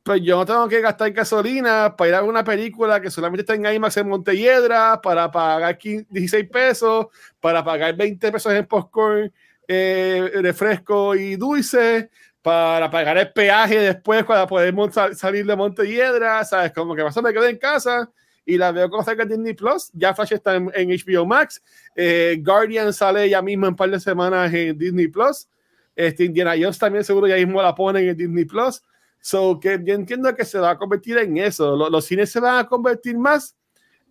[0.04, 3.54] pues yo no tengo que gastar gasolina para ir a una película que solamente está
[3.54, 7.06] en IMAX en Montelledra, para pagar 16 pesos,
[7.40, 9.32] para pagar 20 pesos en popcorn,
[9.66, 12.10] eh, refresco y dulce,
[12.42, 14.74] para pagar el peaje después para poder
[15.14, 16.72] salir de Montelledra, ¿sabes?
[16.72, 18.10] Como que más me quedo en casa
[18.46, 19.90] y la veo como saca en Disney Plus.
[19.92, 21.62] Ya Flash está en, HBO Max.
[21.96, 25.48] Eh, Guardian sale ya mismo en un par de semanas en Disney Plus.
[25.96, 28.82] Este, Indiana Jones también seguro ya mismo la ponen en Disney Plus.
[29.20, 31.76] So que yo entiendo que se va a convertir en eso.
[31.88, 33.56] Los, cines se van a convertir más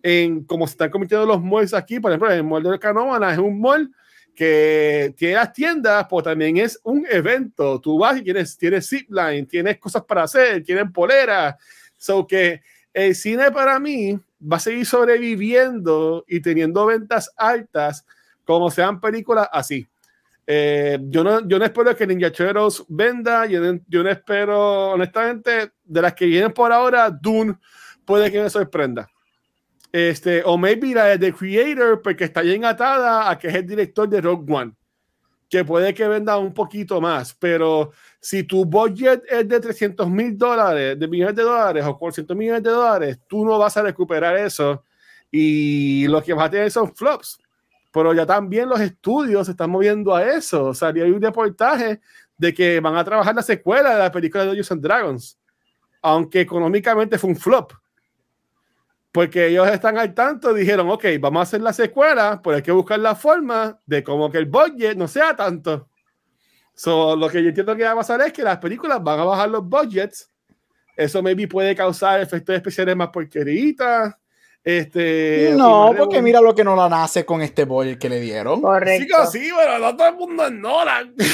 [0.02, 2.00] en como se están convirtiendo los malls aquí.
[2.00, 3.90] Por ejemplo, el mall de Canóvana es un mall
[4.34, 7.80] que tiene las tiendas, pues también es un evento.
[7.80, 11.54] Tú vas y tienes, tienes zipline, tienes cosas para hacer, tienes poleras.
[11.96, 12.60] So que
[12.94, 18.06] el cine para mí va a seguir sobreviviendo y teniendo ventas altas
[18.44, 19.86] como sean películas así.
[20.46, 24.90] Eh, yo, no, yo no espero que Ninja Cheros venda, yo no, yo no espero,
[24.90, 27.56] honestamente, de las que vienen por ahora, Dune
[28.04, 29.08] puede que me sorprenda.
[29.90, 33.66] Este, o maybe la de The Creator, porque está bien atada a que es el
[33.66, 34.72] director de Rogue One,
[35.48, 37.92] que puede que venda un poquito más, pero
[38.24, 42.62] si tu budget es de 300 mil dólares, de millones de dólares o 400 millones
[42.62, 44.82] de dólares, tú no vas a recuperar eso
[45.30, 47.38] y lo que vas a tener son flops
[47.94, 50.64] pero ya también los estudios se están moviendo a eso.
[50.64, 52.00] O sea, hay un reportaje
[52.36, 55.38] de que van a trabajar la secuela de la película de Dungeons and Dragons,
[56.02, 57.72] aunque económicamente fue un flop.
[59.12, 62.72] Porque ellos están al tanto, dijeron, ok, vamos a hacer la secuela, pero hay que
[62.72, 65.88] buscar la forma de como que el budget no sea tanto.
[66.74, 69.24] So, lo que yo entiendo que va a pasar es que las películas van a
[69.24, 70.30] bajar los budgets.
[70.96, 74.14] Eso maybe puede causar efectos especiales más porqueritas
[74.64, 78.62] este, no, porque mira lo que no la nace con este boy que le dieron.
[78.62, 79.26] Correcto.
[79.26, 81.14] Sí, sí, pero no todo el mundo es Nolan.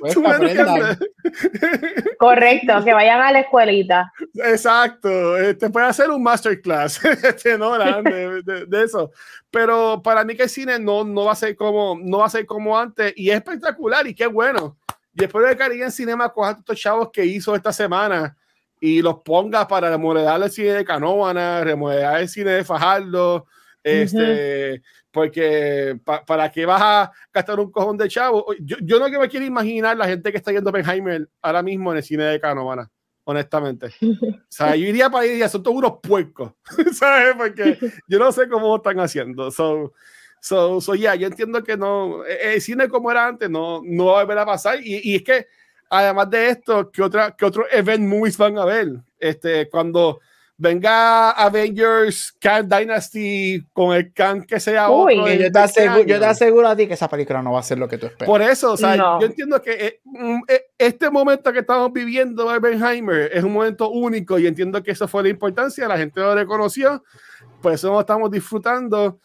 [0.00, 0.16] Pues
[2.18, 4.12] Correcto, que vayan a la escuelita.
[4.34, 9.12] Exacto, este puede hacer un masterclass este Nolan de, de, eso.
[9.50, 12.30] Pero para mí que el cine no, no va a ser como no va a
[12.30, 14.76] ser como antes y es espectacular y qué bueno.
[15.14, 18.36] Y después de Caribe en Cinema con estos chavos que hizo esta semana
[18.80, 23.46] y los pongas para remodelar el cine de Canóvana, remodelar el cine de Fajardo,
[23.82, 28.46] este, porque para qué vas a gastar un cojón de chavo.
[28.60, 31.62] Yo, yo no que me quiero imaginar la gente que está yendo a Oppenheimer ahora
[31.62, 32.90] mismo en el cine de Canóvana,
[33.24, 33.86] honestamente.
[34.02, 36.52] o sea, yo iría para ir y son todos unos puercos,
[36.92, 37.34] ¿sabes?
[37.36, 39.50] Porque yo no sé cómo están haciendo.
[39.50, 39.92] So,
[40.40, 44.06] so, so yeah, yo entiendo que no, e, el cine como era antes no, no
[44.06, 45.46] va a volver a pasar y, y es que
[45.90, 48.88] además de esto, ¿qué, otra, qué otros event movies van a ver?
[49.18, 50.20] Este, cuando
[50.58, 56.18] venga Avengers Khan Dynasty con el Khan que sea Uy, otro yo, te aseguro, yo,
[56.18, 58.26] te aseguro, a ti que esa película no va a ser lo que tú esperas.
[58.26, 62.46] Por eso, o sea, yo entiendo que eh, mm, eh, este momento que estamos viviendo
[62.46, 66.34] Oppenheimer es un momento único y entiendo que eso fue la importancia, la gente lo
[66.34, 67.04] reconoció,
[67.60, 69.18] por eso lo estamos disfrutando.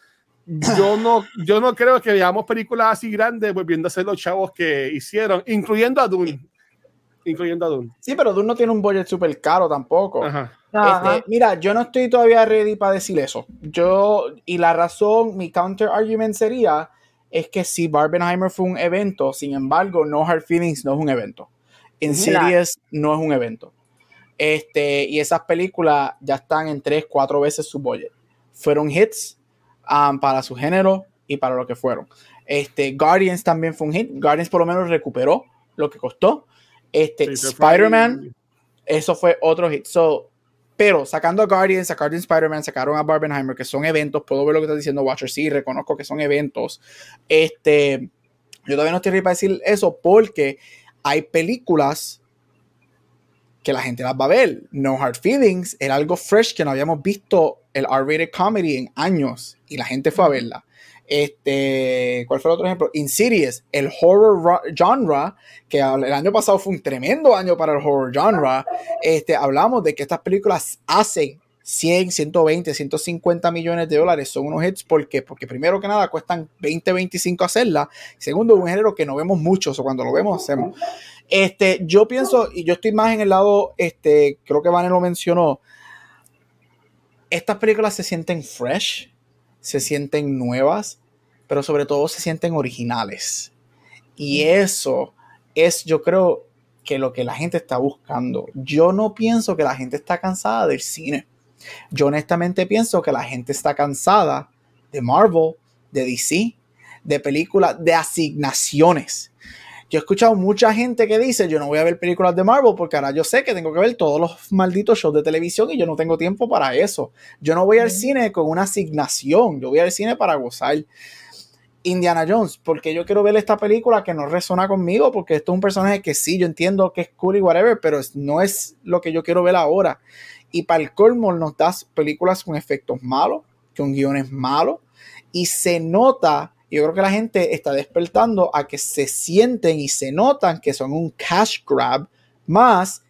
[0.44, 4.50] Yo no, yo no creo que veamos películas así grandes volviendo a ser los chavos
[4.50, 6.40] que hicieron, incluyendo a Dune
[7.24, 7.90] incluyendo a Dune.
[8.00, 10.26] Sí, pero Dune no tiene un budget súper caro tampoco.
[10.26, 13.46] Este, mira, yo no estoy todavía ready para decir eso.
[13.60, 16.90] Yo, y la razón, mi counter argument sería,
[17.30, 21.08] es que si Barbenheimer fue un evento, sin embargo, No Hard Feelings no es un
[21.08, 21.48] evento.
[22.00, 23.72] En series no es un evento.
[24.38, 28.10] Este, y esas películas ya están en tres, cuatro veces su budget.
[28.52, 29.38] Fueron hits
[29.88, 32.08] um, para su género y para lo que fueron.
[32.44, 34.10] Este, Guardians también fue un hit.
[34.14, 35.44] Guardians por lo menos recuperó
[35.76, 36.46] lo que costó.
[36.92, 38.34] Este, Spider-Man,
[38.86, 39.86] eso fue otro hit.
[39.86, 40.30] So,
[40.76, 44.60] pero sacando a Guardians, sacaron Spider-Man, sacaron a Barbenheimer, que son eventos, puedo ver lo
[44.60, 46.80] que está diciendo Watcher, sí, reconozco que son eventos.
[47.28, 48.10] Este,
[48.66, 50.58] yo todavía no estoy ready para decir eso porque
[51.02, 52.20] hay películas
[53.62, 54.64] que la gente las va a ver.
[54.70, 59.56] No Hard Feelings era algo fresh que no habíamos visto el R-rated comedy en años
[59.68, 60.64] y la gente fue a verla.
[61.14, 62.88] Este, ¿cuál fue el otro ejemplo?
[62.94, 65.34] Insidious, el horror genre,
[65.68, 68.64] que el año pasado fue un tremendo año para el horror genre.
[69.02, 74.30] Este, hablamos de que estas películas hacen 100, 120, 150 millones de dólares.
[74.30, 77.90] Son unos hits porque, porque primero que nada cuestan 20, 25 hacerla.
[78.16, 80.80] Segundo, un género que no vemos mucho, o cuando lo vemos hacemos.
[81.28, 84.98] Este, yo pienso, y yo estoy más en el lado, este, creo que Vane lo
[84.98, 85.60] mencionó,
[87.28, 89.12] estas películas se sienten fresh,
[89.60, 91.01] se sienten nuevas,
[91.52, 93.52] pero sobre todo se sienten originales.
[94.16, 95.12] Y eso
[95.54, 96.46] es, yo creo,
[96.82, 98.46] que lo que la gente está buscando.
[98.54, 101.26] Yo no pienso que la gente está cansada del cine.
[101.90, 104.48] Yo honestamente pienso que la gente está cansada
[104.90, 105.56] de Marvel,
[105.90, 106.56] de DC,
[107.04, 109.30] de películas, de asignaciones.
[109.90, 112.72] Yo he escuchado mucha gente que dice, yo no voy a ver películas de Marvel
[112.74, 115.76] porque ahora yo sé que tengo que ver todos los malditos shows de televisión y
[115.76, 117.12] yo no tengo tiempo para eso.
[117.42, 120.82] Yo no voy al cine con una asignación, yo voy al cine para gozar.
[121.84, 125.54] Indiana Jones, porque yo quiero ver esta película que no resona conmigo, porque esto es
[125.54, 129.00] un personaje que sí, yo entiendo que es cool y whatever, pero no es lo
[129.00, 130.00] que yo quiero ver ahora.
[130.50, 133.42] Y para el colmo nos das películas con efectos malos,
[133.76, 134.78] con guiones malos,
[135.32, 139.88] y se nota, yo creo que la gente está despertando a que se sienten y
[139.88, 142.06] se notan que son un cash grab
[142.46, 143.02] más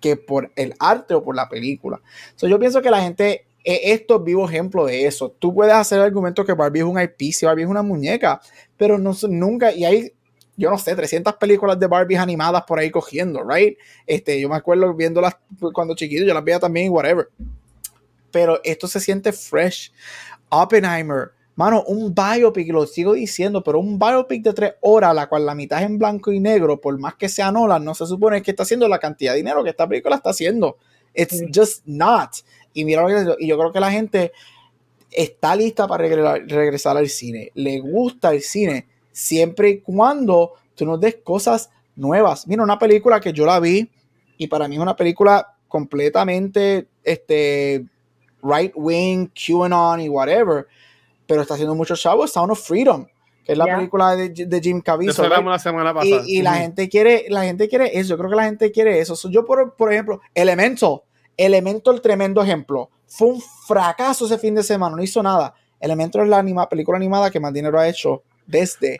[0.00, 2.00] que por el arte o por la película.
[2.36, 5.34] So, yo pienso que la gente, esto es vivo ejemplo de eso.
[5.38, 8.40] Tú puedes hacer el argumento que Barbie es un IP, si Barbie es una muñeca,
[8.76, 10.12] pero no, nunca, y hay
[10.56, 13.76] yo no sé, 300 películas de Barbie animadas por ahí cogiendo, right?
[14.06, 15.36] Este, yo me acuerdo viéndolas
[15.72, 17.28] cuando chiquito, yo las veía también, whatever.
[18.30, 19.92] Pero esto se siente fresh.
[20.48, 25.44] Oppenheimer, mano, un biopic, lo sigo diciendo, pero un biopic de tres horas, la cual
[25.44, 28.40] la mitad es en blanco y negro, por más que sea Nolan, no se supone
[28.40, 30.78] que está haciendo la cantidad de dinero que esta película está haciendo.
[31.14, 32.30] It's just not.
[32.76, 34.32] Y mira lo que y yo creo que la gente
[35.10, 37.50] está lista para regresar al cine.
[37.54, 42.46] Le gusta el cine siempre y cuando tú nos des cosas nuevas.
[42.46, 43.90] Mira, una película que yo la vi
[44.36, 47.86] y para mí es una película completamente este,
[48.42, 50.66] right wing, QAnon y whatever,
[51.26, 53.06] pero está haciendo mucho chavo, Sound of Freedom,
[53.42, 55.14] que es la película de, Jim Caviezel.
[56.26, 59.16] Y, la gente quiere, la gente quiere eso, yo creo que la gente quiere eso.
[59.30, 61.04] yo, por, por ejemplo, Elemento,
[61.36, 62.90] Elemento, el tremendo ejemplo.
[63.06, 65.54] Fue un fracaso ese fin de semana, no hizo nada.
[65.80, 68.96] Elemento es la anima, película animada que más dinero ha hecho desde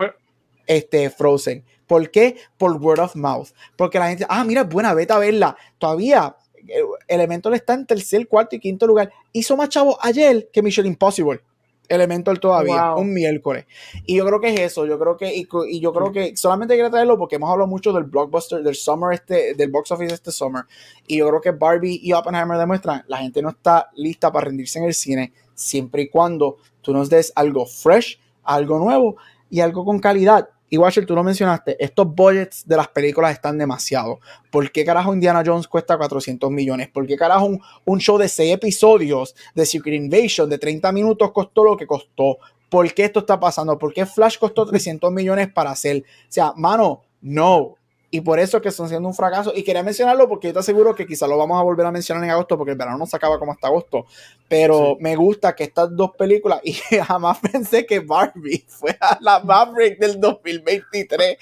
[0.67, 1.65] este Frozen.
[1.87, 2.37] ¿Por qué?
[2.59, 3.49] Por word of mouth.
[3.77, 5.57] Porque la gente, ah, mira, buena, vete a verla.
[5.79, 6.37] Todavía
[6.69, 9.13] eh, Elemental está en tercer, cuarto y quinto lugar.
[9.33, 11.41] Hizo más chavo ayer que Mission Impossible.
[11.89, 13.67] Elemental todavía, un miércoles.
[14.05, 16.91] Y yo creo que es eso, yo creo que, y, yo creo que solamente quiero
[16.91, 20.65] traerlo porque hemos hablado mucho del blockbuster, del summer este, del box office este summer.
[21.07, 24.79] Y yo creo que Barbie y Oppenheimer demuestran, la gente no está lista para rendirse
[24.79, 29.17] en el cine, siempre y cuando tú nos des algo fresh, algo nuevo
[29.51, 30.49] y algo con calidad.
[30.69, 34.19] Y Watcher, tú lo mencionaste, estos budgets de las películas están demasiado.
[34.51, 36.89] ¿Por qué carajo Indiana Jones cuesta 400 millones?
[36.89, 37.51] ¿Por qué carajo
[37.85, 42.39] un, show de 6 episodios de Secret Invasion de 30 minutos costó lo que costó?
[42.69, 43.79] ¿Por qué esto está pasando?
[43.79, 45.99] ¿Por qué Flash costó 300 millones para hacer?
[45.99, 47.77] O sea, mano, no
[48.11, 49.53] y por eso que están siendo un fracaso.
[49.55, 52.23] Y quería mencionarlo porque yo te aseguro que quizá lo vamos a volver a mencionar
[52.25, 54.07] en agosto porque el verano no se acaba como hasta agosto.
[54.49, 56.73] Pero me gusta que estas dos películas, y
[57.07, 61.39] jamás pensé que Barbie fuera la Maverick del 2023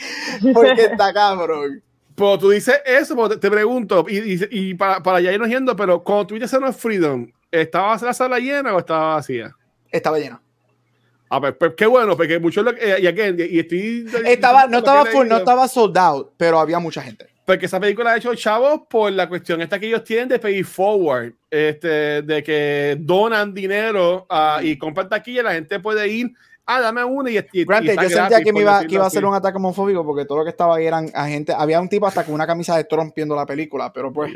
[0.53, 1.83] porque está cabrón.
[2.15, 6.05] Pues tú dices eso, pues te, pregunto, y, y, para, para ya irnos yendo, pero
[6.05, 9.53] cuando tú dices no Freedom, ¿estaba la sala llena o estaba vacía?
[9.91, 10.41] Estaba llena.
[11.35, 15.27] Ah, pues, pues, qué bueno, porque muchos eh, y, y, estoy estaba, no estaba full,
[15.27, 17.27] no estaba sold out, pero había mucha gente.
[17.45, 20.63] Porque esa película ha hecho chavos por la cuestión esta que ellos tienen de pay
[20.63, 26.33] forward, este, de que donan dinero uh, y compran taquilla, la gente puede ir
[26.67, 29.35] ah, dame una y, y, yo sentía que me iba, que iba a ser un
[29.35, 32.25] ataque homofóbico porque todo lo que estaba ahí eran a gente, había un tipo hasta
[32.25, 34.33] con una camisa de Trump viendo la película, pero pues.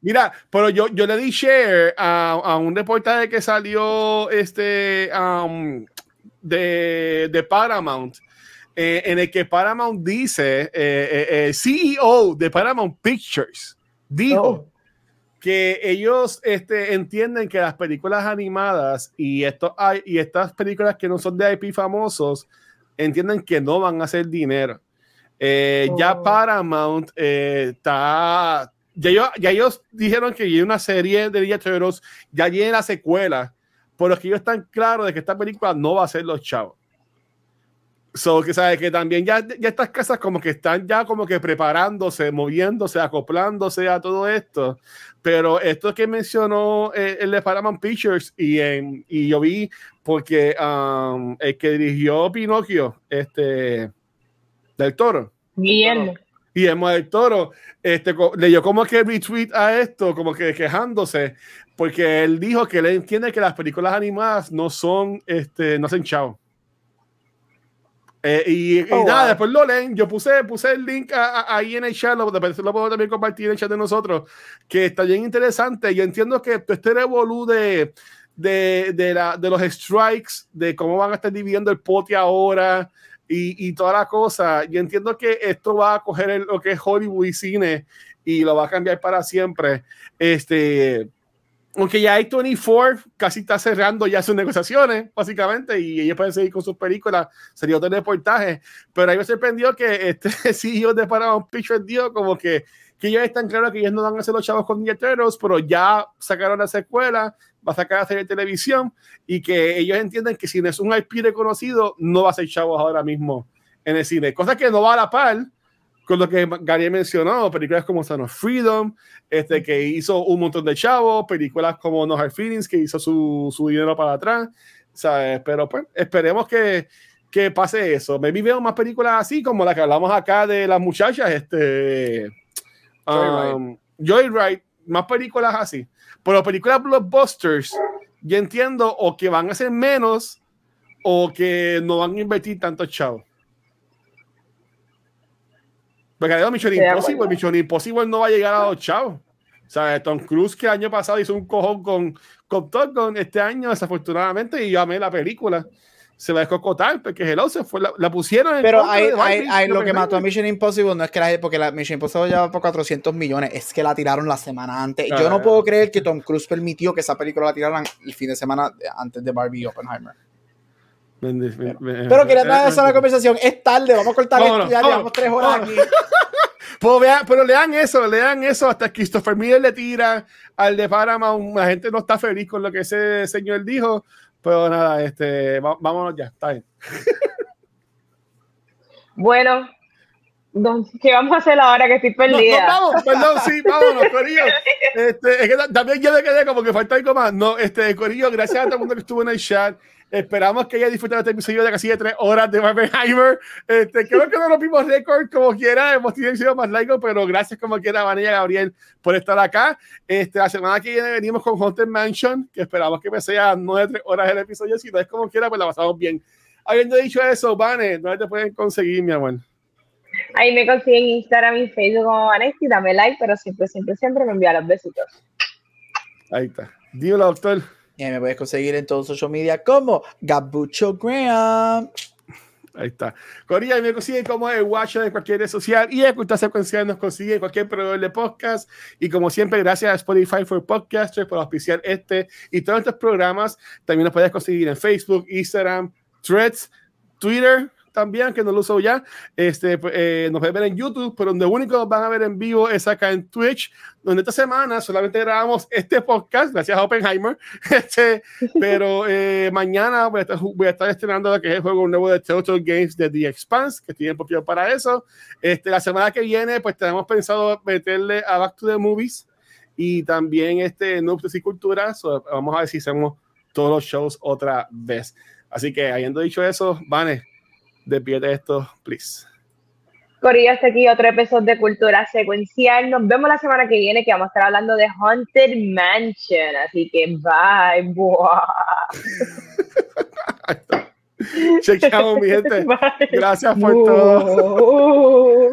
[0.00, 5.84] Mira, pero yo, yo le di share a, a un reportaje que salió este um,
[6.40, 8.16] de, de, Paramount.
[8.76, 13.76] Eh, en el que Paramount dice, eh, eh, CEO de Paramount Pictures
[14.08, 14.70] dijo oh
[15.40, 19.74] que ellos este, entienden que las películas animadas y, esto,
[20.04, 22.46] y estas películas que no son de IP famosos
[22.96, 24.80] entienden que no van a hacer dinero.
[25.38, 26.22] Eh, ya oh.
[26.22, 27.72] Paramount eh,
[28.94, 31.58] Ya, ellos dijeron que hay una serie de Ninja
[32.32, 33.54] ya la secuela,
[33.96, 36.40] por lo que ellos están claros de que esta película no va a ser los
[36.40, 36.80] chavos.
[38.12, 41.38] So, que sabes que también ya, ya estas casas como que están ya como que
[41.38, 44.78] preparándose, moviéndose, acoplándose a todo esto.
[45.22, 49.70] Pero esto que mencionó eh, el de Paramount Pictures y, en, y yo vi
[50.02, 53.92] porque um, el que dirigió Pinocchio, este,
[54.76, 55.32] del Toro.
[55.54, 56.14] Guillermo.
[56.54, 61.34] Guillermo del Toro, este, leyó como que retweet a esto, como que quejándose,
[61.76, 66.02] porque él dijo que él entiende que las películas animadas no son, este, no hacen
[66.02, 66.38] chao
[68.22, 69.96] eh, y, oh, nada, después lo leen.
[69.96, 73.52] Yo puse, puse el link ahí en el chat, lo, lo puedo también compartir en
[73.52, 74.30] el chat de nosotros,
[74.68, 75.94] que está bien interesante.
[75.94, 77.94] Yo entiendo que este revolú de,
[78.36, 82.90] de, de, la, de los strikes, de cómo van a estar dividiendo el pote ahora
[83.30, 84.64] y, y toda la cosa.
[84.64, 87.86] Yo entiendo que esto va a coger lo que es Hollywood y cine
[88.24, 89.84] y lo va a cambiar para siempre.
[90.18, 91.08] Este
[91.76, 96.52] aunque ya hay 24 casi está cerrando ya sus negociaciones, básicamente, y ellos pueden seguir
[96.52, 98.60] con sus películas, sería otro reportaje,
[98.92, 102.64] pero ahí me sorprendió que este CEO de Paramount Pictures dio como que,
[102.98, 105.58] que ellos están claros que ellos no van a hacer los chavos con Turtles, pero
[105.60, 108.92] ya sacaron la secuela, va a sacar la serie de televisión,
[109.26, 112.48] y que ellos entienden que si no es un IP reconocido, no va a ser
[112.48, 113.46] chavos ahora mismo
[113.84, 115.46] en el cine, cosa que no va a la par,
[116.10, 118.92] con lo que Gary mencionó, películas como Son of Freedom,
[119.30, 123.54] este, que hizo un montón de chavos, películas como No Hard Feelings, que hizo su,
[123.56, 124.48] su dinero para atrás,
[124.92, 125.40] ¿sabes?
[125.44, 126.88] Pero pues esperemos que,
[127.30, 128.18] que pase eso.
[128.18, 132.28] Me veo más películas así, como la que hablamos acá de las muchachas, este...
[133.06, 135.86] Um, Joyride, más películas así.
[136.22, 137.74] Pero películas blockbusters,
[138.22, 140.40] yo entiendo o que van a ser menos
[141.02, 143.22] o que no van a invertir tanto chavos.
[146.18, 149.14] Porque además Mission Impossible, Mission Impossible no va a llegar a los chavos.
[149.14, 153.16] O sea, Tom Cruise que el año pasado hizo un cojón con, con Top Gun,
[153.16, 155.64] este año desafortunadamente, y yo amé la película.
[156.20, 159.46] Se va a descocotar porque Hello se fue, la, la pusieron en Pero hay, hay,
[159.50, 162.28] hay lo que mató a Mission Impossible no es que la porque la Mission Impossible
[162.28, 165.08] lleva por 400 millones, es que la tiraron la semana antes.
[165.08, 165.42] yo no ah.
[165.42, 168.70] puedo creer que Tom Cruise permitió que esa película la tiraran el fin de semana
[168.98, 170.14] antes de Barbie y Oppenheimer.
[171.20, 173.38] Pero, quería traer eso a la conversación.
[173.42, 174.68] Es tarde, vamos a cortar esto.
[174.68, 175.74] Ya llevamos tres horas aquí.
[176.80, 178.66] Pues pero lean eso, lean eso.
[178.66, 180.24] Hasta Christopher Miller le tira
[180.56, 181.54] al de Paramount.
[181.54, 184.02] La gente no está feliz con lo que ese señor dijo.
[184.42, 186.64] Pero nada, este, vámonos ya, está bien.
[189.14, 189.68] Bueno,
[191.02, 192.66] ¿qué vamos a hacer ahora que estoy perdida?
[192.66, 194.44] No, vamos, perdón, sí, vámonos, Corillo.
[194.92, 197.32] Este, es que también yo me quedé como que falta algo más.
[197.32, 199.78] No, este, Corillo, gracias a todo el mundo que estuvo en el chat.
[200.10, 203.38] Esperamos que haya disfrutado este episodio de casi de tres horas de Barbenheimer.
[203.68, 207.60] Este, creo que no lo vimos récord como quiera, hemos tenido más largo, pero gracias
[207.60, 209.78] como quiera, Vanilla Gabriel, por estar acá.
[210.08, 213.76] Este, la semana que viene venimos con Haunted Mansion, que esperamos que me sea no
[213.76, 216.20] de tres horas el episodio, si no es como quiera, pues la pasamos bien.
[216.64, 219.38] Habiendo dicho eso, Vane, ¿dónde te pueden conseguir, mi amor?
[220.34, 224.32] Ahí me consiguen Instagram y Facebook como Vanessa dame like, pero siempre, siempre, siempre me
[224.32, 225.22] envía los besitos.
[226.32, 226.70] Ahí está.
[226.92, 227.62] Dímelo, doctor.
[228.00, 231.90] Y me puedes conseguir en todos los social media como Gabucho Graham.
[232.72, 233.14] Ahí está.
[233.46, 237.34] Corilla me consigue como el watch de cualquier red social y Escucha Secuencial nos consigue
[237.34, 238.70] en cualquier proveedor de podcast.
[238.98, 243.58] Y como siempre, gracias a Spotify for Podcasters por auspiciar este y todos estos programas.
[243.84, 246.70] También nos puedes conseguir en Facebook, Instagram, Threads,
[247.18, 249.02] Twitter también, que no lo uso ya.
[249.36, 252.22] Este, pues, eh, nos pueden ver en YouTube, pero donde único nos van a ver
[252.22, 256.82] en vivo es acá en Twitch, donde esta semana solamente grabamos este podcast, gracias a
[256.82, 257.38] Oppenheimer.
[257.70, 258.22] Este,
[258.60, 261.88] pero eh, mañana voy a, estar, voy a, estar, estrenando lo que es el juego
[261.88, 265.04] nuevo de Total Games de The Expanse, que tiene poquito para eso.
[265.40, 269.26] Este, la semana que viene, pues tenemos pensado meterle a Back to the Movies
[269.76, 271.94] y también este Noobs y Cultura.
[272.30, 273.14] vamos a ver si hacemos
[273.52, 275.14] todos los shows otra vez.
[275.48, 276.80] Así que, habiendo dicho eso,
[277.84, 279.26] Vane, de esto, please.
[280.20, 282.90] Corillo, hasta aquí otro episodio de Cultura Secuencial.
[282.90, 286.56] Nos vemos la semana que viene que vamos a estar hablando de Haunted Mansion.
[286.66, 287.94] Así que bye.
[291.62, 292.66] Chequeamos, mi gente.
[293.12, 295.50] Gracias por todo.